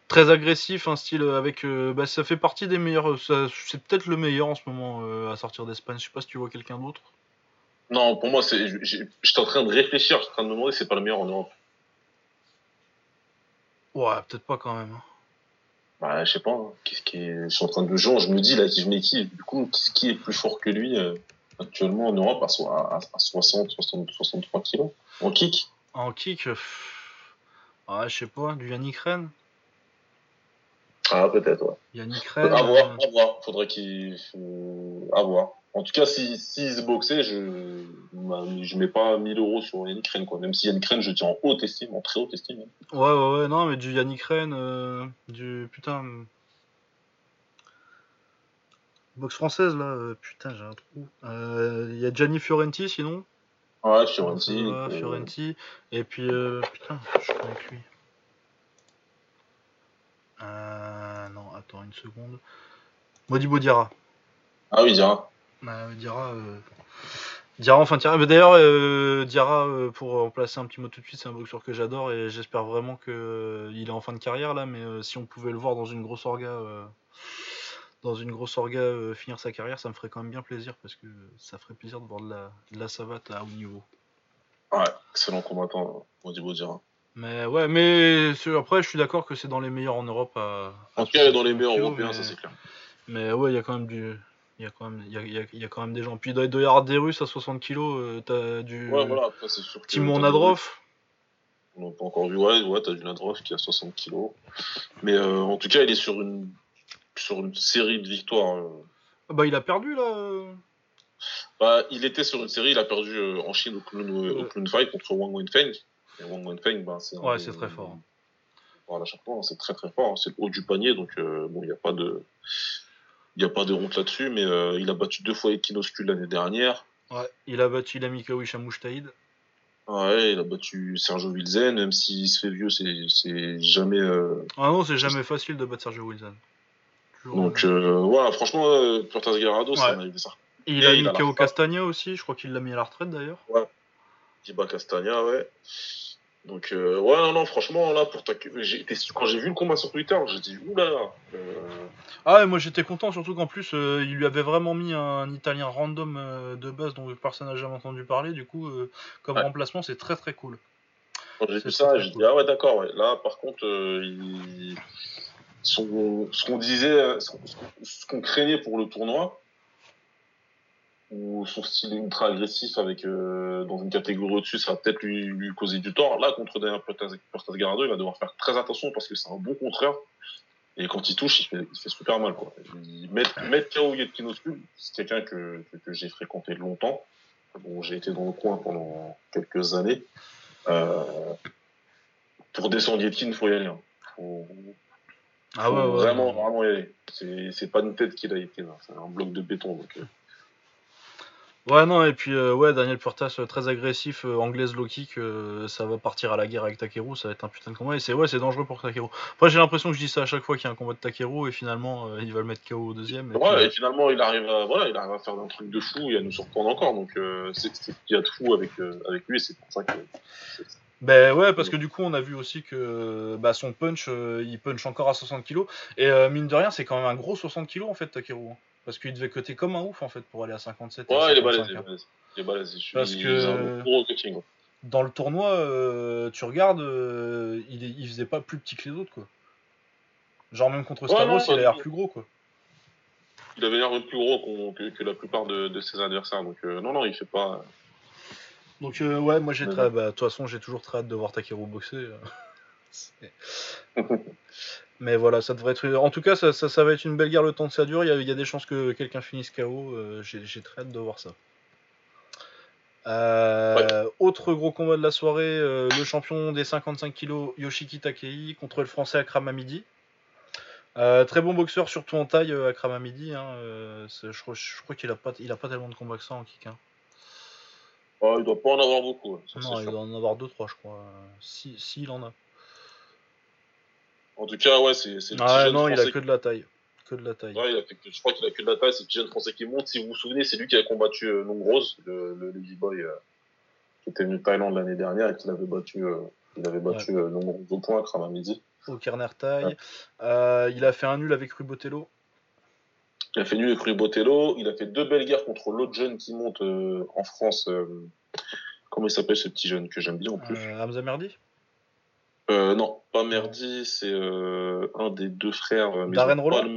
très 0.09 0.31
agressif, 0.31 0.89
un 0.89 0.97
style 0.97 1.23
avec. 1.23 1.65
Euh, 1.65 1.93
bah, 1.93 2.07
ça 2.07 2.25
fait 2.25 2.37
partie 2.37 2.69
des 2.69 2.79
meilleurs. 2.79 3.13
Euh, 3.13 3.49
c'est 3.67 3.83
peut-être 3.83 4.07
le 4.07 4.17
meilleur 4.17 4.49
en 4.49 4.55
ce 4.55 4.63
moment 4.67 5.01
euh, 5.03 5.33
à 5.33 5.37
sortir 5.37 5.67
d'Espagne. 5.67 5.99
Je 5.99 6.05
sais 6.05 6.11
pas 6.13 6.21
si 6.21 6.29
tu 6.29 6.39
vois 6.39 6.51
quelqu'un 6.51 6.79
d'autre. 6.79 7.01
Non, 7.91 8.17
pour 8.17 8.31
moi, 8.31 8.43
c'est. 8.43 8.67
J'étais 8.83 9.41
en 9.41 9.45
train 9.45 9.63
de 9.63 9.73
réfléchir, 9.73 10.19
j'étais 10.19 10.31
en 10.31 10.35
train 10.35 10.43
de 10.45 10.49
me 10.49 10.55
demander 10.55 10.73
si 10.73 10.79
c'est 10.79 10.89
pas 10.89 10.95
le 10.95 11.01
meilleur 11.01 11.21
en 11.21 11.27
Europe. 11.27 11.51
Ouais, 13.95 14.17
peut-être 14.29 14.45
pas 14.45 14.57
quand 14.57 14.75
même. 14.75 14.93
Hein. 14.93 15.03
Bah, 16.01 16.25
je 16.25 16.33
sais 16.33 16.41
pas. 16.41 16.51
Hein. 16.51 16.73
Qu'est-ce 16.83 17.03
qui 17.03 17.19
est... 17.19 17.45
Je 17.45 17.55
suis 17.55 17.65
en 17.65 17.69
train 17.69 17.83
de 17.83 17.97
jouer, 17.97 18.19
je 18.19 18.29
me 18.29 18.41
dis 18.41 18.57
là, 18.57 18.69
qui 18.69 18.83
je 18.83 18.89
mets 18.89 19.01
qui 19.01 19.25
Du 19.25 19.43
coup, 19.45 19.71
qui 19.95 20.11
est 20.11 20.15
plus 20.15 20.33
fort 20.33 20.61
que 20.61 20.71
lui 20.71 20.97
actuellement 21.61 22.09
en 22.09 22.13
Europe 22.13 22.43
à, 22.43 22.95
à, 22.97 22.99
à 22.99 23.19
60, 23.19 23.71
60, 23.71 24.11
63 24.11 24.61
kilos? 24.63 24.91
En 25.21 25.31
kick? 25.31 25.69
En 25.93 26.13
kick, 26.13 26.47
ouais, 26.47 28.09
je 28.09 28.19
sais 28.19 28.27
pas, 28.27 28.55
du 28.55 28.71
Yannick 28.71 28.97
Rennes 28.97 29.29
ah, 31.11 31.29
peut-être, 31.29 31.63
ouais. 31.63 31.75
Yannick 31.95 32.25
Rennes. 32.25 32.53
À 32.53 32.63
voir, 32.63 32.97
à 33.03 33.11
voir. 33.11 33.41
Faudrait 33.45 33.67
qu'il. 33.67 34.17
À 35.13 35.23
voir. 35.23 35.51
En 35.75 35.83
tout 35.83 35.93
cas, 35.93 36.07
s'il 36.07 36.39
si, 36.39 36.69
si 36.69 36.75
se 36.75 36.83
boxait, 36.83 37.23
je 37.23 37.85
je 38.63 38.79
mets 38.79 38.89
pas 38.89 39.19
1000 39.19 39.39
euros 39.39 39.61
sur 39.61 39.87
Yannick 39.89 40.09
Rennes, 40.09 40.27
quoi. 40.27 40.39
Même 40.39 40.55
si 40.55 40.67
Yannick 40.67 40.87
Rennes, 40.87 41.01
je 41.01 41.11
tiens 41.11 41.29
en 41.29 41.37
haute 41.43 41.63
estime, 41.63 41.95
en 41.95 42.01
très 42.01 42.21
haute 42.21 42.33
estime. 42.33 42.61
Ouais, 42.93 42.99
ouais, 42.99 43.39
ouais, 43.39 43.49
non, 43.49 43.67
mais 43.67 43.77
du 43.77 43.93
Yannick 43.93 44.23
Rennes, 44.23 44.55
euh, 44.55 45.05
du. 45.29 45.69
Putain. 45.73 46.05
Boxe 49.17 49.37
française, 49.37 49.77
là, 49.77 49.85
euh, 49.85 50.15
putain, 50.21 50.55
j'ai 50.55 50.65
un 50.65 50.73
trou. 50.73 51.09
Il 51.23 51.29
euh, 51.29 51.99
y 51.99 52.07
a 52.07 52.13
Gianni 52.13 52.41
Fiorenti, 52.41 52.89
sinon? 52.89 53.25
Ouais, 53.85 54.07
Fiorenti. 54.07 54.67
Ouais, 54.67 54.91
Fiorenti. 54.91 55.57
Et 55.93 56.03
puis, 56.05 56.27
putain, 56.27 56.99
je 57.19 57.25
suis 57.25 57.33
avec 57.33 57.71
lui. 57.71 57.79
Euh, 60.45 61.29
non, 61.31 61.53
attends 61.55 61.83
une 61.83 61.93
seconde. 61.93 62.39
Modibo 63.29 63.59
Diarra. 63.59 63.91
Ah 64.71 64.83
oui, 64.83 64.93
Diarra. 64.93 65.31
Bah, 65.63 65.89
Diarra, 65.95 66.33
euh... 66.33 66.59
Diarra, 67.59 67.81
enfin 67.81 67.97
Diarra. 67.97 68.25
D'ailleurs, 68.27 68.53
euh, 68.55 69.25
Diarra, 69.25 69.67
euh, 69.67 69.91
pour 69.91 70.13
remplacer 70.13 70.61
un 70.61 70.67
petit 70.67 70.81
mot 70.81 70.89
tout 70.89 71.01
de 71.01 71.07
suite, 71.07 71.21
c'est 71.21 71.29
un 71.29 71.33
boxeur 71.33 71.63
que 71.63 71.73
j'adore 71.73 72.13
et 72.13 72.29
j'espère 72.29 72.65
vraiment 72.65 72.97
qu'il 72.97 73.13
euh, 73.15 73.85
est 73.87 73.91
en 73.91 74.01
fin 74.01 74.13
de 74.13 74.19
carrière 74.19 74.55
là. 74.55 74.67
Mais 74.67 75.03
si 75.03 75.19
on 75.19 75.27
pouvait 75.27 75.53
le 75.53 75.59
voir 75.59 75.75
dans 75.75 75.85
une 75.85 76.03
grosse 76.03 76.27
orga, 76.27 76.61
dans 78.03 78.15
une 78.15 78.33
grosse 78.33 78.59
orga 78.59 79.15
finir 79.15 79.39
sa 79.39 79.53
carrière, 79.53 79.79
ça 79.79 79.89
me 79.89 79.95
ferait 79.95 80.09
quand 80.09 80.23
même 80.23 80.33
bien 80.33 80.43
plaisir 80.43 80.75
parce 80.83 80.95
que 80.97 81.07
ça 81.39 81.59
ferait 81.59 81.75
plaisir 81.75 82.01
de 82.01 82.07
voir 82.07 82.21
de 82.21 82.29
la, 82.29 82.53
de 82.73 82.79
la 82.79 82.89
savate 82.89 83.31
à 83.31 83.43
haut 83.43 83.57
niveau. 83.57 83.83
Ouais, 84.73 84.85
excellent 85.13 85.41
combattant, 85.41 86.05
Modibo 86.25 86.53
Diarra. 86.53 86.81
Mais 87.17 87.47
ouais, 87.47 87.69
mais 87.69 88.33
après, 88.57 88.83
je 88.83 88.89
suis 88.89 88.99
d'accord 88.99 89.25
que 89.25 89.35
c'est 89.35 89.47
dans 89.47 89.61
les 89.61 89.71
meilleurs 89.71 89.95
en 89.95 90.03
Europe. 90.03 90.33
À, 90.37 90.73
en 90.97 91.07
tout 91.07 91.13
cas, 91.13 91.31
dans 91.31 91.45
les 91.45 91.55
meilleurs 91.55 91.79
européens, 91.79 92.13
ça 92.13 92.25
c'est 92.25 92.37
clair. 92.37 92.53
Mais 93.07 93.33
ouais, 93.33 93.53
il 93.53 93.55
y 93.55 93.59
a 93.59 93.63
quand 93.63 93.75
même 93.75 93.87
du. 93.87 94.15
Il 94.59 94.63
y, 94.63 94.67
a 94.67 94.71
quand 94.71 94.89
même, 94.89 95.03
il, 95.07 95.13
y 95.13 95.39
a, 95.39 95.45
y 95.53 95.65
a 95.65 95.69
quand 95.69 95.81
même 95.81 95.95
des 95.95 96.05
gens. 96.05 96.17
Puis 96.17 96.31
y 96.31 96.39
avoir 96.39 96.85
des 96.85 96.97
Russes 96.97 97.21
à 97.21 97.27
60 97.27 97.61
kg. 97.61 97.77
Euh, 97.79 98.21
t'as 98.21 98.63
du. 98.63 98.89
Ouais, 98.89 99.05
voilà, 99.05 99.31
c'est 99.41 99.63
sûr. 99.63 99.85
Timon 99.87 100.21
Nadrov. 100.21 100.63
On 101.77 101.89
n'a 101.89 101.97
pas 101.97 102.05
encore 102.05 102.29
vu. 102.29 102.37
Ouais, 102.37 102.63
ouais 102.63 102.81
t'as 102.81 102.93
du 102.93 103.03
Nadrov 103.03 103.43
qui 103.43 103.53
a 103.53 103.59
60 103.59 103.95
kg. 103.97 104.31
Mais 105.03 105.13
euh, 105.13 105.41
en 105.41 105.57
tout 105.57 105.69
cas, 105.69 105.83
il 105.83 105.91
est 105.91 105.97
sur 105.97 106.21
une, 106.21 106.49
sur 107.17 107.41
une 107.41 107.55
série 107.55 108.01
de 108.01 108.09
victoires. 108.09 108.59
Euh. 108.59 108.87
Ah 109.29 109.35
bah, 109.35 109.47
il 109.47 109.55
a 109.57 109.61
perdu 109.61 109.95
là. 109.97 110.55
Bah, 111.59 111.83
il 111.91 112.05
était 112.05 112.25
sur 112.25 112.41
une 112.41 112.49
série, 112.49 112.73
il 112.73 112.79
a 112.79 112.85
perdu 112.85 113.19
en 113.41 113.53
Chine 113.53 113.77
au 113.77 113.81
Clun, 113.81 114.69
Fight 114.69 114.91
contre 114.93 115.15
Wang 115.15 115.35
Wenfeng. 115.35 115.73
Et 116.21 116.25
Wang 116.25 116.47
Wenfeng, 116.47 116.85
ben, 116.85 117.01
c'est 117.01 117.19
ouais, 117.19 117.39
c'est 117.39 117.53
très 117.53 117.69
fort. 117.69 117.99
Voilà, 118.87 119.05
chaque 119.05 119.25
fois, 119.25 119.43
c'est 119.43 119.59
très 119.59 119.75
très 119.75 119.91
fort. 119.91 120.19
C'est 120.19 120.31
le 120.31 120.37
haut 120.39 120.51
du 120.51 120.63
panier, 120.63 120.95
donc 120.95 121.11
euh, 121.19 121.49
bon, 121.49 121.63
il 121.63 121.67
n'y 121.67 121.73
a 121.73 121.77
pas 121.77 121.93
de, 121.93 122.23
il 123.37 123.45
a 123.45 123.49
pas 123.49 123.65
de 123.65 123.73
honte 123.73 123.97
là-dessus, 123.97 124.29
mais 124.31 124.45
euh, 124.45 124.79
il 124.79 124.91
a 124.91 124.95
battu 124.95 125.23
deux 125.23 125.35
fois 125.35 125.53
Ekinoscu 125.53 126.05
l'année 126.05 126.27
dernière. 126.27 126.85
Ouais, 127.11 127.29
il 127.47 127.61
a 127.61 127.69
battu 127.69 127.99
Lamikawi 127.99 128.47
Shamouchtaïd. 128.47 129.11
Ouais, 129.87 130.33
il 130.33 130.39
a 130.39 130.45
battu 130.45 130.97
Sergio 130.97 131.31
Wilzen, 131.31 131.75
même 131.75 131.93
s'il 131.93 132.29
se 132.29 132.41
fait 132.41 132.51
vieux, 132.51 132.71
c'est 132.71 133.61
jamais. 133.61 134.01
Euh... 134.01 134.47
Ah 134.57 134.69
non, 134.69 134.85
c'est 134.85 134.97
jamais 134.97 135.23
facile 135.23 135.57
de 135.57 135.65
battre 135.65 135.83
Sergio 135.83 136.05
Wilzen. 136.05 136.35
Donc 137.27 137.65
voilà, 137.65 138.33
franchement, 138.33 138.65
Puertas 139.11 139.39
Guerrero, 139.39 139.71
ouais. 139.71 139.77
ça 139.77 139.97
m'a 139.97 140.19
ça. 140.19 140.31
il 140.67 140.87
a 140.87 140.93
mis 140.93 141.05
KO 141.05 141.33
Castagna 141.33 141.83
aussi, 141.85 142.17
je 142.17 142.23
crois 142.23 142.35
qu'il 142.35 142.53
l'a 142.53 142.61
mis 142.61 142.73
à 142.73 142.77
la 142.77 142.85
retraite 142.85 143.11
d'ailleurs. 143.11 143.39
Ouais. 143.49 143.65
Bat 144.53 144.67
Castagna, 144.67 145.25
ouais. 145.25 145.49
Donc, 146.45 146.73
euh, 146.73 147.01
ouais, 147.01 147.17
non, 147.17 147.33
non, 147.33 147.47
franchement, 147.47 147.93
là, 147.93 148.05
pour 148.05 148.23
ta... 148.23 148.35
quand 148.35 149.27
j'ai 149.27 149.39
vu 149.39 149.49
le 149.49 149.55
combat 149.55 149.77
sur 149.77 149.91
Twitter, 149.91 150.19
j'ai 150.27 150.41
dit, 150.41 150.59
oula. 150.67 150.91
Euh... 151.35 151.39
Ah 152.27 152.35
ouais, 152.35 152.47
moi 152.47 152.59
j'étais 152.59 152.85
content, 152.85 153.13
surtout 153.13 153.35
qu'en 153.35 153.47
plus, 153.47 153.71
euh, 153.73 154.03
il 154.03 154.15
lui 154.15 154.27
avait 154.27 154.43
vraiment 154.43 154.75
mis 154.75 154.93
un, 154.93 155.33
Italien 155.33 155.67
random 155.67 156.17
euh, 156.19 156.55
de 156.57 156.71
base 156.71 156.93
dont 156.93 157.15
personne 157.15 157.47
n'a 157.47 157.57
jamais 157.57 157.77
entendu 157.77 158.05
parler. 158.05 158.33
Du 158.33 158.45
coup, 158.45 158.71
comme 159.23 159.39
remplacement, 159.39 159.81
c'est 159.81 159.97
très 159.97 160.17
très 160.17 160.35
cool. 160.35 160.59
Quand 161.39 161.47
j'ai 161.49 161.61
vu 161.61 161.71
ça, 161.71 161.99
j'ai 161.99 162.11
dit, 162.11 162.23
ah 162.23 162.35
ouais, 162.35 162.45
d'accord, 162.45 162.77
ouais. 162.77 162.89
Là, 162.95 163.17
par 163.23 163.39
contre, 163.39 163.65
il... 163.65 164.77
ce 165.63 165.81
qu'on 165.81 166.59
disait, 166.59 167.21
ce 167.21 168.07
qu'on 168.07 168.21
craignait 168.21 168.59
pour 168.59 168.77
le 168.77 168.85
tournoi, 168.87 169.41
ou 171.11 171.47
son 171.47 171.63
style 171.63 171.95
ultra 171.95 172.29
agressif 172.29 172.77
avec 172.79 173.05
euh, 173.05 173.65
dans 173.65 173.83
une 173.83 173.91
catégorie 173.91 174.35
au-dessus, 174.35 174.59
ça 174.59 174.73
va 174.73 174.79
peut-être 174.79 175.03
lui, 175.03 175.25
lui, 175.27 175.55
causer 175.55 175.79
du 175.79 175.93
tort. 175.93 176.19
Là, 176.19 176.33
contre 176.33 176.59
Daniel 176.59 176.81
Portas 176.81 177.57
Garado, 177.57 177.85
il 177.85 177.91
va 177.91 177.97
devoir 177.97 178.17
faire 178.17 178.35
très 178.37 178.57
attention 178.57 178.91
parce 178.93 179.07
que 179.07 179.15
c'est 179.15 179.31
un 179.31 179.37
bon 179.37 179.55
contreur. 179.55 179.97
Et 180.77 180.89
quand 180.89 181.09
il 181.09 181.15
touche, 181.15 181.41
il 181.41 181.45
fait, 181.45 181.69
il 181.73 181.79
fait 181.79 181.89
super 181.89 182.19
mal. 182.19 182.35
Quoi. 182.35 182.53
mettre, 183.11 183.41
mettre 183.45 183.69
KO 183.75 183.95
c'est 184.77 184.97
quelqu'un 184.97 185.21
que, 185.21 185.65
que, 185.71 185.77
que 185.77 185.93
j'ai 185.93 186.09
fréquenté 186.09 186.55
longtemps. 186.55 187.01
Bon, 187.61 187.83
j'ai 187.83 187.97
été 187.97 188.11
dans 188.11 188.27
le 188.27 188.33
coin 188.33 188.57
pendant 188.57 189.17
quelques 189.33 189.75
années. 189.75 190.03
Euh, 190.69 191.05
pour 192.53 192.71
descendre 192.71 193.03
Yetkin, 193.03 193.27
il 193.29 193.35
faut 193.35 193.49
y 193.49 193.53
aller. 193.53 193.67
Hein. 193.67 193.79
Faut, 194.17 194.47
ah 195.57 195.71
ouais, 195.71 195.83
ouais, 195.83 195.87
vraiment, 195.87 196.33
vraiment 196.33 196.65
y 196.65 196.67
aller. 196.67 196.95
C'est 197.53 197.71
pas 197.71 197.81
une 197.81 197.95
tête 197.95 198.17
qu'il 198.17 198.33
a 198.33 198.39
été, 198.39 198.65
c'est 198.87 198.97
un 198.97 199.09
bloc 199.09 199.33
de 199.33 199.41
béton. 199.41 199.77
Donc, 199.77 199.97
euh. 199.97 200.05
Ouais, 201.67 201.87
non, 201.87 202.05
et 202.05 202.13
puis, 202.13 202.35
euh, 202.35 202.53
ouais, 202.53 202.75
Daniel 202.75 202.99
Purtas, 202.99 203.37
euh, 203.39 203.47
très 203.47 203.69
agressif, 203.69 204.27
euh, 204.27 204.37
anglaise 204.37 204.75
low 204.75 204.85
kick, 204.85 205.19
ça 205.67 205.87
va 205.87 205.97
partir 205.97 206.31
à 206.31 206.37
la 206.37 206.47
guerre 206.47 206.65
avec 206.65 206.77
Takeru, 206.77 207.17
ça 207.17 207.29
va 207.29 207.33
être 207.33 207.45
un 207.45 207.49
putain 207.49 207.71
de 207.71 207.77
combat, 207.77 207.97
et 207.97 208.01
c'est 208.01 208.13
ouais, 208.13 208.29
c'est 208.29 208.39
dangereux 208.39 208.67
pour 208.67 208.83
Takeru. 208.83 209.09
Après, 209.37 209.49
j'ai 209.49 209.59
l'impression 209.59 209.89
que 209.89 209.97
je 209.97 210.01
dis 210.01 210.09
ça 210.09 210.23
à 210.23 210.27
chaque 210.27 210.43
fois 210.43 210.59
qu'il 210.59 210.65
y 210.65 210.69
a 210.69 210.73
un 210.73 210.75
combat 210.75 210.93
de 210.93 210.99
Takeru, 210.99 211.49
et 211.49 211.53
finalement, 211.53 212.19
il 212.19 212.35
va 212.35 212.41
le 212.41 212.45
mettre 212.45 212.61
KO 212.69 212.89
au 212.89 212.93
deuxième. 212.93 213.33
Et 213.33 213.37
ouais, 213.37 213.65
et 213.65 213.71
finalement, 213.71 214.11
il 214.11 214.21
arrive, 214.21 214.47
à, 214.47 214.67
voilà, 214.67 214.91
il 214.91 214.97
arrive 214.97 215.13
à 215.13 215.19
faire 215.19 215.39
un 215.39 215.47
truc 215.47 215.71
de 215.71 215.81
fou 215.81 216.11
et 216.11 216.19
à 216.19 216.21
nous 216.21 216.33
surprendre 216.33 216.69
encore, 216.69 216.93
donc 216.93 217.13
c'est 217.55 217.75
ce 217.75 217.93
qu'il 217.93 217.95
y 218.11 218.15
a 218.15 218.21
de 218.21 218.29
fou 218.29 218.53
avec, 218.53 218.71
avec 219.09 219.23
lui, 219.27 219.39
et 219.39 219.41
c'est 219.41 219.57
pour 219.57 219.73
ça 219.73 219.85
que. 219.85 219.95
Ben 221.01 221.33
ouais, 221.35 221.55
parce 221.55 221.71
que 221.71 221.77
du 221.77 221.89
coup, 221.89 222.03
on 222.03 222.13
a 222.13 222.21
vu 222.21 222.35
aussi 222.35 222.63
que 222.63 223.37
bah, 223.39 223.55
son 223.55 223.73
punch, 223.73 224.09
il 224.09 224.59
punch 224.63 224.85
encore 224.85 225.09
à 225.09 225.15
60 225.15 225.47
kg, 225.47 225.61
et 225.97 226.11
mine 226.29 226.47
de 226.47 226.55
rien, 226.55 226.71
c'est 226.71 226.85
quand 226.85 226.97
même 226.97 227.07
un 227.07 227.15
gros 227.15 227.37
60 227.37 227.67
kg 227.73 227.85
en 227.85 227.95
fait, 227.95 228.09
Takeru. 228.09 228.51
Hein. 228.51 228.57
Parce 228.85 228.99
qu'il 228.99 229.15
devait 229.15 229.31
coter 229.31 229.55
comme 229.55 229.77
un 229.77 229.83
ouf 229.83 230.03
en 230.03 230.09
fait 230.09 230.21
pour 230.21 230.45
aller 230.45 230.53
à 230.53 230.59
57. 230.59 231.09
Ouais, 231.09 231.33
il 231.33 231.39
est 231.39 231.43
balèze, 231.43 231.67
il 232.37 232.41
est 232.41 232.45
balèze. 232.45 232.79
Parce 232.93 233.15
que 233.15 233.83
dans 234.83 235.03
le 235.03 235.11
tournoi, 235.11 235.51
euh, 235.51 236.31
tu 236.31 236.45
regardes, 236.45 236.81
euh, 236.81 237.63
il, 237.71 237.99
il 237.99 238.07
faisait 238.07 238.27
pas 238.27 238.41
plus 238.43 238.59
petit 238.59 238.77
que 238.77 238.91
les 238.91 238.97
autres 238.97 239.11
quoi. 239.11 239.27
Genre 240.53 240.71
même 240.71 240.85
contre 240.85 241.09
Stavros, 241.09 241.39
il 241.49 241.55
a 241.55 241.57
l'air 241.57 241.77
plus 241.79 241.91
gros 241.91 242.09
quoi. 242.09 242.27
Il 243.57 243.65
avait 243.65 243.79
l'air 243.79 243.91
plus 244.07 244.19
gros 244.19 244.73
que, 244.73 245.03
la 245.03 245.15
plupart 245.15 245.47
de, 245.47 245.81
ses 245.81 246.01
adversaires. 246.01 246.45
Donc 246.45 246.59
euh, 246.65 246.81
non, 246.81 246.93
non, 246.93 247.05
il 247.05 247.15
fait 247.15 247.25
pas. 247.25 247.65
Donc 248.81 249.01
ouais, 249.01 249.41
moi 249.41 249.53
j'ai 249.55 249.67
très. 249.67 249.89
Bah, 249.89 250.07
de 250.07 250.11
toute 250.11 250.29
façon, 250.29 250.47
j'ai 250.47 250.61
toujours 250.61 250.83
très 250.83 250.99
hâte 250.99 251.09
de 251.09 251.15
voir 251.15 251.33
Takeru 251.33 251.67
boxer. 251.67 252.11
Mais 255.01 255.17
voilà, 255.17 255.43
ça 255.43 255.55
devrait 255.55 255.73
être. 255.73 255.95
En 255.97 256.11
tout 256.11 256.23
cas, 256.23 256.37
ça, 256.37 256.53
ça, 256.53 256.85
va 256.85 256.93
être 256.93 257.05
une 257.05 257.17
belle 257.17 257.29
guerre 257.29 257.43
le 257.43 257.53
temps 257.53 257.67
que 257.67 257.75
ça 257.75 257.85
dure. 257.85 258.05
Il 258.05 258.23
y 258.23 258.31
a, 258.31 258.35
des 258.35 258.45
chances 258.45 258.67
que 258.67 258.93
quelqu'un 258.93 259.21
finisse 259.21 259.51
KO. 259.51 259.93
Euh, 259.93 260.23
j'ai 260.23 260.63
très 260.63 260.83
hâte 260.83 260.93
de 260.93 260.99
voir 260.99 261.19
ça. 261.19 261.35
Euh, 263.07 264.09
autre 264.19 264.55
gros 264.55 264.73
combat 264.73 264.97
de 264.97 265.03
la 265.03 265.11
soirée, 265.11 265.43
euh, 265.43 265.91
le 265.99 266.05
champion 266.05 266.53
des 266.53 266.65
55 266.65 267.13
kg 267.13 267.51
Yoshiki 267.59 268.01
Takei 268.01 268.57
contre 268.59 268.81
le 268.81 268.87
français 268.87 269.19
Akram 269.19 269.47
Amidi. 269.47 269.85
très 270.95 271.43
bon 271.43 271.53
boxeur, 271.53 271.89
surtout 271.89 272.17
en 272.17 272.25
taille, 272.25 272.53
Akram 272.53 272.93
Amidi. 272.93 273.35
Hein, 273.35 273.57
je, 274.09 274.43
crois, 274.43 274.95
qu'il 274.95 275.11
a 275.11 275.17
pas, 275.17 275.33
il 275.41 275.51
a 275.51 275.57
pas 275.57 275.69
tellement 275.69 275.89
de 275.89 275.95
combats 275.95 276.17
que 276.17 276.23
ça 276.23 276.35
en 276.35 276.45
kick. 276.45 276.67
Hein. 276.69 276.79
Oh, 278.21 278.37
il 278.39 278.45
doit 278.45 278.63
pas 278.63 278.71
en 278.71 278.81
avoir 278.81 279.03
beaucoup. 279.03 279.39
non, 279.57 279.81
il 279.81 279.87
doit 279.87 280.01
en 280.01 280.15
avoir 280.15 280.37
2-3, 280.37 280.69
je 280.69 280.75
crois. 280.77 281.05
Si, 281.41 281.75
si, 281.79 282.05
il 282.05 282.11
en 282.11 282.23
a. 282.23 282.33
En 284.37 284.47
tout 284.47 284.57
cas, 284.57 284.81
ouais, 284.81 284.95
c'est 284.95 285.11
le 285.11 285.37
ah, 285.41 285.71
non, 285.71 285.89
il 285.89 285.99
a 285.99 286.11
que 286.11 286.19
de 286.19 286.27
la 286.27 286.39
taille. 286.39 286.65
Que 287.09 287.15
de 287.15 287.23
la 287.23 287.35
taille. 287.35 287.55
Ouais, 287.55 287.71
il 287.71 287.77
a 287.77 287.83
fait, 287.83 287.97
je 288.05 288.19
crois 288.21 288.33
qu'il 288.33 288.45
a 288.47 288.51
que 288.51 288.63
de 288.63 288.67
la 288.67 288.77
taille, 288.77 288.93
c'est 288.93 289.03
le 289.03 289.07
petit 289.07 289.19
jeune 289.19 289.29
français 289.29 289.53
qui 289.53 289.65
monte. 289.65 289.89
Si 289.89 290.01
vous 290.01 290.09
vous 290.09 290.15
souvenez, 290.15 290.43
c'est 290.43 290.57
lui 290.57 290.67
qui 290.67 290.77
a 290.77 290.83
combattu 290.83 291.27
euh, 291.27 291.45
Rose, 291.47 291.97
le, 292.05 292.35
le 292.35 292.51
Lady 292.51 292.75
Boy, 292.75 293.01
euh, 293.01 293.11
qui 294.03 294.11
était 294.11 294.25
venu 294.25 294.39
de 294.39 294.43
Thaïlande 294.43 294.75
l'année 294.75 294.97
dernière 294.97 295.31
et 295.31 295.37
qui 295.37 295.47
l'avait 295.47 295.67
battu, 295.67 296.05
euh, 296.05 296.17
il 296.57 296.67
avait 296.67 296.81
battu 296.81 297.13
ouais. 297.13 297.23
euh, 297.23 297.65
au 297.71 297.79
point 297.79 298.03
à 298.03 298.29
midi. 298.29 298.63
Au 298.89 298.97
Kerner 298.97 299.29
taille. 299.39 299.77
Euh, 300.23 300.71
il 300.75 300.85
a 300.85 300.93
fait 300.93 301.07
un 301.07 301.19
nul 301.19 301.33
avec 301.33 301.53
Rubotello. 301.53 302.09
Il 303.37 303.43
a 303.43 303.45
fait 303.45 303.57
nul 303.57 303.69
avec 303.69 303.81
Rubotello. 303.81 304.57
Il 304.59 304.69
a 304.69 304.75
fait 304.75 304.87
deux 304.87 305.05
belles 305.05 305.27
guerres 305.27 305.45
contre 305.45 305.71
l'autre 305.73 305.95
jeune 305.95 306.19
qui 306.19 306.35
monte 306.35 306.61
en 306.61 307.25
France. 307.25 307.69
comment 308.91 309.07
il 309.07 309.11
s'appelle 309.11 309.37
ce 309.37 309.49
petit 309.49 309.69
jeune 309.69 309.89
que 309.89 310.01
j'aime 310.01 310.19
bien 310.19 310.33
en 310.33 310.39
plus? 310.39 310.59
Hamza 310.79 311.03
Merdi? 311.03 311.37
Euh, 312.51 312.75
non, 312.75 313.01
pas 313.13 313.25
Merdi, 313.25 313.87
c'est 313.87 314.11
euh, 314.11 314.91
un 314.99 315.11
des 315.11 315.29
deux 315.29 315.53
frères. 315.53 315.97
Euh, 315.97 316.07
Darren 316.09 316.41
Roland 316.41 316.77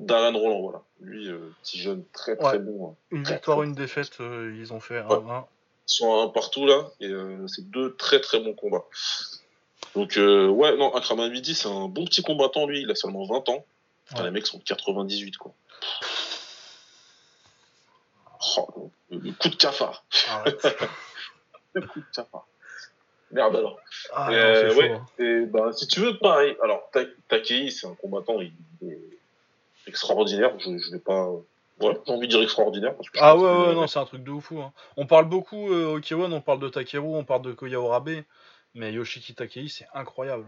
Darren 0.00 0.36
Roland, 0.36 0.60
voilà. 0.60 0.82
Lui, 1.00 1.28
euh, 1.28 1.52
petit 1.62 1.78
jeune, 1.78 2.04
très 2.12 2.36
très 2.36 2.58
bon. 2.58 2.90
Hein. 2.90 2.94
Une 3.10 3.24
victoire, 3.24 3.62
une 3.62 3.74
défaite, 3.74 4.18
ils 4.18 4.72
ont 4.72 4.80
fait 4.80 4.98
un, 4.98 5.10
un. 5.10 5.46
Ils 5.86 5.92
sont 5.92 6.22
un 6.22 6.28
partout 6.28 6.66
là, 6.66 6.90
et 7.00 7.10
c'est 7.46 7.70
deux 7.70 7.94
très 7.96 8.20
très 8.20 8.40
bons 8.40 8.52
combats. 8.52 8.84
Donc, 9.94 10.16
ouais, 10.16 10.76
non, 10.76 10.94
Akram 10.94 11.30
Midi, 11.30 11.54
c'est 11.54 11.68
un 11.68 11.88
bon 11.88 12.04
petit 12.04 12.22
combattant, 12.22 12.66
lui, 12.66 12.82
il 12.82 12.90
a 12.90 12.94
seulement 12.94 13.24
20 13.24 13.48
ans. 13.48 13.64
les 14.22 14.30
mecs 14.30 14.46
sont 14.46 14.58
de 14.58 14.64
98, 14.64 15.38
quoi. 15.38 15.54
Oh, 18.58 18.90
le, 19.10 19.32
coup 19.32 19.48
de 19.48 19.56
cafard. 19.56 20.04
le 21.74 21.80
coup 21.86 22.00
de 22.00 22.06
cafard. 22.14 22.46
Merde 23.30 23.56
alors. 23.56 23.78
Ah, 24.12 24.30
euh, 24.30 24.74
ouais. 24.74 24.90
Hein. 24.92 25.06
Et 25.18 25.46
ben, 25.46 25.72
si 25.72 25.86
tu 25.86 26.00
veux, 26.00 26.16
pareil. 26.18 26.56
Alors, 26.62 26.90
Takei, 27.28 27.70
c'est 27.70 27.86
un 27.86 27.94
combattant 27.94 28.40
il 28.40 28.52
est 28.82 28.98
extraordinaire. 29.86 30.58
Je, 30.58 30.78
je 30.78 30.92
vais 30.92 30.98
pas. 30.98 31.28
Ouais, 31.80 31.96
j'ai 32.06 32.12
envie 32.12 32.26
de 32.26 32.32
dire 32.32 32.42
extraordinaire. 32.42 32.96
Parce 32.96 33.10
que 33.10 33.18
ah 33.20 33.36
ouais, 33.36 33.68
ouais, 33.68 33.74
non, 33.74 33.86
c'est 33.86 33.98
un 33.98 34.04
truc 34.04 34.24
de 34.24 34.30
ouf. 34.30 34.50
Hein. 34.52 34.72
On 34.96 35.06
parle 35.06 35.28
beaucoup 35.28 35.72
euh, 35.72 35.96
au 35.96 36.00
Kiwan, 36.00 36.32
on 36.32 36.40
parle 36.40 36.60
de 36.60 36.68
Takeru, 36.68 37.06
on 37.06 37.24
parle 37.24 37.42
de 37.42 37.52
Koya 37.52 37.80
Orabe, 37.80 38.10
mais 38.74 38.92
Yoshiki 38.92 39.34
Takei, 39.34 39.68
c'est 39.68 39.86
incroyable. 39.94 40.46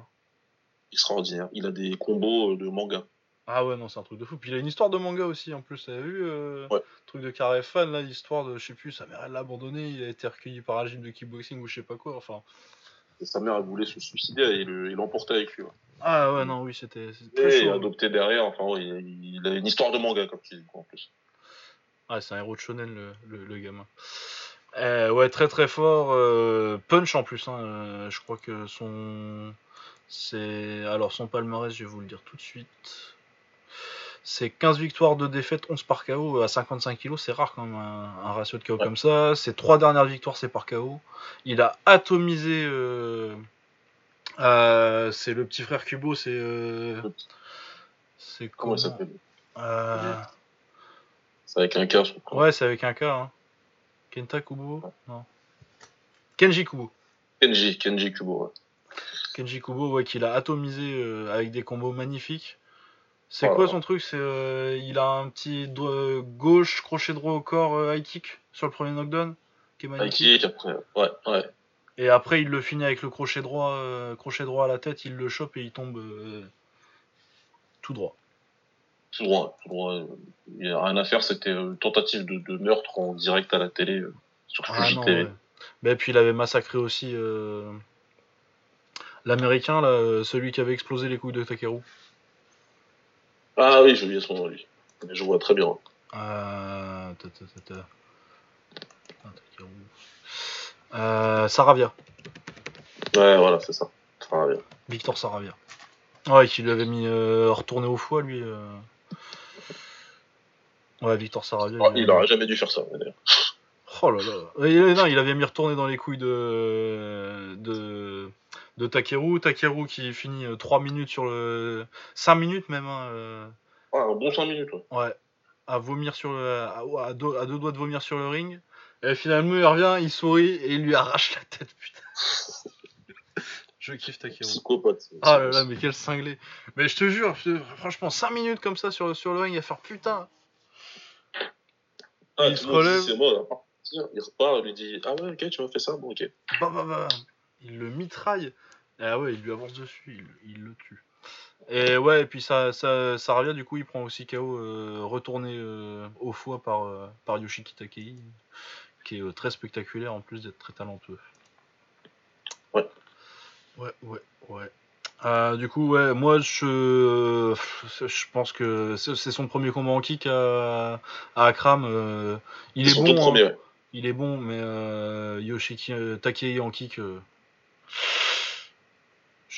Extraordinaire. 0.93 1.49
Il 1.53 1.67
a 1.67 1.71
des 1.71 1.95
combos 1.97 2.55
euh, 2.55 2.57
de 2.57 2.69
manga. 2.69 3.05
Ah 3.47 3.65
ouais, 3.65 3.77
non, 3.77 3.89
c'est 3.89 3.99
un 3.99 4.03
truc 4.03 4.19
de 4.19 4.25
fou. 4.25 4.37
Puis 4.37 4.51
il 4.51 4.55
a 4.55 4.59
une 4.59 4.67
histoire 4.67 4.91
de 4.91 4.99
manga 4.99 5.25
aussi, 5.25 5.53
en 5.55 5.63
plus. 5.63 5.85
T'avais 5.87 6.03
vu 6.03 6.23
euh, 6.23 6.69
ouais. 6.69 6.83
truc 7.07 7.23
de 7.23 7.31
carré 7.31 7.63
fan, 7.63 7.91
là, 7.91 8.01
l'histoire 8.03 8.45
de, 8.45 8.59
je 8.59 8.67
sais 8.67 8.75
plus, 8.75 8.93
sa 8.93 9.07
mère, 9.07 9.21
elle 9.25 9.33
l'a 9.33 9.41
abandonné, 9.41 9.89
il 9.89 10.05
a 10.05 10.09
été 10.09 10.29
recueilli 10.29 10.61
par 10.61 10.79
un 10.79 10.87
gym 10.87 11.03
de 11.03 11.11
kickboxing 11.11 11.61
ou 11.61 11.67
je 11.67 11.77
sais 11.77 11.83
pas 11.83 11.97
quoi, 11.97 12.17
enfin. 12.17 12.43
Et 13.21 13.27
sa 13.27 13.41
mère, 13.41 13.57
elle 13.57 13.65
voulait 13.65 13.87
se 13.87 14.01
suicider 14.01 14.43
et 14.43 14.61
il 14.61 14.93
l'emportait 14.93 15.35
avec 15.35 15.53
lui. 15.57 15.65
Ah 16.01 16.33
ouais, 16.33 16.45
non, 16.45 16.63
oui, 16.63 16.75
c'était 16.75 17.11
très 17.35 17.51
chaud. 17.51 17.59
Il 17.63 17.69
a 17.69 17.75
adopté 17.75 18.09
derrière, 18.09 18.45
enfin, 18.45 18.81
il, 18.81 19.47
a 19.47 19.51
une 19.51 19.67
histoire 19.67 19.91
de 19.91 19.99
manga, 19.99 20.27
comme 20.27 20.41
tu 20.43 20.57
dis, 20.57 20.65
en 20.73 20.83
plus. 20.85 21.11
Ah, 22.09 22.21
c'est 22.21 22.35
un 22.35 22.39
héros 22.39 22.57
de 22.57 22.61
shonen, 22.61 23.15
le, 23.29 23.45
le, 23.45 23.59
gamin. 23.59 23.87
Euh, 24.79 25.11
ouais, 25.11 25.29
très 25.29 25.49
très 25.49 25.69
fort. 25.69 26.13
Euh, 26.13 26.79
punch 26.89 27.15
en 27.15 27.23
plus, 27.23 27.47
hein, 27.49 27.59
euh, 27.61 28.11
je 28.11 28.21
crois 28.21 28.37
que 28.37 28.67
son. 28.67 29.55
C'est. 30.09 30.85
Alors, 30.87 31.13
son 31.13 31.27
palmarès, 31.27 31.73
je 31.73 31.85
vais 31.85 31.91
vous 31.91 32.01
le 32.01 32.07
dire 32.07 32.23
tout 32.25 32.37
de 32.37 32.41
suite. 32.41 33.15
C'est 34.23 34.51
15 34.51 34.79
victoires, 34.79 35.17
de 35.17 35.27
défaites, 35.27 35.65
11 35.71 35.83
par 35.83 36.05
KO 36.05 36.43
à 36.43 36.49
55 36.49 36.99
kg. 36.99 37.17
C'est 37.17 37.33
rare 37.33 37.53
quand 37.55 37.65
même 37.65 37.75
un, 37.75 38.33
ratio 38.33 38.59
de 38.59 38.65
KO 38.65 38.77
comme 38.77 38.97
ça. 38.97 39.35
Ses 39.35 39.55
trois 39.55 39.79
dernières 39.79 40.05
victoires, 40.05 40.37
c'est 40.37 40.49
par 40.49 40.67
KO. 40.67 41.01
Il 41.45 41.61
a 41.63 41.79
atomisé. 41.87 42.65
Euh, 42.65 43.35
euh, 44.39 45.11
c'est 45.11 45.33
le 45.33 45.47
petit 45.47 45.63
frère 45.63 45.85
Kubo. 45.85 46.15
C'est. 46.15 46.31
Euh, 46.31 47.01
c'est 48.19 48.49
comment, 48.49 48.77
ça 48.77 48.91
s'appelle? 48.91 49.09
C'est 51.47 51.59
avec 51.59 51.77
un 51.77 51.87
K, 51.87 52.05
je 52.05 52.13
crois. 52.21 52.43
Ouais, 52.43 52.53
c'est 52.53 52.67
avec 52.67 52.85
un 52.85 52.93
K. 52.93 53.03
Hein. 53.03 53.31
Kenta 54.11 54.41
Kubo? 54.43 54.83
Non. 55.09 55.25
Kenji 56.37 56.65
Kubo. 56.65 56.91
Kenji, 57.41 57.79
Kenji 57.79 58.13
Kubo, 58.13 58.45
ouais. 58.45 58.51
Kenji 59.35 59.61
Kubo, 59.61 59.89
ouais, 59.93 60.05
qu'il 60.05 60.25
a 60.25 60.35
atomisé 60.35 61.03
avec 61.33 61.51
des 61.51 61.63
combos 61.63 61.93
magnifiques. 61.93 62.59
C'est 63.33 63.49
quoi 63.49 63.69
son 63.69 63.79
truc 63.79 64.03
C'est 64.03 64.17
euh, 64.19 64.77
il 64.83 64.99
a 64.99 65.09
un 65.09 65.31
petit 65.31 65.69
doigt 65.69 66.21
gauche, 66.21 66.83
crochet 66.83 67.15
droit 67.15 67.33
au 67.33 67.41
corps, 67.41 67.77
euh, 67.77 67.97
high 67.97 68.03
kick 68.03 68.41
sur 68.53 68.67
le 68.67 68.73
premier 68.73 68.91
knockdown, 68.91 69.37
qui 69.79 69.87
est 69.87 69.89
magnifique. 69.89 70.21
High 70.21 70.41
kick 70.41 70.45
après, 70.45 70.75
ouais, 70.97 71.11
ouais. 71.29 71.45
Et 71.97 72.09
après 72.09 72.43
il 72.43 72.49
le 72.49 72.61
finit 72.61 72.85
avec 72.85 73.03
le 73.03 73.09
crochet 73.09 73.41
droit, 73.41 73.71
euh, 73.75 74.17
crochet 74.17 74.45
droit 74.45 74.65
à 74.65 74.69
la 74.69 74.79
tête, 74.79 75.05
il 75.05 75.15
le 75.15 75.29
chope 75.29 75.57
et 75.57 75.61
il 75.61 75.71
tombe 75.71 76.03
tout 77.83 77.93
droit. 77.93 78.17
Tout 79.13 79.23
droit, 79.23 79.57
tout 79.63 79.69
droit. 79.69 79.95
Il 80.59 80.67
n'y 80.67 80.69
a 80.69 80.85
rien 80.85 80.97
à 80.97 81.05
faire, 81.05 81.23
c'était 81.23 81.53
une 81.53 81.77
tentative 81.77 82.25
de, 82.25 82.57
meurtre 82.57 82.99
en 82.99 83.15
direct 83.15 83.55
à 83.55 83.59
la 83.59 83.69
télé 83.69 84.03
sur 84.49 84.65
ah, 84.67 84.83
Fuji 84.83 85.01
TV. 85.03 85.29
Mais 85.85 85.95
puis 85.95 86.11
il 86.11 86.19
avait 86.19 86.33
massacré 86.33 86.79
aussi 86.79 87.15
l'américain 89.25 89.83
celui 90.25 90.51
qui 90.51 90.61
avait 90.61 90.73
explosé 90.73 91.09
les 91.09 91.17
couilles 91.17 91.33
de 91.33 91.45
Takeru. 91.45 91.81
Ah 93.63 93.83
oui, 93.83 93.95
j'ai 93.95 94.05
oublié 94.07 94.21
son 94.21 94.35
nom, 94.35 94.47
lui. 94.47 94.67
Mais 95.07 95.15
je 95.15 95.23
vois 95.23 95.39
très 95.39 95.55
bien. 95.55 95.77
Euh... 96.15 97.13
Euh, 100.95 101.49
Saravia. 101.49 101.93
Ouais, 103.17 103.37
voilà, 103.37 103.61
c'est 103.61 103.73
ça. 103.73 103.91
Saravia. 104.19 104.57
Victor 104.89 105.19
Saravia. 105.19 105.55
Ouais, 106.29 106.49
qui 106.49 106.63
lui 106.63 106.71
avait 106.71 106.87
mis 106.87 107.07
euh, 107.07 107.51
retourné 107.53 107.87
au 107.87 107.97
foie, 107.97 108.23
lui. 108.23 108.43
Euh. 108.43 108.57
Ouais, 111.03 111.17
Victor 111.17 111.45
Saravia. 111.45 111.79
Ah, 111.83 111.93
il, 111.95 112.11
aurait 112.11 112.27
jamais 112.27 112.47
dû 112.47 112.57
faire 112.57 112.71
ça, 112.71 112.83
d'ailleurs. 112.93 113.15
Oh 114.03 114.11
là 114.11 114.23
là. 114.23 114.95
non, 114.95 115.07
il 115.07 115.19
avait 115.19 115.35
mis 115.35 115.45
retourner 115.45 115.77
dans 115.77 115.87
les 115.87 115.99
couilles 115.99 116.17
de. 116.17 117.55
de 117.57 118.31
de 118.77 118.87
Takeru. 118.87 119.41
Takeru 119.41 119.87
qui 119.87 120.13
finit 120.13 120.45
3 120.59 120.79
euh, 120.79 120.83
minutes 120.83 121.09
sur 121.09 121.25
le. 121.25 121.87
5 122.15 122.35
minutes 122.35 122.69
même. 122.69 122.87
Hein, 122.87 123.09
euh. 123.11 123.49
Ouais, 123.93 124.01
un 124.01 124.15
bon 124.15 124.33
5 124.33 124.47
minutes. 124.47 124.73
Ouais. 124.73 124.83
ouais. 124.91 125.15
À 125.67 125.79
vomir 125.79 126.15
sur 126.15 126.33
le. 126.33 126.67
À, 126.99 127.13
deux, 127.15 127.37
à, 127.37 127.47
deux, 127.47 127.59
doigts 127.59 127.73
de 127.73 127.79
vomir 127.79 128.03
sur 128.03 128.19
le 128.19 128.29
ring. 128.29 128.61
Et 129.03 129.15
finalement, 129.15 129.55
il 129.55 129.65
revient, 129.65 130.03
il 130.03 130.11
sourit 130.11 130.51
et 130.51 130.75
il 130.75 130.83
lui 130.83 130.95
arrache 130.95 131.35
la 131.35 131.45
tête, 131.45 131.75
putain. 131.75 132.01
je 133.79 133.95
kiffe 133.95 134.19
Takeru. 134.19 134.43
Psychopathe. 134.43 135.11
Ah 135.23 135.39
là 135.39 135.51
là, 135.51 135.65
mais 135.65 135.77
quel 135.77 135.95
cinglé. 135.95 136.39
Mais 136.77 136.89
je 136.89 136.97
te 136.97 137.09
jure, 137.09 137.37
franchement, 137.77 138.11
5 138.11 138.31
minutes 138.31 138.61
comme 138.61 138.77
ça 138.77 138.91
sur, 138.91 139.17
sur 139.17 139.33
le 139.33 139.41
ring 139.41 139.57
à 139.57 139.63
faire 139.63 139.81
putain. 139.81 140.29
Ah, 142.37 142.49
il 142.49 142.57
se 142.57 142.67
relève. 142.67 143.17
Moi, 143.17 143.47
il 143.93 144.21
repart, 144.21 144.59
il 144.61 144.65
lui 144.65 144.75
dit 144.75 145.01
Ah 145.05 145.15
ouais, 145.15 145.33
ok, 145.33 145.51
tu 145.51 145.63
m'as 145.63 145.69
fait 145.69 145.79
ça, 145.79 145.97
bon, 145.97 146.11
ok. 146.11 146.31
Bah, 146.61 146.71
bah, 146.73 146.85
bah. 146.85 147.09
Il 147.63 147.79
le 147.79 147.91
mitraille. 147.91 148.53
Ah 148.99 149.19
ouais, 149.19 149.35
il 149.35 149.43
lui 149.43 149.53
avance 149.53 149.73
dessus, 149.73 150.03
il, 150.45 150.51
il 150.53 150.63
le 150.63 150.75
tue. 150.75 151.03
Et 151.69 151.97
ouais, 151.97 152.23
et 152.23 152.25
puis 152.27 152.41
ça, 152.43 152.73
ça, 152.73 153.19
ça, 153.19 153.35
revient, 153.35 153.55
du 153.55 153.65
coup, 153.65 153.77
il 153.77 153.85
prend 153.85 154.03
aussi 154.03 154.27
KO 154.27 154.59
euh, 154.59 155.01
retourné 155.05 155.55
euh, 155.57 156.09
au 156.19 156.33
foie 156.33 156.63
par, 156.63 156.85
euh, 156.85 157.07
par 157.25 157.39
Yoshiki 157.39 157.75
Takei, 157.75 158.17
qui 159.05 159.19
est 159.19 159.33
très 159.35 159.51
spectaculaire 159.51 160.13
en 160.13 160.21
plus 160.21 160.43
d'être 160.43 160.59
très 160.59 160.73
talentueux. 160.73 161.19
Ouais. 162.75 162.89
Ouais, 163.79 163.93
ouais, 164.03 164.21
ouais. 164.49 165.57
du 165.59 165.69
coup, 165.69 165.91
ouais, 165.91 166.13
moi 166.13 166.41
je, 166.41 167.55
je 168.01 168.25
pense 168.33 168.53
que 168.53 168.97
c'est 168.97 169.31
son 169.31 169.47
premier 169.47 169.71
combat 169.71 169.93
en 169.93 170.01
kick 170.01 170.27
à, 170.27 171.01
à 171.37 171.47
Akram. 171.47 172.41
il 172.75 172.89
est, 172.89 172.95
bon, 172.95 173.15
premier, 173.15 173.45
hein. 173.45 173.55
il 173.93 174.07
est 174.07 174.13
bon, 174.13 174.39
mais 174.39 175.41
Yoshiki 175.43 175.93
Takei 176.21 176.59
en 176.59 176.71
kick. 176.71 176.99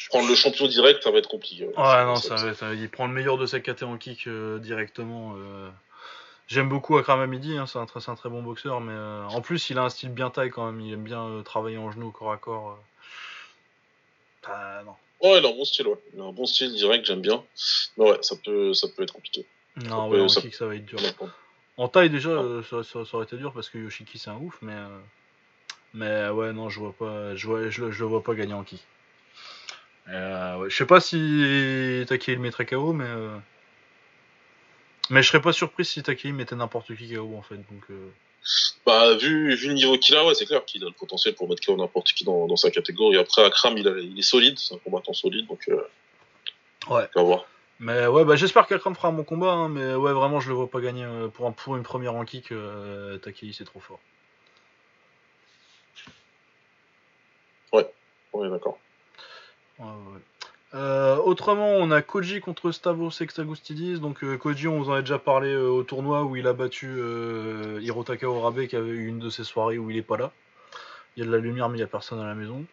Prendre 0.09 0.29
le 0.29 0.35
champion 0.35 0.67
direct, 0.67 1.03
ça 1.03 1.11
va 1.11 1.19
être 1.19 1.29
compliqué. 1.29 1.67
Ouais, 1.67 2.05
non, 2.05 2.17
ça, 2.17 2.35
va 2.35 2.75
il 2.75 2.91
prend 2.91 3.07
le 3.07 3.15
meilleur 3.15 3.39
de 3.39 3.47
sa 3.47 3.61
KT 3.61 3.85
en 3.85 3.97
kick 3.97 4.27
euh, 4.27 4.59
directement. 4.59 5.35
Euh. 5.39 5.71
J'aime 6.49 6.69
beaucoup 6.69 6.99
Akram 6.99 7.21
Amidi, 7.21 7.57
hein, 7.57 7.67
c'est 7.67 7.79
un, 7.79 7.87
un, 7.87 8.15
très 8.15 8.29
bon 8.29 8.43
boxeur, 8.43 8.83
mais 8.83 8.93
euh, 8.93 9.25
en 9.25 9.41
plus 9.41 9.71
il 9.71 9.79
a 9.79 9.85
un 9.85 9.89
style 9.89 10.11
bien 10.11 10.29
taille 10.29 10.51
quand 10.51 10.71
même, 10.71 10.83
il 10.83 10.93
aime 10.93 11.05
bien 11.05 11.43
travailler 11.47 11.79
en 11.79 11.91
genou 11.91 12.11
corps 12.11 12.33
à 12.33 12.37
corps. 12.37 12.79
Ah, 14.45 14.83
non. 14.85 14.93
Ouais, 15.23 15.39
il 15.39 15.47
a 15.47 15.49
un 15.49 15.53
bon 15.53 15.65
style, 15.65 15.87
ouais. 15.87 15.99
Il 16.13 16.21
a 16.21 16.25
un 16.25 16.33
bon 16.33 16.45
style 16.45 16.75
direct, 16.75 17.07
j'aime 17.07 17.23
bien. 17.23 17.43
Mais 17.97 18.11
ouais, 18.11 18.19
ça 18.21 18.37
peut, 18.45 18.75
ça 18.75 18.89
peut 18.95 19.05
être 19.05 19.15
compliqué. 19.15 19.47
Non, 19.77 20.09
ouais, 20.09 20.21
en 20.21 20.27
kick, 20.27 20.55
ça 20.55 20.67
va 20.67 20.75
être 20.75 20.85
dur. 20.85 20.99
En 21.79 21.89
taille, 21.89 22.11
déjà, 22.11 22.39
ça, 22.69 22.83
ça, 22.83 22.99
aurait 23.15 23.25
été 23.25 23.37
dur 23.37 23.55
parce 23.55 23.71
que 23.71 23.79
Yoshiki, 23.79 24.19
c'est 24.19 24.31
un 24.31 24.37
ouf, 24.37 24.59
mais. 24.61 24.77
Mais 25.95 26.29
ouais, 26.31 26.53
non, 26.53 26.69
je 26.69 26.81
vois 26.81 26.93
pas, 26.93 27.35
je, 27.37 27.47
vois, 27.47 27.69
je, 27.69 27.91
je 27.91 28.01
le 28.01 28.07
vois 28.07 28.23
pas 28.23 28.35
gagner 28.35 28.55
en 28.55 28.65
kick. 28.65 28.83
Euh, 30.09 30.69
je 30.69 30.77
sais 30.77 30.87
pas 30.87 31.01
si 31.01 32.05
Takei 32.09 32.35
le 32.35 32.41
mettrait 32.41 32.67
KO, 32.67 32.93
mais. 32.93 33.05
Euh, 33.07 33.37
mais 35.11 35.23
je 35.23 35.29
serais 35.29 35.43
pas 35.43 35.53
surpris 35.53 35.85
si 35.85 36.03
Takei 36.03 36.33
mettait 36.33 36.57
n'importe 36.57 36.95
qui 36.97 37.15
KO 37.15 37.37
en 37.37 37.43
fait. 37.43 37.57
Donc, 37.57 37.85
euh. 37.91 38.09
Bah, 38.85 39.15
vu, 39.15 39.55
vu 39.55 39.69
le 39.69 39.75
niveau 39.75 39.97
qu'il 39.99 40.17
a, 40.17 40.25
ouais, 40.25 40.35
c'est 40.35 40.47
clair 40.47 40.65
qu'il 40.65 40.83
a 40.83 40.87
le 40.87 40.93
potentiel 40.93 41.35
pour 41.35 41.49
mettre 41.49 41.65
KO 41.65 41.77
n'importe 41.77 42.13
qui 42.13 42.25
dans, 42.25 42.47
dans, 42.47 42.57
sa 42.57 42.71
catégorie. 42.71 43.17
Après, 43.19 43.45
Akram, 43.45 43.77
il, 43.77 43.87
il 43.87 44.19
est 44.19 44.23
solide, 44.23 44.59
c'est 44.59 44.75
un 44.75 44.79
combattant 44.79 45.13
solide, 45.13 45.47
donc. 45.47 45.69
ouais. 45.69 45.77
On 46.89 47.21
va 47.21 47.23
voir. 47.23 47.47
Mais 47.79 48.07
ouais, 48.07 48.25
bah, 48.25 48.37
j'espère 48.37 48.67
qu'Akram 48.67 48.95
fera 48.95 49.09
un 49.09 49.13
bon 49.13 49.25
combat, 49.25 49.53
hein, 49.53 49.69
mais 49.69 49.95
ouais, 49.95 50.13
vraiment, 50.13 50.41
je 50.41 50.49
le 50.49 50.55
vois 50.55 50.71
pas 50.71 50.81
gagner 50.81 51.07
pour, 51.35 51.47
un, 51.47 51.53
pour 51.53 51.77
une 51.77 51.83
première 51.83 52.15
en 52.15 52.25
kick. 52.25 52.53
Takei, 53.23 53.53
c'est 53.53 53.65
trop 53.65 53.81
fort. 53.81 54.01
Ouais, 57.73 57.91
on 58.33 58.45
est 58.45 58.51
d'accord. 58.51 58.79
Euh, 60.75 61.17
autrement, 61.17 61.69
on 61.69 61.91
a 61.91 62.01
Koji 62.01 62.41
contre 62.41 62.73
Stavros 62.73 63.11
Exagustidis. 63.21 64.01
Donc 64.01 64.25
euh, 64.25 64.39
Koji, 64.39 64.69
on 64.69 64.79
vous 64.79 64.91
en 64.91 64.95
a 64.95 65.01
déjà 65.01 65.19
parlé 65.19 65.53
euh, 65.53 65.69
au 65.69 65.83
tournoi 65.83 66.23
où 66.23 66.37
il 66.37 66.47
a 66.47 66.55
battu 66.55 66.99
Hirotaka 67.81 68.29
Orabe 68.29 68.67
qui 68.67 68.77
avait 68.77 68.91
eu 68.91 69.07
une 69.07 69.19
de 69.19 69.29
ses 69.29 69.45
soirées 69.45 69.79
où 69.79 69.91
il 69.91 69.97
est 69.97 70.03
pas 70.03 70.17
là. 70.17 70.31
Il 71.17 71.21
y 71.21 71.23
a 71.25 71.27
de 71.27 71.33
la 71.33 71.39
lumière 71.39 71.69
mais 71.69 71.77
il 71.77 71.81
y 71.81 71.85
a 71.85 71.89
personne 71.89 72.21
à 72.21 72.27
la 72.27 72.35
maison. 72.35 72.65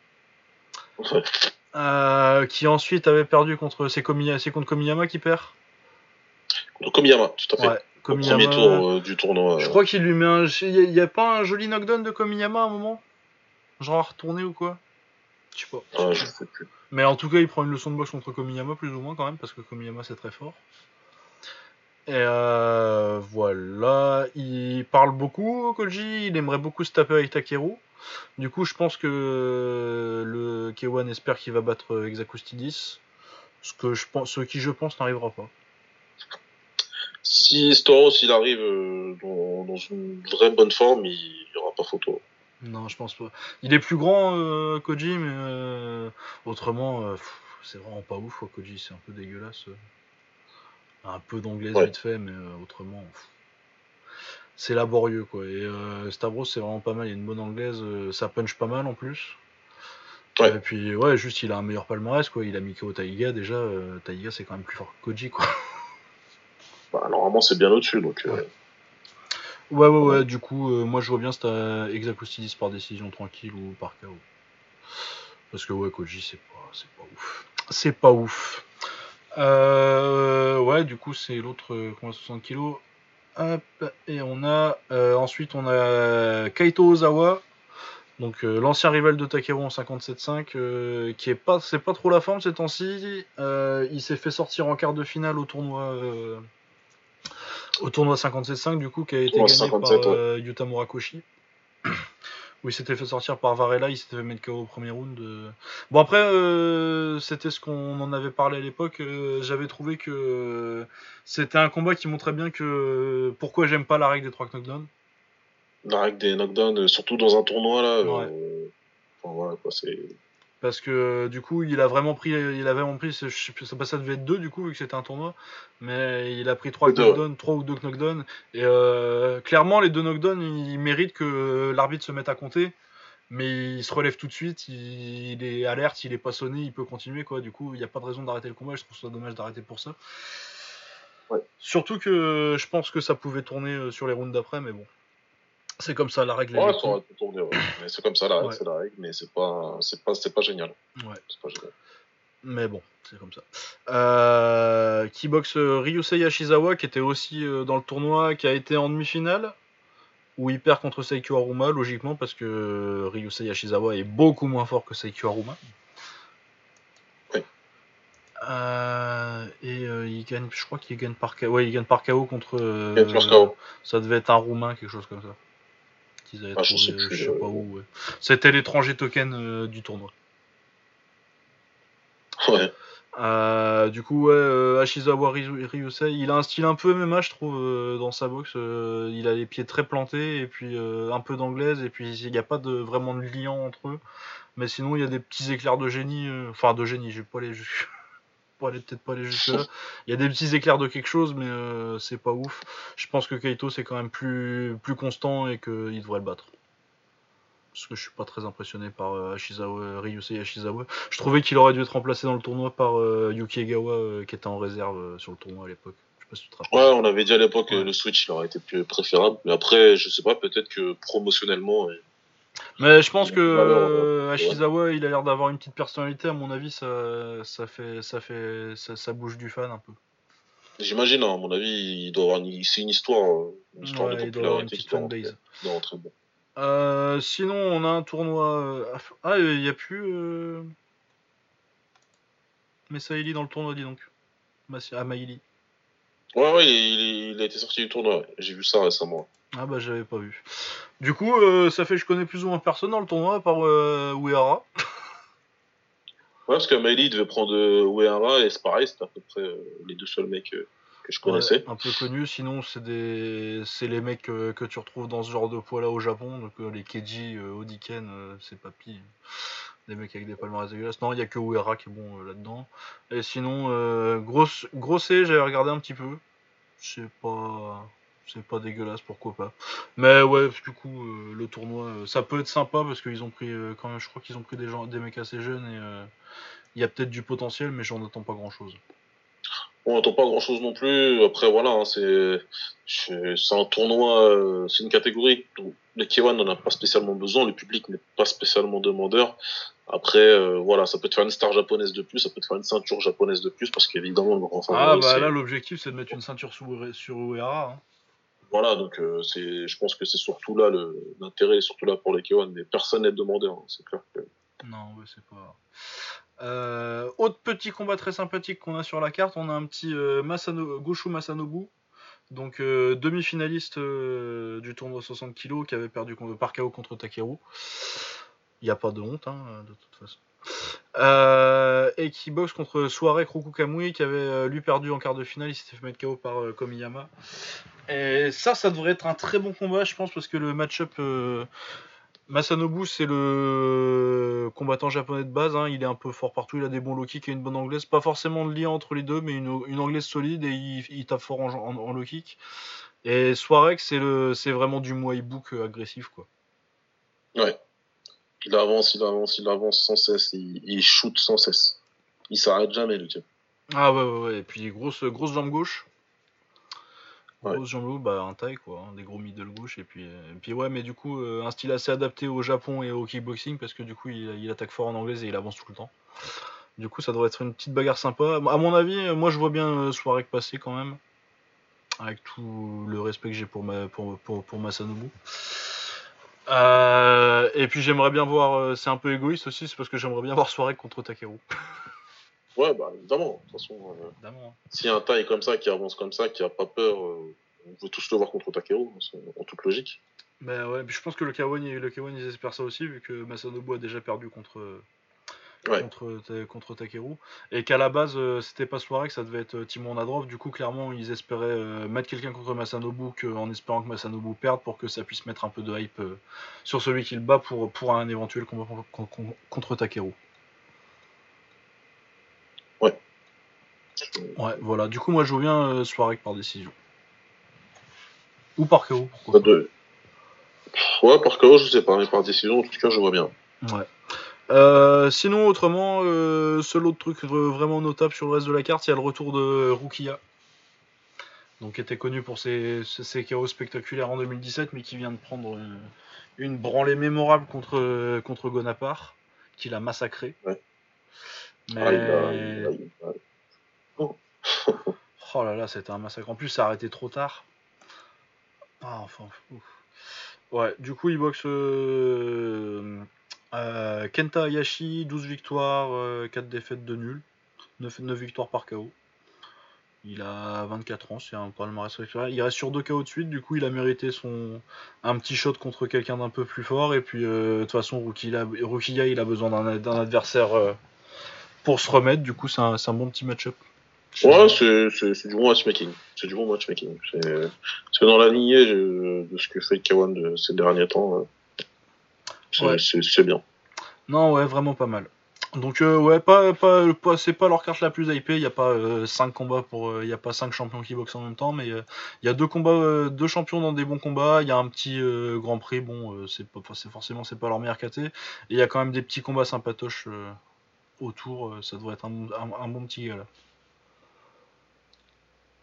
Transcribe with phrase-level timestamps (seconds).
[2.48, 5.42] qui ensuite avait perdu contre c'est, contre Komiyama qui perd?
[6.76, 7.68] Contre Komiyama, tout à fait.
[7.68, 9.60] Ouais, premier tour du tournoi.
[9.60, 10.46] Je crois qu'il lui met un.
[10.46, 13.02] Il n'y a, pas un joli knockdown de Komiyama à un moment?
[13.82, 14.78] Genre à retourner ou quoi?
[15.56, 15.84] Je sais pas.
[15.98, 16.68] Ah, je sais plus.
[16.92, 19.16] Mais en tout cas, il prend une leçon de boxe contre Komiyama, plus ou moins
[19.16, 20.54] quand même, parce que Komiyama c'est très fort.
[22.08, 27.74] Et euh, voilà, il parle beaucoup, Koji, il aimerait beaucoup se taper avec Takeru.
[28.40, 33.00] Du coup, je pense que le K1 espère qu'il va battre Exakustidis,
[33.62, 35.48] ce, que je pense, ce qui, je pense, n'arrivera pas.
[37.22, 42.20] Si Storos il arrive euh, dans, une vraie bonne forme, il n'y aura pas photo.
[42.61, 43.31] Non, je pense pas.
[43.64, 46.10] Il est plus grand, euh, Koji, mais euh,
[46.45, 47.15] autrement, euh,
[47.64, 48.80] c'est vraiment pas ouf, Koji.
[48.80, 49.65] C'est un peu dégueulasse.
[51.06, 53.03] Un peu d'anglaise vite fait, mais autrement,
[54.57, 55.45] c'est laborieux, quoi.
[55.45, 55.65] Et
[56.11, 57.07] Stavros, c'est vraiment pas mal.
[57.07, 57.81] Il y a une bonne anglaise,
[58.11, 59.38] ça punch pas mal en plus.
[60.41, 62.45] Et puis, ouais, juste, il a un meilleur palmarès, quoi.
[62.45, 63.61] Il a mis KO Taiga, déjà.
[64.03, 65.45] Taiga, c'est quand même plus fort que Koji, quoi.
[66.91, 68.22] Bah, normalement, c'est bien au-dessus, donc.
[68.26, 68.45] Ouais,
[69.72, 71.48] ouais, ouais, du coup, euh, moi je vois bien c'est
[71.94, 74.16] Exacoustidis par décision tranquille ou par KO.
[75.52, 77.46] Parce que, ouais, Koji, c'est pas, c'est pas ouf.
[77.70, 78.66] C'est pas ouf.
[79.38, 82.76] Euh, ouais, du coup, c'est l'autre, euh, 60 kg.
[83.38, 83.62] Hop,
[84.08, 87.41] et on a, euh, ensuite, on a Kaito Ozawa.
[88.20, 92.41] Donc, l'ancien rival de Takeru en 57.5, qui est pas, c'est pas trop la forme
[92.41, 93.26] ces temps-ci.
[93.38, 95.96] il s'est fait sortir en quart de finale au tournoi
[97.82, 101.22] au tournoi 57-5 du coup qui a été gagné par euh, Yuta Murakoshi.
[102.64, 105.18] où il s'était fait sortir par Varela, il s'était fait mettre KO au premier round.
[105.20, 105.50] Euh.
[105.92, 109.02] Bon après, euh, c'était ce qu'on en avait parlé à l'époque.
[109.42, 110.86] J'avais trouvé que
[111.24, 114.88] c'était un combat qui montrait bien que pourquoi j'aime pas la règle des trois knockdowns.
[115.86, 118.02] La règle des knockdowns, surtout dans un tournoi là.
[118.02, 118.30] Enfin,
[119.24, 119.98] voilà, quoi, c'est
[120.61, 123.86] parce que du coup il a vraiment pris il a vraiment pris je sais pas
[123.86, 125.34] ça devait être deux du coup vu que c'était un tournoi
[125.81, 130.02] mais il a pris trois knockdowns trois ou deux knockdowns et euh, clairement les deux
[130.02, 132.73] knockdowns ils méritent que l'arbitre se mette à compter
[133.30, 136.73] mais il se relève tout de suite il, est alerte il est pas sonné il
[136.73, 137.41] peut continuer quoi.
[137.41, 139.36] Du coup il n'y a pas de raison d'arrêter le combat je trouve ça dommage
[139.36, 139.95] d'arrêter pour ça.
[141.60, 144.86] Surtout que je pense que ça pouvait tourner euh, sur les rounds d'après mais bon
[145.80, 146.58] c'est comme ça la règle.
[146.58, 146.72] Ouais,
[147.82, 150.34] mais c'est comme ça la règle, c'est la règle, mais c'est pas, c'est pas, c'est
[150.34, 150.74] pas génial.
[150.98, 151.16] Ouais.
[151.28, 151.72] C'est pas génial.
[152.44, 153.42] Mais bon, c'est comme ça.
[153.90, 158.54] Euh, qui boxe euh, Ryusei Ashizawa, qui était aussi euh, dans le tournoi, qui a
[158.54, 159.54] été en demi-finale,
[160.38, 164.86] où il perd contre Seikyo Aruma, logiquement, parce que Ryusei Ashizawa est beaucoup moins fort
[164.86, 165.58] que Seikyo Aruma.
[167.34, 167.44] Oui.
[168.50, 171.48] Euh, et il gagne, je crois qu'il gagne par KO.
[171.48, 172.58] Ouais, il gagne par KO contre.
[173.84, 175.36] ça devait être un roumain, quelque chose comme ça
[176.30, 177.78] qu'ils avaient ah, trouvé, je sais, plus, je sais pas où.
[177.78, 177.84] Ouais.
[178.20, 180.12] C'était l'étranger token euh, du tournoi.
[182.48, 182.72] Ouais.
[183.20, 187.30] Euh, du coup, ouais, euh, Ashizawa Ryusei, il a un style un peu MMA, je
[187.32, 188.54] trouve, euh, dans sa boxe.
[188.56, 192.38] il a les pieds très plantés et puis un peu d'anglaise et puis il n'y
[192.38, 194.00] a pas de vraiment de lien entre eux.
[194.58, 197.12] Mais sinon, il y a des petits éclairs de génie, enfin de génie.
[197.12, 197.90] Je vais pas aller jusque,
[198.60, 199.15] peut-être pas.
[199.15, 201.48] Il y a des petits éclairs de quelque chose, mais
[201.99, 202.61] c'est pas ouf.
[202.95, 206.45] Je pense que Kaito c'est quand même plus plus constant et qu'il devrait le battre
[207.80, 210.86] parce que je suis pas très impressionné par euh, Ryusei Ashizawa.
[211.10, 214.26] Je trouvais qu'il aurait dû être remplacé dans le tournoi par euh, Yuki Egawa euh,
[214.26, 215.95] qui était en réserve sur le tournoi à l'époque.
[216.72, 219.52] Ouais, on avait dit à l'époque que le Switch il aurait été plus préférable, mais
[219.52, 221.88] après, je sais pas, peut-être que promotionnellement.
[222.80, 226.27] Mais je pense que Ashizawa, il a l'air d'avoir une petite personnalité.
[226.27, 229.91] À mon avis, ça, ça fait, ça fait, ça, bouge du fan un peu.
[230.80, 234.23] J'imagine, hein, à mon avis, il doit avoir une, c'est une histoire, une histoire de
[234.23, 236.11] popularité qui doit, rentrer, bon.
[236.60, 238.61] Euh, sinon, on a un tournoi.
[238.61, 240.03] Euh, ah, il n'y a plus.
[240.14, 240.64] Euh...
[242.90, 243.99] Messaili dans le tournoi, dis donc.
[244.91, 245.40] Ah, Maïli.
[246.36, 248.26] Ouais, ouais, il, a été sorti du tournoi.
[248.38, 249.27] J'ai vu ça récemment.
[249.58, 250.44] Ah, bah, j'avais pas vu.
[251.02, 253.36] Du coup, euh, ça fait que je connais plus ou moins personne dans le tournoi,
[253.36, 254.64] à part Uehara.
[256.48, 259.48] Ouais, parce que Maïli devait prendre Uehara et c'est pareil, c'était à peu près
[259.88, 260.52] les deux seuls mecs
[261.10, 261.64] je connaissais.
[261.68, 265.50] un peu connu, sinon c'est des c'est les mecs que, tu retrouves dans ce genre
[265.50, 269.00] de poids là au Japon, donc euh, les Keiji, euh, Odiken, euh, c'est papy.
[269.88, 271.02] Des mecs avec des palmarès dégueulasses.
[271.02, 272.68] Non, il y a que Uera qui est bon là-dedans.
[273.10, 276.20] Et sinon, grosse, grossé, j'avais regardé un petit peu.
[276.78, 277.90] C'est pas
[278.34, 279.52] c'est pas dégueulasse, pourquoi pas.
[279.98, 281.04] Mais ouais, du coup,
[281.34, 283.50] le tournoi, ça peut être sympa parce qu'ils ont pris,
[283.82, 286.06] quand même, je crois qu'ils ont pris des, gens, des mecs assez jeunes et
[286.76, 288.74] il y a peut-être du potentiel, mais j'en attends pas grand chose.
[289.86, 291.24] On n'attend pas grand chose non plus.
[291.24, 292.42] Après, voilà, hein, c'est
[292.86, 297.46] c'est un tournoi, euh, c'est une catégorie où les K1 n'en a pas spécialement besoin,
[297.46, 299.38] le public n'est pas spécialement demandeur.
[299.92, 302.46] Après, euh, voilà, ça peut te faire une star japonaise de plus, ça peut te
[302.46, 305.92] faire une ceinture japonaise de plus, parce qu'évidemment, le grand Ah, bah là, l'objectif, c'est
[305.92, 307.74] de mettre une ceinture sur, sur Uehara.
[307.74, 307.80] Hein.
[308.52, 310.72] Voilà, donc euh, c'est, je pense que c'est surtout là
[311.20, 314.02] l'intérêt, surtout là pour les K1, mais personne n'est demandeur, hein, c'est clair.
[314.66, 315.56] Non, ouais, c'est pas.
[316.42, 319.94] Euh, autre petit combat très sympathique qu'on a sur la carte, on a un petit
[319.94, 320.24] euh,
[320.80, 321.68] Goshu Masanobu,
[322.32, 327.38] donc demi-finaliste du tournoi 60 kg qui avait perdu par KO contre Takeru.
[328.62, 330.20] Il n'y a pas de honte, hein, de toute façon.
[331.00, 333.22] Et qui boxe contre Soare
[333.56, 336.54] Kamui qui avait lui perdu en quart de finale, il s'était fait mettre KO par
[336.56, 337.10] Komiyama.
[337.88, 340.92] Et ça, ça devrait être un très bon combat, je pense, parce que le match-up
[342.30, 345.56] Masanobu, c'est le combattant japonais de base.
[345.56, 345.68] Hein.
[345.68, 346.58] Il est un peu fort partout.
[346.58, 347.86] Il a des bons low kicks et une bonne anglaise.
[347.86, 350.52] Pas forcément de lien entre les deux, mais une, anglaise solide et
[350.90, 352.38] il, tape fort en, low kick.
[353.04, 356.28] Et Swarek, c'est vraiment du Muay Book euh, agressif, quoi.
[357.36, 357.58] Ouais.
[358.45, 360.32] Il avance, il avance, il avance sans cesse.
[360.34, 361.80] Il, shoot sans cesse.
[362.30, 363.26] Il s'arrête jamais, le type.
[363.74, 364.38] Ah ouais, ouais, ouais.
[364.40, 365.86] Et puis grosse, grosse jambe gauche.
[367.44, 370.36] Grosse jambe bah un taille quoi, hein, des gros middle gauche et puis, euh, et
[370.41, 373.57] puis ouais mais du coup euh, un style assez adapté au Japon et au kickboxing
[373.57, 375.90] parce que du coup il, attaque fort en anglais et il avance tout le temps.
[376.78, 378.36] Du coup ça devrait être une petite bagarre sympa.
[378.36, 380.98] À mon avis, euh, moi je vois bien soirée passer quand même.
[381.99, 385.10] Avec tout le respect que j'ai pour, ma, pour, pour, pour Masanobu.
[386.50, 390.36] Et puis j'aimerais bien voir, c'est un peu égoïste aussi, c'est parce que j'aimerais bien
[390.36, 391.38] voir soirée contre Takeru.
[392.60, 393.42] Ouais, bah évidemment.
[393.46, 393.96] De toute façon,
[394.26, 394.30] euh,
[394.70, 397.06] s'il y a un taille comme ça, qui avance comme ça, qui a pas peur,
[397.06, 397.34] euh,
[397.66, 398.92] on veut tous le voir contre Takeo,
[399.40, 400.02] en toute logique.
[400.42, 403.76] Bah ouais, je pense que le Kawan, le ils espèrent ça aussi, vu que Masanobu
[403.76, 404.82] a déjà perdu contre,
[405.65, 407.15] contre, contre Takeru.
[407.52, 410.27] Et qu'à la base, euh, c'était pas soirée, que ça devait être Timon Nadrov.
[410.27, 414.77] Du coup, clairement, ils espéraient mettre quelqu'un contre Masanobu en espérant que Masanobu perde pour
[414.77, 416.02] que ça puisse mettre un peu de hype
[416.64, 418.65] sur celui qu'il bat pour, pour un éventuel combat
[419.49, 420.14] contre Takeru.
[424.38, 424.88] Ouais, voilà.
[424.88, 426.72] Du coup, moi, je euh, soirée par décision.
[428.57, 429.41] Ou par KO, pourquoi
[431.02, 433.30] Ouais, par KO, je sais pas, mais par décision, en tout cas, je vois bien.
[433.64, 433.86] Ouais.
[434.50, 438.88] Euh, sinon, autrement, euh, seul autre truc vraiment notable sur le reste de la carte,
[438.88, 440.20] il y a le retour de Rukia.
[441.62, 445.18] Donc, qui était connu pour ses, ses, KO spectaculaires en 2017, mais qui vient de
[445.18, 445.60] prendre
[446.38, 449.16] une, branlée mémorable contre, contre Gonapar,
[449.58, 450.36] qu'il a massacré.
[450.46, 450.60] Ouais.
[451.74, 452.66] Mais...
[455.32, 456.30] Ah, oh là là, c'était un massacre.
[456.30, 457.44] En plus, ça a arrêté trop tard.
[458.82, 459.28] Ah, enfin,
[460.52, 463.00] Ouais, du coup, il boxe euh,
[463.54, 465.90] euh, Kenta Hayashi, 12 victoires,
[466.32, 467.22] 4 euh, défaites de nul,
[467.80, 468.90] 9, 9 victoires par KO.
[470.06, 471.18] Il a 24 ans,
[472.30, 474.62] Il reste sur 2 KO de suite, du coup il a mérité son
[475.04, 476.94] un petit shot contre quelqu'un d'un peu plus fort.
[476.94, 480.76] Et puis de toute façon, Rukia, il a besoin d'un adversaire
[481.64, 482.24] pour se remettre.
[482.24, 483.56] Du coup, c'est un, un, bon petit match-up.
[484.24, 485.90] Ouais, c'est du bon matchmaking.
[486.16, 486.98] C'est du bon matchmaking.
[487.12, 491.28] C'est dans la lignée de, ce que fait Kawan de ces derniers temps.
[492.52, 493.42] C'est bien.
[494.08, 495.06] Non, ouais, vraiment pas mal.
[495.56, 498.36] Donc euh, ouais, pas, pas, c'est pas leur carte la plus hypée.
[498.36, 498.76] Il y a pas
[499.08, 501.36] 5 euh, combats pour, euh, il y a pas cinq champions qui boxent en même
[501.36, 501.84] temps, mais il
[502.22, 504.44] y a deux combats, deux champions dans des bons combats.
[504.44, 505.00] Il y a un petit
[505.40, 507.98] Grand Prix, bon, c'est pas, c'est forcément c'est pas leur meilleur KT.
[507.98, 508.12] Et
[508.52, 510.08] il y a quand même des petits combats sympatoches
[511.00, 511.58] autour.
[511.64, 513.26] ça devrait être un, bon petit gars là.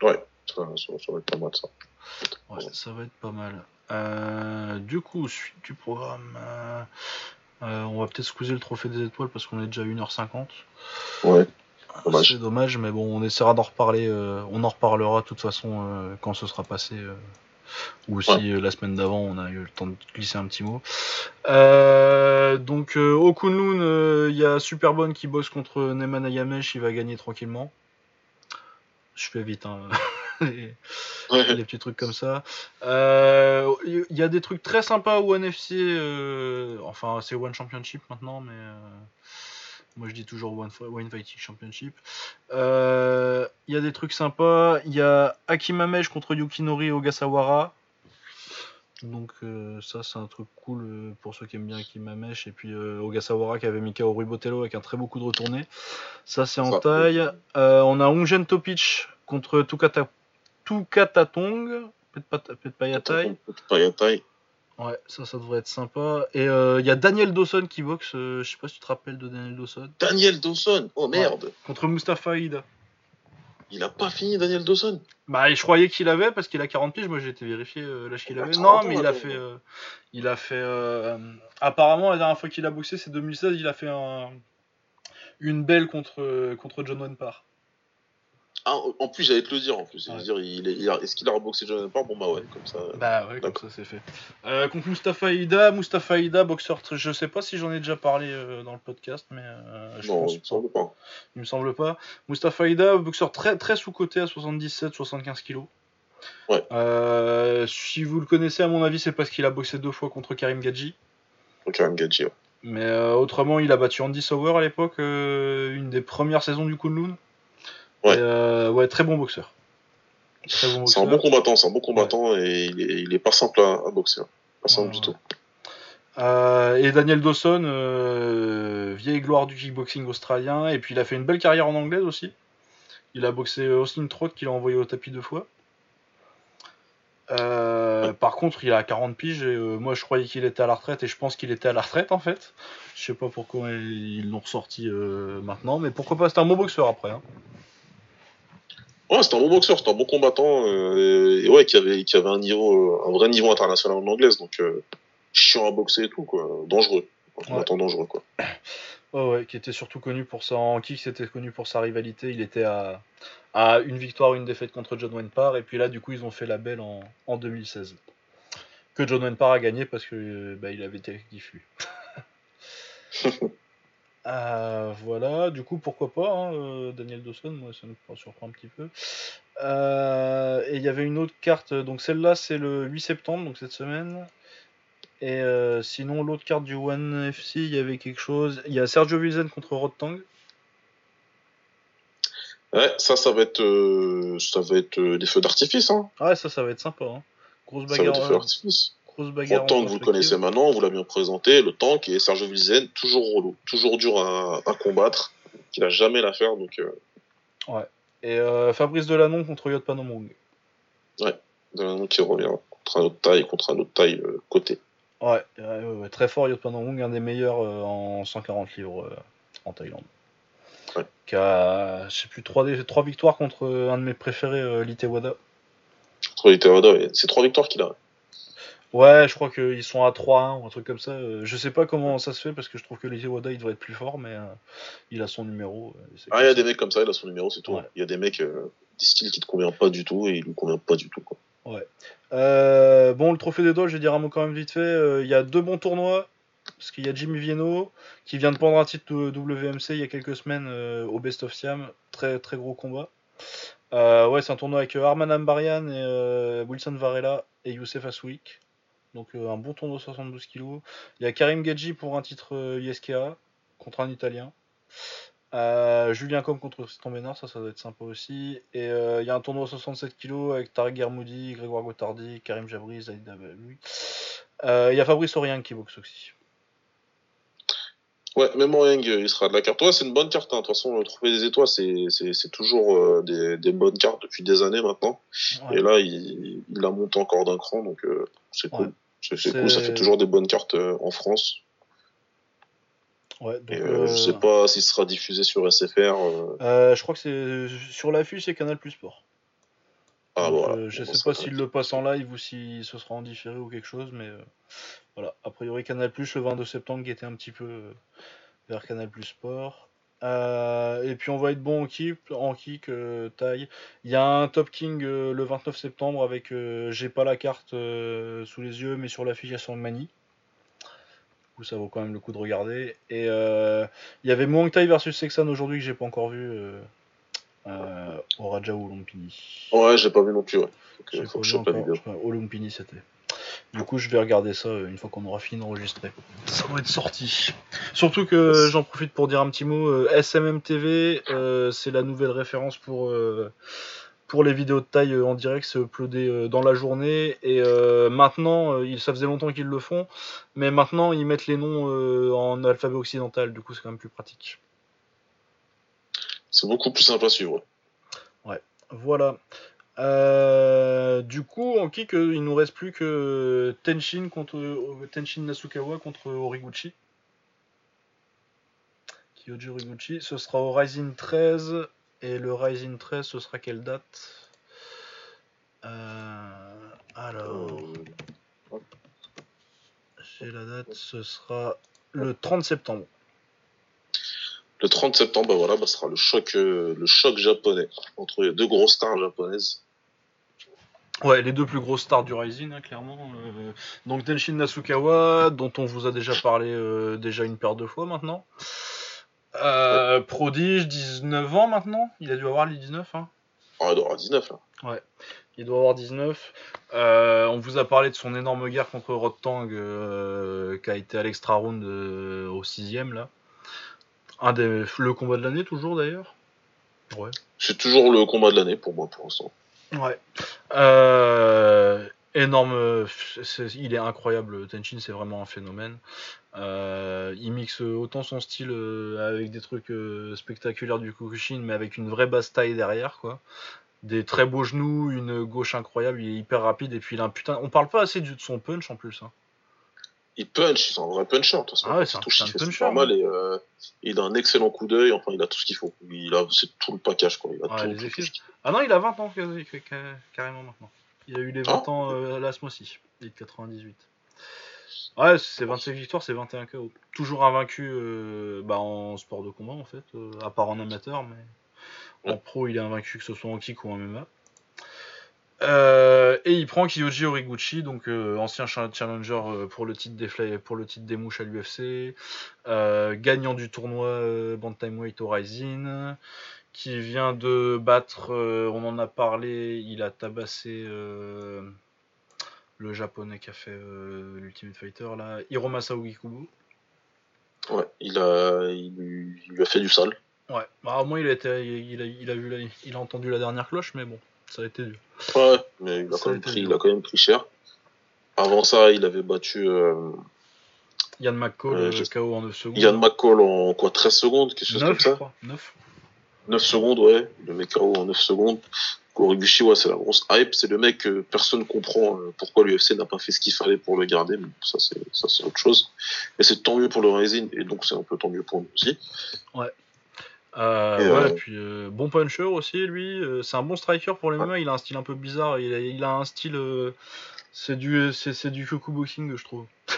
[0.02, 1.68] Ouais, ça, va être pas mal ça.
[2.50, 3.64] Ouais, ça va être pas mal.
[3.90, 6.36] Du coup, suite du programme.
[7.62, 10.46] Euh, on va peut-être squeezer le trophée des étoiles parce qu'on est déjà à 1h50.
[11.24, 11.46] Ouais.
[12.22, 14.06] C'est dommage, mais bon, on essaiera d'en reparler.
[14.06, 16.96] Euh, on en reparlera de toute façon euh, quand ce sera passé.
[18.08, 20.82] ou si la semaine d'avant on a eu le temps de glisser un petit mot.
[22.58, 27.16] donc au Kunlun, il y a Superbone qui bosse contre Neman Ayamesh, il va gagner
[27.16, 27.72] tranquillement.
[29.14, 29.64] Je fais vite.
[29.64, 29.80] Hein.
[31.30, 32.42] les, petits trucs comme ça.
[32.82, 33.74] Il euh,
[34.10, 35.76] y a des trucs très sympas au One FC.
[35.78, 38.74] Euh, enfin, c'est One Championship maintenant, mais euh,
[39.96, 41.94] moi je dis toujours One, One Fighting Championship.
[42.52, 44.78] Il y a des trucs sympas.
[44.84, 47.72] Il y a Akimamesh contre Yukinori Ogasawara.
[49.02, 49.32] Donc
[49.82, 53.66] ça c'est un truc cool pour ceux qui aiment bien Akimamesh et puis Ogasawara qui
[53.66, 55.66] avait mis KO Botello avec un très beau coup de retourné.
[56.24, 57.28] Ça c'est en taille.
[57.54, 60.08] on a Ungen Topic contre Tukata
[60.66, 63.36] Tukatatong, Petpayatai.
[63.46, 64.22] Petpayatai.
[64.78, 66.26] Ouais, ça, ça devrait être sympa.
[66.34, 68.14] Et il euh, y a Daniel Dawson qui boxe.
[68.14, 69.88] Euh, je sais pas si tu te rappelles de Daniel Dawson.
[69.98, 72.62] Daniel Dawson Oh merde Contre Mustafa Ida.
[73.70, 76.94] Il a pas fini Daniel Dawson Bah, je croyais qu'il avait parce qu'il a 40
[76.94, 77.08] piges.
[77.08, 78.52] Moi, j'ai été vérifié euh, l'âge qu'il avait.
[78.52, 79.36] Non, mais il a fait.
[80.12, 80.62] il a fait.
[81.60, 83.56] apparemment, la dernière fois qu'il a boxé, c'est 2016.
[83.58, 84.30] Il a fait un,
[85.40, 87.44] une belle contre, contre John Wenpar.
[88.68, 90.10] Ah, en plus, j'allais te le dire en plus.
[90.10, 90.68] Dire, il
[91.00, 92.80] est-ce qu'il a reboxé John Parr Bon, bah ouais, comme ça.
[92.96, 94.00] Bah ouais, comme ça c'est fait.
[94.44, 98.26] Euh, contre Mustafa Ida, Mustafa Ida, boxeur, je sais pas si j'en ai déjà parlé
[98.28, 100.92] euh, dans le podcast, mais euh, je non, pense il me semble pas.
[101.36, 101.96] Il me semble pas.
[102.28, 105.60] Mustafa Ida, boxeur très, très sous-coté à 77-75 kg.
[106.48, 107.66] Ouais.
[107.68, 110.34] si vous le connaissez, à mon avis, c'est parce qu'il a boxé deux fois contre
[110.34, 110.96] Karim Gadji.
[111.72, 112.32] Karim Gadji, ouais.
[112.64, 117.16] Mais autrement, il a battu Andy Sauer à l'époque, une des premières saisons du Kunlun.
[118.04, 118.88] Euh, ouais.
[118.88, 119.52] très bon boxeur.
[120.46, 124.20] C'est un bon combattant, c'est un bon combattant et il est, pas simple à, boxer.
[124.20, 124.28] Hein.
[124.62, 125.14] Pas simple du tout.
[126.18, 131.16] Euh, et Daniel Dawson, euh, vieille gloire du kickboxing australien, et puis il a fait
[131.16, 132.32] une belle carrière en anglaise aussi.
[133.14, 135.46] Il a boxé Austin Trott qu'il a envoyé au tapis deux fois.
[137.28, 141.02] Par contre, il a 40 piges et moi je croyais qu'il était à la retraite
[141.02, 142.54] et je pense qu'il était à la retraite en fait.
[142.94, 146.86] Je sais pas pourquoi ils l'ont ressorti maintenant, mais pourquoi pas, c'est un bon boxeur
[146.86, 147.10] après.
[147.10, 147.20] Hein.
[149.10, 152.16] Ouais, c'était un bon boxeur, c'était un bon combattant, euh, et ouais, qui avait, qui
[152.16, 154.82] avait un niveau, un vrai niveau international en anglaise, donc euh,
[155.32, 157.06] chiant à boxer et tout, quoi, dangereux,
[157.38, 158.22] un combattant dangereux, quoi.
[159.12, 162.30] Ouais, ouais, qui était surtout connu pour ça en kick, c'était connu pour sa rivalité,
[162.30, 163.00] il était à,
[163.54, 166.24] à une victoire, une défaite contre John Wayne Parr, et puis là, du coup, ils
[166.24, 167.94] ont fait la belle en, en 2016.
[168.94, 171.68] Que John Wayne Parr a gagné parce que bah, il avait été diffus.
[174.26, 178.50] Euh, voilà, du coup, pourquoi pas, hein, euh, Daniel Dawson, moi ça me surprend un
[178.50, 178.88] petit peu.
[179.62, 183.56] Euh, et il y avait une autre carte, donc celle-là c'est le 8 septembre, donc
[183.56, 184.26] cette semaine.
[185.22, 185.40] Et
[185.82, 188.62] sinon, l'autre carte du One FC, il y avait quelque chose.
[188.66, 190.20] Il y a Sergio Vizen contre Rod Tang.
[192.74, 195.90] Ouais, ça, ça va être, ça va être des feux d'artifice.
[195.90, 196.10] Hein.
[196.20, 197.06] Ouais, ça, ça va être sympa.
[197.06, 197.22] Hein.
[197.66, 197.96] Grosse bagarre.
[197.96, 200.90] Ça va être des feux d'artifice le tank, vous le connaissez maintenant, on vous l'a
[200.90, 201.62] bien présenté.
[201.62, 205.32] Le tank et Sergio Vilzen, toujours relou, toujours dur à, combattre,
[205.72, 206.56] qui n'a jamais l'affaire.
[206.56, 206.90] Donc, euh.
[207.68, 207.84] Ouais.
[208.22, 210.28] Et euh, Fabrice Delanon contre Yot Panomong.
[211.20, 211.34] Ouais,
[211.74, 214.78] Delanon qui revient contre un autre taille, contre un autre taille euh, côté.
[215.20, 215.42] Ouais,
[216.10, 219.10] très fort Yot Panomong, un des meilleurs en 140 livres
[219.64, 220.04] en Thaïlande.
[220.94, 221.04] Ouais.
[221.26, 225.34] Qui a, je sais plus, 3, trois victoires contre un de mes préférés, Litewada.
[226.36, 227.94] Contre Litewada, c'est trois victoires qu'il a.
[228.96, 231.10] Ouais, je crois qu'ils sont à 3-1 ou un truc comme ça.
[231.10, 233.52] Euh, je sais pas comment ça se fait parce que je trouve que les Wada
[233.52, 234.46] il devrait être plus fort, mais euh,
[235.10, 235.94] il a son numéro.
[235.98, 237.78] Euh, ah, il y a des mecs comme ça, il a son numéro, c'est tout.
[237.94, 238.48] Il y a des mecs, des
[238.98, 241.20] styles qui te conviennent pas du tout et il lui convient pas du tout.
[241.20, 241.36] Quoi.
[241.66, 241.86] Ouais.
[243.12, 245.20] bon, le trophée des doigts, je vais dire un mot quand même vite fait.
[245.20, 246.26] Il y a deux bons tournois.
[246.78, 247.92] Parce qu'il y a Jimmy Vienno
[248.24, 250.68] qui vient de prendre un titre de WMC il y a quelques semaines
[251.06, 251.88] au Best of Siam.
[252.12, 253.10] Très, très gros combat.
[253.92, 258.60] ouais, c'est un tournoi avec Arman Ambarian et Wilson Varela et Youssef Asouik
[259.16, 260.80] donc euh, un bon tournoi de 72 kg.
[261.18, 263.30] Il y a Karim Gadji pour un titre ISKA euh,
[263.78, 264.52] contre un Italien.
[265.54, 268.60] Euh, Julien Com contre Tristan Ménard, ça, ça doit être sympa aussi.
[268.74, 272.40] Et euh, il y a un tournoi à 67 kg avec Tarek Germoudi, Grégoire Gotardi,
[272.42, 273.22] Karim Jabri, Zaid
[274.64, 276.32] euh, Il y a Fabrice Oriang qui boxe aussi.
[278.36, 279.80] Ouais, même Oriang, il sera de la carte.
[279.80, 280.52] Ouais, c'est une bonne carte.
[280.52, 280.58] Hein.
[280.58, 284.82] De toute façon, trouver des étoiles, c'est toujours des, des, bonnes cartes depuis des années
[284.82, 285.18] maintenant.
[285.72, 288.04] Et là, il, il la monte encore d'un cran, donc
[288.52, 288.92] c'est cool.
[289.20, 291.66] C'est cool, ça fait toujours des bonnes cartes en France.
[293.40, 295.98] Ouais, donc, euh, je sais euh, pas s'il sera diffusé sur SFR.
[295.98, 296.56] Euh.
[296.60, 296.96] euh...
[296.96, 299.24] je crois que c'est sur l'affiche, c'est Canal Plus Sport.
[300.36, 300.88] Ah, voilà.
[300.88, 303.68] je sais pas s'il le passe en live ou si ce sera en différé ou
[303.68, 304.28] quelque chose, mais
[305.14, 305.34] voilà.
[305.44, 307.94] A priori, Canal Plus le 22 septembre qui était un petit peu
[308.68, 309.85] vers Canal Plus Sport.
[310.22, 312.90] Et puis on va être bon en kick, en kick
[313.36, 313.68] taille.
[314.04, 316.52] Il y a un Top King le 29 septembre avec,
[316.90, 320.08] j'ai pas la carte sous les yeux, mais sur l'affiche a son Mani
[321.64, 322.96] ça vaut quand même le coup de regarder.
[323.10, 323.86] Et euh,
[324.24, 326.80] il y avait Muang Thai versus Sexan aujourd'hui que j'ai pas encore vu euh,
[327.66, 329.68] euh, au Raja ou Lumpini.
[329.72, 330.58] Ouais, j'ai pas vu non plus.
[330.58, 330.68] Ouais.
[331.26, 332.96] faut que je Au Lumpini, c'était.
[333.76, 336.10] Du coup, je vais regarder ça une fois qu'on aura fini d'enregistrer.
[336.46, 337.52] Ça va être sorti.
[337.92, 340.08] Surtout que j'en profite pour dire un petit mot.
[340.08, 341.22] SMM TV,
[341.72, 343.12] c'est la nouvelle référence pour
[344.26, 347.36] pour les vidéos de taille euh, en direct, c'est uploadé euh, dans la journée.
[347.42, 350.06] Et euh, maintenant, ça faisait longtemps qu'ils le font,
[350.54, 351.86] mais maintenant ils mettent les noms
[352.34, 354.58] en alphabet occidental, du coup c'est quand même plus pratique.
[356.50, 357.62] C'est beaucoup plus simple à suivre.
[358.44, 359.36] Ouais, voilà.
[359.98, 366.92] Du coup, en kick, il nous reste plus que Tenshin contre Tenshin Nasukawa contre Origuchi.
[369.36, 370.20] Kyoji Origuchi.
[370.20, 371.88] Ce sera au Rising 13
[372.22, 374.50] et le Rising 13, ce sera quelle date?
[375.84, 377.80] Euh, Alors.
[380.38, 381.78] J'ai la date, ce sera
[382.12, 383.06] le 30 septembre.
[384.82, 388.42] Le 30 septembre, bah voilà, bah, ce sera le choc, euh, le choc japonais entre
[388.42, 389.82] les deux grosses stars japonaises.
[391.24, 393.18] Ouais, les deux plus grosses stars du Rising, hein, clairement.
[393.18, 393.72] Euh,
[394.04, 396.74] donc Tenshin Nasukawa, dont on vous a déjà parlé
[397.18, 398.44] déjà une paire de fois maintenant.
[399.62, 402.10] Euh, prodige, 19 ans maintenant.
[402.20, 403.14] Il a dû avoir les 19.
[403.14, 403.28] Hein.
[403.80, 404.90] Ah, il doit avoir 19 là.
[404.90, 405.02] Ouais,
[405.56, 406.52] il doit avoir 19.
[406.94, 411.18] Euh, on vous a parlé de son énorme guerre contre Rotang euh, qui a été
[411.18, 413.28] à l'extra round au 6 là.
[414.40, 416.34] Un des, le combat de l'année, toujours d'ailleurs.
[417.16, 417.30] Ouais.
[417.58, 419.50] C'est toujours le combat de l'année pour moi pour l'instant.
[419.92, 420.18] Ouais.
[420.74, 423.06] Euh, énorme.
[423.74, 424.66] Il est incroyable.
[424.66, 425.98] Tenchin, c'est vraiment un phénomène.
[426.56, 429.92] Euh, il mixe autant son style euh, avec des trucs
[430.36, 433.40] spectaculaires du Kukushin, mais avec une vraie basse taille derrière, quoi.
[434.02, 436.20] Des très beaux genoux, une gauche incroyable.
[436.20, 437.58] Il est hyper rapide et puis il a un putain.
[437.62, 439.20] On parle pas assez de son punch en plus.
[439.22, 439.30] Hein.
[440.38, 441.58] Il punch, c'est un vrai puncher.
[441.84, 442.44] Ah ouais, c'est un puncher.
[442.80, 443.24] Normal et
[444.02, 445.12] il a un excellent coup d'œil.
[445.12, 445.94] Enfin, il a tout ce qu'il faut.
[446.10, 447.52] Il a c'est tout le package quoi.
[447.54, 448.22] Il a tout,
[448.64, 449.32] ah non, il a 20 ans
[450.34, 450.90] carrément maintenant.
[451.28, 451.90] Il a eu les 20 ah.
[451.90, 453.96] ans euh, à aussi, il est de 98.
[455.16, 456.92] Ouais, c'est 25 victoires, c'est 21 KO.
[457.14, 461.22] Toujours invaincu euh, bah, en sport de combat en fait, euh, à part en amateur,
[461.22, 464.26] mais en pro il est invaincu que ce soit en kick ou en MMA.
[465.62, 471.06] Et il prend Kiyoji Origuchi, donc ancien challenger pour le titre des pour le titre
[471.06, 472.14] des mouches à l'UFC,
[472.66, 476.16] gagnant du tournoi Bantamweight au Rising,
[476.76, 481.62] qui vient de battre, euh, on en a parlé, il a tabassé euh,
[482.76, 486.46] le japonais qui a fait euh, l'Ultimate Fighter, là, Hiromasa Kubo.
[487.70, 490.18] Ouais, il a, il, a fait du sale.
[490.50, 493.30] Ouais, bah, au moins il a, été, il, a, il, a vu il a entendu
[493.30, 494.18] la dernière cloche, mais bon,
[494.50, 494.98] ça a été dur.
[495.34, 497.44] Ouais, mais il a, quand même, pris, il a quand même pris cher.
[498.36, 499.68] Avant ça, il avait battu.
[501.20, 502.78] Yann McCall, KO en 9 secondes.
[502.78, 505.10] Yann McCall en quoi 13 secondes Quelque chose 9, comme ça?
[505.10, 505.32] je crois.
[505.42, 505.74] 9.
[506.48, 507.30] 9 secondes, ouais.
[507.46, 508.58] Le mec KO en 9 secondes.
[509.14, 510.54] Koriguchi, ouais, c'est la grosse hype.
[510.54, 513.78] C'est le mec que personne comprend euh, pourquoi l'UFC n'a pas fait ce qu'il fallait
[513.78, 514.36] pour le garder.
[514.36, 515.90] Mais ça, c'est, ça, c'est autre chose.
[516.38, 518.60] Et c'est tant mieux pour le Rising, et donc c'est un peu tant mieux pour
[518.60, 518.98] nous aussi.
[519.54, 519.70] Ouais.
[520.56, 523.22] Euh, ouais, puis euh, bon puncher aussi, lui.
[523.42, 524.58] c'est un bon striker pour les MMA.
[524.60, 525.58] Il a un style un peu bizarre.
[525.58, 526.58] Il a, il a un style.
[527.52, 529.66] c'est du, c'est, du boxing, je trouve.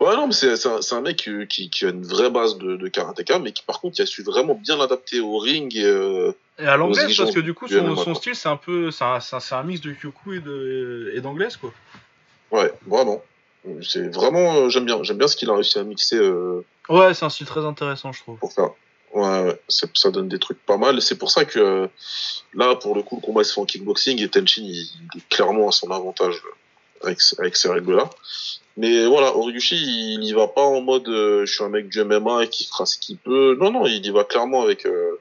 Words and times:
Ouais, 0.00 0.16
non, 0.16 0.28
mais 0.28 0.32
c'est 0.32 0.66
un, 0.66 0.80
un, 0.92 1.00
mec 1.02 1.28
qui, 1.46 1.68
qui, 1.68 1.84
a 1.84 1.90
une 1.90 2.06
vraie 2.06 2.30
base 2.30 2.56
de, 2.56 2.76
de 2.76 2.88
karatéka, 2.88 3.38
mais 3.38 3.52
qui 3.52 3.62
par 3.62 3.82
contre 3.82 3.96
il 3.98 4.02
a 4.02 4.06
su 4.06 4.22
vraiment 4.22 4.54
bien 4.54 4.78
l'adapter 4.78 5.20
au 5.20 5.36
ring. 5.36 5.76
Et, 5.76 5.84
euh, 5.84 6.32
et 6.58 6.66
à 6.66 6.78
l'anglaise, 6.78 7.14
parce 7.14 7.34
que 7.34 7.40
du 7.40 7.52
coup 7.52 7.68
son, 7.68 7.96
son 7.96 8.14
style 8.14 8.34
c'est 8.34 8.48
un 8.48 8.56
peu, 8.56 8.90
c'est 8.90 9.04
un, 9.04 9.18
un, 9.50 9.62
mix 9.62 9.82
de 9.82 9.92
kyoku 9.92 10.32
et 10.32 11.20
d'anglaise 11.20 11.58
quoi. 11.58 11.70
Ouais, 12.50 12.72
vraiment. 12.86 13.22
C'est 13.82 14.08
vraiment, 14.08 14.54
euh, 14.54 14.68
j'aime 14.70 14.86
bien, 14.86 15.02
j'aime 15.02 15.18
bien 15.18 15.28
ce 15.28 15.36
qu'il 15.36 15.50
a 15.50 15.54
réussi 15.54 15.78
à 15.78 15.84
mixer. 15.84 16.16
Euh, 16.16 16.64
ouais, 16.88 17.12
c'est 17.12 17.26
un 17.26 17.30
style 17.30 17.46
très 17.46 17.66
intéressant, 17.66 18.10
je 18.10 18.22
trouve. 18.22 18.38
Pour 18.38 18.54
faire. 18.54 18.70
Ouais, 19.12 19.42
ouais. 19.42 19.60
ça 19.68 20.10
donne 20.10 20.28
des 20.28 20.38
trucs 20.38 20.64
pas 20.64 20.76
mal. 20.76 21.02
C'est 21.02 21.18
pour 21.18 21.30
ça 21.30 21.44
que 21.44 21.88
là, 22.54 22.76
pour 22.76 22.94
le 22.94 23.02
coup, 23.02 23.16
le 23.16 23.22
combat 23.22 23.44
se 23.44 23.52
fait 23.52 23.60
en 23.60 23.64
kickboxing 23.64 24.22
et 24.22 24.28
Tenchin, 24.28 24.62
il, 24.62 24.88
est 25.16 25.28
clairement 25.28 25.68
à 25.68 25.72
son 25.72 25.90
avantage 25.90 26.40
avec, 27.02 27.18
avec 27.38 27.56
ces 27.56 27.68
règles-là. 27.68 28.08
Mais 28.76 29.04
voilà, 29.06 29.36
Origuchi, 29.36 29.76
il 30.14 30.24
y 30.24 30.32
va 30.32 30.46
pas 30.46 30.62
en 30.62 30.80
mode 30.80 31.08
euh, 31.08 31.44
je 31.44 31.52
suis 31.52 31.64
un 31.64 31.68
mec 31.68 31.88
du 31.88 32.02
MMA 32.02 32.44
et 32.44 32.48
qui 32.48 32.64
fera 32.64 32.86
ce 32.86 32.98
qu'il 32.98 33.16
peut. 33.18 33.56
Non, 33.60 33.70
non, 33.72 33.86
il 33.86 34.04
y 34.04 34.10
va 34.10 34.24
clairement 34.24 34.62
avec 34.62 34.86
euh, 34.86 35.18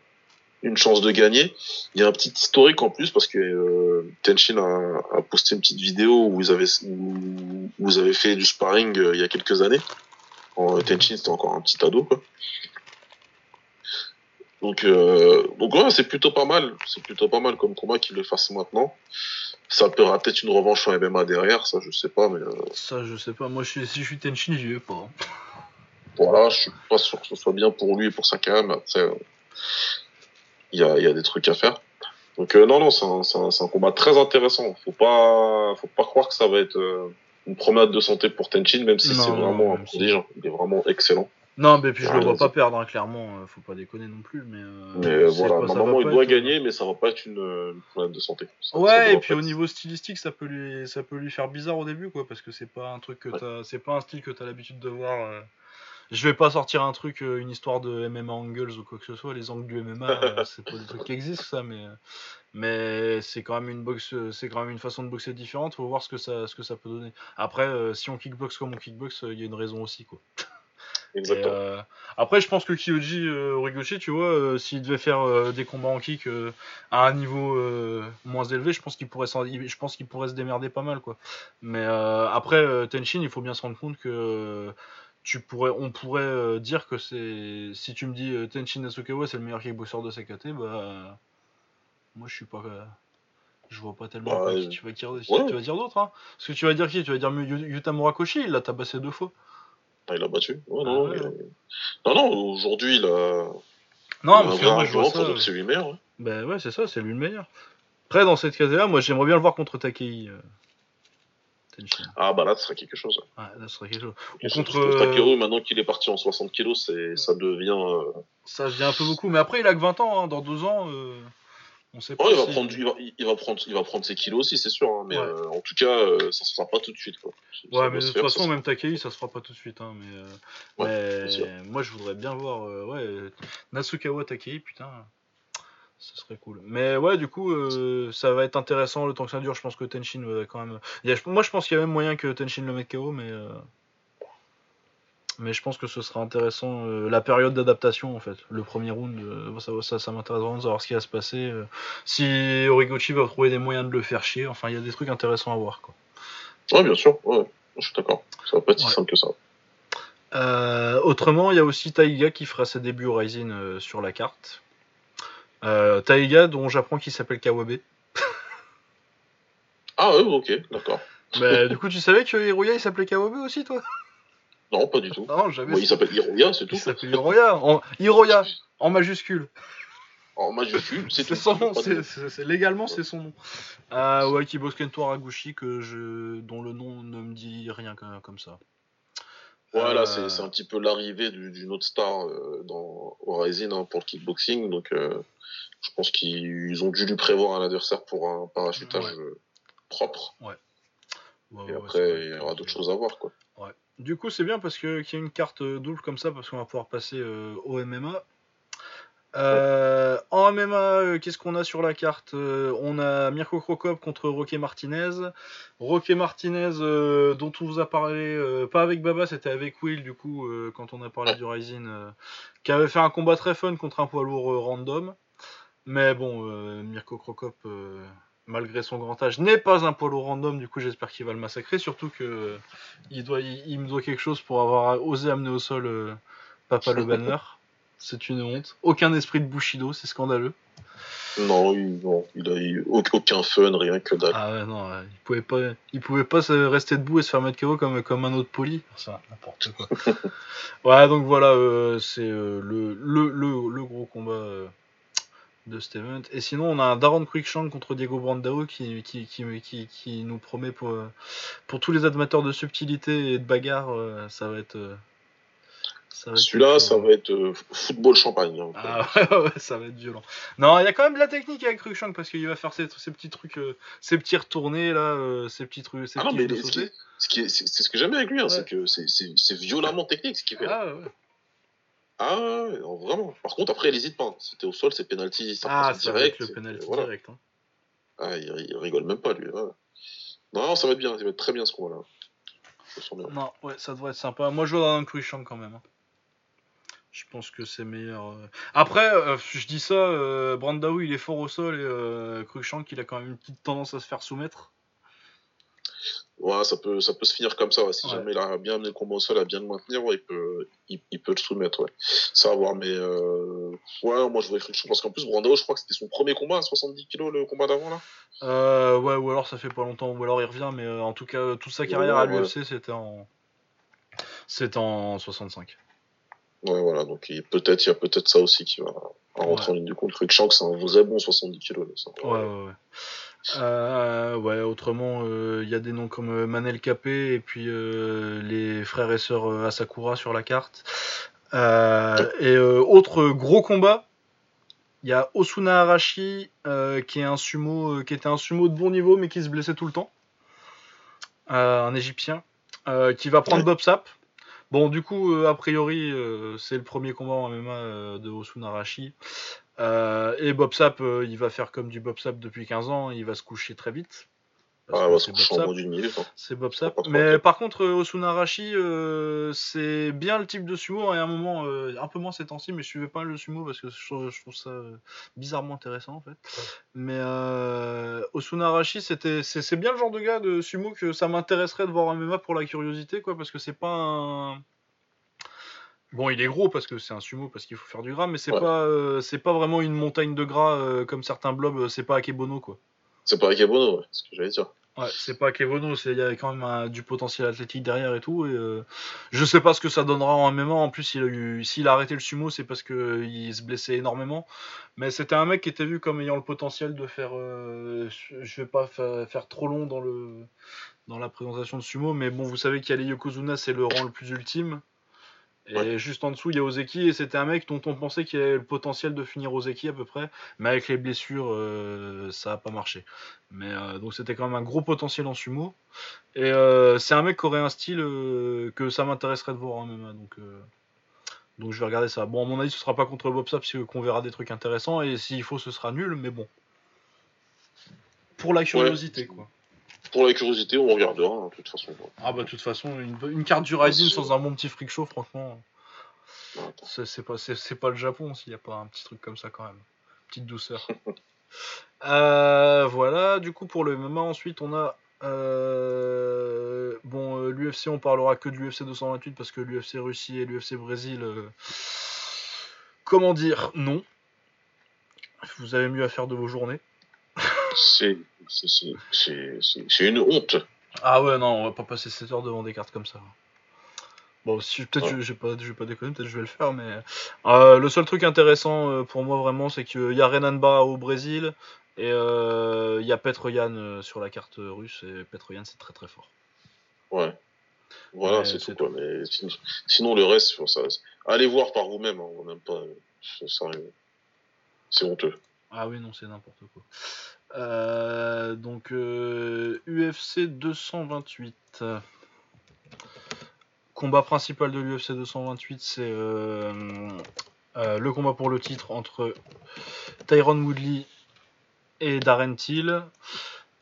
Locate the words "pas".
16.31-16.45, 17.30-17.40, 22.10-22.27, 23.34-23.48, 24.80-25.07, 26.90-26.98, 34.91-35.76, 35.88-36.03, 42.38-42.48, 43.60-43.76, 46.94-47.10, 52.72-52.94, 53.80-53.91, 56.34-56.52, 60.64-60.77, 80.69-80.81, 92.45-92.64, 93.95-94.07, 122.16-122.26, 126.68-126.80, 129.32-129.41, 158.61-158.74, 174.88-175.00, 218.65-218.81, 229.57-229.85, 245.41-245.73, 246.23-246.39, 284.18-284.36, 289.22-289.34, 319.70-319.84, 373.07-373.23, 383.73-383.93, 388.52-388.88, 389.38-389.53, 392.03-392.18, 393.40-393.52, 395.38-395.53, 399.61-399.73, 408.68-408.88, 422.58-422.72, 432.96-433.06, 447.23-447.36, 447.80-447.90, 448.60-448.76, 471.72-471.84, 475.39-475.49, 475.73-475.85, 492.60-492.81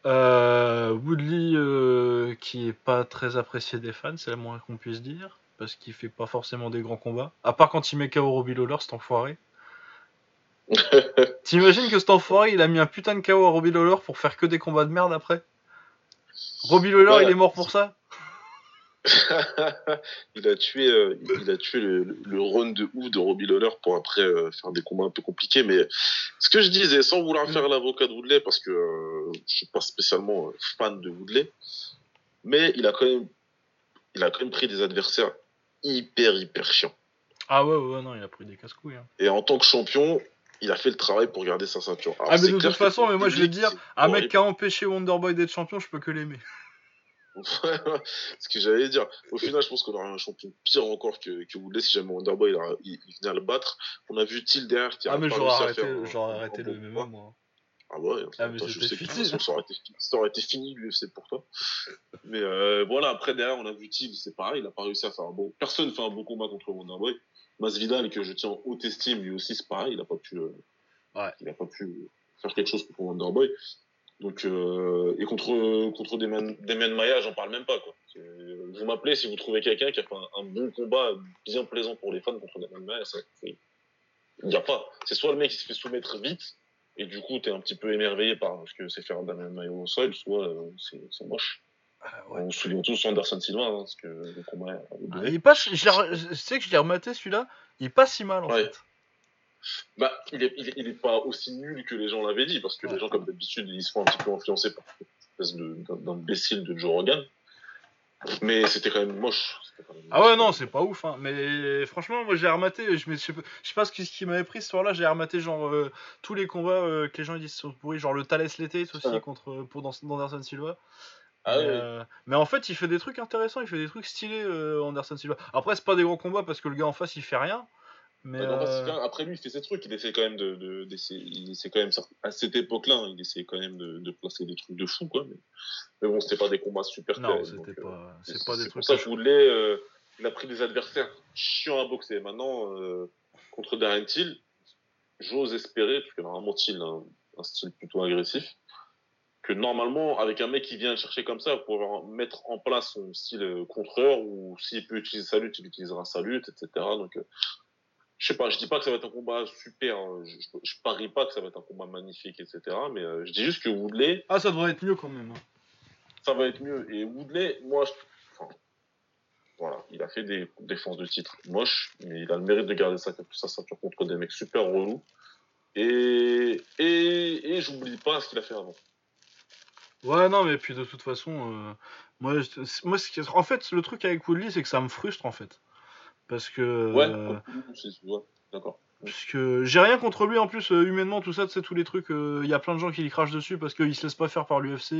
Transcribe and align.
Woodley 0.05 1.55
qui 2.37 2.67
est 2.67 2.73
pas 2.73 3.03
très 3.03 3.37
apprécié 3.37 3.79
des 3.79 3.93
fans, 3.93 4.17
c'est 4.17 4.31
la 4.31 4.37
moins 4.37 4.57
qu'on 4.59 4.77
puisse 4.77 5.03
dire, 5.03 5.37
parce 5.59 5.75
qu'il 5.75 5.93
fait 5.93 6.09
pas 6.09 6.25
forcément 6.25 6.71
des 6.71 6.81
grands 6.81 6.97
combats. 6.97 7.31
À 7.43 7.53
part 7.53 7.69
quand 7.69 7.91
il 7.91 7.97
met 7.97 8.09
KO 8.09 8.31
Robbie 8.31 8.55
Lawler, 8.55 8.77
cet 8.79 8.93
enfoiré. 8.93 9.37
T'imagines 11.43 11.89
que 11.89 11.99
cet 11.99 12.09
enfoiré, 12.09 12.51
il 12.51 12.61
a 12.61 12.67
mis 12.67 12.79
un 12.79 12.85
putain 12.85 13.15
de 13.15 13.21
KO 13.21 13.45
à 13.45 13.49
Robbie 13.49 13.71
Lawler 13.71 13.95
pour 14.05 14.17
faire 14.17 14.35
que 14.35 14.45
des 14.45 14.59
combats 14.59 14.85
de 14.85 14.91
merde 14.91 15.13
après? 15.13 15.41
Robbie 16.63 16.91
Lawler, 16.91 17.23
il 17.23 17.29
est 17.29 17.35
mort 17.35 17.53
pour 17.53 17.71
ça? 17.71 17.95
Il 20.35 20.47
a 20.47 20.55
tué, 20.55 20.87
euh, 20.87 21.17
il 21.41 21.49
a 21.49 21.55
tué 21.55 21.79
le, 21.79 22.41
run 22.41 22.71
de 22.71 22.89
ouf 22.93 23.09
de 23.09 23.19
Robbie 23.19 23.45
Lawler 23.45 23.69
pour 23.81 23.95
après 23.95 24.21
euh, 24.21 24.51
faire 24.51 24.71
des 24.71 24.81
combats 24.81 25.05
un 25.05 25.09
peu 25.09 25.21
compliqués. 25.21 25.63
Mais 25.63 25.87
ce 26.39 26.49
que 26.49 26.61
je 26.61 26.69
disais, 26.69 27.01
sans 27.03 27.21
vouloir 27.21 27.49
faire 27.49 27.67
l'avocat 27.69 28.07
de 28.07 28.13
Woodley, 28.13 28.41
parce 28.41 28.59
que 28.59 28.71
euh, 28.71 29.31
je 29.47 29.55
suis 29.55 29.65
pas 29.67 29.81
spécialement 29.81 30.51
fan 30.77 30.99
de 30.99 31.09
Woodley, 31.09 31.51
mais 32.43 32.73
il 32.75 32.85
a 32.85 32.91
quand 32.91 33.05
même, 33.05 33.27
il 34.15 34.23
a 34.23 34.31
quand 34.31 34.41
même 34.41 34.51
pris 34.51 34.67
des 34.67 34.81
adversaires 34.81 35.31
hyper 35.83 36.35
hyper 36.35 36.65
chiants. 36.65 36.95
Ah 37.47 37.65
ouais 37.65 37.77
ouais 37.77 38.01
non, 38.01 38.13
il 38.13 38.23
a 38.23 38.27
pris 38.27 38.45
des 38.45 38.57
casse-couilles. 38.57 38.95
Hein. 38.95 39.07
Et 39.19 39.29
en 39.29 39.41
tant 39.41 39.57
que 39.57 39.65
champion, 39.65 40.19
il 40.61 40.71
a 40.71 40.75
fait 40.75 40.89
le 40.89 40.97
travace 40.97 41.27
pour 41.27 41.45
garder 41.45 41.65
sa 41.65 41.81
ceinture. 41.81 42.15
ah, 42.19 42.37
mais 42.41 42.51
de 42.51 42.57
toute 42.57 42.75
façon, 42.75 43.07
mais 43.07 43.17
moi 43.17 43.29
je 43.29 43.39
vais 43.39 43.47
dire, 43.47 43.71
un 43.95 44.07
mec 44.07 44.29
qui 44.29 44.37
a 44.37 44.43
empêché 44.43 44.85
Wonderboy 44.85 45.35
d'être 45.35 45.51
champion, 45.51 45.79
je 45.79 45.89
peux 45.89 45.99
que 45.99 46.11
l'aimer. 46.11 46.39
ce 48.39 48.49
que 48.49 48.59
j'allais 48.59 48.89
dire. 48.89 49.05
Au 49.31 49.37
final, 49.37 49.61
je 49.61 49.69
pense 49.69 49.83
qu'on 49.83 49.93
aurait 49.93 50.07
un 50.07 50.17
champion 50.17 50.51
pire 50.63 50.85
encore 50.85 51.19
que, 51.19 51.43
que 51.43 51.57
Woodley 51.57 51.81
si 51.81 51.91
jamais 51.91 52.11
Wonderboy 52.11 52.55
il, 52.83 52.99
il, 53.05 53.15
venait 53.21 53.31
à 53.31 53.33
le 53.33 53.41
battre. 53.41 53.77
On 54.09 54.17
a 54.17 54.25
vu 54.25 54.43
Till 54.43 54.67
derrière 54.67 54.97
qui 54.97 55.07
a 55.07 55.13
Ah, 55.13 55.17
mais 55.17 55.29
j'aurais 55.29 55.53
arrêté, 55.53 55.83
arrêté 56.15 56.63
le 56.63 56.73
MMA, 56.79 57.05
moi. 57.05 57.35
Ah 57.89 57.99
ouais, 57.99 58.23
ah, 58.39 58.49
mais 58.49 58.59
je 58.59 58.85
sais 58.85 58.97
fini. 58.97 59.25
ça, 59.25 59.37
aurait 59.51 59.61
été, 59.61 59.73
ça 59.97 60.17
aurait 60.17 60.27
été 60.27 60.41
fini 60.41 60.73
l'UFC 60.75 61.13
pour 61.13 61.25
toi. 61.27 61.45
Mais 62.25 62.41
euh, 62.41 62.83
voilà, 62.85 63.09
après 63.09 63.33
derrière, 63.33 63.57
on 63.57 63.65
a 63.65 63.71
vu 63.71 63.87
Till, 63.89 64.13
c'est 64.13 64.35
pareil, 64.35 64.61
il 64.61 64.67
a 64.67 64.71
pas 64.71 64.83
réussi 64.83 65.05
à 65.05 65.11
faire 65.11 65.23
un 65.23 65.31
bon. 65.31 65.53
Personne 65.57 65.93
fait 65.93 66.01
un 66.01 66.09
bon 66.09 66.25
combat 66.25 66.49
contre 66.49 66.69
Wonderboy. 66.69 67.15
Masvidal 67.59 68.09
que 68.09 68.23
je 68.23 68.33
tiens 68.33 68.49
en 68.49 68.61
haute 68.65 68.85
estime, 68.85 69.21
lui 69.21 69.31
aussi 69.31 69.55
c'est 69.55 69.67
pareil, 69.67 69.93
il 69.93 69.99
a 69.99 70.05
pas 70.05 70.17
pu, 70.17 70.37
euh, 70.37 70.49
ouais. 71.15 71.31
il 71.41 71.49
a 71.49 71.53
pas 71.53 71.65
pu 71.65 72.07
faire 72.41 72.53
quelque 72.53 72.69
chose 72.69 72.87
pour 72.89 73.05
Wonderboy. 73.05 73.51
Donc 74.19 74.45
euh, 74.45 75.15
et 75.19 75.25
contre 75.25 75.91
contre 75.91 76.17
Demian 76.17 76.95
Maya, 76.95 77.21
j'en 77.21 77.33
parle 77.33 77.51
même 77.51 77.65
pas 77.65 77.79
quoi. 77.79 77.93
vous 78.15 78.85
m'appelez 78.85 79.15
si 79.15 79.27
vous 79.27 79.35
trouvez 79.35 79.61
quelqu'un 79.61 79.91
qui 79.91 79.99
a 79.99 80.03
fait 80.03 80.15
un, 80.15 80.43
bon 80.43 80.71
combat 80.71 81.11
bien 81.45 81.63
plaisant 81.65 81.95
pour 81.95 82.11
les 82.11 82.21
fans 82.21 82.39
contre 82.39 82.59
Damian 82.59 82.81
Maya. 82.81 83.03
Il 83.43 84.49
n'y 84.49 84.55
a 84.55 84.61
pas. 84.61 84.89
C'est 85.05 85.15
soit 85.15 85.31
le 85.31 85.37
mec 85.37 85.51
qui 85.51 85.57
se 85.57 85.65
fait 85.65 85.73
soumettre 85.73 86.19
vite, 86.19 86.57
et 86.95 87.05
du 87.05 87.21
coup, 87.21 87.39
tu 87.39 87.49
es 87.49 87.51
un 87.51 87.59
petit 87.59 87.75
peu 87.75 87.93
émerveillé 87.93 88.35
par 88.35 88.63
ce 88.67 88.73
que 88.73 88.89
c'est 88.89 89.03
faire 89.03 89.21
Damian 89.23 89.51
Maya 89.51 89.71
au 89.71 89.85
sol, 89.85 90.15
soit 90.15 90.47
euh, 90.47 90.71
c'est 90.77 91.25
moche. 91.25 91.63
Ah, 92.01 92.23
On 92.29 92.51
se 92.51 92.59
souvient 92.59 92.81
tous 92.81 93.05
Anderson 93.05 93.39
Silva, 93.39 93.63
hein, 93.65 93.77
parce 93.79 93.95
que 93.95 94.07
le 94.07 94.43
combat. 94.43 94.79
Ah, 95.11 95.21
il 95.25 95.35
est 95.35 95.39
pas, 95.39 95.53
je, 95.53 96.33
sais 96.33 96.59
que 96.59 96.65
je 96.65 96.69
l'ai 96.69 96.77
rematé 96.77 97.13
celui-là, 97.13 97.47
il 97.79 97.87
est 97.87 97.89
pas 97.89 98.05
si 98.05 98.23
mal 98.23 98.43
en 98.43 98.49
fait. 98.49 98.79
Bah, 99.97 100.11
il 100.31 100.43
est, 100.43 100.53
il, 100.57 100.87
est, 100.87 100.93
pas 100.93 101.17
aussi 101.17 101.51
nul 101.57 101.83
que 101.83 101.95
les 101.95 102.09
gens 102.09 102.25
l'avaient 102.25 102.45
dit, 102.45 102.61
parce 102.61 102.77
que 102.77 102.87
les 102.87 102.99
gens, 102.99 103.09
comme 103.09 103.25
d'habitude, 103.25 103.67
ils 103.69 103.83
se 103.83 103.91
font 103.91 104.01
un 104.01 104.05
petit 104.05 104.17
peu 104.19 104.31
influencer 104.31 104.73
par 104.73 104.85
cette 104.97 105.07
espèce 105.41 105.55
d'imbécile 105.55 106.63
de, 106.63 106.73
de 106.73 106.79
Joe 106.79 106.91
Rogan. 106.91 107.25
Mais 108.41 108.65
c'était 108.65 108.89
quand 108.89 108.99
même 108.99 109.19
moche. 109.19 109.57
ah 110.09 110.21
ouais, 110.21 110.35
non, 110.35 110.51
c'est 110.51 110.67
pas 110.67 110.81
ouf. 110.81 111.05
Hein. 111.05 111.17
Mais 111.19 111.85
franchement, 111.85 112.25
moi 112.25 112.35
j'ai 112.35 112.47
rematé. 112.47 112.97
Je, 112.97 113.11
je, 113.11 113.15
sais 113.15 113.33
pas 113.75 113.85
ce 113.85 113.91
qui, 113.91 114.25
m'avait 114.25 114.43
pris 114.43 114.61
ce 114.61 114.69
soir-là. 114.69 114.93
J'ai 114.93 115.05
rematé 115.05 115.39
genre 115.39 115.67
euh, 115.67 115.91
tous 116.23 116.33
les 116.33 116.47
combats 116.47 116.71
euh, 116.71 117.07
que 117.07 117.19
les 117.19 117.23
gens 117.23 117.37
disent 117.37 117.53
sont 117.53 117.71
pourris. 117.73 117.99
Genre 117.99 118.13
le 118.13 118.25
Thales 118.25 118.47
l'été 118.57 118.87
aussi 118.93 119.21
contre, 119.21 119.63
pour 119.63 119.83
dans, 119.83 119.91
Anderson 120.03 120.41
Silva. 120.41 120.77
Ah 121.49 121.57
mais, 121.59 121.65
euh, 121.65 122.03
mais, 122.25 122.35
en 122.35 122.45
fait, 122.45 122.69
il 122.69 122.75
fait 122.75 122.87
des 122.87 122.99
trucs 122.99 123.19
intéressants. 123.19 123.61
Il 123.61 123.67
fait 123.67 123.77
des 123.77 123.87
trucs 123.87 124.05
stylés, 124.05 124.45
Anderson 124.81 125.15
Silva. 125.15 125.37
Après, 125.53 125.75
c'est 125.75 125.85
pas 125.85 125.95
des 125.95 126.03
gros 126.03 126.17
combats 126.17 126.43
parce 126.43 126.61
que 126.61 126.67
le 126.67 126.75
gars 126.75 126.85
en 126.85 126.93
face 126.93 127.15
il 127.15 127.21
fait 127.21 127.37
rien. 127.37 127.65
Mais 128.23 128.41
euh, 128.41 129.03
après 129.03 129.23
lui, 129.23 129.35
il 129.35 129.37
fait 129.37 129.49
ses 129.49 129.61
trucs. 129.61 129.85
Il 129.85 129.93
essaie 129.93 130.11
quand 130.11 130.21
même 130.21 130.35
de, 130.35 130.55
de, 130.55 130.87
il 131.11 131.51
essaie 131.51 131.69
quand 131.69 131.79
même 131.79 131.91
à 132.23 132.31
cette 132.31 132.55
époque-là, 132.55 132.95
hein, 132.95 133.13
il 133.15 133.21
essaie 133.21 133.45
quand 133.45 133.57
même 133.57 133.77
de, 133.77 133.99
de, 133.99 134.11
placer 134.11 134.45
des 134.45 134.55
trucs 134.55 134.75
de 134.75 134.85
fou, 134.85 135.07
quoi. 135.07 135.25
Mais, 135.29 135.35
mais 136.01 136.09
bon, 136.09 136.19
c'était 136.19 136.35
pas 136.35 136.49
des 136.49 136.59
combats 136.59 136.83
super. 136.83 137.19
Non, 137.21 137.41
c'était 137.45 137.79
pas. 137.81 137.87
Euh, 137.87 138.11
c'est 138.23 138.45
pas 138.45 138.57
des 138.57 138.63
trucs. 138.63 138.73
Pour 138.73 138.83
ça, 138.83 138.97
je 138.97 139.05
voulais. 139.05 139.47
Euh, 139.47 139.77
il 140.19 140.25
a 140.25 140.31
pris 140.31 140.47
des 140.47 140.61
adversaires 140.61 141.09
chiants 141.35 141.79
à 141.79 141.87
boxer. 141.87 142.19
Maintenant, 142.19 142.75
contre 143.51 143.77
Darren 143.77 144.03
Till, 144.03 144.37
j'ose 145.21 145.53
espérer, 145.53 146.01
parce 146.01 146.13
que 146.13 146.21
normalement 146.21 146.53
Till 146.53 146.81
a 146.81 146.85
un, 146.85 147.05
un, 147.37 147.43
style 147.43 147.71
plutôt 147.71 148.03
agressif, 148.03 148.43
que 149.47 149.53
normalement, 149.53 150.19
avec 150.19 150.41
un 150.41 150.47
mec 150.47 150.65
qui 150.65 150.75
vient 150.75 150.97
chercher 150.97 151.23
comme 151.23 151.39
ça, 151.39 151.55
pour 151.55 151.79
pouvoir 151.79 152.05
mettre 152.05 152.41
en 152.49 152.59
place 152.59 152.91
son 152.91 153.13
style 153.13 153.63
contreur, 153.69 154.19
ou 154.19 154.57
s'il 154.59 154.85
peut 154.87 154.97
utiliser 154.97 155.25
sa 155.25 155.39
lutte, 155.39 155.57
il 155.59 155.67
utilisera 155.67 156.03
sa 156.03 156.21
lutte, 156.21 156.49
etc. 156.49 156.67
Donc 156.75 157.17
je 158.17 158.27
sais 158.27 158.35
pas, 158.35 158.49
je 158.49 158.57
dis 158.57 158.67
pas 158.67 158.79
que 158.79 158.83
ça 158.83 158.91
va 158.91 158.97
être 158.97 159.05
un 159.05 159.09
combat 159.09 159.45
super, 159.45 159.95
hein. 159.95 160.21
je, 160.25 160.57
je, 160.63 160.73
parie 160.83 161.07
pas 161.07 161.25
que 161.25 161.31
ça 161.31 161.39
va 161.39 161.47
être 161.47 161.57
un 161.57 161.61
combat 161.61 161.85
magnifique, 161.85 162.41
etc. 162.41 162.59
Mais 162.91 162.99
euh, 163.01 163.25
je 163.25 163.31
dis 163.31 163.45
juste 163.45 163.63
que 163.63 163.69
Woodley. 163.69 164.25
Ah, 164.27 164.39
ça 164.39 164.51
devrait 164.51 164.71
être 164.71 164.83
mieux 164.83 164.95
quand 164.95 165.07
même. 165.07 165.31
Hein. 165.31 165.39
Ça 166.23 166.33
va 166.33 166.47
être 166.47 166.61
mieux. 166.61 166.93
Et 166.93 167.05
Woodley, 167.05 167.61
moi, 167.63 167.85
enfin, 168.33 168.53
voilà, 169.59 169.81
il 169.91 170.03
a 170.03 170.09
fait 170.09 170.23
des 170.23 170.51
défenses 170.59 170.97
de 170.97 171.05
titre 171.05 171.37
moches, 171.47 171.93
mais 172.05 172.23
il 172.23 172.31
a 172.33 172.35
le 172.35 172.43
mérite 172.43 172.65
de 172.65 172.73
garder 172.73 172.97
sa, 172.97 173.13
sa 173.31 173.47
ceinture 173.47 173.79
contre 173.79 174.03
des 174.03 174.17
mecs 174.17 174.33
super 174.33 174.65
relous. 174.65 175.01
Et, 175.75 176.61
et, 176.79 177.53
et 177.53 177.61
j'oublie 177.61 177.97
pas 177.97 178.19
ce 178.19 178.27
qu'il 178.27 178.39
a 178.39 178.41
fait 178.41 178.55
avant. 178.55 178.75
Ouais, 180.03 180.29
non, 180.29 180.43
mais 180.43 180.57
puis 180.57 180.75
de 180.75 180.83
toute 180.83 181.01
façon, 181.01 181.31
euh, 181.31 181.73
moi, 182.19 182.33
moi 182.83 182.97
en 183.33 183.43
fait, 183.43 183.71
le 183.71 183.81
truc 183.81 184.05
avec 184.05 184.27
Woodley, 184.27 184.51
c'est 184.51 184.61
que 184.61 184.69
ça 184.69 184.81
me 184.81 184.87
frustre 184.87 185.25
en 185.25 185.31
fait. 185.31 185.61
Parce 186.27 186.49
que. 186.49 186.91
Ouais, 186.93 187.05
euh, 187.05 187.39
d'accord. 188.51 188.79
Parce 189.03 189.25
que 189.25 189.63
j'ai 189.63 189.79
rien 189.79 189.97
contre 189.97 190.25
lui 190.25 190.37
en 190.37 190.47
plus, 190.47 190.71
euh, 190.71 190.83
humainement, 190.87 191.21
tout 191.21 191.33
ça, 191.33 191.45
tu 191.45 191.53
sais, 191.53 191.61
tous 191.61 191.75
les 191.75 191.83
trucs. 191.83 192.09
Euh, 192.09 192.41
il 192.43 192.49
y 192.49 192.53
a 192.53 192.59
plein 192.59 192.73
de 192.73 192.79
gens 192.79 192.91
qui 192.91 193.03
lui 193.03 193.09
crachent 193.09 193.31
dessus 193.31 193.57
parce 193.57 193.73
qu'il 193.73 193.93
se 193.95 194.03
laisse 194.03 194.15
pas 194.15 194.27
faire 194.27 194.47
par 194.47 194.59
l'UFC, 194.59 194.93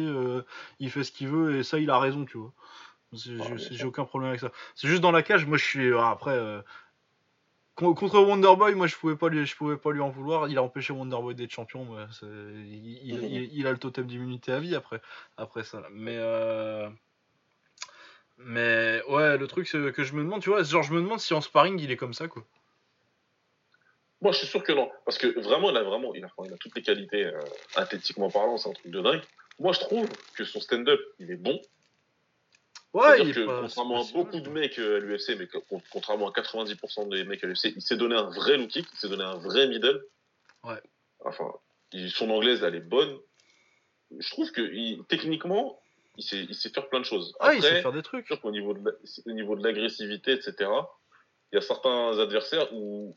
il 0.80 0.92
fait 0.92 1.04
ce 1.04 1.12
qu'il 1.12 1.30
veut 1.30 1.58
et 1.58 1.64
ça, 1.64 1.80
il 1.80 1.90
a 1.90 1.98
raison, 1.98 2.26
tu 2.26 2.38
vois. 2.38 2.54
J'ai 3.14 3.86
aucun 3.86 4.06
problème 4.06 4.30
avec 4.30 4.42
ça. 4.42 4.52
C'est 4.76 4.88
juste 4.88 5.02
dans 5.02 5.12
la 5.12 5.24
cage, 5.24 5.46
moi 5.46 5.58
je 5.58 5.64
suis. 5.66 5.94
après. 5.94 6.38
Contre 7.78 8.20
Wonderboy, 8.20 8.74
moi 8.74 8.88
je 8.88 8.96
pouvais 8.96 9.16
pas 9.16 9.30
lui, 9.30 9.46
je 9.46 9.56
pouvais 9.56 9.78
pas 9.78 9.92
lui 9.92 10.02
en 10.02 10.10
vouloir. 10.10 10.50
Il 10.50 10.58
a 10.58 10.64
empêché 10.64 10.94
Wonderboy 10.94 11.36
d'être 11.36 11.52
champion. 11.52 11.88
il, 12.24 13.68
a 13.68 13.72
le 13.72 13.78
totem 13.78 14.08
d'immunité 14.08 14.52
à 14.52 14.60
vie 14.60 14.76
après, 14.76 15.00
après 15.38 15.64
ça. 15.64 15.84
Mais 15.92 16.18
mais 18.38 19.02
ouais, 19.10 19.38
le 19.38 19.48
truc 19.48 19.68
que 19.70 20.04
je 20.04 20.14
me 20.14 20.24
demande, 20.24 20.42
tu 20.42 20.50
vois, 20.50 20.64
genre 20.64 20.84
je 20.84 20.94
me 20.94 21.02
demande 21.02 21.20
si 21.20 21.34
en 21.34 21.42
sparring 21.42 21.80
il 21.80 21.92
est 21.92 21.98
comme 21.98 22.14
ça, 22.14 22.28
quoi. 22.28 22.44
Moi, 24.22 24.32
je 24.32 24.40
suis 24.40 24.48
sûr 24.48 24.64
que 24.64 24.72
non, 24.72 24.90
parce 25.06 25.18
que 25.18 25.40
vraiment, 25.40 25.70
il 25.70 25.78
a 25.78 25.84
vraiment, 25.84 26.14
il 26.16 26.24
a 26.24 26.58
toutes 26.60 26.76
les 26.76 26.82
qualités 26.82 27.26
euh, 27.26 27.40
athlétiquement 27.76 28.32
parlant, 28.32 28.58
c'est 28.58 28.70
un 28.70 28.74
truc 28.74 28.92
de 28.92 29.02
dingue. 29.02 29.22
Moi, 29.60 29.74
je 29.74 29.80
trouve 29.80 30.10
que 30.36 30.44
son 30.44 30.60
stand-up, 30.60 31.00
il 31.20 31.30
est 31.32 31.36
bon. 31.36 31.60
Ouais, 32.94 33.22
il 33.22 33.34
que, 33.34 33.46
contrairement 33.46 34.02
à 34.02 34.12
beaucoup 34.14 34.40
de 34.40 34.50
mecs 34.50 34.80
à 34.80 35.00
l'UFC, 35.00 35.38
mais 35.38 35.48
contrairement 35.92 36.30
à 36.30 36.32
90% 36.32 37.10
des 37.10 37.26
mecs 37.26 37.44
à 37.44 37.48
l'UFC, 37.48 37.74
il 37.76 37.82
s'est 37.82 37.98
donné 37.98 38.16
un 38.16 38.30
vrai 38.30 38.58
low 38.58 38.68
kick, 38.68 38.88
il 38.92 38.98
s'est 38.98 39.10
donné 39.10 39.24
un 39.24 39.38
vrai 39.38 39.68
middle. 39.68 40.04
Ouais. 40.64 40.82
Enfin, 41.24 41.54
son 42.10 42.30
anglaise, 42.30 42.64
elle 42.64 42.76
est 42.76 42.80
bonne. 42.80 43.18
Je 44.18 44.30
trouve 44.32 44.52
que 44.52 44.62
il, 44.62 45.04
techniquement, 45.10 45.82
il 46.16 46.24
sait, 46.24 46.46
il 46.50 46.56
sait 46.56 46.70
faire 46.70 46.88
plein 46.90 47.00
de 47.00 47.06
choses. 47.06 47.36
Ah, 47.40 47.54
il 47.54 47.62
sait 47.62 47.82
faire 47.82 47.92
des 47.92 48.02
trucs. 48.02 48.26
Sûr 48.28 48.40
niveau 48.52 48.74
de, 48.74 49.00
au 49.26 49.32
niveau 49.32 49.56
de 49.56 49.64
l'agressivité, 49.64 50.32
etc., 50.32 50.70
il 51.52 51.56
y 51.56 51.58
a 51.58 51.62
certains 51.62 52.18
adversaires 52.20 52.74
où 52.74 53.16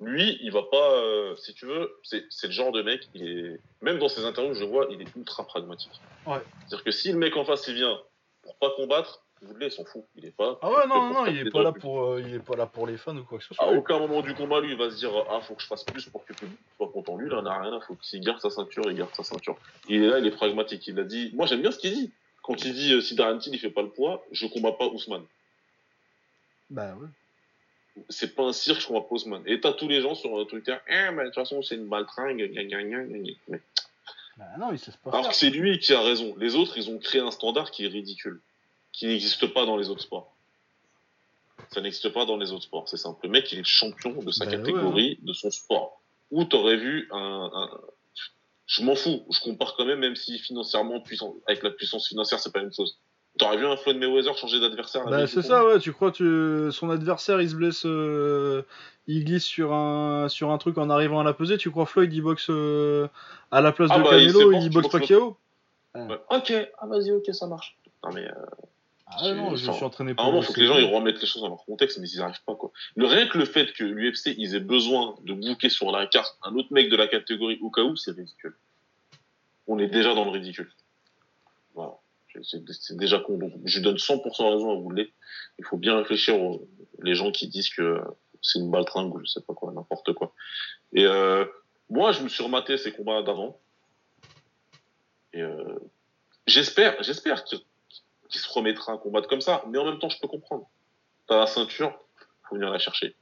lui, 0.00 0.38
il 0.42 0.50
va 0.50 0.62
pas, 0.62 0.94
euh, 0.94 1.36
si 1.36 1.52
tu 1.52 1.66
veux, 1.66 2.00
c'est 2.02 2.46
le 2.46 2.52
genre 2.52 2.72
de 2.72 2.82
mec, 2.82 3.08
il 3.14 3.28
est, 3.28 3.60
même 3.82 3.98
dans 3.98 4.08
ses 4.08 4.24
interviews, 4.24 4.54
je 4.54 4.64
vois, 4.64 4.88
il 4.90 5.02
est 5.02 5.14
ultra 5.14 5.46
pragmatique. 5.46 6.00
Ouais. 6.26 6.40
C'est-à-dire 6.60 6.84
que 6.84 6.90
si 6.90 7.12
le 7.12 7.18
mec 7.18 7.36
en 7.36 7.44
face, 7.44 7.68
il 7.68 7.74
vient 7.74 8.00
pour 8.42 8.56
pas 8.56 8.70
combattre, 8.76 9.22
vous 9.42 9.54
il 9.58 9.70
s'en 9.70 9.84
fout. 9.84 10.04
Il 10.16 10.26
est 10.26 10.36
pas. 10.36 10.58
Ah 10.60 10.70
ouais, 10.70 10.86
non, 10.86 11.12
non, 11.12 11.26
il 11.26 11.38
est 11.38 11.50
pas 11.50 11.62
là 11.62 11.72
pour, 11.72 12.04
euh, 12.04 12.20
il 12.20 12.34
est 12.34 12.44
pas 12.44 12.56
là 12.56 12.66
pour 12.66 12.86
les 12.86 12.98
fans 12.98 13.16
ou 13.16 13.24
quoi 13.24 13.38
que 13.38 13.44
ce 13.44 13.54
soit. 13.54 13.64
À 13.64 13.70
aucun 13.70 13.98
moment 13.98 14.20
du 14.20 14.34
combat, 14.34 14.60
lui, 14.60 14.72
il 14.72 14.76
va 14.76 14.90
se 14.90 14.96
dire, 14.96 15.12
ah, 15.30 15.40
faut 15.40 15.54
que 15.54 15.62
je 15.62 15.66
fasse 15.66 15.84
plus 15.84 16.06
pour 16.10 16.24
que 16.24 16.32
le 16.32 16.38
public 16.38 16.58
soit 16.76 16.88
content. 16.88 17.16
Lui, 17.16 17.28
il 17.28 17.34
en 17.34 17.46
a 17.46 17.58
rien 17.58 17.72
à 17.72 17.80
foutre. 17.80 18.04
S'il 18.04 18.20
garde 18.20 18.38
sa 18.40 18.50
ceinture, 18.50 18.84
il 18.90 18.96
garde 18.96 19.14
sa 19.14 19.22
ceinture. 19.22 19.56
Il 19.88 20.04
est 20.04 20.08
là, 20.08 20.18
il 20.18 20.26
est 20.26 20.30
pragmatique. 20.30 20.86
Il 20.88 20.98
a 20.98 21.04
dit, 21.04 21.30
moi, 21.34 21.46
j'aime 21.46 21.62
bien 21.62 21.70
ce 21.70 21.78
qu'il 21.78 21.94
dit. 21.94 22.12
Quand 22.42 22.64
il 22.64 22.74
dit 22.74 22.92
euh, 22.92 23.00
si 23.00 23.14
Darren 23.14 23.38
Till 23.38 23.54
il 23.54 23.58
fait 23.58 23.70
pas 23.70 23.82
le 23.82 23.90
poids, 23.90 24.22
je 24.30 24.46
combats 24.46 24.72
pas 24.72 24.88
Ousmane. 24.88 25.24
Bah 26.68 26.94
ouais. 26.96 27.08
C'est 28.08 28.34
pas 28.34 28.44
un 28.44 28.52
cirque, 28.52 28.80
je 28.80 28.86
combats 28.86 29.00
pas 29.00 29.14
Ousmane. 29.14 29.42
Et 29.46 29.60
t'as 29.60 29.72
tous 29.72 29.88
les 29.88 30.02
gens 30.02 30.14
sur 30.14 30.46
Twitter, 30.46 30.76
eh, 30.88 31.10
mais 31.12 31.22
de 31.22 31.28
toute 31.28 31.34
façon, 31.34 31.62
c'est 31.62 31.76
une 31.76 31.86
baltringue, 31.86 32.50
mais... 33.48 33.60
Bah 34.40 34.46
non, 34.58 34.72
il 34.72 34.78
sait 34.78 34.90
pas 35.04 35.10
Alors 35.10 35.28
que 35.28 35.36
c'est 35.36 35.50
lui 35.50 35.78
qui 35.78 35.92
a 35.92 36.00
raison. 36.00 36.34
Les 36.38 36.54
autres, 36.54 36.78
ils 36.78 36.88
ont 36.88 36.98
créé 36.98 37.20
un 37.20 37.30
standard 37.30 37.70
qui 37.70 37.84
est 37.84 37.88
ridicule, 37.88 38.40
qui 38.90 39.06
n'existe 39.06 39.46
pas 39.48 39.66
dans 39.66 39.76
les 39.76 39.90
autres 39.90 40.00
sports. 40.00 40.34
Ça 41.68 41.82
n'existe 41.82 42.08
pas 42.08 42.24
dans 42.24 42.38
les 42.38 42.50
autres 42.50 42.64
sports. 42.64 42.88
C'est 42.88 42.96
simple. 42.96 43.20
Le 43.24 43.28
mec, 43.28 43.52
il 43.52 43.58
est 43.58 43.64
champion 43.64 44.14
de 44.14 44.30
sa 44.30 44.46
bah 44.46 44.52
catégorie, 44.52 45.18
de 45.20 45.34
son 45.34 45.50
sport. 45.50 46.00
Où 46.30 46.44
t'aurais 46.44 46.78
vu 46.78 47.06
un, 47.12 47.50
un, 47.52 47.80
je 48.64 48.82
m'en 48.82 48.94
fous. 48.94 49.26
Je 49.30 49.40
compare 49.40 49.74
quand 49.76 49.84
même, 49.84 49.98
même 49.98 50.16
si 50.16 50.38
financièrement, 50.38 51.00
puissant, 51.00 51.34
avec 51.46 51.62
la 51.62 51.70
puissance 51.70 52.08
financière, 52.08 52.40
c'est 52.40 52.50
pas 52.50 52.60
la 52.60 52.64
même 52.64 52.74
chose. 52.74 52.98
T'aurais 53.38 53.56
vu 53.56 53.66
un 53.66 53.76
Floyd 53.76 53.98
Mayweather 53.98 54.36
changer 54.36 54.60
d'adversaire 54.60 55.04
Bah 55.06 55.26
c'est 55.26 55.42
ça, 55.42 55.64
ouais. 55.64 55.78
Tu 55.78 55.92
crois 55.92 56.10
que 56.10 56.70
son 56.72 56.90
adversaire, 56.90 57.40
il 57.40 57.48
se 57.48 57.54
blesse, 57.54 57.86
euh, 57.86 58.62
il 59.06 59.24
glisse 59.24 59.44
sur 59.44 59.72
un 59.72 60.28
sur 60.28 60.50
un 60.50 60.58
truc 60.58 60.78
en 60.78 60.90
arrivant 60.90 61.20
à 61.20 61.24
la 61.24 61.32
peser. 61.32 61.56
Tu 61.56 61.70
crois 61.70 61.86
Floyd, 61.86 62.12
il 62.12 62.22
boxe 62.22 62.48
euh, 62.50 63.08
à 63.50 63.60
la 63.60 63.72
place 63.72 63.90
ah 63.92 63.98
de 63.98 64.02
bah, 64.02 64.10
Canelo, 64.10 64.52
il, 64.52 64.70
boxe 64.70 64.88
Pacquiao 64.88 65.36
Ok, 65.94 66.52
ah 66.78 66.86
vas-y, 66.86 67.12
ok, 67.12 67.32
ça 67.32 67.46
marche. 67.46 67.78
Non 68.04 68.10
mais. 68.12 68.26
Euh... 68.26 68.34
Ah 69.12 69.32
non, 69.32 69.56
je 69.56 69.70
suis 69.70 69.84
entraîné 69.84 70.14
pour. 70.14 70.24
À 70.24 70.28
un 70.28 70.30
moment, 70.30 70.42
il 70.42 70.46
faut 70.46 70.52
que 70.52 70.60
les 70.60 70.66
gens 70.66 70.78
ils 70.78 70.84
remettent 70.84 71.20
les 71.20 71.26
choses 71.26 71.42
dans 71.42 71.48
leur 71.48 71.64
contexte, 71.64 71.98
mais 71.98 72.08
ils 72.08 72.16
n'y 72.16 72.22
arrivent 72.22 72.44
pas 72.46 72.54
quoi. 72.54 72.70
Le 72.94 73.06
rien 73.06 73.26
que 73.26 73.38
le 73.38 73.44
fait 73.44 73.72
que 73.72 73.84
l'UFC 73.84 74.34
ils 74.36 74.54
aient 74.54 74.60
besoin 74.60 75.16
de 75.24 75.32
bouquer 75.32 75.68
sur 75.68 75.90
la 75.90 76.06
carte 76.06 76.36
un 76.42 76.54
autre 76.54 76.72
mec 76.72 76.90
de 76.90 76.96
la 76.96 77.08
catégorie 77.08 77.58
au 77.62 77.70
cas 77.70 77.82
où, 77.82 77.96
c'est 77.96 78.12
ridicule. 78.12 78.56
On 79.66 79.78
est 79.78 79.88
déjà 79.88 80.14
dans 80.14 80.24
le 80.24 80.30
ridicule. 80.30 80.70
C'est 82.42 82.96
déjà 82.96 83.18
con. 83.18 83.38
Donc, 83.38 83.52
je 83.64 83.80
donne 83.80 83.96
100% 83.96 84.52
raison 84.52 84.70
à 84.70 84.74
vous 84.74 84.92
Il 85.58 85.64
faut 85.64 85.76
bien 85.76 85.96
réfléchir 85.96 86.40
aux 86.40 86.68
les 87.02 87.14
gens 87.14 87.30
qui 87.30 87.48
disent 87.48 87.70
que 87.70 88.00
c'est 88.42 88.58
une 88.58 88.70
baltringue 88.70 89.14
ou 89.14 89.20
je 89.20 89.26
sais 89.26 89.40
pas 89.40 89.54
quoi, 89.54 89.72
n'importe 89.72 90.12
quoi. 90.12 90.34
Et 90.92 91.04
euh, 91.04 91.44
moi, 91.88 92.12
je 92.12 92.22
me 92.22 92.28
suis 92.28 92.42
rematé 92.42 92.76
ces 92.78 92.92
combats 92.92 93.22
d'avant. 93.22 93.58
Et 95.32 95.42
euh, 95.42 95.78
j'espère, 96.46 97.02
j'espère 97.02 97.44
que 97.44 97.56
qui 98.28 98.38
se 98.38 98.48
remettra 98.52 98.92
à 98.92 98.96
combattre 98.96 99.28
comme 99.28 99.40
ça. 99.40 99.64
Mais 99.68 99.78
en 99.78 99.84
même 99.84 99.98
temps, 99.98 100.08
je 100.08 100.20
peux 100.20 100.28
comprendre. 100.28 100.68
T'as 101.26 101.38
la 101.38 101.46
ceinture, 101.46 101.98
faut 102.48 102.54
venir 102.54 102.70
la 102.70 102.78
chercher. 102.78 103.16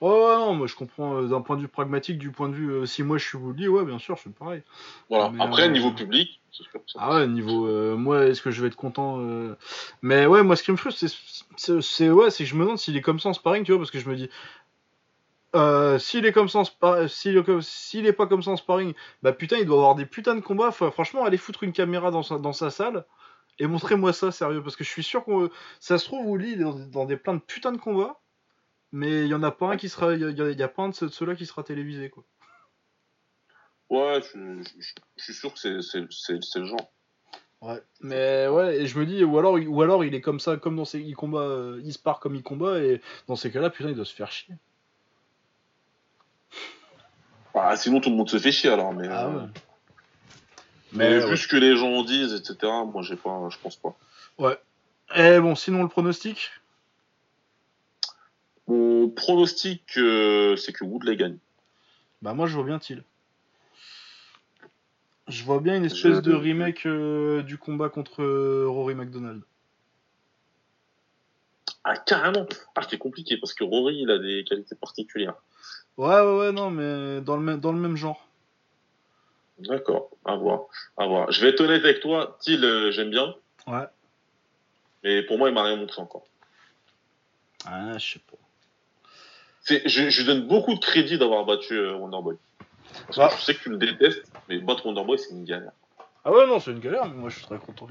Ouais, 0.00 0.10
ouais, 0.10 0.36
non, 0.36 0.54
moi 0.54 0.66
je 0.66 0.74
comprends 0.74 1.16
euh, 1.16 1.28
d'un 1.28 1.40
point 1.40 1.56
de 1.56 1.62
vue 1.62 1.68
pragmatique, 1.68 2.18
du 2.18 2.30
point 2.30 2.48
de 2.48 2.54
vue 2.54 2.70
euh, 2.70 2.86
si 2.86 3.02
moi 3.02 3.18
je 3.18 3.24
suis 3.24 3.38
Woody, 3.38 3.68
ouais, 3.68 3.84
bien 3.84 3.98
sûr, 3.98 4.16
je 4.16 4.22
suis 4.22 4.30
pareil. 4.30 4.62
Voilà. 5.08 5.32
Après, 5.40 5.68
niveau 5.68 5.92
public, 5.92 6.37
Ah 6.96 7.14
ouais, 7.14 7.26
niveau. 7.26 7.96
moi, 7.96 8.26
est-ce 8.26 8.42
que 8.42 8.50
je 8.50 8.62
vais 8.62 8.68
être 8.68 8.76
content 8.76 9.18
Mais 10.02 10.26
ouais, 10.26 10.42
moi 10.42 10.56
ce 10.56 10.62
qui 10.62 10.72
me 10.72 10.76
frustre, 10.76 11.06
c'est 11.56 12.10
ouais, 12.10 12.28
que 12.30 12.44
je 12.44 12.54
me 12.54 12.60
demande 12.60 12.78
s'il 12.78 12.96
est 12.96 13.02
comme 13.02 13.20
ça 13.20 13.28
en 13.28 13.32
sparring, 13.32 13.64
tu 13.64 13.72
vois, 13.72 13.78
parce 13.78 13.90
que 13.90 13.98
je 13.98 14.08
me 14.08 14.16
dis. 14.16 14.28
s'il 16.00 16.26
est 16.26 16.32
comme 16.32 16.48
ça 16.48 16.60
en 16.60 16.64
sparring, 16.64 17.08
s'il 17.08 17.36
est, 18.06 18.12
pas 18.12 18.26
comme 18.26 18.42
ça 18.42 18.56
sparring, 18.56 18.94
bah 19.22 19.32
putain, 19.32 19.58
il 19.58 19.66
doit 19.66 19.76
avoir 19.76 19.94
des 19.94 20.06
putains 20.06 20.34
de 20.34 20.40
combats. 20.40 20.72
franchement, 20.72 21.24
aller 21.24 21.38
foutre 21.38 21.62
une 21.64 21.72
caméra 21.72 22.10
dans 22.10 22.52
sa, 22.52 22.70
salle, 22.70 23.04
Et 23.58 23.66
montrez-moi 23.66 24.12
ça, 24.12 24.32
sérieux, 24.32 24.62
parce 24.62 24.76
que 24.76 24.84
je 24.84 24.90
suis 24.90 25.02
sûr 25.02 25.24
que 25.24 25.50
ça 25.80 25.98
se 25.98 26.04
trouve, 26.06 26.26
Woodley, 26.26 26.52
il 26.52 26.60
est 26.62 26.90
dans, 26.90 27.04
des 27.04 27.16
plein 27.16 27.34
de 27.34 27.40
putains 27.40 27.72
de 27.72 27.78
combats, 27.78 28.20
mais 28.92 29.22
il 29.22 29.28
y 29.28 29.34
en 29.34 29.42
a 29.42 29.50
pas 29.50 29.70
un 29.72 29.76
qui 29.76 29.88
sera. 29.88 30.14
Il 30.14 30.20
y, 30.20 30.62
a 30.62 30.68
pas 30.68 30.82
un 30.82 30.88
de 30.90 30.94
ceux-là 30.94 31.34
qui 31.36 31.46
sera 31.46 31.62
télévisé, 31.62 32.10
quoi. 32.10 32.24
Ouais, 33.90 34.20
je, 34.34 34.62
suis 35.16 35.34
sûr 35.34 35.52
que 35.54 35.58
c'est 35.58 36.58
le 36.58 36.66
genre. 36.66 36.90
Ouais, 37.60 37.82
mais 38.00 38.46
ouais, 38.46 38.76
et 38.76 38.86
je 38.86 38.98
me 38.98 39.06
dis, 39.06 39.24
ou 39.24 39.36
alors, 39.36 39.58
ou 39.66 39.82
alors 39.82 40.04
il 40.04 40.14
est 40.14 40.20
comme 40.20 40.38
ça, 40.38 40.56
comme 40.56 40.76
dans 40.76 40.84
ses 40.84 41.00
il 41.00 41.16
combat, 41.16 41.40
euh, 41.40 41.80
il 41.84 41.92
se 41.92 41.98
part 41.98 42.20
comme 42.20 42.36
il 42.36 42.42
combat, 42.42 42.78
et 42.78 43.00
dans 43.26 43.34
ces 43.34 43.50
cas-là, 43.50 43.70
putain, 43.70 43.88
il 43.88 43.96
doit 43.96 44.04
se 44.04 44.14
faire 44.14 44.30
chier. 44.30 44.54
Bah, 47.52 47.76
sinon 47.76 48.00
tout 48.00 48.10
le 48.10 48.16
monde 48.16 48.30
se 48.30 48.38
fait 48.38 48.52
chier 48.52 48.70
alors, 48.70 48.92
mais. 48.92 49.08
Ah 49.10 49.26
euh, 49.26 49.46
mais, 50.92 51.18
vu 51.18 51.36
ce 51.36 51.48
que 51.48 51.56
les 51.56 51.76
gens 51.76 52.02
disent, 52.04 52.32
etc., 52.32 52.72
moi 52.86 53.02
j'ai 53.02 53.16
pas, 53.16 53.48
je 53.50 53.58
pense 53.58 53.76
pas. 53.76 53.96
Ouais. 54.38 54.58
Et 55.16 55.40
bon, 55.40 55.56
sinon 55.56 55.82
le 55.82 55.88
pronostic? 55.88 56.50
Mon 58.68 59.08
pronostic, 59.08 59.82
euh, 59.96 60.54
c'est 60.56 60.72
que 60.72 60.84
Woodley 60.84 61.16
gagne. 61.16 61.38
Bah 62.22 62.34
moi 62.34 62.46
je 62.46 62.54
vois 62.54 62.64
bien 62.64 62.78
Thiel. 62.78 63.02
Je 65.28 65.44
vois 65.44 65.60
bien 65.60 65.76
une 65.76 65.84
espèce 65.84 66.22
de 66.22 66.34
remake 66.34 66.86
euh, 66.86 67.42
du 67.42 67.58
combat 67.58 67.90
contre 67.90 68.22
euh, 68.22 68.66
Rory 68.66 68.94
McDonald. 68.94 69.42
Ah, 71.84 71.96
carrément 71.98 72.46
Ah, 72.74 72.80
c'est 72.88 72.98
compliqué 72.98 73.36
parce 73.36 73.52
que 73.52 73.62
Rory, 73.62 73.98
il 74.00 74.10
a 74.10 74.18
des 74.18 74.44
qualités 74.44 74.74
particulières. 74.74 75.34
Ouais, 75.98 76.20
ouais, 76.20 76.38
ouais, 76.38 76.52
non, 76.52 76.70
mais 76.70 77.20
dans 77.20 77.36
le, 77.36 77.42
même, 77.42 77.60
dans 77.60 77.72
le 77.72 77.78
même 77.78 77.96
genre. 77.96 78.26
D'accord, 79.58 80.10
à 80.24 80.36
voir. 80.36 80.62
À 80.96 81.06
voir. 81.06 81.30
Je 81.30 81.42
vais 81.42 81.50
être 81.50 81.60
honnête 81.60 81.84
avec 81.84 82.00
toi, 82.00 82.38
euh, 82.48 82.90
j'aime 82.90 83.10
bien. 83.10 83.34
Ouais. 83.66 83.86
Mais 85.04 85.22
pour 85.24 85.36
moi, 85.36 85.48
il 85.50 85.54
m'a 85.54 85.62
rien 85.62 85.76
montré 85.76 86.00
encore. 86.00 86.26
Ah, 87.66 87.98
je 87.98 88.12
sais 88.14 88.20
pas. 88.20 88.38
Je, 89.84 90.08
je 90.08 90.20
lui 90.20 90.26
donne 90.26 90.46
beaucoup 90.46 90.74
de 90.74 90.80
crédit 90.80 91.18
d'avoir 91.18 91.44
battu 91.44 91.78
Wonderboy. 91.90 92.36
Je 93.10 93.42
sais 93.42 93.54
que 93.54 93.62
tu 93.62 93.70
le 93.70 93.76
détestes, 93.76 94.24
mais 94.48 94.58
battre 94.58 94.86
Wonderboy, 94.86 95.18
c'est 95.18 95.30
une 95.30 95.44
galère. 95.44 95.72
Ah 96.24 96.32
ouais, 96.32 96.46
non, 96.46 96.60
c'est 96.60 96.72
une 96.72 96.80
galère, 96.80 97.06
mais 97.06 97.14
moi 97.14 97.30
je 97.30 97.36
suis 97.36 97.46
très 97.46 97.58
content. 97.58 97.88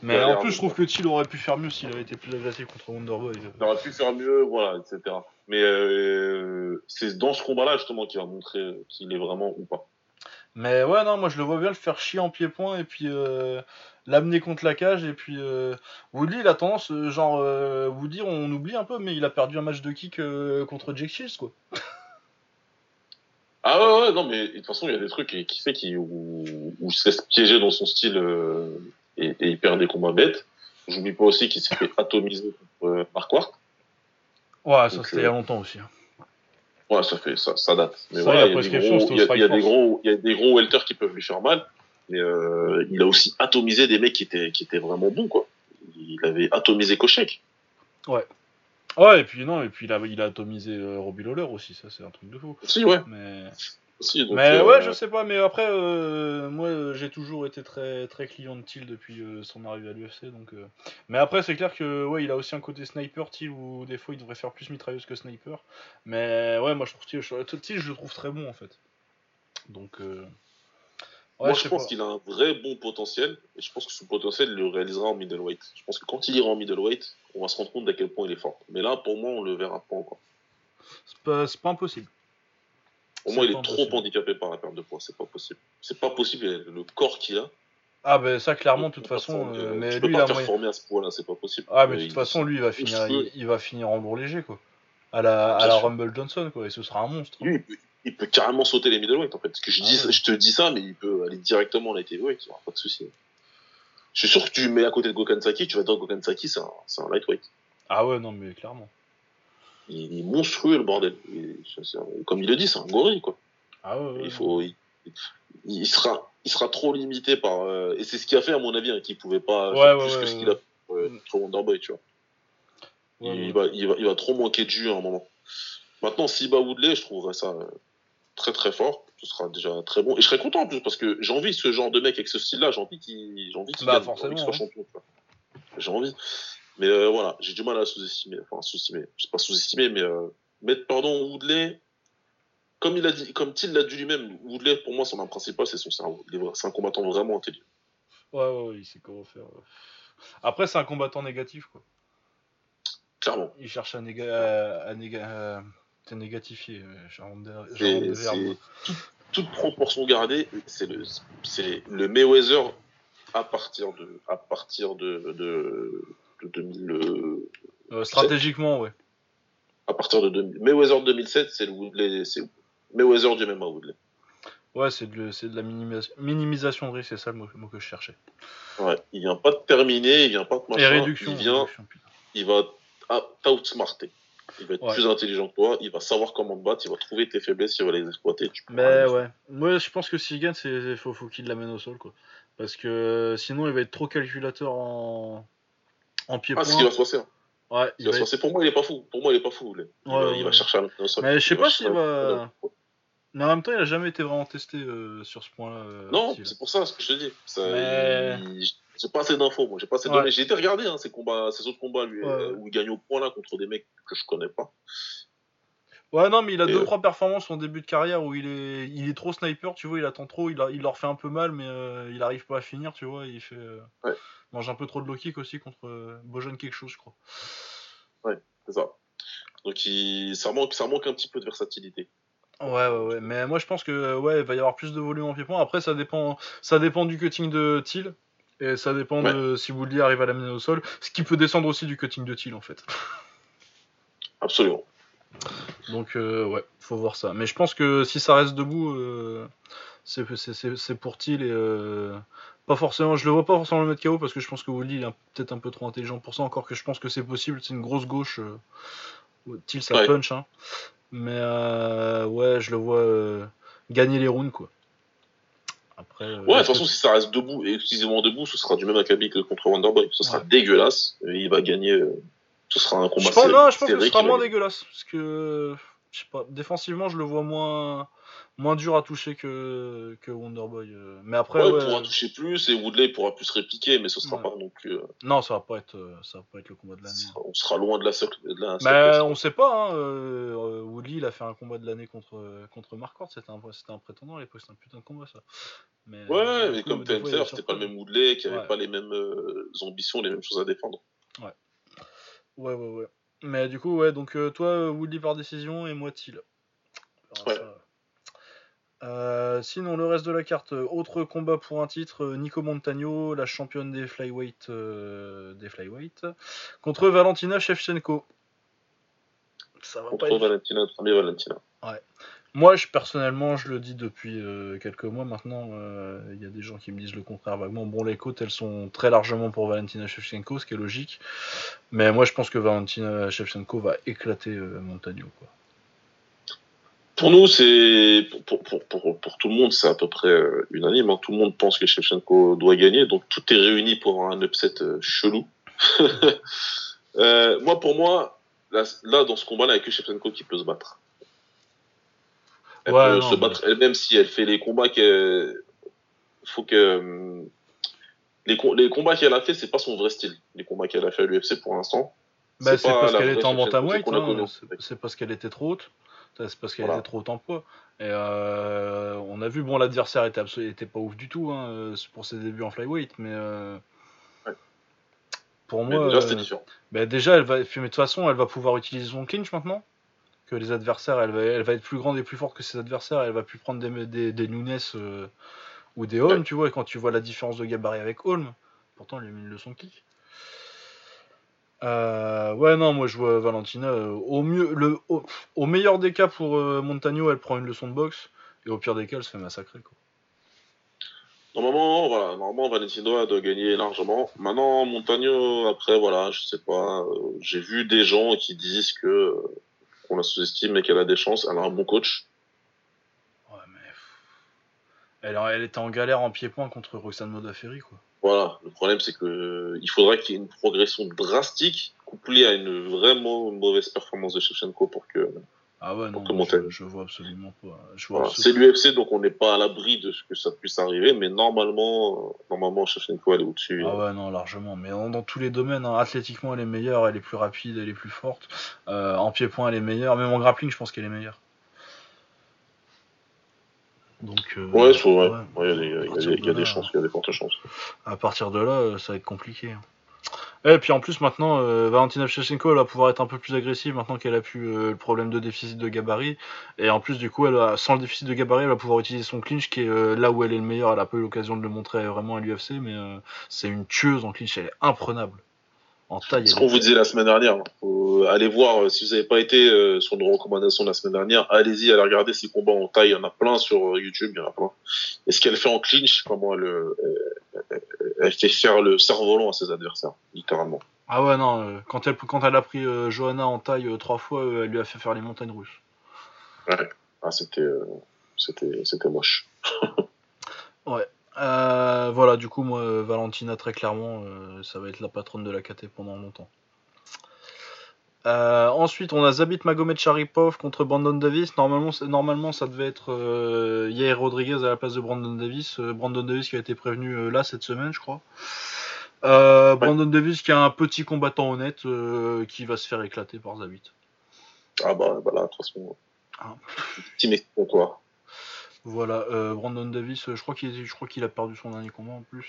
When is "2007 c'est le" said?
171.02-171.72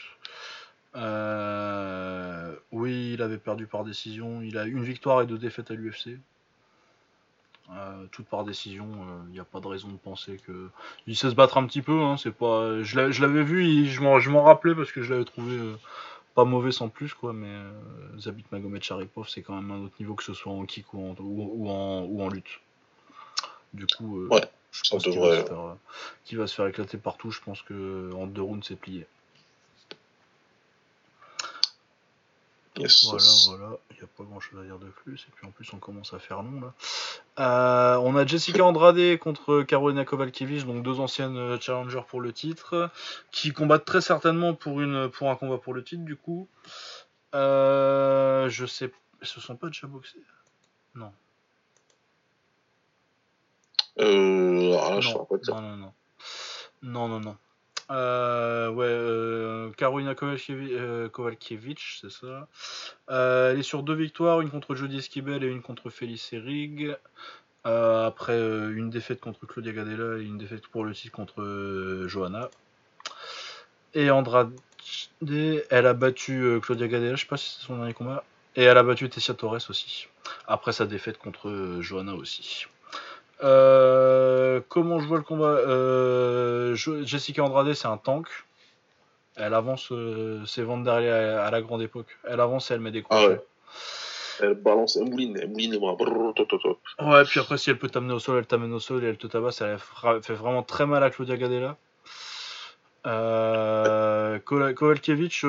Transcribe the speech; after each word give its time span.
oui, 2.71 3.13
il 3.13 3.21
avait 3.23 3.39
perdu 3.39 3.65
par 3.65 3.83
décision. 3.83 4.41
Il 4.43 4.57
a 4.57 4.65
une 4.65 4.83
victoire 4.83 5.21
et 5.23 5.25
deux 5.25 5.39
défaites 5.39 5.71
à 5.71 5.73
l'UFC. 5.73 6.19
Euh, 7.69 8.05
tout 8.11 8.23
par 8.23 8.45
décision, 8.45 8.87
il 9.27 9.33
n'y 9.33 9.39
a 9.39 9.43
pas 9.43 9.59
de 9.59 9.67
raison 9.67 9.89
de 9.89 9.97
penser 9.97 10.39
que. 10.45 10.69
Il 11.05 11.17
sait 11.17 11.29
se 11.29 11.35
battre 11.35 11.57
un 11.57 11.65
petit 11.65 11.81
peu, 11.81 12.01
hein, 12.01 12.15
c'est 12.17 12.31
pas. 12.31 12.81
Je 12.83 13.21
l'avais 13.21 13.43
vu, 13.43 13.85
je 13.85 14.01
m'en 14.29 14.43
rappelais 14.43 14.75
parce 14.75 14.91
que 14.91 15.01
je 15.01 15.11
l'avais 15.11 15.25
trouvé 15.25 15.57
pas 16.33 16.45
mauvais 16.45 16.71
sans 16.71 16.87
plus, 16.87 17.13
quoi, 17.13 17.33
mais 17.33 17.53
Zabit 18.19 18.45
Magomed 18.51 18.83
Sharipov, 18.83 19.27
c'est 19.27 19.41
quand 19.41 19.55
même 19.55 19.71
un 19.71 19.85
autre 19.85 19.95
niveau 19.99 20.13
que 20.13 20.23
ce 20.23 20.33
soit 20.33 20.53
en 20.53 20.65
kick 20.65 20.93
ou 20.93 21.67
en 21.69 22.29
lutte. 22.29 22.61
Du 23.73 23.85
coup, 23.85 24.27
ouais, 24.27 24.43
je 24.71 24.89
pense 24.89 25.03
qu'il 25.03 25.19
va, 25.19 25.77
va, 26.33 26.47
se 26.47 26.55
faire 26.55 26.67
éclater 26.67 26.97
partout. 26.97 27.31
Je 27.31 27.41
pense 27.41 27.61
que 27.61 28.11
en 28.13 28.27
deux 28.27 28.41
rounds, 28.41 28.65
c'est 28.67 28.75
plié. 28.75 29.07
Voilà, 32.77 33.25
voilà, 33.47 33.77
il 33.91 33.97
n'y 33.97 34.03
a 34.03 34.07
pas 34.17 34.23
grand 34.23 34.39
chose 34.39 34.59
à 34.59 34.63
dire 34.63 34.77
de 34.77 34.85
plus. 34.85 35.25
Et 35.27 35.31
puis 35.35 35.47
en 35.47 35.51
plus, 35.51 35.71
on 35.73 35.77
commence 35.77 36.13
à 36.13 36.19
faire 36.19 36.43
long 36.43 36.61
là. 36.61 36.73
Euh, 37.39 37.97
on 37.97 38.15
a 38.15 38.25
Jessica 38.25 38.63
Andrade 38.63 39.17
contre 39.17 39.63
Karolina 39.63 40.05
Kovalkiewicz, 40.05 40.65
donc 40.65 40.83
deux 40.83 40.99
anciennes 40.99 41.37
euh, 41.37 41.59
challengers 41.59 42.03
pour 42.07 42.21
le 42.21 42.33
titre, 42.33 42.91
qui 43.31 43.51
combattent 43.51 43.85
très 43.85 44.01
certainement 44.01 44.53
pour, 44.53 44.81
une, 44.81 45.09
pour 45.09 45.29
un 45.31 45.35
combat 45.35 45.57
pour 45.57 45.73
le 45.73 45.83
titre 45.83 46.03
du 46.03 46.15
coup. 46.15 46.47
Euh, 47.35 48.49
je 48.49 48.65
sais. 48.65 48.91
Ce 49.23 49.39
sont 49.39 49.55
pas 49.55 49.67
déjà 49.67 49.87
boxés 49.87 50.21
Non. 50.93 51.11
Euh. 53.99 54.77
Ah, 54.79 54.99
je 54.99 55.09
non, 55.09 55.27
non, 55.47 55.61
non, 55.61 55.77
non. 55.77 55.93
Non, 56.83 57.07
non, 57.07 57.19
non. 57.19 57.37
Euh, 57.89 58.69
ouais, 58.69 58.85
euh, 58.85 59.71
Karolina 59.71 60.13
Kowalkiewicz, 60.13 60.73
euh, 60.75 61.09
c'est 62.01 62.11
ça. 62.11 62.47
Euh, 63.09 63.51
elle 63.51 63.59
est 63.59 63.63
sur 63.63 63.83
deux 63.83 63.93
victoires, 63.93 64.41
une 64.41 64.49
contre 64.49 64.75
Jodie 64.75 64.97
Esquibel 64.97 65.43
et 65.43 65.47
une 65.47 65.61
contre 65.61 65.89
Felice 65.89 66.33
Rig. 66.33 66.95
après 67.63 68.37
une 68.37 68.89
défaite 68.89 69.19
contre 69.19 69.45
Claudia 69.45 69.73
Gadella 69.73 70.17
et 70.17 70.23
une 70.23 70.37
défaite 70.37 70.67
pour 70.67 70.85
le 70.85 70.93
titre 70.93 71.15
contre 71.15 72.05
Johanna. 72.07 72.49
Et 73.93 74.09
Andrade, 74.09 74.51
elle 75.21 75.85
a 75.85 75.93
battu 75.93 76.59
Claudia 76.61 76.87
Gadella, 76.87 77.15
je 77.15 77.21
sais 77.21 77.27
pas 77.27 77.37
si 77.37 77.57
c'est 77.57 77.65
son 77.65 77.77
dernier 77.77 77.93
combat. 77.93 78.23
Et 78.55 78.63
elle 78.63 78.77
a 78.77 78.83
battu 78.83 79.09
Tessia 79.09 79.33
Torres 79.33 79.69
aussi. 79.69 80.07
Après 80.47 80.71
sa 80.73 80.85
défaite 80.85 81.17
contre 81.17 81.77
Johanna 81.81 82.15
aussi. 82.15 82.67
Euh, 83.43 84.61
comment 84.69 84.99
je 84.99 85.07
vois 85.07 85.17
le 85.17 85.23
combat? 85.23 85.45
Euh, 85.45 86.75
Jessica 86.75 87.43
Andrade, 87.43 87.71
c'est 87.73 87.87
un 87.87 87.97
tank. 87.97 88.27
Elle 89.35 89.53
avance 89.53 89.91
euh, 89.91 90.43
ses 90.45 90.63
ventes 90.63 90.83
derrière 90.83 91.41
à, 91.41 91.51
la 91.51 91.61
grande 91.61 91.81
époque. 91.81 92.17
Elle 92.27 92.39
avance 92.39 92.71
et 92.71 92.73
elle 92.73 92.79
met 92.79 92.91
des 92.91 93.03
coups. 93.03 93.19
Ah 93.21 93.35
elle 94.39 94.53
balance, 94.53 94.97
elle 94.97 95.09
mouline, 95.09 95.35
elle 95.41 95.49
mouline 95.49 95.71
les 95.71 95.79
bras. 95.79 95.95
Ouais, 95.95 97.23
puis 97.25 97.39
après, 97.39 97.57
si 97.57 97.71
elle 97.71 97.79
peut 97.79 97.89
t'amener 97.89 98.13
au 98.13 98.19
sol, 98.19 98.37
elle 98.37 98.45
t'amène 98.45 98.71
au 98.71 98.79
sol 98.79 99.03
et 99.03 99.07
elle 99.07 99.17
te 99.17 99.25
tabasse. 99.25 99.61
Elle 99.61 99.79
fait 100.21 100.35
vraiment 100.35 100.61
très 100.61 100.85
mal 100.85 101.03
à 101.03 101.09
Claudia 101.09 101.37
Gadella. 101.37 101.75
Euh, 103.07 104.37
Kovalkiewicz, 104.39 105.43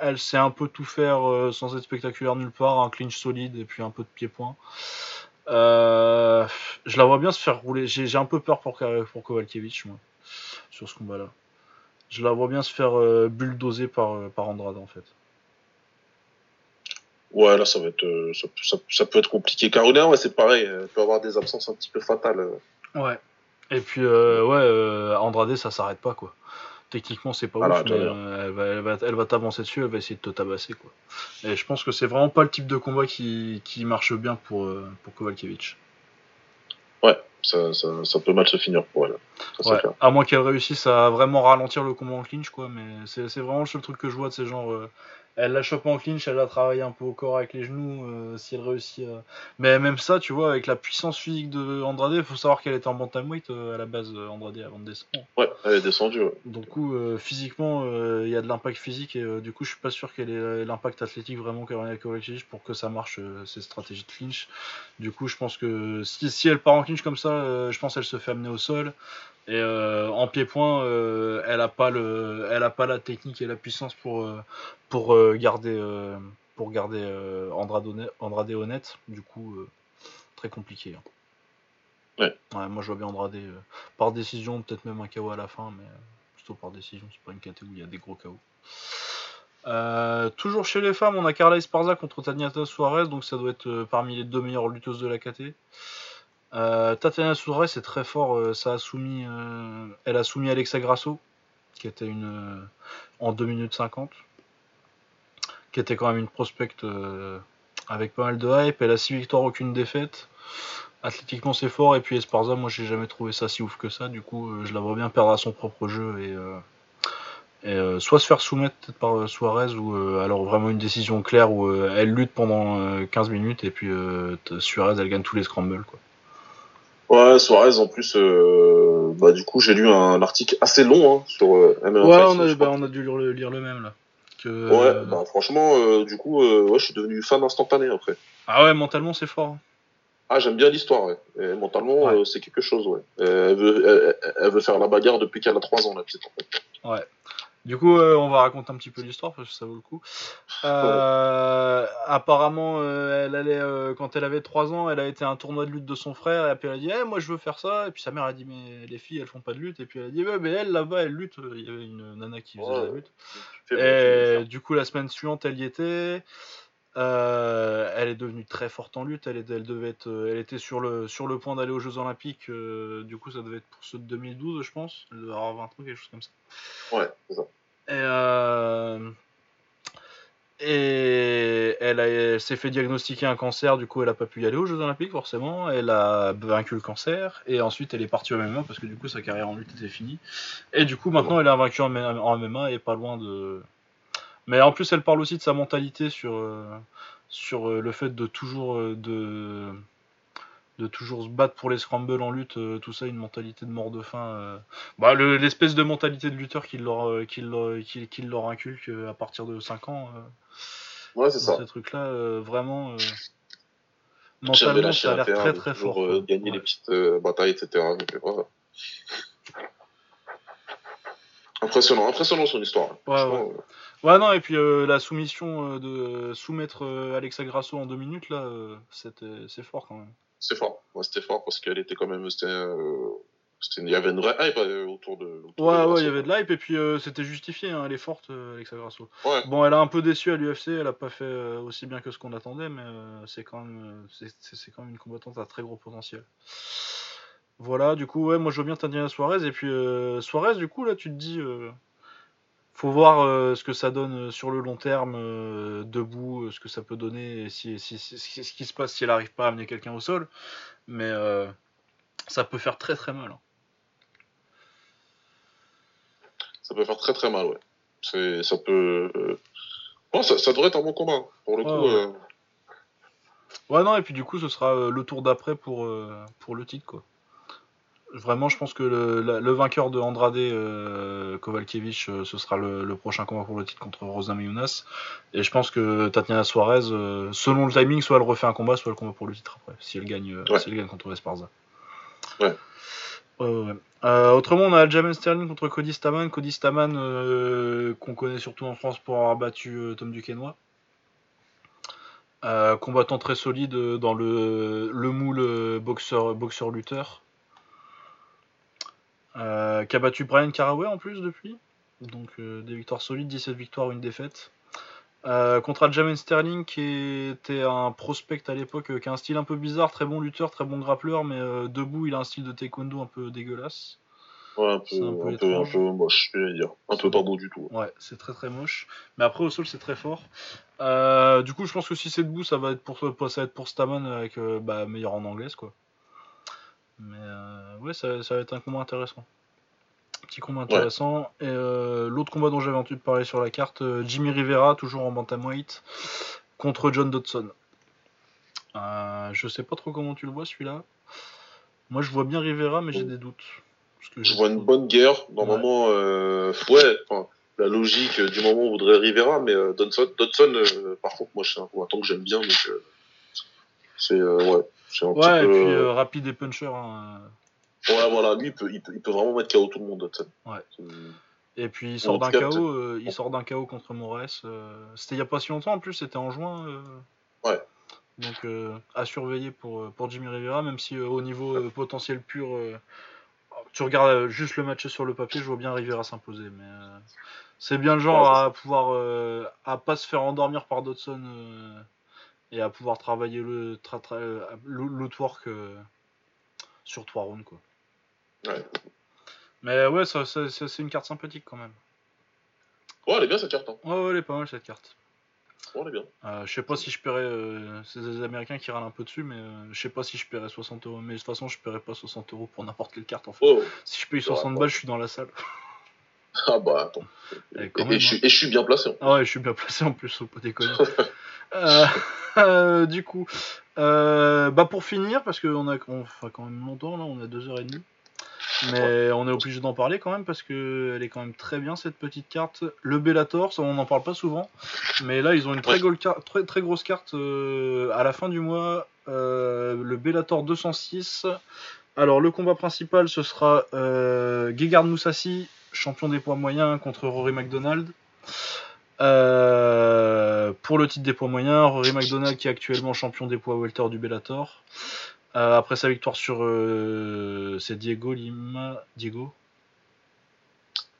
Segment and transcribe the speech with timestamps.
[0.00, 1.20] elle sait un peu tout faire
[1.52, 2.80] sans être spectaculaire nulle part.
[2.80, 4.56] Un clinch solide et puis un peu de pied-point.
[5.50, 6.46] Euh,
[6.84, 7.86] je la vois bien se faire rouler.
[7.86, 8.78] J'ai un peu peur pour,
[9.12, 9.96] pour Kovalkiewicz, moi,
[10.70, 11.28] sur ce combat-là.
[12.10, 15.04] Je la vois bien se faire euh, bulldozer par, euh, par Andrade, en fait.
[17.30, 18.32] Ouais, là, ça va être,
[18.88, 19.70] ça, peut être compliqué.
[19.70, 20.64] Carolina, ouais, c'est pareil.
[20.64, 22.48] Elle peut avoir des absences un petit peu fatales.
[22.94, 23.18] Ouais.
[23.70, 26.34] Et puis, ouais, Andrade, ça s'arrête pas, quoi.
[26.90, 30.30] Techniquement, c'est pas ouf, mais euh, elle va, t'avancer dessus, elle va essayer de te
[30.30, 30.72] tabasser.
[30.72, 30.90] Quoi.
[31.44, 34.64] Et je pense que c'est vraiment pas le type de combat qui, marche bien pour,
[34.64, 35.76] euh, pour Kovalkiewicz.
[37.02, 37.58] Ouais, ça,
[38.24, 39.16] peut mal se finir pour elle.
[40.00, 42.70] à moins qu'elle réussisse à vraiment ralentir le combat en clinch, quoi.
[42.70, 44.72] Mais c'est vraiment le seul truc que je vois de ces genres.
[44.72, 44.90] Euh,
[45.38, 48.04] elle la chope en clinch, elle a travaillé un peu au corps avec les genoux,
[48.04, 49.06] euh, si elle réussit.
[49.60, 52.74] Mais même ça, tu vois, avec la puissance physique de Andrade, il faut savoir qu'elle
[52.74, 55.24] était en bantamweight euh, à la base, euh, Andrade, avant de descendre.
[55.36, 56.22] Ouais, elle est descendue.
[56.22, 56.32] Ouais.
[56.44, 57.84] Du coup, physiquement,
[58.22, 60.64] il y a de l'impact physique et du coup, je suis pas sûr qu'elle ait
[60.64, 61.78] l'impact athlétique vraiment qu'elle
[62.50, 64.48] pour que ça marche, ces stratégies de clinch.
[64.98, 67.94] Du coup, je pense que si, si elle part en clinch comme ça, je pense
[67.94, 68.92] qu'elle se fait amener au sol.
[69.48, 73.46] Et euh, en pied-point, euh, elle n'a pas, le, elle a pas la technique et
[73.46, 74.44] la puissance pour, euh,
[74.90, 75.82] pour garder,
[76.54, 77.02] pour garder
[77.50, 78.98] Andrade, honnête.
[79.08, 79.56] Du coup,
[80.36, 80.94] très compliqué.
[80.94, 81.02] Hein.
[82.18, 82.68] Ouais.
[82.68, 83.38] Moi, je vois bien Andrade
[83.96, 85.86] par décision, peut-être même un KO à la fin, mais
[86.36, 87.06] plutôt par décision.
[87.10, 88.36] C'est pas une KT où il y a des gros KO.
[90.36, 93.86] toujours chez les femmes, on a Carla Esparza contre Taniata Suarez, donc ça doit être
[93.90, 95.54] parmi les deux meilleures lutteuses de la KT.
[96.54, 98.36] Euh, Tatiana Suarez c'est très fort.
[98.36, 101.18] Euh, ça a soumis, euh, elle a soumis Alexa Grasso,
[101.74, 102.66] qui était une
[103.20, 104.10] en 2 minutes 50,
[105.72, 106.84] qui était quand même une prospecte
[107.88, 108.80] avec pas mal de hype.
[108.82, 110.28] Elle a 6 victoires, aucune défaite.
[111.02, 114.08] Athlétiquement c'est fort et puis Esparza, moi j'ai jamais trouvé ça si ouf que ça.
[114.08, 116.18] Du coup, je la vois bien perdre à son propre jeu
[117.64, 121.52] et, et soit se faire soumettre peut-être par Suarez ou alors vraiment une décision claire
[121.52, 123.90] où elle lutte pendant 15 minutes et puis
[124.58, 126.00] Suarez elle gagne tous les scrambles quoi.
[127.08, 131.24] Ouais, Suarez en plus, euh, bah du coup j'ai lu un article assez long hein,
[131.26, 133.82] sur euh, MMA Ouais, on a, bah, on a dû lire le, lire le même
[133.82, 133.94] là.
[134.42, 137.88] Que, ouais, euh, bah franchement, euh, du coup, euh, ouais, je suis devenu fan instantané
[137.88, 138.14] après.
[138.46, 139.48] Ah ouais, mentalement c'est fort.
[139.48, 139.58] Hein.
[140.28, 141.16] Ah, j'aime bien l'histoire, ouais.
[141.40, 143.00] Et mentalement, c'est quelque chose, ouais.
[143.18, 146.30] Elle veut, elle, veut faire la bagarre depuis qu'elle a 3 ans, la petite, en
[146.38, 146.62] fait.
[146.84, 147.04] Ouais.
[147.68, 149.82] Du coup, euh, on va raconter un petit peu l'histoire parce que ça vaut le
[149.82, 150.00] coup.
[150.64, 155.36] Euh, apparemment, euh, elle allait, quand elle avait 3 ans, elle a été à un
[155.36, 157.36] tournoi de lutte de son frère et puis elle a dit eh, Moi je veux
[157.36, 157.86] faire ça.
[157.86, 159.80] Et puis sa mère a dit Mais les filles elles font pas de lutte.
[159.80, 161.34] Et puis elle a dit mais elle là-bas elle lutte.
[161.54, 163.12] Il y avait une nana qui faisait la lutte.
[163.70, 166.22] Et du coup, la semaine suivante, elle y était.
[166.96, 169.26] Euh, elle est devenue très forte en lutte.
[169.26, 172.48] Elle, devait être, elle était sur le, sur le point d'aller aux Jeux Olympiques.
[172.48, 175.06] Euh, du coup, ça devait être pour ceux de 2012, je pense.
[175.12, 176.30] Elle devait avoir 20 trucs, quelque chose comme ça.
[176.92, 177.46] Ouais, c'est ça.
[180.60, 183.78] Et, elle, s'est fait diagnostiquer un cancer.
[183.78, 185.70] Du coup, elle a pas pu y aller aux Jeux Olympiques, forcément.
[185.70, 187.42] Elle a vaincu le cancer.
[187.46, 189.70] Et ensuite, elle est partie au MMA parce que du coup, sa carrière en lutte
[189.76, 190.18] était finie.
[190.72, 193.62] Et du coup, maintenant, elle est invaincue en, en MMA et pas loin de
[194.46, 196.42] Mais en plus, elle parle aussi de sa mentalité sur,
[197.28, 199.72] sur le fait de toujours, de,
[200.78, 203.90] de toujours se battre pour les scrambles en lutte, tout ça, une mentalité de mort
[203.90, 204.60] de faim.
[204.98, 209.88] Bah, l'espèce de mentalité de lutteur qu'il leur, qu'il leur, inculque à partir de 5
[209.88, 210.08] ans.
[211.16, 211.56] ouais, c'est ça.
[211.58, 212.96] Ces trucs-là, vraiment.
[214.42, 216.02] Mentalement, ça a l'air très très fort.
[216.02, 217.84] Euh, gagner les petites euh, batailles, etc.
[221.60, 222.90] Impressionnant, impressionnant son histoire.
[223.08, 223.52] Ouais, ouais.
[224.04, 228.48] ouais, non, et puis euh, la soumission de soumettre Alexa Grasso en deux minutes, là,
[228.90, 230.12] c'est fort quand même.
[230.40, 232.28] C'est fort, ouais, c'était fort parce qu'elle était quand même.
[233.78, 234.58] Il y avait une vraie hype
[234.88, 235.42] autour de.
[235.58, 238.30] ouais, ouais, il y avait de l'hype et puis c'était justifié, hein, elle est forte,
[238.30, 239.10] Alexa Grasso.
[239.46, 242.10] Bon, elle a un peu déçu à l'UFC, elle a pas fait aussi bien que
[242.10, 242.82] ce qu'on attendait, mais
[243.26, 246.24] c'est quand, même, c'est quand même une combattante à très gros potentiel.
[247.58, 249.68] Voilà, du coup, ouais, moi je veux bien Tatiana Suarez et puis
[250.20, 251.40] Suarez, du coup, là tu te dis.
[252.78, 255.14] Faut voir ce que ça donne sur le long terme,
[255.84, 259.08] debout, ce que ça peut donner, et si, si, ce qui se passe si elle
[259.08, 260.28] n'arrive pas à amener quelqu'un au sol.
[260.86, 261.10] Mais
[262.28, 263.32] ça peut faire très très mal.
[263.32, 263.38] Hein.
[266.68, 267.58] ça peut faire très très mal, ouais.
[268.02, 269.10] C'est, ça peut.
[269.16, 271.70] Euh, ça, devrait être un bon combat, pour le coup.
[271.70, 272.12] Euh.
[273.70, 273.82] Ouais.
[273.82, 275.88] non, et puis du coup, ce sera euh, le tour d'après pour,
[276.38, 277.02] pour le titre, quoi.
[278.14, 283.58] Vraiment, je pense que le, vainqueur de Andrade euh, ce sera le, prochain combat pour
[283.58, 284.84] le titre contre Rosa Mayunas.
[285.34, 286.82] Et je pense que Tatiana Suarez,
[287.32, 289.76] selon le timing, soit elle refait un combat, soit le combat pour le titre après,
[289.80, 291.50] si elle gagne, si elle gagne contre Esparza.
[292.40, 292.56] Ouais.
[294.04, 296.30] Euh, autrement, on a Aljamain Sterling contre Cody Staman.
[296.30, 300.54] Cody Staman, euh, qu'on connaît surtout en France pour avoir battu euh, Tom Duquesnoy.
[302.80, 306.34] combattant très solide dans le, le moule boxeur,
[309.38, 309.86] lutteur.
[309.86, 311.56] qui a battu Brian Caraway en plus depuis.
[312.00, 314.52] Donc des victoires solides, 17 victoires, une défaite.
[315.26, 319.36] Euh, contre Aljamain Sterling, qui était un prospect à l'époque, euh, qui a un style
[319.36, 322.24] un peu bizarre, très bon lutteur, très bon grappleur, mais euh, debout, il a un
[322.24, 323.98] style de taekwondo un peu dégueulasse.
[324.56, 326.70] Ouais, un peu, un, peu, un peu, moche, je vais dire.
[326.88, 327.68] Un peu pas beau du tout.
[327.70, 328.88] Ouais, c'est très très moche.
[329.16, 330.22] Mais après, au sol, c'est très fort.
[331.44, 333.54] du coup, je pense que si c'est debout, ça va être pour, ça va être
[333.54, 335.72] pour Staman avec bah, meilleur en anglaise, quoi.
[337.00, 337.16] Mais
[337.80, 339.24] ouais, ça, ça va être un combat intéressant.
[340.28, 341.30] Petit combat intéressant.
[341.40, 345.02] Et euh, l'autre combat dont j'avais entendu parler sur la carte, euh, Jimmy Rivera, toujours
[345.02, 345.82] en bantamweight,
[346.58, 347.48] contre John Dodson.
[348.76, 350.82] Euh, je sais pas trop comment tu le vois celui-là.
[351.88, 353.42] Moi je vois bien Rivera, mais j'ai des doutes.
[354.16, 355.16] je vois une bonne guerre.
[355.32, 356.98] Normalement, euh, ouais,
[357.56, 360.08] la logique du moment voudrait Rivera, mais Dodson,
[361.00, 362.70] par contre, moi c'est un combattant que j'aime bien, donc
[363.98, 364.62] c'est ouais.
[365.02, 366.66] ouais, et puis rapide et puncher.
[366.66, 367.20] Hein,
[367.88, 370.10] Ouais, voilà, lui, il peut, il peut, vraiment mettre KO tout le monde,
[370.44, 370.58] Ouais.
[371.56, 374.42] Et puis il sort d'un KO, euh, il sort d'un KO contre Moraes.
[374.44, 376.66] Euh, c'était il y a pas si longtemps en plus, c'était en juin.
[376.68, 376.80] Euh.
[377.44, 377.60] Ouais.
[378.18, 378.46] Donc
[378.94, 382.48] à surveiller pour, pour Jimmy Rivera, même si au niveau potentiel pur,
[383.72, 386.48] tu regardes juste le match sur le papier, je vois bien Rivera s'imposer.
[386.50, 386.64] Mais
[387.60, 391.20] c'est bien le genre à pouvoir à pas se faire endormir par Dodson
[392.52, 394.00] et à pouvoir travailler le tra
[394.64, 395.48] l'outwork
[396.84, 397.60] sur trois rounds quoi.
[399.62, 401.72] Mais ouais, ça, c'est une carte sympathique quand même.
[403.06, 403.68] Ouais, elle est bien cette carte.
[403.68, 403.76] Hein.
[403.84, 404.94] Ouais, ouais, elle est pas mal cette carte.
[405.74, 406.04] Ouais, elle est bien.
[406.24, 407.22] Euh, je sais pas si je paierais.
[407.22, 410.18] Euh, c'est des Américains qui râlent un peu dessus, mais euh, je sais pas si
[410.18, 411.00] je paierais 60 euros.
[411.00, 413.46] Mais de toute façon, je paierais pas 60 euros pour n'importe quelle carte en fait.
[413.46, 413.62] Oh.
[413.84, 415.28] Si je paye 60 balles, je suis dans la salle.
[416.46, 417.04] Ah bah attends.
[417.56, 417.98] Et, hein.
[417.98, 418.96] je, suis bien placé.
[419.00, 420.72] Ah ouais, je suis bien placé en plus, faut pas déconner.
[422.86, 423.26] du coup,
[423.76, 427.80] bah pour finir, parce qu'on a on fait quand même longtemps, là, on a 2h30.
[428.72, 431.58] Mais on est obligé d'en parler quand même parce que elle est quand même très
[431.58, 432.64] bien cette petite carte.
[432.82, 434.50] Le Bellator, ça, on n'en parle pas souvent,
[435.04, 435.80] mais là ils ont une très,
[436.24, 438.88] très, très grosse carte euh, à la fin du mois.
[439.08, 441.26] Euh, le Bellator 206.
[441.96, 447.32] Alors le combat principal ce sera euh, Gegard Moussassi, champion des poids moyens contre Rory
[447.32, 447.88] McDonald.
[448.98, 453.88] Pour le titre des poids moyens, Rory McDonald qui est actuellement champion des poids welter
[453.90, 454.62] du Bellator.
[455.36, 456.42] Euh, après sa victoire sur.
[456.42, 458.82] Euh, c'est Diego Lima.
[458.96, 459.32] Diego?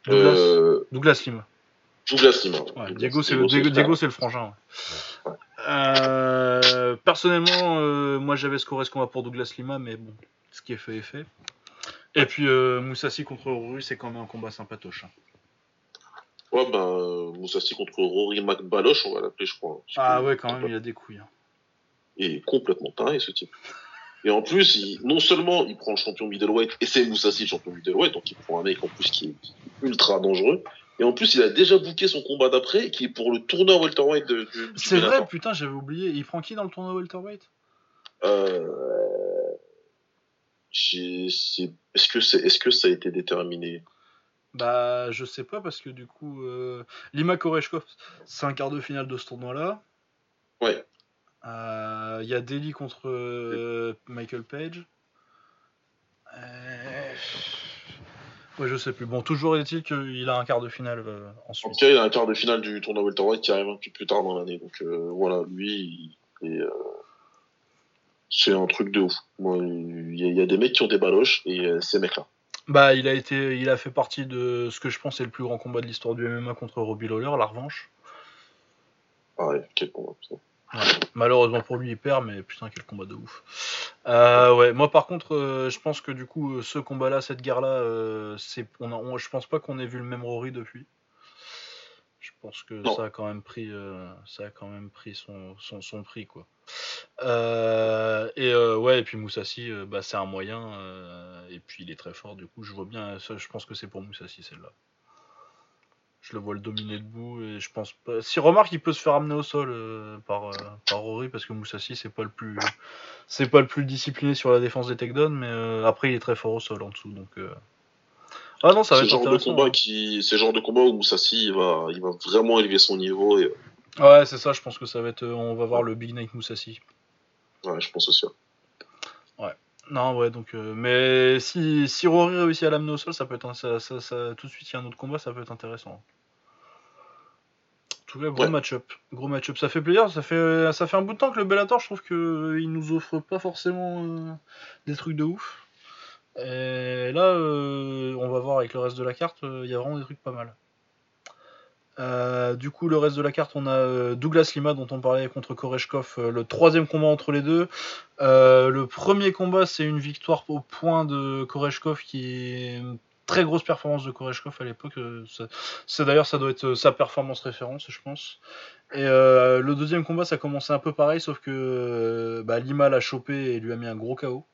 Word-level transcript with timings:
Douglas, 0.04 0.36
euh, 0.36 0.86
Douglas 0.92 1.22
Lima. 1.26 1.46
Douglas 2.08 2.40
Lima. 2.44 2.58
Ouais, 2.76 2.94
Diego, 2.94 3.22
c'est 3.22 3.34
le, 3.34 3.46
Diego, 3.46 3.96
c'est 3.96 4.06
le 4.06 4.12
frangin. 4.12 4.54
personnellement, 7.04 7.80
moi 8.20 8.36
j'avais 8.36 8.58
scoré 8.58 8.84
ce 8.84 8.90
combat 8.90 9.06
pour 9.06 9.22
Douglas 9.22 9.52
Lima, 9.58 9.78
mais 9.78 9.96
bon, 9.96 10.12
ce 10.50 10.62
qui 10.62 10.72
est 10.72 10.78
fait 10.78 10.98
est 10.98 11.02
fait. 11.02 11.26
Et 12.14 12.26
puis 12.26 12.46
Moussassi 12.46 13.24
contre 13.24 13.50
Rory, 13.50 13.82
c'est 13.82 13.96
quand 13.96 14.10
même 14.10 14.22
un 14.22 14.26
combat 14.26 14.50
sympatoche. 14.50 15.04
Hein. 15.04 15.10
Ouais, 16.52 16.70
ben, 16.70 17.32
Moussassi 17.38 17.74
contre 17.74 17.98
Rory 17.98 18.40
McBaloche, 18.40 19.04
on 19.06 19.14
va 19.14 19.20
l'appeler, 19.20 19.46
je 19.46 19.54
crois. 19.56 19.82
Ah 19.96 20.22
ouais, 20.22 20.36
quand 20.36 20.52
même, 20.54 20.68
il 20.68 20.74
a 20.74 20.80
des 20.80 20.92
couilles. 20.92 21.18
Hein. 21.18 21.28
Il 22.16 22.36
est 22.36 22.40
complètement 22.40 22.90
taré, 22.90 23.20
ce 23.20 23.30
type. 23.30 23.50
Et 24.24 24.30
en 24.30 24.42
plus, 24.42 24.98
non 25.04 25.20
seulement 25.20 25.64
il 25.66 25.76
prend 25.76 25.92
le 25.92 25.96
champion 25.96 26.26
middleweight, 26.26 26.76
et 26.80 26.86
c'est 26.86 27.04
Moussassi 27.06 27.42
le 27.44 27.48
champion 27.48 27.72
middleweight, 27.72 28.12
donc 28.12 28.30
il 28.30 28.36
prend 28.36 28.60
un 28.60 28.62
mec 28.64 28.82
en 28.82 28.88
plus 28.88 29.10
qui 29.10 29.28
est 29.28 29.86
ultra 29.86 30.18
dangereux, 30.20 30.64
Et 30.98 31.04
en 31.04 31.12
plus, 31.12 31.34
il 31.34 31.42
a 31.42 31.48
déjà 31.48 31.78
booké 31.78 32.08
son 32.08 32.22
combat 32.22 32.48
d'après, 32.48 32.90
qui 32.90 33.04
est 33.04 33.08
pour 33.08 33.30
le 33.32 33.38
tournoi 33.40 33.80
welterweight 33.80 34.26
de, 34.26 34.48
du. 34.52 34.72
C'est 34.76 34.98
vrai, 34.98 35.24
putain, 35.26 35.52
j'avais 35.52 35.72
oublié. 35.72 36.10
Il 36.10 36.24
prend 36.24 36.40
qui 36.40 36.54
dans 36.54 36.64
le 36.64 36.70
tournoi 36.70 36.94
welterweight? 36.94 37.42
Euh... 38.24 38.66
Est-ce 40.72 42.08
que. 42.08 42.18
Est-ce 42.18 42.58
que 42.58 42.70
ça 42.70 42.88
a 42.88 42.90
été 42.90 43.10
déterminé? 43.10 43.82
Bah, 44.54 45.10
je 45.10 45.24
sais 45.24 45.44
pas, 45.44 45.60
parce 45.60 45.80
que 45.80 45.90
du 45.90 46.06
coup, 46.06 46.42
euh... 46.42 46.84
Lima 47.12 47.36
Koreshkov, 47.36 47.84
c'est 48.24 48.46
un 48.46 48.52
quart 48.52 48.70
de 48.70 48.80
finale 48.80 49.06
de 49.06 49.16
ce 49.16 49.26
tournoi-là. 49.26 49.82
Ouais. 50.60 50.84
Euh, 51.46 52.20
il 52.22 52.28
y 52.28 52.34
a 52.34 52.40
Delhi 52.40 52.72
contre 52.72 53.08
euh, 53.08 53.94
Michael 54.06 54.42
Page. 54.42 54.84
Euh... 56.36 57.14
Ouais, 58.58 58.66
je 58.66 58.76
sais 58.76 58.92
plus. 58.92 59.06
Bon, 59.06 59.22
toujours 59.22 59.56
est-il 59.56 59.82
qu'il 59.82 60.28
a 60.28 60.38
un 60.38 60.44
quart 60.44 60.60
de 60.60 60.68
finale 60.68 61.04
euh, 61.06 61.30
ensuite. 61.48 61.66
En 61.66 61.70
tout 61.70 61.78
cas, 61.78 61.90
il 61.90 61.96
a 61.96 62.02
un 62.02 62.08
quart 62.08 62.26
de 62.26 62.34
finale 62.34 62.60
du 62.60 62.80
tournoi 62.80 63.04
welterweight 63.04 63.40
qui 63.40 63.52
arrive 63.52 63.68
un 63.68 63.76
peu 63.76 63.90
plus 63.92 64.06
tard 64.06 64.22
dans 64.24 64.36
l'année. 64.36 64.58
Donc 64.58 64.82
euh, 64.82 65.10
voilà, 65.12 65.44
lui, 65.48 66.18
euh, 66.42 66.68
c'est 68.30 68.52
un 68.52 68.66
truc 68.66 68.90
de 68.90 69.00
ouf. 69.00 69.14
Il 69.38 70.16
y, 70.18 70.40
a 70.40 70.46
des 70.46 70.58
mecs 70.58 70.72
qui 70.72 70.82
ont 70.82 70.88
des 70.88 70.98
baloches 70.98 71.42
et 71.46 71.70
ces 71.80 72.00
mecs-là. 72.00 72.26
Bah, 72.68 72.92
il 72.94 73.08
a 73.08 73.14
été, 73.14 73.58
il 73.58 73.70
a 73.70 73.78
fait 73.78 73.90
partie 73.90 74.26
de 74.26 74.68
ce 74.70 74.78
que 74.78 74.90
je 74.90 75.00
pense 75.00 75.20
est 75.20 75.24
le 75.24 75.30
plus 75.30 75.44
grand 75.44 75.56
combat 75.56 75.80
de 75.80 75.86
l'histoire 75.86 76.14
du 76.14 76.28
MMA 76.28 76.54
contre 76.54 76.82
Robbie 76.82 77.08
Lawler, 77.08 77.34
la 77.38 77.46
revanche. 77.46 77.90
Ah 79.38 79.46
ouais, 79.46 79.66
quel 79.74 79.90
combat. 79.90 80.12
Malheureusement 81.14 81.62
pour 81.62 81.76
lui, 81.76 81.90
il 81.90 81.96
perd, 81.96 82.26
mais 82.26 82.42
putain, 82.42 82.68
quel 82.68 82.84
combat 82.84 83.06
de 83.06 83.14
ouf. 83.14 83.94
Euh, 84.06 84.54
ouais, 84.54 84.72
moi 84.74 84.90
par 84.90 85.06
contre, 85.06 85.34
euh, 85.34 85.70
je 85.70 85.80
pense 85.80 86.02
que 86.02 86.12
du 86.12 86.26
coup, 86.26 86.56
euh, 86.56 86.62
ce 86.62 86.78
combat-là, 86.78 87.22
cette 87.22 87.40
guerre-là, 87.40 88.36
c'est, 88.36 88.66
on, 88.80 89.16
je 89.16 89.30
pense 89.30 89.46
pas 89.46 89.60
qu'on 89.60 89.78
ait 89.78 89.86
vu 89.86 89.98
le 89.98 90.04
même 90.04 90.24
Rory 90.24 90.52
depuis. 90.52 90.84
Je 92.40 92.48
pense 92.48 92.62
que 92.62 92.84
ça 92.94 93.06
a 93.06 93.10
quand 93.10 93.26
même 93.26 93.42
pris, 93.42 93.68
ça 94.26 94.44
a 94.44 94.50
quand 94.50 94.68
même 94.68 94.90
pris 94.90 95.14
son, 95.14 95.56
son, 95.58 96.02
prix, 96.04 96.26
quoi. 96.26 96.46
et 98.36 98.54
ouais, 98.54 99.00
et 99.00 99.02
puis 99.02 99.16
Moussassi, 99.16 99.70
bah, 99.88 100.02
c'est 100.02 100.16
un 100.16 100.24
moyen, 100.24 101.42
et 101.50 101.58
puis 101.58 101.82
il 101.82 101.90
est 101.90 101.98
très 101.98 102.14
fort, 102.14 102.36
du 102.36 102.46
coup, 102.46 102.62
je 102.62 102.72
vois 102.72 102.84
bien, 102.84 103.18
je 103.18 103.48
pense 103.48 103.64
que 103.64 103.74
c'est 103.74 103.88
pour 103.88 104.02
Moussassi 104.02 104.44
celle-là. 104.44 104.70
Je 106.20 106.34
le 106.34 106.40
vois 106.40 106.54
le 106.54 106.60
dominer 106.60 106.98
debout 106.98 107.42
et 107.42 107.60
je 107.60 107.70
pense 107.70 107.92
pas. 107.92 108.20
Si 108.20 108.40
remarque, 108.40 108.72
il 108.72 108.80
peut 108.80 108.92
se 108.92 109.00
faire 109.00 109.14
amener 109.14 109.34
au 109.34 109.42
sol 109.42 109.70
euh, 109.70 110.18
par, 110.26 110.48
euh, 110.48 110.52
par 110.88 110.98
Rory 110.98 111.28
parce 111.28 111.46
que 111.46 111.52
Moussassi 111.52 111.96
c'est 111.96 112.08
pas 112.08 112.24
le 112.24 112.28
plus 112.28 112.58
c'est 113.26 113.48
pas 113.48 113.60
le 113.60 113.66
plus 113.66 113.84
discipliné 113.84 114.34
sur 114.34 114.52
la 114.52 114.60
défense 114.60 114.88
des 114.88 114.96
takedowns, 114.96 115.34
mais 115.34 115.46
euh, 115.46 115.86
après 115.86 116.10
il 116.10 116.14
est 116.14 116.20
très 116.20 116.36
fort 116.36 116.52
au 116.54 116.60
sol 116.60 116.82
en 116.82 116.90
dessous 116.90 117.12
donc. 117.12 117.38
Ah 118.62 118.72
non, 118.72 118.82
ça 118.82 118.96
va 118.96 119.02
être 119.02 119.08
genre 119.08 119.28
de 119.28 119.36
combat 119.36 119.64
hein. 119.64 119.70
qui 119.70 120.22
c'est 120.22 120.34
le 120.34 120.40
genre 120.40 120.52
de 120.52 120.60
combat 120.60 120.80
où 120.80 120.92
Moussassi 120.92 121.46
il 121.46 121.52
va 121.52 121.86
il 121.90 122.00
va 122.00 122.10
vraiment 122.26 122.58
élever 122.58 122.78
son 122.78 122.96
niveau 122.96 123.38
et. 123.38 123.52
Ouais 123.98 124.26
c'est 124.26 124.38
ça, 124.38 124.52
je 124.52 124.60
pense 124.60 124.78
que 124.78 124.86
ça 124.86 125.00
va 125.00 125.08
être 125.08 125.26
on 125.26 125.54
va 125.54 125.66
voir 125.66 125.82
le 125.82 125.94
Big 125.94 126.14
Night 126.14 126.32
Moussassi. 126.34 126.80
Ouais, 127.64 127.80
je 127.80 127.90
pense 127.90 128.08
aussi. 128.08 128.26
Ouais. 129.38 129.52
Non, 129.90 130.16
ouais, 130.16 130.30
donc. 130.30 130.52
mais 130.52 131.40
si, 131.40 131.88
si 131.88 132.06
Rory 132.06 132.36
réussit 132.36 132.64
à 132.64 132.70
l'amener 132.70 132.92
au 132.92 132.96
sol, 132.96 133.14
ça 133.14 133.26
peut 133.26 133.34
être. 133.34 133.56
Ça, 133.56 133.80
ça, 133.80 134.00
ça, 134.00 134.34
tout 134.36 134.46
de 134.46 134.52
suite, 134.52 134.70
il 134.70 134.74
y 134.74 134.76
a 134.76 134.80
un 134.80 134.84
autre 134.84 134.96
combat, 134.96 135.18
ça 135.18 135.32
peut 135.32 135.40
être 135.40 135.50
intéressant 135.50 136.00
tout 138.08 138.18
cas, 138.18 138.30
gros 138.30 138.48
match-up. 138.48 138.90
Gros 139.12 139.28
match-up. 139.28 139.58
Ça 139.58 139.68
fait 139.68 139.82
plaisir. 139.82 140.10
Ça 140.10 140.22
fait, 140.22 140.72
ça 140.72 140.86
fait 140.86 140.96
un 140.96 141.02
bout 141.02 141.12
de 141.12 141.18
temps 141.18 141.30
que 141.30 141.38
le 141.38 141.44
Bellator, 141.44 141.78
je 141.78 141.86
trouve 141.86 142.02
qu'il 142.02 142.16
euh, 142.16 142.66
nous 142.66 142.92
offre 142.92 143.20
pas 143.20 143.38
forcément 143.38 144.02
euh, 144.04 144.32
des 144.86 144.96
trucs 144.96 145.14
de 145.14 145.24
ouf. 145.24 145.67
Et 146.38 147.12
là, 147.12 147.24
euh, 147.24 148.14
on 148.14 148.28
va 148.28 148.38
voir 148.40 148.58
avec 148.58 148.72
le 148.74 148.80
reste 148.80 148.96
de 148.96 149.04
la 149.04 149.14
carte, 149.14 149.38
il 149.42 149.66
y 149.66 149.74
a 149.74 149.78
vraiment 149.78 149.98
des 149.98 150.04
trucs 150.04 150.22
pas 150.22 150.32
mal. 150.32 150.54
du 152.56 152.70
coup, 152.70 152.88
le 152.88 152.96
reste 152.96 153.16
de 153.16 153.22
la 153.22 153.32
carte, 153.32 153.52
on 153.54 153.66
a 153.66 154.14
Douglas 154.14 154.52
Lima 154.54 154.74
dont 154.74 154.86
on 154.90 155.00
parlait 155.00 155.28
contre 155.28 155.54
Koreshkov, 155.54 156.14
le 156.18 156.44
troisième 156.44 156.86
combat 156.86 157.08
entre 157.08 157.32
les 157.32 157.42
deux. 157.42 157.68
le 158.20 158.84
premier 158.84 159.32
combat, 159.32 159.66
c'est 159.66 159.84
une 159.84 159.98
victoire 159.98 160.44
au 160.48 160.60
point 160.60 161.04
de 161.04 161.44
Koreshkov 161.44 162.02
qui 162.02 162.80
très 163.28 163.44
grosse 163.44 163.62
performance 163.62 164.04
de 164.04 164.10
Koreshkov 164.10 164.56
à 164.58 164.64
l'époque. 164.64 164.98
Euh, 164.98 165.24
c'est 165.86 166.04
d'ailleurs 166.04 166.26
ça 166.26 166.38
doit 166.38 166.50
être 166.50 166.64
euh, 166.64 166.74
sa 166.74 166.90
performance 166.90 167.40
référence, 167.42 167.84
je 167.88 167.98
pense. 168.02 168.40
Et 168.92 169.04
euh, 169.04 169.60
le 169.60 169.74
deuxième 169.76 170.04
combat, 170.04 170.24
ça 170.24 170.34
a 170.34 170.38
commencé 170.38 170.72
un 170.72 170.78
peu 170.80 170.92
pareil, 170.92 171.20
sauf 171.20 171.38
que 171.38 172.42
bah, 172.44 172.58
Lima 172.58 172.88
l'a 172.88 173.00
chopé 173.00 173.54
et 173.54 173.60
lui 173.60 173.72
a 173.72 173.76
mis 173.76 173.86
un 173.86 173.94
gros 173.94 174.16
KO. 174.16 174.44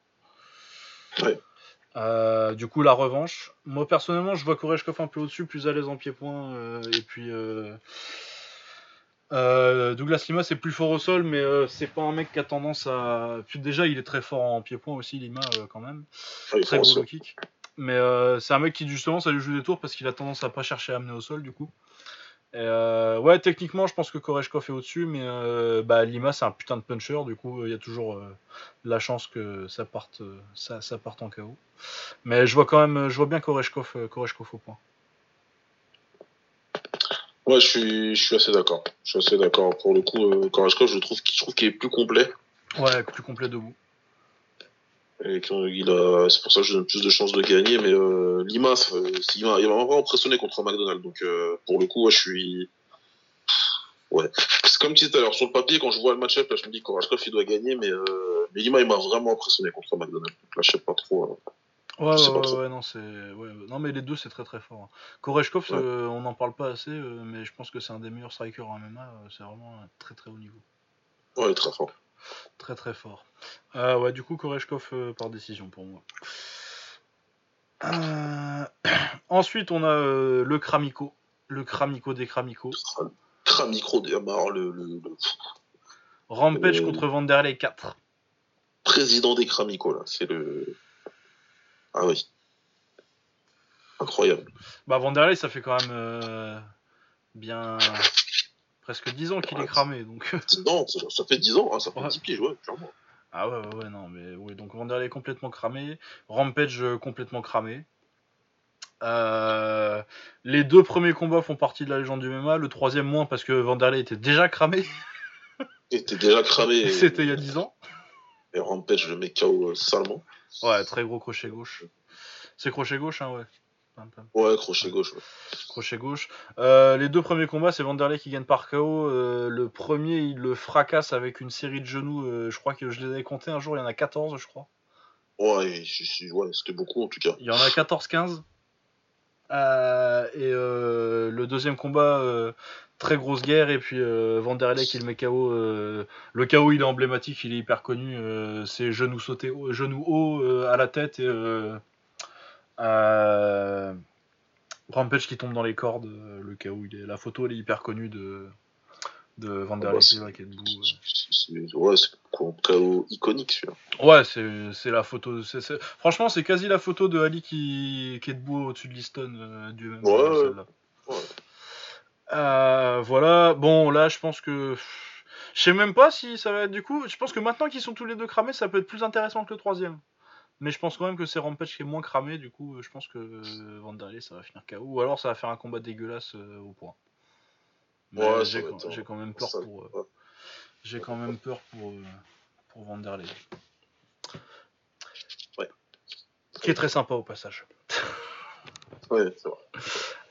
Du 1.95 2.67
coup, 2.67 2.83
la 2.83 2.93
revanche. 2.93 3.53
Moi, 3.65 3.87
personnellement, 3.87 4.35
je 4.35 4.45
vois 4.45 4.57
Koreshkov 4.57 5.01
un 5.01 5.07
peu 5.07 5.21
au-dessus, 5.21 5.47
plus 5.47 5.69
à 5.69 5.73
l'aise 5.73 5.89
en 5.89 5.97
pied-point. 5.97 6.81
et 6.83 7.03
puis, 7.03 7.31
Douglas 9.31 10.25
Lima, 10.29 10.43
c'est 10.43 10.57
plus 10.57 10.73
fort 10.73 10.91
au 10.91 10.99
sol, 10.99 11.23
mais 11.23 11.43
c'est 11.69 11.87
pas 11.87 12.03
un 12.03 12.13
mec 12.13 12.33
qui 12.33 12.39
a 12.39 12.45
tendance 12.45 12.87
à. 12.87 13.39
déjà, 13.55 13.87
il 13.87 13.99
est 13.99 14.03
très 14.03 14.23
fort 14.23 14.43
en 14.43 14.63
pied-point 14.63 14.95
aussi, 14.95 15.19
Lima, 15.19 15.41
quand 15.71 15.81
même. 15.81 16.05
très 16.63 16.79
gros 16.79 17.05
kick. 17.05 17.37
Mais 17.77 17.95
euh, 17.95 18.39
c'est 18.39 18.55
un 18.55 18.59
mec 18.59 18.73
qui 18.73 18.89
justement 18.89 19.21
ça 19.21 19.33
lui 19.33 19.41
joue 19.41 19.57
des 19.57 19.63
tours 19.63 19.81
parce 19.81 19.95
qu'il 19.95 20.07
a 20.07 20.13
tendance 20.13 20.45
à 20.45 20.49
pas 20.49 20.63
chercher 20.63 20.93
à 20.93 20.97
amener 20.97 21.13
au 21.13 21.21
sol 21.21 21.43
du 21.43 21.53
coup. 21.53 21.71
Euh, 22.55 23.18
ouais, 23.18 23.39
techniquement, 23.39 23.86
je 23.86 23.94
pense 23.94 24.10
que 24.10 24.18
Koreshkov 24.18 24.66
est 24.68 24.73
au-dessus, 24.73 25.07
mais 25.07 25.23
euh, 25.23 25.83
bah, 25.83 26.05
Lima 26.05 26.33
c'est 26.33 26.44
un 26.44 26.52
putain 26.52 26.76
de 26.76 26.83
puncher, 26.83 27.18
du 27.24 27.34
coup 27.34 27.65
il 27.66 27.73
y 27.73 27.74
a 27.74 27.78
toujours 27.78 28.20
la 28.84 28.99
chance 28.99 29.26
que 29.26 29.66
ça 29.68 29.84
parte, 29.84 30.23
ça, 30.55 30.81
ça 30.81 30.99
parte 30.99 31.23
en 31.23 31.31
KO. 31.31 31.57
Mais 32.24 32.47
je 32.47 32.55
vois 32.55 32.65
quand 32.65 32.86
même, 32.86 33.08
je 33.08 33.16
vois 33.16 33.26
bien 33.26 33.41
Koreshkov, 33.41 34.08
Koreshkov 34.08 34.49
au 34.52 34.58
point. 34.58 34.78
Ouais, 37.47 37.60
je 37.60 37.66
suis, 37.66 38.16
je 38.16 38.24
suis 38.24 38.36
assez 38.36 38.52
d'accord. 38.52 38.84
Je 39.05 39.10
suis 39.10 39.18
assez 39.18 39.36
d'accord. 39.36 39.76
Pour 39.78 39.92
le 39.92 40.00
coup, 40.02 40.49
Koreshkov, 40.50 40.89
je 40.89 40.99
trouve, 40.99 41.18
je 41.24 41.39
trouve 41.39 41.55
qu'il 41.55 41.68
est 41.68 41.73
plus 41.73 41.91
complet. 41.91 42.33
Ouais, 42.78 43.02
plus 43.02 43.23
complet 43.23 43.49
debout. 43.49 43.74
Et 45.25 45.41
il 45.51 45.91
a, 45.91 46.28
c'est 46.28 46.43
pour 46.43 46.53
ça 46.53 46.61
que 46.61 46.67
je 46.67 46.75
donne 46.75 46.86
plus 46.86 47.03
de 47.03 47.09
chances 47.09 47.33
de 47.33 47.41
gagner. 47.41 47.78
Mais 47.78 47.93
euh, 47.93 48.44
Lima, 48.47 48.75
il 49.36 49.44
m'a 49.44 49.57
vraiment 49.57 49.99
impressionné 49.99 50.36
contre 50.36 50.62
McDonald's. 50.62 51.03
Donc 51.03 51.23
euh, 51.23 51.57
pour 51.67 51.81
le 51.81 51.86
coup, 51.86 52.11
je 52.11 52.19
suis. 52.19 52.69
Ouais. 54.11 54.31
C'est 54.65 54.78
comme 54.78 54.94
tu 54.94 55.11
tout 55.11 55.17
à 55.17 55.20
l'heure, 55.20 55.35
sur 55.35 55.47
le 55.47 55.53
papier, 55.53 55.78
quand 55.78 55.91
je 55.91 56.01
vois 56.01 56.12
le 56.12 56.20
match-up, 56.20 56.53
je 56.55 56.67
me 56.67 56.70
dis 56.70 56.83
qu'Orashkov 56.83 57.20
il 57.27 57.33
doit 57.33 57.44
gagner, 57.44 57.75
mais, 57.75 57.89
euh, 57.89 58.05
mais 58.55 58.61
Lima 58.61 58.81
il 58.81 58.86
m'a 58.86 58.97
vraiment 58.97 59.33
impressionné 59.33 59.70
contre 59.73 59.97
McDonald's. 59.97 60.36
Donc 60.41 60.57
là, 60.57 60.62
je 60.62 60.70
sais 60.70 60.78
pas 60.78 60.94
trop. 60.94 61.41
Euh, 62.01 62.05
ouais, 62.05 62.15
ouais, 62.15 62.59
ouais, 62.59 62.69
non, 62.69 62.81
c'est, 62.81 62.99
ouais, 62.99 63.49
non, 63.69 63.81
mais 63.81 63.91
les 63.91 64.03
deux, 64.03 64.15
c'est 64.15 64.28
très 64.28 64.44
très 64.44 64.61
fort. 64.61 64.83
Hein. 64.83 64.89
Koreshkov, 65.20 65.67
euh, 65.73 66.07
on 66.07 66.20
n'en 66.20 66.35
parle 66.35 66.55
pas 66.55 66.69
assez, 66.69 66.93
mais 66.93 67.44
je 67.44 67.53
pense 67.57 67.70
que 67.70 67.81
c'est 67.81 67.93
un 67.93 67.99
des 67.99 68.11
meilleurs 68.11 68.33
strikers 68.33 68.69
en 68.69 68.78
MMA. 68.78 69.12
c'est 69.36 69.43
vraiment 69.43 69.81
un 69.83 69.89
très 69.99 70.15
très 70.15 70.31
haut 70.31 70.39
niveau. 70.39 70.61
Ouais, 71.36 71.53
très 71.55 71.73
fort. 71.73 71.91
Très 72.59 72.75
très 72.75 72.94
fort. 72.94 73.25
Euh, 73.77 73.99
ouais, 73.99 74.12
du 74.12 74.23
coup, 74.23 74.36
Koreshkov 74.36 74.89
euh, 74.93 75.12
par 75.12 75.31
décision 75.31 75.69
pour 75.69 75.85
moi. 75.85 76.03
Euh, 77.85 78.65
ensuite, 79.28 79.70
on 79.70 79.85
a 79.85 79.97
le 79.97 80.59
Kramiko. 80.59 81.12
Le 81.49 81.65
Kramiko 81.65 82.15
des 82.15 82.27
Kramiko. 82.27 82.70
Kramiko 83.44 84.01
des 84.01 84.12
le, 84.12 84.70
le, 84.70 85.01
Rampage 86.28 86.81
contre 86.81 87.07
Vanderlei 87.07 87.59
4. 87.59 87.97
Président 88.83 89.35
des 89.35 89.47
Kramiko, 89.47 89.93
là. 89.93 90.03
C'est 90.07 90.28
le. 90.28 90.77
Ah 91.93 92.07
oui. 92.07 92.28
Incroyable. 94.01 94.51
Bah, 94.86 94.99
Vanderlei, 94.99 95.36
ça 95.36 95.49
fait 95.49 95.61
quand 95.61 95.77
même 95.86 96.62
bien 97.35 97.78
presque 98.85 99.13
10 99.13 99.33
ans 99.33 99.41
qu'il 99.41 99.59
est 99.61 99.67
cramé. 99.67 100.05
Donc... 100.05 100.33
non, 100.67 100.87
ça, 100.87 101.25
fait 101.25 101.39
10 101.39 101.57
ans, 101.57 101.71
hein, 101.73 101.81
ça 101.81 101.91
fait 101.91 102.07
10 102.07 102.19
piges, 102.19 102.41
ouais, 102.41 102.55
clairement. 102.63 102.91
Ah 103.33 103.49
ouais, 103.49 103.57
ouais, 103.57 103.75
ouais, 103.77 103.91
non, 103.91 104.09
mais 104.09 104.37
oui, 104.37 104.55
donc 104.55 104.75
Vanderlei 104.75 105.09
complètement 105.09 105.51
cramé, 105.51 105.99
Rampage 106.29 106.83
euh, 106.83 106.99
complètement 106.99 107.43
cramé. 107.43 107.85
Euh, 109.03 110.03
les 110.45 110.63
deux 110.63 110.85
premiers 110.85 111.13
combats 111.13 111.43
font 111.43 111.57
partie 111.57 111.85
de 111.85 111.91
la 111.91 111.99
légende 111.99 112.21
du 112.21 112.29
MMA, 112.29 112.59
le 112.59 112.69
troisième 112.69 113.07
moins 113.07 113.27
parce 113.27 113.43
que 113.43 113.53
Vanderlei 113.53 113.99
était 113.99 114.17
déjà 114.17 114.49
cramé. 114.49 114.85
était 115.91 116.17
déjà 116.17 116.43
cramé. 116.43 116.89
C'était 116.91 117.25
il 117.25 117.29
y 117.29 117.33
a 117.33 117.37
10 117.37 117.57
ans. 117.57 117.75
Et 118.53 118.61
Rampage 118.61 119.09
le 119.09 119.17
met 119.17 119.33
KO 119.33 119.71
euh, 119.71 119.75
salement. 119.75 120.23
Ouais, 120.63 120.85
très 120.85 121.03
gros 121.03 121.19
crochet 121.19 121.49
gauche. 121.49 121.85
C'est 122.57 122.71
crochet 122.71 122.99
gauche, 122.99 123.21
hein, 123.21 123.33
ouais. 123.33 123.45
Ouais, 124.35 124.57
crochet 124.57 124.91
gauche. 124.91 125.15
Crochet 125.69 125.97
gauche. 125.97 126.29
Euh, 126.59 126.97
les 126.97 127.09
deux 127.09 127.23
premiers 127.23 127.47
combats, 127.47 127.73
c'est 127.73 127.83
Vanderlei 127.83 128.19
qui 128.19 128.31
gagne 128.31 128.45
par 128.45 128.69
KO. 128.69 129.09
Euh, 129.09 129.49
le 129.49 129.69
premier, 129.69 130.19
il 130.19 130.39
le 130.39 130.55
fracasse 130.55 131.13
avec 131.13 131.41
une 131.41 131.51
série 131.51 131.81
de 131.81 131.87
genoux. 131.87 132.27
Euh, 132.27 132.51
je 132.51 132.59
crois 132.59 132.75
que 132.75 132.91
je 132.91 133.01
les 133.01 133.07
avais 133.13 133.23
comptés 133.23 133.51
un 133.51 133.61
jour, 133.61 133.77
il 133.77 133.81
y 133.81 133.83
en 133.83 133.87
a 133.87 133.95
14, 133.95 134.41
je 134.41 134.47
crois. 134.47 134.67
Ouais, 135.39 135.85
c'était 135.85 136.73
beaucoup 136.73 137.03
en 137.03 137.09
tout 137.09 137.21
cas. 137.21 137.37
Il 137.39 137.47
y 137.47 137.51
en 137.51 137.57
a 137.57 137.69
14-15. 137.69 138.43
et 139.51 140.51
le 140.51 141.45
deuxième 141.47 141.77
combat, 141.77 142.23
très 142.99 143.17
grosse 143.17 143.43
guerre. 143.43 143.71
Et 143.71 143.79
puis 143.79 144.01
Vanderlei 144.01 144.85
qui 144.85 144.99
le 144.99 145.05
met 145.05 145.15
KO. 145.15 145.51
le 145.53 146.47
KO, 146.47 146.73
il 146.73 146.81
est 146.81 146.85
emblématique, 146.85 147.45
il 147.45 147.53
est 147.53 147.59
hyper 147.59 147.83
connu. 147.83 148.17
c'est 148.67 148.93
genoux 148.93 149.21
sautés, 149.21 149.53
genoux 149.71 150.05
haut 150.07 150.63
à 150.65 150.77
la 150.77 150.89
tête 150.89 151.21
et 151.21 151.29
euh, 152.81 153.94
Rampage 154.93 155.27
qui 155.27 155.36
tombe 155.36 155.53
dans 155.53 155.62
les 155.62 155.75
cordes, 155.75 156.07
le 156.07 156.55
cas 156.57 156.70
où 156.70 156.85
il 156.85 156.94
est. 156.94 157.07
La 157.07 157.17
photo 157.17 157.47
elle 157.47 157.53
est 157.53 157.57
hyper 157.57 157.83
connue 157.83 158.09
de 158.09 158.49
de 159.39 159.49
Vanderlei 159.49 159.99
ah 159.99 160.20
bah, 160.20 160.33
qui 160.33 160.43
est 160.43 160.44
debout. 160.44 160.62
Ouais, 161.75 161.97
c'est 161.97 162.11
un 162.41 162.53
KO 162.62 163.07
iconique 163.11 163.53
celui-là. 163.53 163.75
Ouais, 164.05 164.23
c'est 164.25 164.91
la 164.91 165.03
photo. 165.03 165.41
Franchement, 165.99 166.28
c'est 166.28 166.44
quasi 166.44 166.69
la 166.69 166.78
photo 166.78 167.09
de 167.09 167.20
Ali 167.20 167.43
qui, 167.43 168.20
qui 168.23 168.31
est 168.31 168.35
debout 168.35 168.67
au-dessus 168.67 168.89
de 168.89 168.94
Liston 168.94 169.73
du 169.75 169.89
même. 169.89 170.05
Ouais, 170.05 170.51
ouais. 171.09 171.17
Euh, 172.33 173.03
voilà, 173.03 173.55
bon 173.55 173.91
là 173.91 174.09
je 174.09 174.19
pense 174.19 174.41
que. 174.41 174.77
Je 175.53 175.62
sais 175.62 175.73
même 175.73 175.94
pas 175.94 176.11
si 176.11 176.36
ça 176.36 176.51
va 176.51 176.62
être 176.62 176.70
du 176.70 176.83
coup. 176.83 177.07
Je 177.07 177.17
pense 177.17 177.33
que 177.33 177.41
maintenant 177.41 177.69
qu'ils 177.69 177.81
sont 177.81 177.94
tous 177.94 178.07
les 178.07 178.17
deux 178.17 178.27
cramés, 178.27 178.53
ça 178.53 178.69
peut 178.69 178.78
être 178.78 178.86
plus 178.86 179.05
intéressant 179.05 179.44
que 179.44 179.55
le 179.55 179.59
troisième. 179.59 179.99
Mais 180.60 180.70
je 180.70 180.78
pense 180.78 180.97
quand 180.97 181.07
même 181.07 181.16
que 181.16 181.26
c'est 181.26 181.39
Rampage 181.39 181.76
qui 181.76 181.83
est 181.83 181.86
moins 181.86 182.00
cramé, 182.00 182.39
du 182.39 182.50
coup 182.50 182.81
je 182.81 182.89
pense 182.91 183.08
que 183.08 183.18
Vanderlei 183.81 184.20
ça 184.20 184.36
va 184.36 184.42
finir 184.42 184.65
KO. 184.66 184.78
Ou 184.78 185.00
alors 185.00 185.18
ça 185.18 185.28
va 185.28 185.34
faire 185.34 185.50
un 185.50 185.57
combat 185.57 185.81
dégueulasse 185.81 186.34
euh, 186.34 186.58
au 186.58 186.73
point. 186.73 186.94
Ouais, 188.12 188.44
j'ai 188.44 188.62
quand, 188.62 189.16
même 189.16 189.34
peur 189.34 189.50
pour. 189.50 189.84
Euh, 189.84 190.08
j'ai 190.83 191.00
quand 191.00 191.16
même 191.16 191.36
peur 191.36 191.60
pour, 191.70 191.92
pour 192.68 192.84
Vanderlei. 192.84 193.26
Ouais. 195.58 195.68
Qui 196.62 196.70
est 196.70 196.74
très 196.74 196.89
sympa 196.89 197.15
au 197.15 197.24
passage. 197.24 197.66
ouais, 199.10 199.34
c'est 199.36 199.49
vrai. 199.49 199.58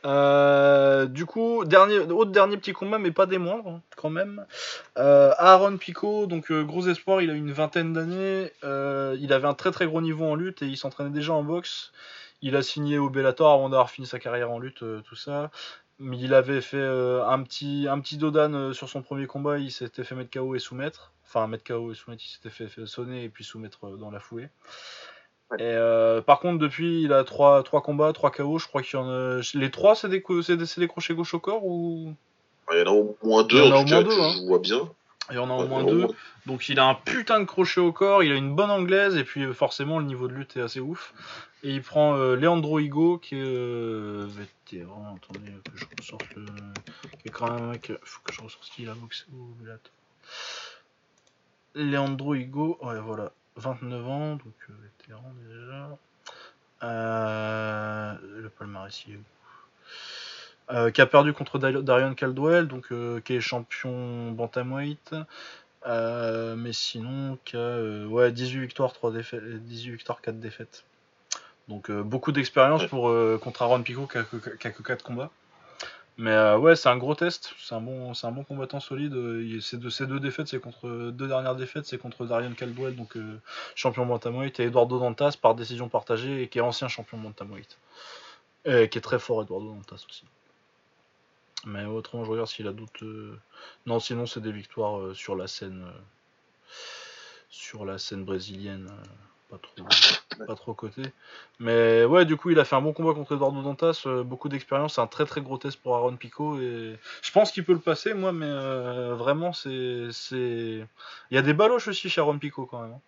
Euh, 0.06 1.06
du 1.06 1.26
coup, 1.26 1.64
dernier, 1.66 2.00
autre 2.00 2.32
dernier 2.32 2.58
petit 2.58 2.74
combat, 2.74 3.00
mais 3.00 3.12
pas 3.12 3.26
des 3.26 3.38
moindres 3.38 3.68
hein, 3.68 3.82
quand 3.96 4.10
même. 4.10 4.46
Euh, 4.98 5.32
Aaron 5.38 5.78
Pico, 5.78 6.28
donc 6.28 6.52
euh, 6.52 6.64
gros 6.64 6.88
espoir, 6.88 7.22
il 7.22 7.30
a 7.30 7.34
une 7.34 7.52
vingtaine 7.52 7.94
d'années. 7.94 8.52
il 8.64 9.34
avait 9.34 9.48
un 9.48 9.54
très 9.54 9.72
très 9.72 9.86
gros 9.86 10.02
niveau 10.02 10.26
en 10.26 10.36
lutte 10.36 10.62
et 10.62 10.68
il 10.68 10.78
s'entraînait 10.78 11.10
déjà 11.10 11.34
en 11.34 11.44
boxe. 11.44 11.92
Il 12.42 12.58
a 12.58 12.64
signé 12.64 12.98
au 12.98 13.10
Bellator 13.10 13.52
avant 13.52 13.70
d'avoir 13.70 13.90
fini 13.90 14.06
sa 14.06 14.20
carrière 14.20 14.52
en 14.52 14.60
lutte, 14.60 14.84
tout 15.06 15.16
ça. 15.16 15.50
Mais 16.00 16.18
il 16.20 16.34
avait 16.34 16.60
fait 16.60 16.84
un 16.84 17.42
petit 17.44 17.88
un 17.90 18.00
petit 18.02 18.18
dodan 18.18 18.74
sur 18.74 18.90
son 18.90 19.02
premier 19.02 19.28
combat. 19.28 19.60
Il 19.60 19.72
s'était 19.72 20.04
fait 20.04 20.16
mettre 20.16 20.32
KO 20.32 20.56
et 20.56 20.60
soumettre. 20.60 21.14
Enfin, 21.26 21.48
mettre 21.48 21.64
KO 21.64 21.92
et 21.94 21.96
soumettre, 21.96 22.24
il 22.26 22.30
s'était 22.30 22.50
fait, 22.50 22.68
fait 22.68 22.86
sonner 22.86 23.24
et 23.24 23.30
puis 23.30 23.46
soumettre 23.46 23.98
dans 23.98 24.12
la 24.12 24.20
Et 25.60 25.62
euh, 25.62 26.22
par 26.22 26.40
contre, 26.40 26.60
depuis, 26.60 27.04
il 27.04 27.14
a 27.14 27.24
3, 27.24 27.64
trois 27.64 27.82
combats, 27.82 28.12
3 28.14 28.32
KO. 28.32 28.58
Je 28.58 28.68
crois 28.68 28.82
qu'il 28.82 29.00
y 29.00 29.02
en 29.02 29.10
a. 29.10 29.42
Les 29.54 29.72
3, 29.72 29.96
c'est 29.96 30.10
des, 30.10 30.24
c'est 30.42 30.80
des, 30.80 30.88
crochets 30.88 31.14
gauche 31.14 31.34
au 31.34 31.40
corps 31.40 31.66
ou? 31.66 32.14
Il 32.72 32.80
y 32.80 32.82
en 32.82 32.88
a 32.88 32.92
au 32.92 33.18
moins 33.24 33.44
2 33.44 33.62
en, 33.62 33.84
tout 33.84 33.90
cas, 33.90 34.04
deux, 34.04 34.22
hein. 34.22 34.32
je 34.36 34.48
vois 34.48 34.60
bien. 34.60 34.90
Il 35.30 35.36
y 35.36 35.40
en 35.40 35.50
a 35.50 35.54
au 35.54 35.68
moins 35.68 35.84
2. 35.84 36.08
Donc 36.46 36.70
il 36.70 36.80
a 36.80 36.86
un 36.86 36.96
putain 36.96 37.40
de 37.40 37.46
crochet 37.46 37.80
au 37.80 37.92
corps, 37.92 38.24
il 38.24 38.32
a 38.32 38.36
une 38.36 38.56
bonne 38.56 38.72
anglaise, 38.72 39.16
et 39.16 39.24
puis 39.24 39.54
forcément, 39.54 40.00
le 40.00 40.06
niveau 40.06 40.28
de 40.28 40.34
lutte 40.34 40.58
est 40.58 40.62
assez 40.62 40.80
ouf. 40.80 41.14
Et 41.64 41.70
il 41.70 41.82
prend 41.82 42.18
euh, 42.18 42.36
Leandro 42.36 42.80
Higo, 42.80 43.18
qui 43.20 43.36
est 43.36 43.44
euh, 43.44 44.26
vétéran. 44.28 45.16
Attendez, 45.16 45.52
que 45.64 45.78
je 45.78 45.86
ressorte 45.98 46.36
le. 46.36 46.46
Qui 47.22 47.28
est 47.28 47.32
quand 47.32 47.50
même 47.52 47.64
un 47.64 47.72
mec. 47.72 47.92
Faut 48.04 48.20
que 48.24 48.34
je 48.34 48.42
ressorte 48.42 48.70
qui 48.70 48.84
la 48.84 48.96
boxe. 48.96 49.26
Leandro 51.76 52.36
Higo, 52.36 52.78
ouais, 52.82 53.00
voilà. 53.00 53.32
29 53.56 54.08
ans, 54.08 54.32
donc 54.36 54.54
euh, 54.70 54.74
vétéran 54.84 55.34
déjà. 55.48 55.98
Euh, 56.84 58.16
le 58.42 58.50
palmarès 58.50 59.06
euh, 60.72 60.92
qui 60.92 61.02
a 61.02 61.06
perdu 61.06 61.34
contre 61.34 61.60
Darion 61.60 62.14
Caldwell, 62.14 62.68
donc 62.68 62.88
qui 63.24 63.34
est 63.34 63.42
champion 63.42 64.32
bantamweight. 64.32 65.16
mais 65.86 66.74
sinon, 66.74 67.38
qui 67.46 67.56
a 67.58 68.06
ouais, 68.08 68.32
18 68.32 68.60
victoires, 68.60 68.94
3 68.94 69.12
défaites, 69.12 69.44
18 69.66 69.92
victoires, 69.92 70.22
4 70.22 70.40
défaites. 70.40 70.84
Donc 71.70 71.90
beaucoup 71.92 72.34
d'expérience 72.34 72.86
pour 72.88 73.14
contre 73.40 73.62
Aaron 73.62 73.84
Pico 73.84 74.08
qui 74.08 74.18
a, 74.18 74.24
qui 74.24 74.68
a 74.68 74.72
que 74.72 74.84
4 74.84 75.04
combats. 75.04 75.32
Mais 76.18 76.32
euh, 76.32 76.58
ouais, 76.58 76.76
c'est 76.76 76.90
un 76.90 76.98
gros 76.98 77.16
test. 77.16 77.54
C'est 77.60 77.74
un 77.76 77.82
bon, 77.82 78.14
c'est 78.14 78.28
un 78.28 78.32
bon 78.32 78.44
combattant 78.44 78.80
solide. 78.80 79.14
Deux, 79.14 79.60
ces 79.62 80.08
deux 80.08 80.20
défaites, 80.20 80.48
c'est 80.48 80.60
contre 80.60 81.12
deux 81.12 81.28
dernières 81.28 81.56
défaites, 81.56 81.86
c'est 81.86 81.98
contre 81.98 82.26
Darian 82.26 82.54
Caldwell, 82.54 82.96
donc 82.96 83.18
euh, 83.18 83.40
champion 83.76 84.06
bantamweight, 84.06 84.60
et 84.60 84.66
Eduardo 84.66 85.00
Dantas 85.00 85.38
par 85.42 85.56
décision 85.56 85.90
partagée 85.90 86.44
et 86.44 86.48
qui 86.50 86.60
est 86.60 86.62
ancien 86.62 86.88
champion 86.88 87.18
bantamweight, 87.18 87.78
et 88.66 88.90
qui 88.90 88.98
est 89.00 89.02
très 89.02 89.20
fort 89.20 89.42
Eduardo 89.44 89.74
Dantas 89.74 90.06
aussi. 90.08 90.26
Mais 91.66 91.86
autrement, 91.86 92.26
je 92.26 92.32
regarde 92.32 92.50
s'il 92.50 92.68
a 92.68 92.74
d'autres. 92.74 93.04
Euh, 93.06 93.40
non, 93.88 94.00
sinon 94.00 94.26
c'est 94.26 94.42
des 94.42 94.52
victoires 94.52 95.16
sur 95.16 95.36
la 95.36 95.48
scène, 95.48 95.88
sur 97.50 97.86
la 97.86 97.98
scène 97.98 98.24
brésilienne 98.24 98.90
pas 99.54 99.86
trop, 99.86 100.46
pas 100.46 100.56
trop 100.56 100.74
côté. 100.74 101.02
Mais 101.60 102.06
ouais, 102.06 102.26
du 102.26 102.38
coup, 102.38 102.50
il 102.50 102.60
a 102.60 102.66
fait 102.66 102.76
un 102.76 102.82
bon 102.82 102.94
combat 102.94 103.14
contre 103.14 103.36
Eduardo 103.36 103.62
Dantas, 103.62 104.04
euh, 104.06 104.24
beaucoup 104.24 104.50
d'expérience, 104.50 104.98
un 105.00 105.08
très 105.08 105.26
très 105.26 105.42
gros 105.42 105.58
test 105.58 105.78
pour 105.78 105.96
Aaron 105.96 106.16
Pico 106.16 106.60
et 106.60 106.98
je 107.22 107.32
pense 107.32 107.52
qu'il 107.52 107.64
peut 107.64 107.74
le 107.74 107.80
passer, 107.80 108.14
moi, 108.14 108.32
mais 108.32 108.48
euh, 108.48 109.16
vraiment, 109.16 109.54
c'est, 109.54 109.70
il 109.70 110.88
y 111.32 111.38
a 111.38 111.42
des 111.42 111.54
baloches 111.54 111.88
aussi 111.88 112.10
chez 112.10 112.22
Aaron 112.22 112.40
Pico 112.40 112.66
quand 112.66 112.82
même. 112.82 112.94
Hein. 112.94 113.02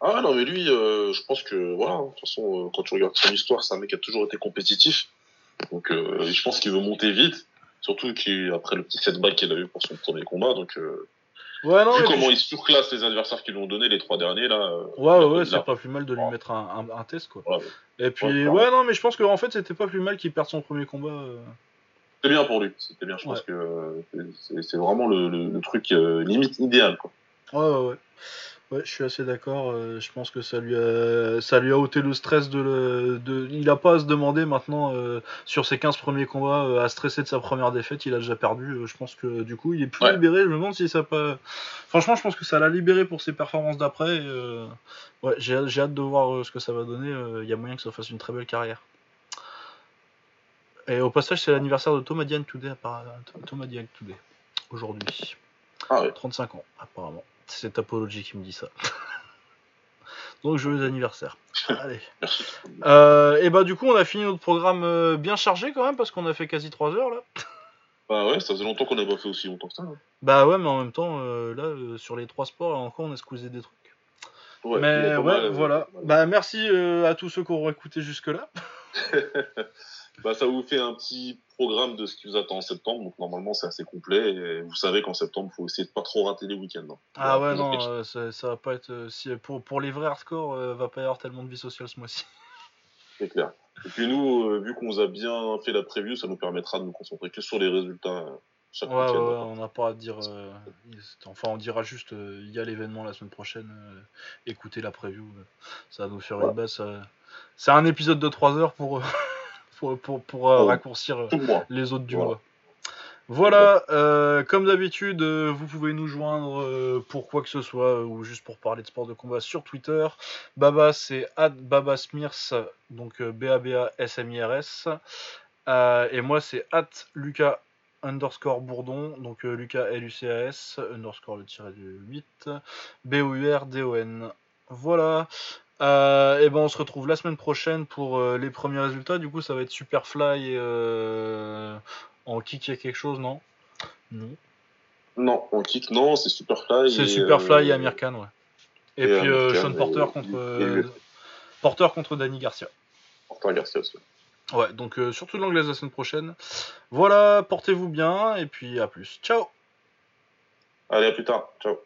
Ah 0.00 0.20
non, 0.22 0.34
mais 0.34 0.44
lui, 0.44 0.68
euh, 0.68 1.12
je 1.12 1.22
pense 1.24 1.42
que 1.42 1.74
voilà, 1.74 1.94
hein, 1.94 2.02
de 2.02 2.10
toute 2.10 2.20
façon, 2.20 2.70
quand 2.74 2.82
tu 2.82 2.94
regardes 2.94 3.16
son 3.16 3.32
histoire, 3.32 3.62
c'est 3.62 3.74
un 3.74 3.78
mec 3.78 3.90
qui 3.90 3.94
a 3.96 3.98
toujours 3.98 4.24
été 4.24 4.36
compétitif, 4.36 5.08
donc 5.72 5.88
je 5.90 6.42
pense 6.42 6.60
qu'il 6.60 6.72
veut 6.72 6.80
monter 6.80 7.12
vite, 7.12 7.46
surtout 7.80 8.12
qu'après 8.12 8.76
le 8.76 8.82
petit 8.82 8.98
setback 8.98 9.36
qu'il 9.36 9.52
a 9.52 9.56
eu 9.56 9.66
pour 9.66 9.82
son 9.82 9.96
premier 9.96 10.22
combat, 10.22 10.52
donc 10.52 10.78
Ouais, 11.64 11.84
non, 11.84 11.96
Vu 11.96 12.04
comment 12.04 12.30
il 12.30 12.36
surclasse 12.36 12.92
les 12.92 13.02
adversaires 13.02 13.42
qui 13.42 13.50
lui 13.50 13.58
ont 13.58 13.66
donné 13.66 13.88
les 13.88 13.98
trois 13.98 14.18
derniers 14.18 14.48
là. 14.48 14.56
Euh, 14.56 14.84
ouais, 14.98 15.24
ouais, 15.24 15.44
c'est 15.44 15.64
pas 15.64 15.76
plus 15.76 15.88
mal 15.88 16.04
de 16.04 16.14
lui 16.14 16.22
mettre 16.30 16.50
un, 16.50 16.86
un, 16.94 17.04
test 17.04 17.28
quoi. 17.28 17.42
Et 17.98 18.10
puis, 18.10 18.46
ouais, 18.46 18.70
non, 18.70 18.84
mais 18.84 18.94
je 18.94 19.00
pense 19.00 19.16
qu'en 19.16 19.36
fait, 19.36 19.52
c'était 19.52 19.74
pas 19.74 19.86
plus 19.86 20.00
mal 20.00 20.16
qu'il 20.16 20.32
perde 20.32 20.48
son 20.48 20.60
premier 20.60 20.86
combat. 20.86 21.08
Euh. 21.08 21.36
C'était 22.16 22.34
bien 22.34 22.44
pour 22.44 22.60
lui, 22.60 22.72
c'était 22.78 23.06
bien. 23.06 23.16
Je 23.16 23.24
pense 23.24 23.42
que 23.42 23.52
euh, 23.52 24.62
c'est 24.62 24.76
vraiment 24.76 25.08
le, 25.08 25.28
le, 25.28 25.60
truc 25.60 25.90
limite 25.90 26.58
idéal 26.58 26.96
quoi. 26.98 27.10
Ouais, 27.52 27.60
ouais, 27.60 27.88
ouais. 27.90 27.96
Ouais, 28.72 28.82
je 28.84 28.90
suis 28.90 29.04
assez 29.04 29.24
d'accord. 29.24 29.70
Euh, 29.70 30.00
je 30.00 30.10
pense 30.10 30.30
que 30.30 30.42
ça 30.42 30.58
lui 30.58 30.74
a, 30.74 31.40
ça 31.40 31.60
lui 31.60 31.70
a 31.70 31.78
ôté 31.78 32.02
le 32.02 32.12
stress 32.14 32.50
de, 32.50 33.20
de 33.24 33.46
il 33.52 33.70
a 33.70 33.76
pas 33.76 33.94
à 33.94 33.98
se 34.00 34.06
demander 34.06 34.44
maintenant 34.44 34.92
euh, 34.92 35.20
sur 35.44 35.64
ses 35.66 35.78
15 35.78 35.96
premiers 35.98 36.26
combats 36.26 36.64
euh, 36.64 36.84
à 36.84 36.88
stresser 36.88 37.22
de 37.22 37.28
sa 37.28 37.38
première 37.38 37.70
défaite. 37.70 38.06
Il 38.06 38.14
a 38.14 38.18
déjà 38.18 38.34
perdu. 38.34 38.84
je 38.84 38.96
pense 38.96 39.14
que 39.14 39.42
du 39.44 39.54
coup, 39.54 39.74
il 39.74 39.82
est 39.82 39.86
plus 39.86 40.10
libéré. 40.10 40.42
Je 40.42 40.48
me 40.48 40.54
demande 40.54 40.74
si 40.74 40.88
ça 40.88 41.04
pas. 41.04 41.38
Franchement, 41.86 42.16
je 42.16 42.22
pense 42.22 42.34
que 42.34 42.44
ça 42.44 42.58
l'a 42.58 42.68
libéré 42.68 43.04
pour 43.04 43.22
ses 43.22 43.32
performances 43.32 43.78
d'après. 43.78 44.20
ouais, 45.22 45.34
j'ai, 45.38 45.54
hâte 45.54 45.94
de 45.94 46.02
voir 46.02 46.44
ce 46.44 46.50
que 46.50 46.58
ça 46.58 46.72
va 46.72 46.82
donner. 46.82 47.14
Il 47.42 47.48
y 47.48 47.52
a 47.52 47.56
moyen 47.56 47.76
que 47.76 47.82
ça 47.82 47.92
fasse 47.92 48.10
une 48.10 48.18
très 48.18 48.32
belle 48.32 48.46
carrière. 48.46 48.82
Et 50.88 51.00
au 51.00 51.10
passage, 51.10 51.40
c'est 51.40 51.52
l'anniversaire 51.52 51.94
de 51.94 52.00
Thomas 52.00 52.24
Diane 52.24 52.44
Today, 52.44 52.72
Thomas 53.46 53.66
Diane 53.66 53.86
Today 53.98 54.16
aujourd'hui. 54.70 55.36
Ah 55.88 56.02
35 56.12 56.56
ans, 56.56 56.64
apparemment. 56.80 57.22
C'est 57.46 57.78
Apology 57.78 58.22
qui 58.22 58.36
me 58.36 58.44
dit 58.44 58.52
ça. 58.52 58.68
Donc 60.44 60.58
joyeux 60.58 60.84
anniversaire. 60.84 61.36
Allez. 61.68 62.00
Euh, 62.84 63.36
et 63.42 63.50
bah 63.50 63.64
du 63.64 63.74
coup 63.74 63.86
on 63.86 63.96
a 63.96 64.04
fini 64.04 64.24
notre 64.24 64.38
programme 64.38 64.84
euh, 64.84 65.16
bien 65.16 65.36
chargé 65.36 65.72
quand 65.72 65.84
même 65.84 65.96
parce 65.96 66.10
qu'on 66.10 66.26
a 66.26 66.34
fait 66.34 66.46
quasi 66.46 66.70
3 66.70 66.94
heures 66.94 67.10
là. 67.10 67.22
Bah 68.08 68.26
ouais, 68.26 68.38
ça 68.38 68.54
faisait 68.54 68.64
longtemps 68.64 68.84
qu'on 68.84 68.94
n'a 68.94 69.06
pas 69.06 69.16
fait 69.16 69.28
aussi 69.28 69.48
longtemps 69.48 69.66
que 69.68 69.74
ça. 69.74 69.82
Hein. 69.82 69.96
Bah 70.22 70.46
ouais, 70.46 70.58
mais 70.58 70.68
en 70.68 70.78
même 70.78 70.92
temps, 70.92 71.18
euh, 71.22 71.54
là, 71.54 71.98
sur 71.98 72.14
les 72.14 72.28
trois 72.28 72.46
sports, 72.46 72.78
encore 72.78 73.06
on 73.06 73.12
a 73.12 73.16
squeezé 73.16 73.48
des 73.48 73.60
trucs. 73.60 73.74
Ouais, 74.62 74.78
mais 74.80 75.16
ouais, 75.16 75.48
voilà. 75.50 75.88
Bah 76.04 76.26
merci 76.26 76.68
à 76.68 77.14
tous 77.14 77.30
ceux 77.30 77.42
qui 77.42 77.52
auront 77.52 77.70
écouté 77.70 78.00
jusque 78.00 78.28
là. 78.28 78.48
bah, 80.22 80.34
ça 80.34 80.46
vous 80.46 80.62
fait 80.62 80.78
un 80.78 80.94
petit 80.94 81.40
programme 81.56 81.96
de 81.96 82.06
ce 82.06 82.16
qui 82.16 82.28
vous 82.28 82.36
attend 82.36 82.58
en 82.58 82.60
septembre. 82.60 83.04
Donc 83.04 83.18
normalement 83.18 83.54
c'est 83.54 83.66
assez 83.66 83.84
complet. 83.84 84.32
Et 84.32 84.62
vous 84.62 84.74
savez 84.74 85.02
qu'en 85.02 85.14
septembre, 85.14 85.50
il 85.52 85.56
faut 85.56 85.66
essayer 85.66 85.86
de 85.86 85.92
pas 85.92 86.02
trop 86.02 86.24
rater 86.24 86.46
les 86.46 86.54
week-ends. 86.54 86.86
Hein. 86.90 86.98
Ah 87.16 87.40
ouais 87.40 87.54
non, 87.54 87.72
euh, 87.88 88.02
ça, 88.02 88.48
va 88.48 88.56
pas 88.56 88.74
être 88.74 88.90
euh, 88.90 89.08
si 89.08 89.34
pour 89.36 89.62
pour 89.62 89.80
les 89.80 89.90
vrais 89.90 90.06
hardcore, 90.06 90.54
euh, 90.54 90.74
va 90.74 90.88
pas 90.88 91.00
y 91.00 91.04
avoir 91.04 91.18
tellement 91.18 91.44
de 91.44 91.48
vie 91.48 91.58
sociale 91.58 91.88
ce 91.88 91.98
mois-ci. 91.98 92.24
C'est 93.18 93.28
clair. 93.28 93.52
Et 93.84 93.88
puis 93.88 94.06
nous, 94.06 94.60
vu 94.62 94.74
qu'on 94.74 94.86
vous 94.86 95.00
a 95.00 95.06
bien 95.06 95.58
fait 95.64 95.72
la 95.72 95.82
preview, 95.82 96.16
ça 96.16 96.26
nous 96.26 96.36
permettra 96.36 96.78
de 96.78 96.84
nous 96.84 96.92
concentrer 96.92 97.30
que 97.30 97.40
sur 97.40 97.58
les 97.58 97.68
résultats. 97.68 98.26
Chaque 98.72 98.90
ouais, 98.90 98.96
ouais, 98.96 99.16
on 99.16 99.56
n'a 99.56 99.68
pas 99.68 99.88
à 99.88 99.94
dire. 99.94 100.18
enfin, 101.24 101.48
on 101.48 101.56
dira 101.56 101.82
juste 101.82 102.12
il 102.12 102.50
y 102.50 102.58
a 102.58 102.64
l'événement 102.64 103.04
la 103.04 103.14
semaine 103.14 103.30
prochaine. 103.30 103.70
écoutez 104.46 104.82
la 104.82 104.90
preview. 104.90 105.26
ça 105.88 106.06
va 106.06 106.12
nous 106.12 106.20
faire 106.20 106.40
une 106.40 106.54
base. 106.54 106.82
C'est 107.56 107.70
un 107.70 107.86
épisode 107.86 108.18
de 108.18 108.28
3 108.28 108.58
heures 108.58 108.72
pour 108.74 109.02
pour, 109.76 109.98
pour, 109.98 110.22
pour 110.22 110.50
euh, 110.50 110.60
oh. 110.60 110.66
raccourcir 110.66 111.18
euh, 111.18 111.28
les 111.68 111.92
autres 111.92 112.04
du 112.04 112.16
mois. 112.16 112.40
Voilà, 113.28 113.82
euh, 113.90 114.44
comme 114.44 114.66
d'habitude, 114.66 115.20
vous 115.20 115.66
pouvez 115.66 115.92
nous 115.92 116.06
joindre 116.06 117.00
pour 117.08 117.26
quoi 117.26 117.42
que 117.42 117.48
ce 117.48 117.60
soit 117.60 118.04
ou 118.04 118.22
juste 118.22 118.44
pour 118.44 118.56
parler 118.56 118.82
de 118.82 118.86
sport 118.86 119.06
de 119.06 119.14
combat 119.14 119.40
sur 119.40 119.64
Twitter. 119.64 120.06
Baba, 120.56 120.92
c'est 120.92 121.28
babasmirs, 121.36 122.30
donc 122.90 123.20
B-A-B-A-S-M-I-R-S. 123.20 124.86
et 125.66 126.20
moi, 126.20 126.40
c'est 126.40 126.66
at 126.70 126.88
Lucas 127.14 127.58
underscore 128.04 128.60
Bourdon, 128.60 129.16
donc 129.18 129.42
Lucas 129.42 129.86
L-U-C-A-S, 129.90 130.78
underscore 130.94 131.38
le 131.38 131.44
tiré 131.46 131.72
du 131.72 131.98
8, 132.06 132.50
B-O-U-R-D-O-N. 133.06 134.30
Voilà. 134.68 135.26
Euh, 135.82 136.40
et 136.40 136.48
ben 136.48 136.60
on 136.60 136.68
se 136.68 136.78
retrouve 136.78 137.06
la 137.06 137.16
semaine 137.16 137.36
prochaine 137.36 137.84
pour 137.84 138.18
euh, 138.18 138.38
les 138.38 138.50
premiers 138.50 138.80
résultats. 138.80 139.18
Du 139.18 139.28
coup, 139.28 139.42
ça 139.42 139.54
va 139.54 139.62
être 139.62 139.70
Superfly 139.70 140.54
euh, 140.56 141.76
en 142.24 142.40
kick, 142.40 142.68
il 142.68 142.70
y 142.70 142.74
a 142.74 142.76
quelque 142.76 142.96
chose, 142.96 143.18
non? 143.18 143.40
Non. 144.10 144.30
Non, 145.18 145.44
en 145.52 145.62
kick, 145.62 145.90
non, 145.90 146.16
c'est 146.16 146.28
Superfly. 146.28 146.90
C'est 146.90 147.06
Superfly 147.06 147.68
et 147.68 147.72
Amir 147.72 147.96
Khan, 147.96 148.14
ouais. 148.14 148.26
Et, 148.98 149.06
puis 149.06 149.28
Sean 149.60 149.72
Porter 149.74 150.06
contre 150.12 150.90
Porter 151.60 151.88
contre 151.94 152.16
Danny 152.16 152.38
Garcia. 152.38 152.68
Porter 153.28 153.52
Garcia 153.52 153.80
aussi. 153.80 153.98
Ouais, 154.52 154.72
donc 154.72 154.98
surtout 155.12 155.36
l'anglaise 155.36 155.68
la 155.68 155.74
semaine 155.74 155.90
prochaine. 155.90 156.34
Voilà, 156.90 157.42
portez-vous 157.42 157.88
bien 157.88 158.36
et 158.36 158.46
puis 158.46 158.80
à 158.80 158.86
plus. 158.86 159.18
Ciao. 159.22 159.48
Allez, 160.88 161.08
à 161.08 161.12
plus 161.12 161.24
tard. 161.24 161.48
Ciao. 161.60 161.76